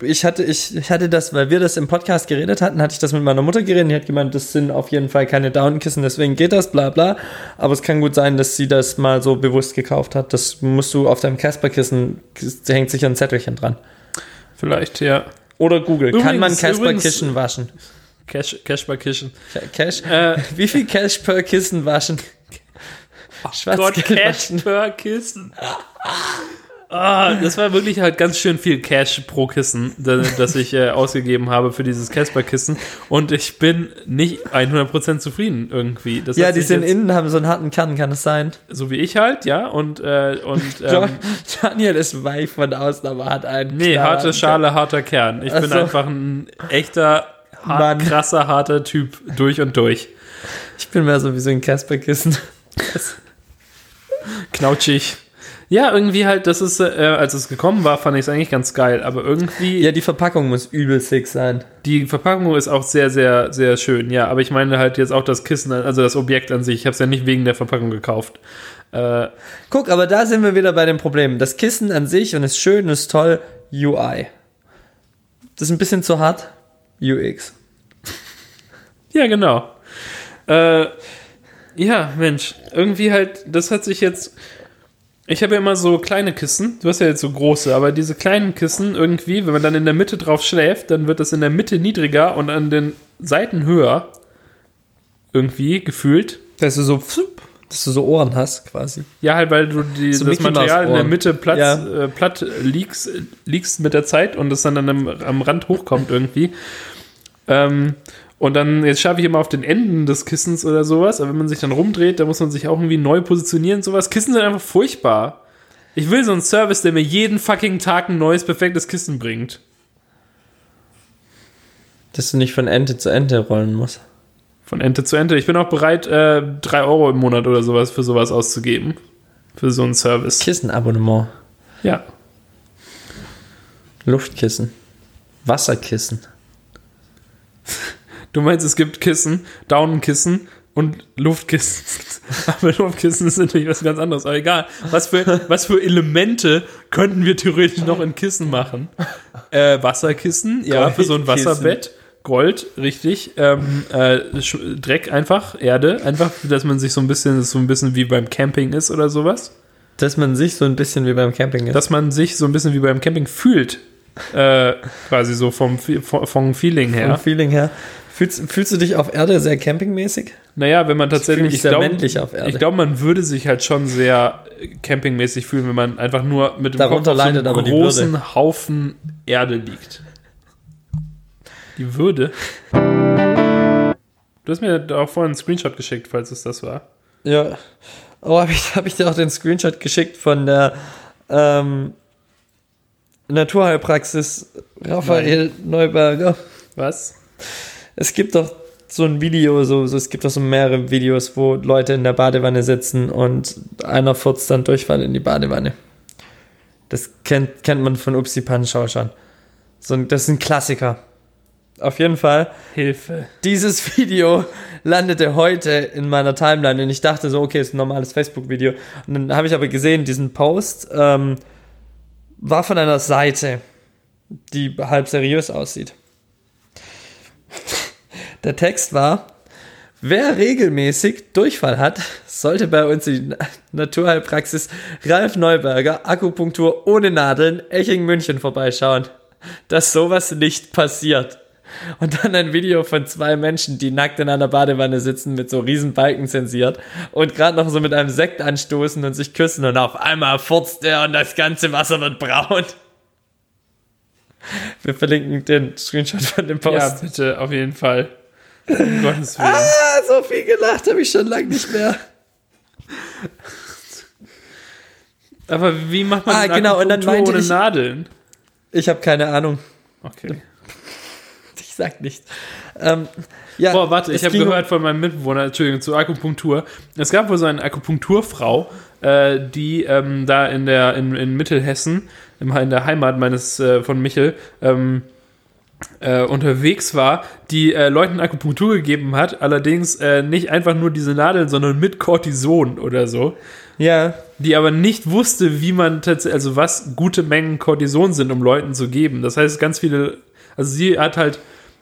ich 0.03 0.25
hatte, 0.25 0.43
ich, 0.43 0.75
ich 0.77 0.91
hatte 0.91 1.09
das, 1.09 1.33
weil 1.33 1.51
wir 1.51 1.61
das 1.61 1.77
im 1.77 1.89
Podcast 1.89 2.27
geredet 2.27 2.61
hatten, 2.63 2.83
hatte 2.83 2.95
ich 2.95 2.99
das 2.99 3.13
mit 3.13 3.23
meiner 3.23 3.43
Mutter 3.43 3.63
geredet. 3.63 3.91
Die 3.91 3.95
hat 3.95 4.07
gemeint, 4.07 4.35
das 4.35 4.53
sind 4.53 4.71
auf 4.71 4.91
jeden 4.91 5.09
Fall 5.09 5.27
keine 5.27 5.51
Downkissen, 5.51 6.03
deswegen 6.03 6.35
geht 6.37 6.53
das, 6.53 6.73
bla 6.73 6.91
bla. 6.91 7.17
Aber 7.59 7.73
es 7.75 7.83
kann 7.83 8.01
gut 8.01 8.15
sein, 8.15 8.37
dass 8.37 8.57
sie 8.57 8.67
das 8.67 8.99
mal 8.99 9.23
so 9.23 9.37
bewusst 9.37 9.75
gekauft 9.75 10.15
hat. 10.15 10.33
Das 10.33 10.63
musst 10.63 10.93
du 10.95 11.09
auf 11.09 11.21
deinem 11.21 11.37
Casper-Kissen, 11.37 12.21
hängt 12.67 12.91
sicher 12.91 13.07
ein 13.07 13.17
Zettelchen 13.17 13.57
dran. 13.57 13.77
vielleicht, 14.57 15.01
ja. 15.01 15.27
Oder 15.59 15.81
Google, 15.81 16.13
kann 16.13 16.39
man 16.39 16.53
Übrigens- 16.53 16.61
Casper-Kissen 16.61 17.35
waschen? 17.35 17.69
Cash, 18.27 18.57
Cash 18.65 18.87
bei 18.87 18.97
Kischen. 18.97 19.31
Cash? 19.73 20.03
Äh, 20.03 20.37
Wie 20.57 20.67
viel 20.67 20.85
Cash 20.87 21.19
per 21.19 21.43
Kissen 21.45 21.85
waschen? 21.85 22.17
Gott, 23.45 23.55
Schwarzgeld 23.55 24.07
Cash 24.07 24.51
waschen. 24.51 24.61
per 24.63 24.91
Kissen. 24.91 25.53
Ah, 26.89 27.35
das 27.35 27.59
war 27.59 27.73
wirklich 27.73 27.99
halt 27.99 28.17
ganz 28.17 28.39
schön 28.39 28.59
viel 28.59 28.81
Cash 28.81 29.23
pro 29.27 29.49
Kissen, 29.49 29.93
da- 29.99 30.23
das 30.39 30.55
ich 30.55 30.73
äh, 30.73 30.91
ausgegeben 30.91 31.51
habe 31.51 31.73
für 31.73 31.83
dieses 31.83 32.11
Casper-Kissen. 32.11 32.77
Und 33.09 33.33
ich 33.33 33.59
bin 33.59 33.89
nicht 34.07 34.47
100% 34.55 35.19
zufrieden 35.19 35.69
irgendwie. 35.73 36.23
Das 36.23 36.37
Ja, 36.37 36.53
die 36.53 36.61
sind 36.63 36.85
innen, 36.85 37.13
haben 37.13 37.29
so 37.29 37.39
einen 37.39 37.49
harten 37.49 37.71
Kern, 37.71 37.97
kann 37.97 38.13
es 38.13 38.23
sein? 38.23 38.53
So 38.69 38.89
wie 38.91 38.97
ich 38.99 39.17
halt, 39.17 39.45
ja. 39.47 39.67
Und, 39.67 39.99
äh, 39.99 40.39
und 40.45 40.63
ähm, 40.85 41.09
Daniel 41.61 41.97
ist 41.97 42.23
weich 42.23 42.51
von 42.51 42.73
außen, 42.73 43.09
aber 43.09 43.25
hat 43.27 43.45
einen. 43.47 43.77
nee, 43.77 43.99
harte 43.99 44.33
Schale, 44.33 44.73
harter 44.73 45.03
Kern. 45.03 45.43
Ich 45.43 45.53
Ach 45.53 45.61
bin 45.63 45.71
so. 45.71 45.79
einfach 45.81 46.07
ein 46.07 46.47
echter, 46.69 47.27
hart, 47.65 48.03
krasser, 48.07 48.47
harter 48.47 48.85
Typ 48.85 49.19
durch 49.37 49.61
und 49.61 49.77
durch. 49.77 50.09
Ich 50.79 50.87
bin 50.91 51.05
mehr 51.05 51.19
so 51.19 51.35
wie 51.35 51.41
so 51.41 51.51
ein 51.51 51.61
Casper-Kissen. 51.61 52.37
Knautschig. 54.53 55.17
Ja, 55.69 55.93
irgendwie 55.93 56.27
halt, 56.27 56.47
das 56.47 56.61
ist, 56.61 56.79
äh, 56.79 56.85
als 56.85 57.35
es 57.35 57.49
gekommen 57.49 57.83
war, 57.83 57.99
fand 57.99 58.17
ich 58.17 58.21
es 58.21 58.29
eigentlich 58.29 58.51
ganz 58.51 58.73
geil. 58.73 59.03
Aber 59.03 59.25
irgendwie, 59.25 59.81
Ja, 59.81 59.91
die 59.91 60.01
Verpackung 60.01 60.49
muss 60.49 60.67
übel 60.67 61.01
sick 61.01 61.27
sein. 61.27 61.65
die 61.85 62.07
Verpackung 62.07 62.55
ist 62.55 62.69
auch 62.69 62.85
sehr, 62.85 63.11
sehr, 63.11 63.53
sehr 63.53 63.77
schön. 63.77 64.11
Ja, 64.11 64.29
aber 64.29 64.41
ich 64.41 64.53
meine 64.53 64.79
halt 64.79 64.97
jetzt 64.97 65.13
auch 65.13 65.25
das 65.25 65.43
Kissen, 65.43 65.73
also 65.73 66.03
das 66.03 66.15
Objekt 66.15 66.53
an 66.53 66.63
sich. 66.63 66.77
Ich 66.81 66.87
habe 66.87 66.93
es 66.93 67.01
ja 67.01 67.07
nicht 67.07 67.27
wegen 67.27 67.45
der 67.45 67.57
Verpackung 67.57 67.91
gekauft. 67.91 68.39
Äh, 68.93 69.27
Guck, 69.69 69.89
aber 69.89 70.07
da 70.07 70.25
sind 70.27 70.45
wir 70.45 70.55
wieder 70.55 70.73
bei 70.73 70.87
dem 70.87 70.99
Problem. 70.99 71.39
Das 71.41 71.57
Kissen 71.57 71.91
an 71.91 72.07
sich 72.07 72.37
und 72.37 72.45
ist 72.45 72.59
schön 72.59 72.85
und 72.87 72.93
ist 72.93 73.11
toll, 73.11 73.41
UI. 73.73 74.29
Das 75.57 75.69
ist 75.69 75.71
ein 75.71 75.79
bisschen 75.79 76.05
zu 76.05 76.21
hart, 76.21 76.49
UX. 77.03 77.55
Ja, 79.13 79.27
genau. 79.27 79.71
Äh, 80.47 80.87
ja, 81.75 82.13
Mensch, 82.17 82.55
irgendwie 82.73 83.11
halt, 83.11 83.41
das 83.47 83.71
hat 83.73 83.83
sich 83.85 84.01
jetzt. 84.01 84.35
Ich 85.29 85.43
habe 85.43 85.55
ja 85.55 85.61
immer 85.61 85.75
so 85.75 85.99
kleine 85.99 86.33
Kissen, 86.33 86.79
du 86.81 86.89
hast 86.89 87.01
ja 87.01 87.09
jetzt 87.09 87.21
so 87.21 87.31
große, 87.31 87.75
aber 87.75 87.91
diese 87.91 88.15
kleinen 88.15 88.55
Kissen 88.55 88.95
irgendwie, 88.95 89.45
wenn 89.45 89.53
man 89.53 89.63
dann 89.63 89.75
in 89.75 89.85
der 89.85 89.95
Mitte 89.95 90.17
drauf 90.17 90.43
schläft, 90.43 90.91
dann 90.91 91.09
wird 91.09 91.19
das 91.19 91.33
in 91.33 91.41
der 91.41 91.51
Mitte 91.51 91.79
niedriger 91.81 92.37
und 92.37 92.49
an 92.49 92.71
den 92.71 92.93
Seiten 93.19 93.65
höher. 93.65 94.09
Irgendwie 95.33 95.81
gefühlt. 95.83 96.39
Dass 96.61 96.77
du 96.77 96.83
so, 96.83 97.03
dass 97.69 97.85
du 97.85 97.91
so 97.91 98.05
Ohren 98.07 98.35
hast, 98.35 98.71
quasi. 98.71 99.03
Ja, 99.21 99.35
halt, 99.35 99.51
weil 99.51 99.69
du 99.69 99.83
die, 99.83 100.13
So 100.15 100.25
das 100.25 100.39
Material 100.41 100.87
in 100.87 100.95
der. 100.95 101.05
Mitte 101.05 101.35
platt, 101.35 101.59
Ja. 101.59 102.05
äh, 102.05 102.09
platt 102.09 102.47
liegst, 102.63 103.11
liegst 103.45 103.81
mit 103.81 103.95
der 103.95 104.05
Zeit 104.05 104.37
und 104.37 104.53
es 104.53 104.63
dann 104.63 104.79
an 104.79 104.89
am, 104.89 105.09
am 105.09 105.43
Rand 105.43 105.69
hochkommt 105.69 106.11
irgendwie. 106.11 106.53
Ähm, 107.49 107.95
und 108.39 108.55
dann, 108.55 108.85
jetzt 108.85 109.01
schaffe 109.01 109.21
ich 109.21 109.27
immer 109.27 109.39
auf 109.39 109.49
den 109.49 109.65
Enden 109.65 110.05
des 110.05 110.27
Kissens 110.27 110.65
oder 110.65 110.85
sowas, 110.85 111.21
aber 111.21 111.31
wenn 111.31 111.39
man 111.39 111.49
sich 111.49 111.61
dann 111.61 111.73
rumdreht, 111.73 112.21
dann 112.21 112.27
muss 112.27 112.41
man 112.41 112.51
sich 112.51 112.69
auch 112.69 112.79
irgendwie 112.79 112.99
neu 112.99 113.23
positionieren 113.23 113.79
und 113.79 113.83
sowas. 113.83 114.11
Kissen 114.11 114.35
sind 114.35 114.43
einfach 114.43 114.61
furchtbar. 114.61 115.43
Ich 115.95 116.11
will 116.11 116.23
so 116.23 116.33
einen 116.33 116.43
Service, 116.43 116.83
der 116.83 116.93
mir 116.93 117.03
jeden 117.03 117.39
fucking 117.39 117.79
Tag 117.79 118.11
ein 118.11 118.19
neues, 118.19 118.45
perfektes 118.45 118.89
Kissen 118.89 119.19
bringt. 119.19 119.61
Dass 122.13 122.31
du 122.31 122.37
nicht 122.37 122.53
von 122.53 122.69
Ende 122.69 122.99
zu 122.99 123.09
Ende 123.09 123.39
rollen 123.39 123.73
musst. 123.73 124.01
Von 124.67 124.83
Ende 124.83 125.05
zu 125.05 125.17
Ende. 125.17 125.39
Ich 125.39 125.47
bin 125.47 125.57
auch 125.57 125.71
bereit, 125.71 126.07
äh, 126.07 126.43
drei 126.61 126.83
Euro 126.83 127.09
im 127.09 127.17
Monat 127.17 127.47
oder 127.47 127.63
sowas 127.63 127.91
für 127.91 128.03
sowas 128.03 128.31
auszugeben. 128.33 128.97
Für 129.55 129.71
so 129.71 129.83
einen 129.85 129.95
Service. 129.95 130.41
Kissenabonnement. 130.41 131.29
Ja. 131.83 132.05
Luftkissen. 134.05 134.73
Wasserkissen. 135.47 136.21
Du 138.37 138.43
meinst, 138.43 138.67
es 138.67 138.77
gibt 138.77 139.01
Kissen, 139.01 139.47
Daunenkissen 139.67 140.49
und 140.75 141.07
Luftkissen. 141.17 141.87
Aber 142.47 142.71
Luftkissen 142.71 143.29
ist 143.29 143.39
natürlich 143.39 143.67
was 143.67 143.83
ganz 143.83 143.99
anderes. 143.99 144.27
Aber 144.27 144.35
egal, 144.35 144.67
was 144.91 145.07
für, 145.07 145.41
was 145.49 145.65
für 145.65 145.83
Elemente 145.83 146.63
könnten 146.91 147.25
wir 147.25 147.35
theoretisch 147.35 147.87
noch 147.87 147.99
in 147.99 148.15
Kissen 148.15 148.51
machen? 148.51 148.89
Äh, 149.51 149.83
Wasserkissen, 149.83 150.65
ja, 150.67 150.91
für 150.91 151.05
so 151.05 151.15
ein. 151.15 151.27
Wasserbett. 151.27 151.93
Gold, 152.25 152.67
richtig. 152.77 153.31
Ähm, 153.39 153.85
äh, 153.91 154.19
Dreck 154.79 155.11
einfach, 155.11 155.59
Erde, 155.59 156.05
einfach, 156.05 156.33
dass 156.43 156.65
man 156.65 156.79
sich 156.79 156.93
so 156.93 157.01
ein 157.01 157.09
bisschen, 157.09 157.43
so 157.43 157.59
ein 157.59 157.67
bisschen 157.67 157.95
wie 157.95 158.05
beim 158.05 158.29
Camping 158.29 158.75
ist 158.75 158.91
oder 158.91 159.09
sowas. 159.09 159.57
Dass 159.97 160.19
man 160.19 160.37
sich 160.37 160.57
so 160.57 160.67
ein 160.67 160.77
bisschen 160.77 161.07
wie 161.07 161.15
beim 161.15 161.33
Camping 161.33 161.69
ist. 161.69 161.75
Dass 161.75 161.89
man 161.89 162.11
sich 162.11 162.37
so 162.37 162.45
ein 162.45 162.53
bisschen 162.53 162.75
wie 162.75 162.81
beim 162.81 163.01
Camping 163.01 163.27
fühlt. 163.27 163.79
Äh, 164.35 164.75
quasi 165.09 165.35
so 165.35 165.51
vom, 165.51 165.79
vom 165.79 166.55
Feeling 166.55 166.93
her. 166.93 167.09
Vom 167.09 167.19
Feeling 167.19 167.51
her. 167.51 167.71
Fühlst, 168.17 168.51
fühlst 168.51 168.73
du 168.73 168.79
dich 168.79 168.97
auf 168.97 169.13
Erde 169.13 169.41
sehr 169.41 169.59
campingmäßig? 169.59 170.33
Naja, 170.55 170.89
wenn 170.89 170.97
man 170.97 171.11
tatsächlich. 171.11 171.63
Erde. 172.33 172.49
Ich 172.49 172.57
glaube, 172.57 172.75
man 172.75 173.01
würde 173.01 173.23
sich 173.23 173.47
halt 173.47 173.63
schon 173.63 173.87
sehr 173.87 174.43
äh, 174.59 174.69
campingmäßig 174.69 175.47
fühlen, 175.47 175.69
wenn 175.69 175.75
man 175.75 175.99
einfach 175.99 176.23
nur 176.23 176.57
mit 176.59 176.73
dem 176.73 176.79
Darunter 176.79 177.11
Kopf 177.11 177.19
leidet 177.19 177.47
einem 177.47 177.63
großen 177.63 178.35
Haufen 178.35 178.95
Erde 179.27 179.57
liegt. 179.57 180.03
Die 181.77 181.95
Würde. 181.95 182.33
Du 182.73 183.93
hast 184.49 184.63
mir 184.63 184.87
auch 184.93 185.11
vorhin 185.11 185.33
einen 185.33 185.35
Screenshot 185.35 185.77
geschickt, 185.77 186.09
falls 186.09 186.31
es 186.31 186.43
das 186.43 186.63
war. 186.63 186.89
Ja. 187.23 187.59
Oh, 188.23 188.41
habe 188.41 188.53
ich, 188.53 188.75
hab 188.77 188.87
ich 188.87 188.95
dir 188.95 189.11
auch 189.11 189.15
den 189.15 189.29
Screenshot 189.29 189.79
geschickt 189.79 190.17
von 190.17 190.47
der 190.47 190.73
ähm, 191.29 191.93
Naturheilpraxis 193.29 194.53
Raphael 194.81 195.51
Neuberger. 195.63 196.35
Was? 196.77 197.17
Es 197.97 198.13
gibt 198.13 198.35
doch 198.35 198.55
so 198.89 199.05
ein 199.05 199.21
Video, 199.21 199.65
so, 199.65 199.87
so, 199.87 199.97
es 199.97 200.11
gibt 200.11 200.25
doch 200.25 200.31
so 200.31 200.39
mehrere 200.39 200.91
Videos, 200.91 201.37
wo 201.37 201.55
Leute 201.55 201.95
in 201.95 202.05
der 202.05 202.13
Badewanne 202.13 202.63
sitzen 202.63 203.11
und 203.11 203.59
einer 203.83 204.15
furzt 204.15 204.51
dann 204.51 204.65
Durchfall 204.65 205.03
in 205.03 205.13
die 205.13 205.21
Badewanne. 205.21 205.73
Das 206.89 207.11
kennt, 207.25 207.65
kennt 207.65 207.83
man 207.83 207.97
von 207.97 208.15
Upsi 208.15 208.43
Panschau 208.43 208.87
schon. 208.87 209.11
So, 209.81 209.97
das 209.97 210.23
ist 210.23 210.29
ein 210.29 210.39
Klassiker. 210.39 211.03
Auf 211.81 211.99
jeden 211.99 212.17
Fall. 212.17 212.51
Hilfe. 212.75 213.27
Dieses 213.45 213.97
Video 213.97 214.45
landete 214.85 215.35
heute 215.35 215.71
in 215.71 216.09
meiner 216.09 216.35
Timeline 216.35 216.83
und 216.83 216.91
ich 216.91 217.01
dachte 217.01 217.29
so, 217.29 217.43
okay, 217.43 217.61
ist 217.61 217.75
ein 217.75 217.79
normales 217.79 218.13
Facebook-Video. 218.13 218.73
Und 219.07 219.15
dann 219.15 219.35
habe 219.35 219.47
ich 219.47 219.55
aber 219.55 219.69
gesehen, 219.69 220.05
diesen 220.05 220.33
Post 220.33 220.89
ähm, 220.93 221.37
war 222.39 222.63
von 222.63 222.79
einer 222.79 222.99
Seite, 222.99 223.61
die 224.53 224.77
halb 224.79 225.09
seriös 225.09 225.51
aussieht. 225.51 225.95
Der 228.47 228.55
Text 228.55 228.93
war, 228.93 229.27
Wer 230.03 230.37
regelmäßig 230.37 231.33
Durchfall 231.33 231.79
hat, 231.79 232.01
sollte 232.27 232.69
bei 232.69 232.85
uns 232.85 233.09
in 233.09 233.31
die 233.31 233.37
Naturheilpraxis 233.73 234.69
Ralf 235.05 235.35
Neuberger 235.35 236.07
Akupunktur 236.07 236.87
ohne 236.87 237.11
Nadeln 237.11 237.63
Eching 237.71 238.05
München 238.05 238.39
vorbeischauen. 238.39 239.09
Dass 239.67 239.93
sowas 239.93 240.31
nicht 240.33 240.73
passiert. 240.73 241.39
Und 241.99 242.23
dann 242.23 242.37
ein 242.37 242.53
Video 242.53 242.85
von 242.85 243.07
zwei 243.07 243.37
Menschen, 243.37 243.79
die 243.79 243.91
nackt 243.91 244.21
in 244.21 244.29
einer 244.29 244.47
Badewanne 244.47 245.01
sitzen, 245.01 245.35
mit 245.35 245.51
so 245.51 245.61
riesen 245.61 245.95
Balken 245.95 246.29
zensiert 246.29 246.79
und 247.11 247.35
gerade 247.35 247.57
noch 247.57 247.69
so 247.69 247.81
mit 247.81 247.93
einem 247.93 248.11
Sekt 248.11 248.41
anstoßen 248.41 249.05
und 249.05 249.15
sich 249.15 249.35
küssen 249.35 249.65
und 249.65 249.77
auf 249.77 249.97
einmal 249.97 250.39
furzt 250.39 250.85
er 250.85 251.03
und 251.05 251.15
das 251.15 251.35
ganze 251.35 251.73
Wasser 251.73 252.01
wird 252.01 252.21
braun. 252.21 252.65
Wir 254.83 254.95
verlinken 254.95 255.45
den 255.45 255.77
Screenshot 255.77 256.23
von 256.23 256.47
dem 256.47 256.61
Post. 256.61 256.77
Ja, 256.79 256.99
bitte, 257.01 257.41
auf 257.41 257.51
jeden 257.51 257.73
Fall. 257.73 258.09
Um 258.69 258.77
Gottes 259.03 259.39
Willen. 259.39 259.49
Ah, 259.53 260.03
so 260.07 260.23
viel 260.23 260.45
gelacht 260.45 260.89
habe 260.89 261.01
ich 261.01 261.11
schon 261.11 261.27
lange 261.27 261.47
nicht 261.47 261.71
mehr. 261.73 261.97
Aber 265.49 265.73
wie 265.91 266.05
macht 266.05 266.27
man 266.27 266.35
Ah, 266.35 266.47
genau, 266.49 266.81
und 266.81 266.89
dann 266.89 267.05
meinte 267.05 267.31
ohne 267.31 267.41
ich- 267.41 267.49
Nadeln? 267.49 268.09
Ich 268.73 268.89
habe 268.89 269.01
keine 269.01 269.29
Ahnung. 269.29 269.59
Okay. 270.03 270.43
Ich 271.59 271.75
sag 271.85 272.01
nicht. 272.01 272.23
Ähm, 272.81 273.07
ja, 273.59 273.73
Boah, 273.73 273.91
warte, 273.91 274.11
ich 274.15 274.25
habe 274.25 274.39
gehört 274.39 274.67
von 274.67 274.81
meinem 274.81 274.99
Mitbewohner, 274.99 275.45
Entschuldigung, 275.45 275.83
zur 275.83 275.99
Akupunktur. 275.99 276.65
Es 276.97 277.11
gab 277.11 277.29
wohl 277.29 277.37
so 277.37 277.45
eine 277.45 277.63
Akupunkturfrau, 277.63 278.71
äh, 279.03 279.39
die 279.55 279.85
ähm, 279.85 280.25
da 280.25 280.47
in 280.47 280.65
der 280.65 280.95
in, 280.95 281.15
in 281.15 281.37
Mittelhessen, 281.37 282.09
in 282.41 282.71
der 282.71 282.87
Heimat 282.87 283.19
meines 283.19 283.61
äh, 283.61 283.83
von 283.83 284.01
Michel, 284.01 284.35
ähm, 284.63 285.03
äh, 286.01 286.23
unterwegs 286.23 286.95
war, 286.95 287.25
die 287.51 287.75
äh, 287.75 287.89
Leuten 287.89 288.21
Akupunktur 288.21 288.77
gegeben 288.77 289.17
hat, 289.17 289.43
allerdings 289.43 289.97
äh, 289.97 290.23
nicht 290.23 290.51
einfach 290.51 290.75
nur 290.75 290.91
diese 290.91 291.15
Nadeln, 291.15 291.49
sondern 291.49 291.79
mit 291.79 291.99
Cortison 291.99 292.79
oder 292.79 293.07
so. 293.07 293.37
Ja, 293.79 294.15
die 294.39 294.57
aber 294.57 294.71
nicht 294.71 295.11
wusste, 295.11 295.61
wie 295.61 295.73
man 295.73 296.03
tatsächlich, 296.03 296.35
also 296.35 296.57
was 296.57 296.97
gute 296.97 297.23
Mengen 297.23 297.59
Cortison 297.59 298.13
sind, 298.13 298.33
um 298.33 298.43
Leuten 298.43 298.75
zu 298.75 298.89
geben. 298.89 299.23
Das 299.23 299.37
heißt, 299.37 299.61
ganz 299.61 299.79
viele, 299.79 300.19
also 300.57 300.71
sie 300.71 300.99
hat 300.99 301.17
halt 301.17 301.39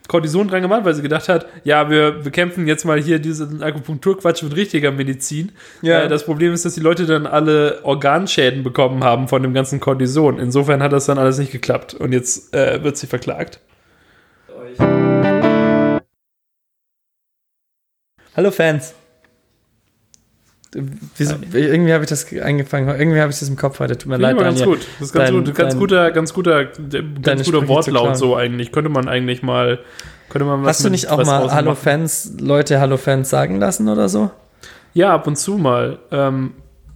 Cortison 0.07 0.49
dran 0.49 0.61
gemacht, 0.61 0.85
weil 0.85 0.95
sie 0.95 1.03
gedacht 1.03 1.29
hat, 1.29 1.47
ja, 1.65 1.89
wir 1.89 2.13
bekämpfen 2.13 2.67
jetzt 2.67 2.85
mal 2.85 3.01
hier 3.01 3.19
diesen 3.19 3.63
Akupunkturquatsch 3.63 4.43
mit 4.43 4.55
richtiger 4.55 4.91
Medizin. 4.91 5.53
Ja. 5.81 6.03
Äh, 6.03 6.09
das 6.09 6.25
Problem 6.25 6.53
ist, 6.53 6.65
dass 6.65 6.75
die 6.75 6.81
Leute 6.81 7.07
dann 7.07 7.27
alle 7.27 7.81
Organschäden 7.85 8.63
bekommen 8.63 9.03
haben 9.03 9.29
von 9.29 9.43
dem 9.43 9.55
ganzen 9.55 9.81
Cortison. 9.81 10.39
Insofern 10.39 10.83
hat 10.83 10.93
das 10.93 11.07
dann 11.07 11.19
alles 11.19 11.39
nicht 11.39 11.53
geklappt 11.53 11.95
und 11.95 12.13
jetzt 12.13 12.55
äh, 12.55 12.83
wird 12.83 12.99
sie 12.99 13.07
verklagt. 13.07 13.61
Hallo 18.37 18.51
Fans. 18.51 18.95
Wieso, 21.17 21.37
irgendwie 21.53 21.93
habe 21.93 22.03
ich 22.03 22.11
das 22.11 22.27
angefangen, 22.43 22.89
irgendwie 22.99 23.21
habe 23.21 23.31
ich 23.31 23.39
das 23.39 23.49
im 23.49 23.55
Kopf 23.55 23.79
heute. 23.79 23.97
Tut 23.97 24.09
mir 24.09 24.15
Finde 24.17 24.33
leid, 24.33 24.39
ganz 24.39 24.59
Daniel. 24.59 24.77
gut. 24.77 24.87
Das 24.99 25.09
ist 25.09 25.13
ganz, 25.13 25.31
Dein- 25.31 25.45
gut, 25.45 25.55
ganz 25.55 25.71
dein- 25.73 25.79
guter, 25.81 26.11
ganz 26.11 26.35
guter, 26.35 26.65
ganz 27.23 27.45
guter 27.45 27.69
Wortlaut 27.69 28.17
so 28.17 28.35
eigentlich. 28.35 28.73
Könnte 28.73 28.91
man 28.91 29.07
eigentlich 29.09 29.45
mal, 29.45 29.79
könnte 30.31 30.47
man 30.47 30.63
was 30.63 30.71
Hast 30.71 30.81
du 30.81 30.85
mit 30.87 30.93
nicht 30.93 31.11
auch 31.11 31.25
mal 31.25 31.53
Hallo 31.53 31.71
machen. 31.71 31.81
Fans, 31.81 32.33
Leute 32.41 32.81
Hallo 32.81 32.97
Fans 32.97 33.31
sagen 33.31 33.61
lassen 33.61 33.89
oder 33.89 34.09
so? 34.09 34.33
Ja, 34.95 35.15
ab 35.15 35.29
und 35.29 35.37
zu 35.37 35.59
mal. 35.59 36.01
Ähm, 36.11 36.55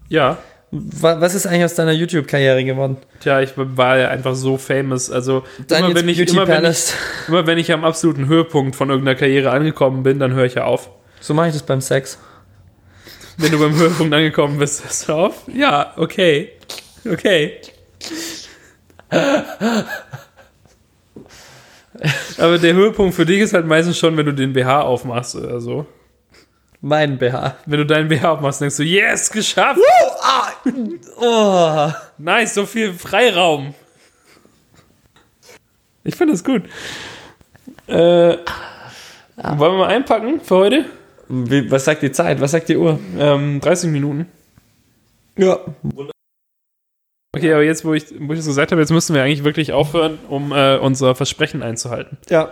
ja. 0.08 0.38
Wa- 0.70 1.20
Was 1.20 1.34
ist 1.34 1.46
eigentlich 1.46 1.64
aus 1.64 1.74
deiner 1.74 1.92
YouTube-Karriere 1.92 2.62
geworden? 2.64 2.98
Tja, 3.20 3.40
ich 3.40 3.52
war 3.56 3.96
ja 3.98 4.08
einfach 4.08 4.34
so 4.34 4.58
famous. 4.58 5.10
Also 5.10 5.44
immer 5.78 5.94
wenn, 5.94 6.08
ich, 6.08 6.18
immer, 6.28 6.46
wenn 6.48 6.64
ich, 6.70 6.92
immer 7.28 7.46
wenn 7.46 7.58
ich 7.58 7.72
am 7.72 7.84
absoluten 7.84 8.26
Höhepunkt 8.28 8.76
von 8.76 8.90
irgendeiner 8.90 9.18
Karriere 9.18 9.50
angekommen 9.50 10.02
bin, 10.02 10.18
dann 10.18 10.32
höre 10.34 10.44
ich 10.44 10.54
ja 10.54 10.64
auf. 10.64 10.90
So 11.20 11.32
mache 11.34 11.48
ich 11.48 11.54
das 11.54 11.62
beim 11.64 11.80
Sex. 11.80 12.18
Wenn 13.38 13.52
du 13.52 13.58
beim 13.58 13.74
Höhepunkt 13.76 14.12
angekommen 14.12 14.58
bist, 14.58 14.84
hörst 14.84 15.08
du 15.08 15.12
auf? 15.14 15.42
Ja, 15.52 15.94
okay. 15.96 16.50
Okay. 17.10 17.60
Aber 22.38 22.58
der 22.58 22.74
Höhepunkt 22.74 23.14
für 23.14 23.26
dich 23.26 23.40
ist 23.40 23.54
halt 23.54 23.66
meistens 23.66 23.98
schon, 23.98 24.16
wenn 24.16 24.26
du 24.26 24.32
den 24.34 24.52
BH 24.52 24.82
aufmachst 24.82 25.34
oder 25.36 25.60
so. 25.60 25.86
Mein 26.80 27.18
BH. 27.18 27.56
Wenn 27.66 27.78
du 27.80 27.86
deinen 27.86 28.08
BH 28.08 28.32
aufmachst, 28.32 28.60
denkst 28.60 28.76
du, 28.76 28.84
yes, 28.84 29.30
geschafft! 29.30 29.80
Oh. 31.16 31.90
Nice, 32.18 32.54
so 32.54 32.66
viel 32.66 32.92
Freiraum. 32.92 33.74
Ich 36.04 36.14
finde 36.14 36.34
das 36.34 36.44
gut. 36.44 36.62
Äh, 37.86 38.36
Wollen 39.36 39.58
wir 39.58 39.78
mal 39.78 39.88
einpacken 39.88 40.40
für 40.40 40.56
heute? 40.56 40.84
Wie, 41.28 41.70
was 41.70 41.84
sagt 41.84 42.02
die 42.02 42.12
Zeit? 42.12 42.40
Was 42.40 42.52
sagt 42.52 42.68
die 42.68 42.76
Uhr? 42.76 42.98
Ähm, 43.18 43.60
30 43.60 43.90
Minuten. 43.90 44.26
Ja. 45.36 45.58
Okay, 47.34 47.52
aber 47.52 47.62
jetzt, 47.62 47.84
wo 47.84 47.94
ich, 47.94 48.06
wo 48.18 48.32
ich 48.32 48.38
das 48.38 48.46
gesagt 48.46 48.72
habe, 48.72 48.80
jetzt 48.80 48.90
müssen 48.90 49.14
wir 49.14 49.22
eigentlich 49.22 49.44
wirklich 49.44 49.72
aufhören, 49.72 50.18
um 50.28 50.52
äh, 50.52 50.76
unser 50.78 51.14
Versprechen 51.14 51.62
einzuhalten. 51.62 52.16
Ja. 52.30 52.50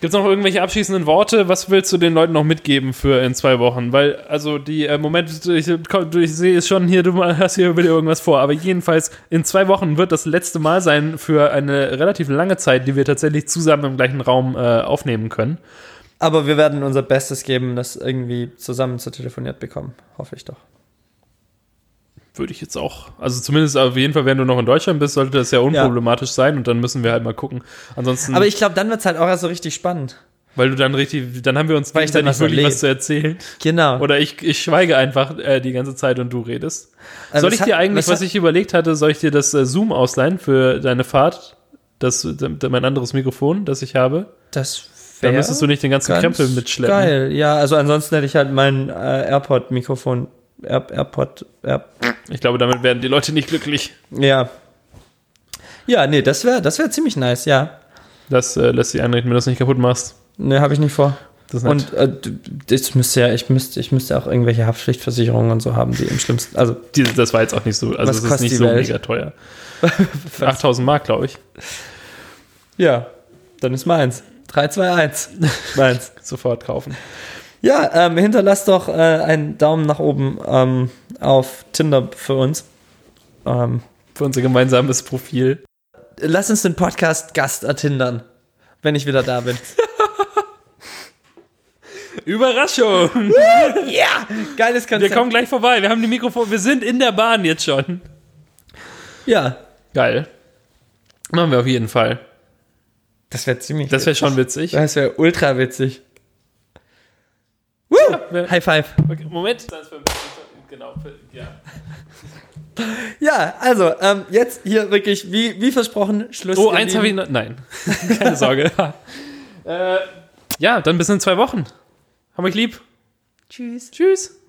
Gibt 0.00 0.14
es 0.14 0.18
noch 0.18 0.26
irgendwelche 0.26 0.62
abschließenden 0.62 1.04
Worte? 1.04 1.48
Was 1.48 1.68
willst 1.68 1.92
du 1.92 1.98
den 1.98 2.14
Leuten 2.14 2.32
noch 2.32 2.42
mitgeben 2.42 2.94
für 2.94 3.22
in 3.22 3.34
zwei 3.34 3.58
Wochen? 3.58 3.92
Weil, 3.92 4.16
also, 4.28 4.56
die 4.56 4.86
äh, 4.86 4.96
Moment, 4.96 5.28
ich, 5.46 5.68
ich 5.68 6.34
sehe 6.34 6.56
es 6.56 6.66
schon 6.66 6.88
hier, 6.88 7.02
du 7.02 7.22
hast 7.22 7.56
hier 7.56 7.76
wieder 7.76 7.90
irgendwas 7.90 8.20
vor, 8.20 8.40
aber 8.40 8.54
jedenfalls 8.54 9.10
in 9.28 9.44
zwei 9.44 9.68
Wochen 9.68 9.98
wird 9.98 10.10
das 10.10 10.24
letzte 10.24 10.58
Mal 10.58 10.80
sein 10.80 11.18
für 11.18 11.52
eine 11.52 11.98
relativ 11.98 12.30
lange 12.30 12.56
Zeit, 12.56 12.88
die 12.88 12.96
wir 12.96 13.04
tatsächlich 13.04 13.48
zusammen 13.48 13.84
im 13.84 13.96
gleichen 13.98 14.22
Raum 14.22 14.56
äh, 14.56 14.80
aufnehmen 14.80 15.28
können. 15.28 15.58
Aber 16.18 16.46
wir 16.46 16.56
werden 16.56 16.82
unser 16.82 17.02
Bestes 17.02 17.44
geben, 17.44 17.76
das 17.76 17.96
irgendwie 17.96 18.54
zusammen 18.56 18.98
zu 18.98 19.10
telefoniert 19.10 19.60
bekommen. 19.60 19.92
Hoffe 20.16 20.34
ich 20.34 20.46
doch. 20.46 20.56
Würde 22.40 22.52
ich 22.52 22.60
jetzt 22.60 22.76
auch. 22.76 23.10
Also 23.18 23.40
zumindest 23.40 23.76
auf 23.76 23.96
jeden 23.96 24.12
Fall, 24.14 24.24
wenn 24.24 24.38
du 24.38 24.44
noch 24.44 24.58
in 24.58 24.66
Deutschland 24.66 24.98
bist, 24.98 25.14
sollte 25.14 25.36
das 25.38 25.50
ja 25.52 25.58
unproblematisch 25.60 26.30
sein 26.30 26.56
und 26.56 26.66
dann 26.66 26.80
müssen 26.80 27.04
wir 27.04 27.12
halt 27.12 27.22
mal 27.22 27.34
gucken. 27.34 27.62
Ansonsten, 27.96 28.34
Aber 28.34 28.46
ich 28.46 28.56
glaube, 28.56 28.74
dann 28.74 28.88
wird 28.88 29.00
es 29.00 29.06
halt 29.06 29.18
auch 29.18 29.28
erst 29.28 29.42
so 29.42 29.46
richtig 29.48 29.74
spannend. 29.74 30.16
weil 30.56 30.70
du 30.70 30.74
dann 30.76 30.94
richtig, 30.94 31.42
dann 31.42 31.56
haben 31.58 31.68
wir 31.68 31.76
uns 31.76 31.94
Weil 31.94 32.04
ich 32.06 32.10
dann 32.10 32.24
was 32.24 32.40
wirklich 32.40 32.64
was 32.64 32.80
zu 32.80 32.86
erzählen. 32.88 33.36
Genau. 33.62 33.98
Oder 34.00 34.18
ich, 34.18 34.42
ich 34.42 34.60
schweige 34.62 34.96
einfach 34.96 35.38
äh, 35.38 35.60
die 35.60 35.70
ganze 35.72 35.94
Zeit 35.94 36.18
und 36.18 36.32
du 36.32 36.40
redest. 36.40 36.92
Also 37.30 37.46
soll 37.46 37.54
ich 37.54 37.60
dir 37.60 37.76
eigentlich, 37.76 38.08
was 38.08 38.20
hat- 38.20 38.26
ich 38.26 38.34
überlegt 38.34 38.74
hatte, 38.74 38.96
soll 38.96 39.10
ich 39.12 39.18
dir 39.20 39.30
das 39.30 39.54
äh, 39.54 39.64
Zoom 39.64 39.92
ausleihen 39.92 40.38
für 40.38 40.80
deine 40.80 41.04
Fahrt? 41.04 41.56
Das, 41.98 42.26
mein 42.68 42.84
anderes 42.86 43.12
Mikrofon, 43.12 43.66
das 43.66 43.82
ich 43.82 43.94
habe. 43.94 44.32
Das 44.50 44.88
Dann 45.20 45.32
wär 45.32 45.36
müsstest 45.38 45.60
du 45.60 45.66
nicht 45.66 45.82
den 45.82 45.90
ganzen 45.90 46.12
ganz 46.12 46.22
Krempel 46.22 46.48
mitschleppen. 46.48 46.96
Geil, 46.96 47.32
ja. 47.32 47.56
Also 47.56 47.76
ansonsten 47.76 48.14
hätte 48.14 48.26
ich 48.26 48.34
halt 48.36 48.50
mein 48.50 48.88
äh, 48.88 48.92
AirPod-Mikrofon. 49.28 50.28
Air, 50.62 50.86
AirPod, 50.90 51.46
Air, 51.62 51.84
Ich 52.28 52.40
glaube, 52.40 52.58
damit 52.58 52.82
werden 52.82 53.00
die 53.02 53.08
Leute 53.08 53.32
nicht 53.32 53.48
glücklich. 53.48 53.92
ja. 54.10 54.48
Ja, 55.86 56.06
nee, 56.06 56.22
das 56.22 56.44
wäre 56.44 56.62
das 56.62 56.78
wär 56.78 56.90
ziemlich 56.90 57.16
nice, 57.16 57.46
ja. 57.46 57.80
Das 58.28 58.56
äh, 58.56 58.70
lässt 58.70 58.92
sich 58.92 59.02
einrichten, 59.02 59.28
wenn 59.28 59.34
du 59.34 59.38
es 59.38 59.46
nicht 59.46 59.58
kaputt 59.58 59.78
machst. 59.78 60.14
Ne, 60.36 60.60
habe 60.60 60.72
ich 60.72 60.78
nicht 60.78 60.92
vor. 60.92 61.16
Das. 61.50 61.64
Und 61.64 61.92
äh, 61.94 62.08
das 62.68 62.94
müsste 62.94 63.20
ja, 63.22 63.32
ich 63.32 63.50
müsste, 63.50 63.80
ich 63.80 63.90
müsste 63.90 64.16
auch 64.16 64.26
irgendwelche 64.28 64.66
Haftpflichtversicherungen 64.66 65.50
und 65.50 65.60
so 65.60 65.74
haben, 65.74 65.92
die 65.96 66.04
im 66.04 66.18
schlimmsten, 66.20 66.56
also 66.56 66.76
Die, 66.94 67.02
das 67.02 67.32
war 67.34 67.40
jetzt 67.40 67.54
auch 67.54 67.64
nicht 67.64 67.76
so, 67.76 67.96
also 67.96 68.12
es 68.12 68.22
ist 68.22 68.40
nicht 68.40 68.56
so 68.56 68.66
Welt? 68.66 68.86
mega 68.86 68.98
teuer. 68.98 69.32
8000 70.40 70.86
Mark, 70.86 71.04
glaube 71.04 71.26
ich. 71.26 71.38
ja, 72.76 73.06
dann 73.60 73.74
ist 73.74 73.86
meins. 73.86 74.22
3, 74.48 74.68
2, 74.68 74.90
1. 74.94 75.30
meins. 75.76 76.12
Sofort 76.22 76.64
kaufen. 76.64 76.96
Ja, 77.62 78.06
ähm, 78.06 78.16
hinterlasst 78.16 78.68
doch 78.68 78.88
äh, 78.88 78.92
einen 78.92 79.58
Daumen 79.58 79.84
nach 79.86 79.98
oben 79.98 80.38
ähm, 80.46 80.90
auf 81.20 81.64
Tinder 81.72 82.08
für 82.16 82.34
uns. 82.34 82.64
Ähm, 83.46 83.82
Für 84.14 84.24
unser 84.24 84.42
gemeinsames 84.42 85.02
Profil. 85.02 85.62
lass 86.18 86.50
uns 86.50 86.62
den 86.62 86.74
Podcast 86.74 87.34
Gast 87.34 87.64
ertindern, 87.64 88.22
wenn 88.82 88.94
ich 88.94 89.06
wieder 89.06 89.22
da 89.22 89.40
bin. 89.40 89.58
Überraschung! 92.24 93.10
ja, 93.88 94.26
geiles 94.56 94.84
Wir 94.88 94.98
Konzept. 94.98 95.14
kommen 95.14 95.30
gleich 95.30 95.48
vorbei. 95.48 95.80
Wir 95.82 95.88
haben 95.90 96.02
die 96.02 96.08
Mikrofon. 96.08 96.50
Wir 96.50 96.58
sind 96.58 96.84
in 96.84 96.98
der 96.98 97.12
Bahn 97.12 97.44
jetzt 97.44 97.64
schon. 97.64 98.00
ja, 99.26 99.56
Geil. 99.94 100.28
Machen 101.32 101.50
wir 101.50 101.60
auf 101.60 101.66
jeden 101.66 101.88
Fall. 101.88 102.20
das 103.30 103.46
wäre 103.46 103.58
ziemlich. 103.58 103.88
Das 103.88 104.06
wäre 104.06 104.16
schon 104.16 104.36
witzig. 104.36 104.72
das 104.72 104.96
wäre 104.96 105.12
ultra 105.16 105.56
witzig. 105.58 106.02
High 108.50 108.64
five. 108.64 108.94
Okay, 109.08 109.26
Moment. 109.28 109.66
Genau. 110.68 110.94
Ja. 111.32 111.60
Ja, 113.18 113.54
also 113.60 113.92
ähm, 114.00 114.24
jetzt 114.30 114.62
hier 114.64 114.90
wirklich 114.90 115.30
wie, 115.30 115.60
wie 115.60 115.72
versprochen 115.72 116.32
Schluss. 116.32 116.58
Oh, 116.58 116.70
eins 116.70 116.94
habe 116.94 117.08
ich 117.08 117.14
noch. 117.14 117.28
Nein. 117.28 117.56
Keine 118.18 118.36
Sorge. 118.36 118.70
äh, 119.64 119.96
ja, 120.58 120.80
dann 120.80 120.96
bis 120.96 121.08
in 121.08 121.20
zwei 121.20 121.36
Wochen. 121.36 121.64
Hab 122.36 122.44
euch 122.44 122.54
lieb. 122.54 122.80
Tschüss. 123.48 123.90
Tschüss. 123.90 124.39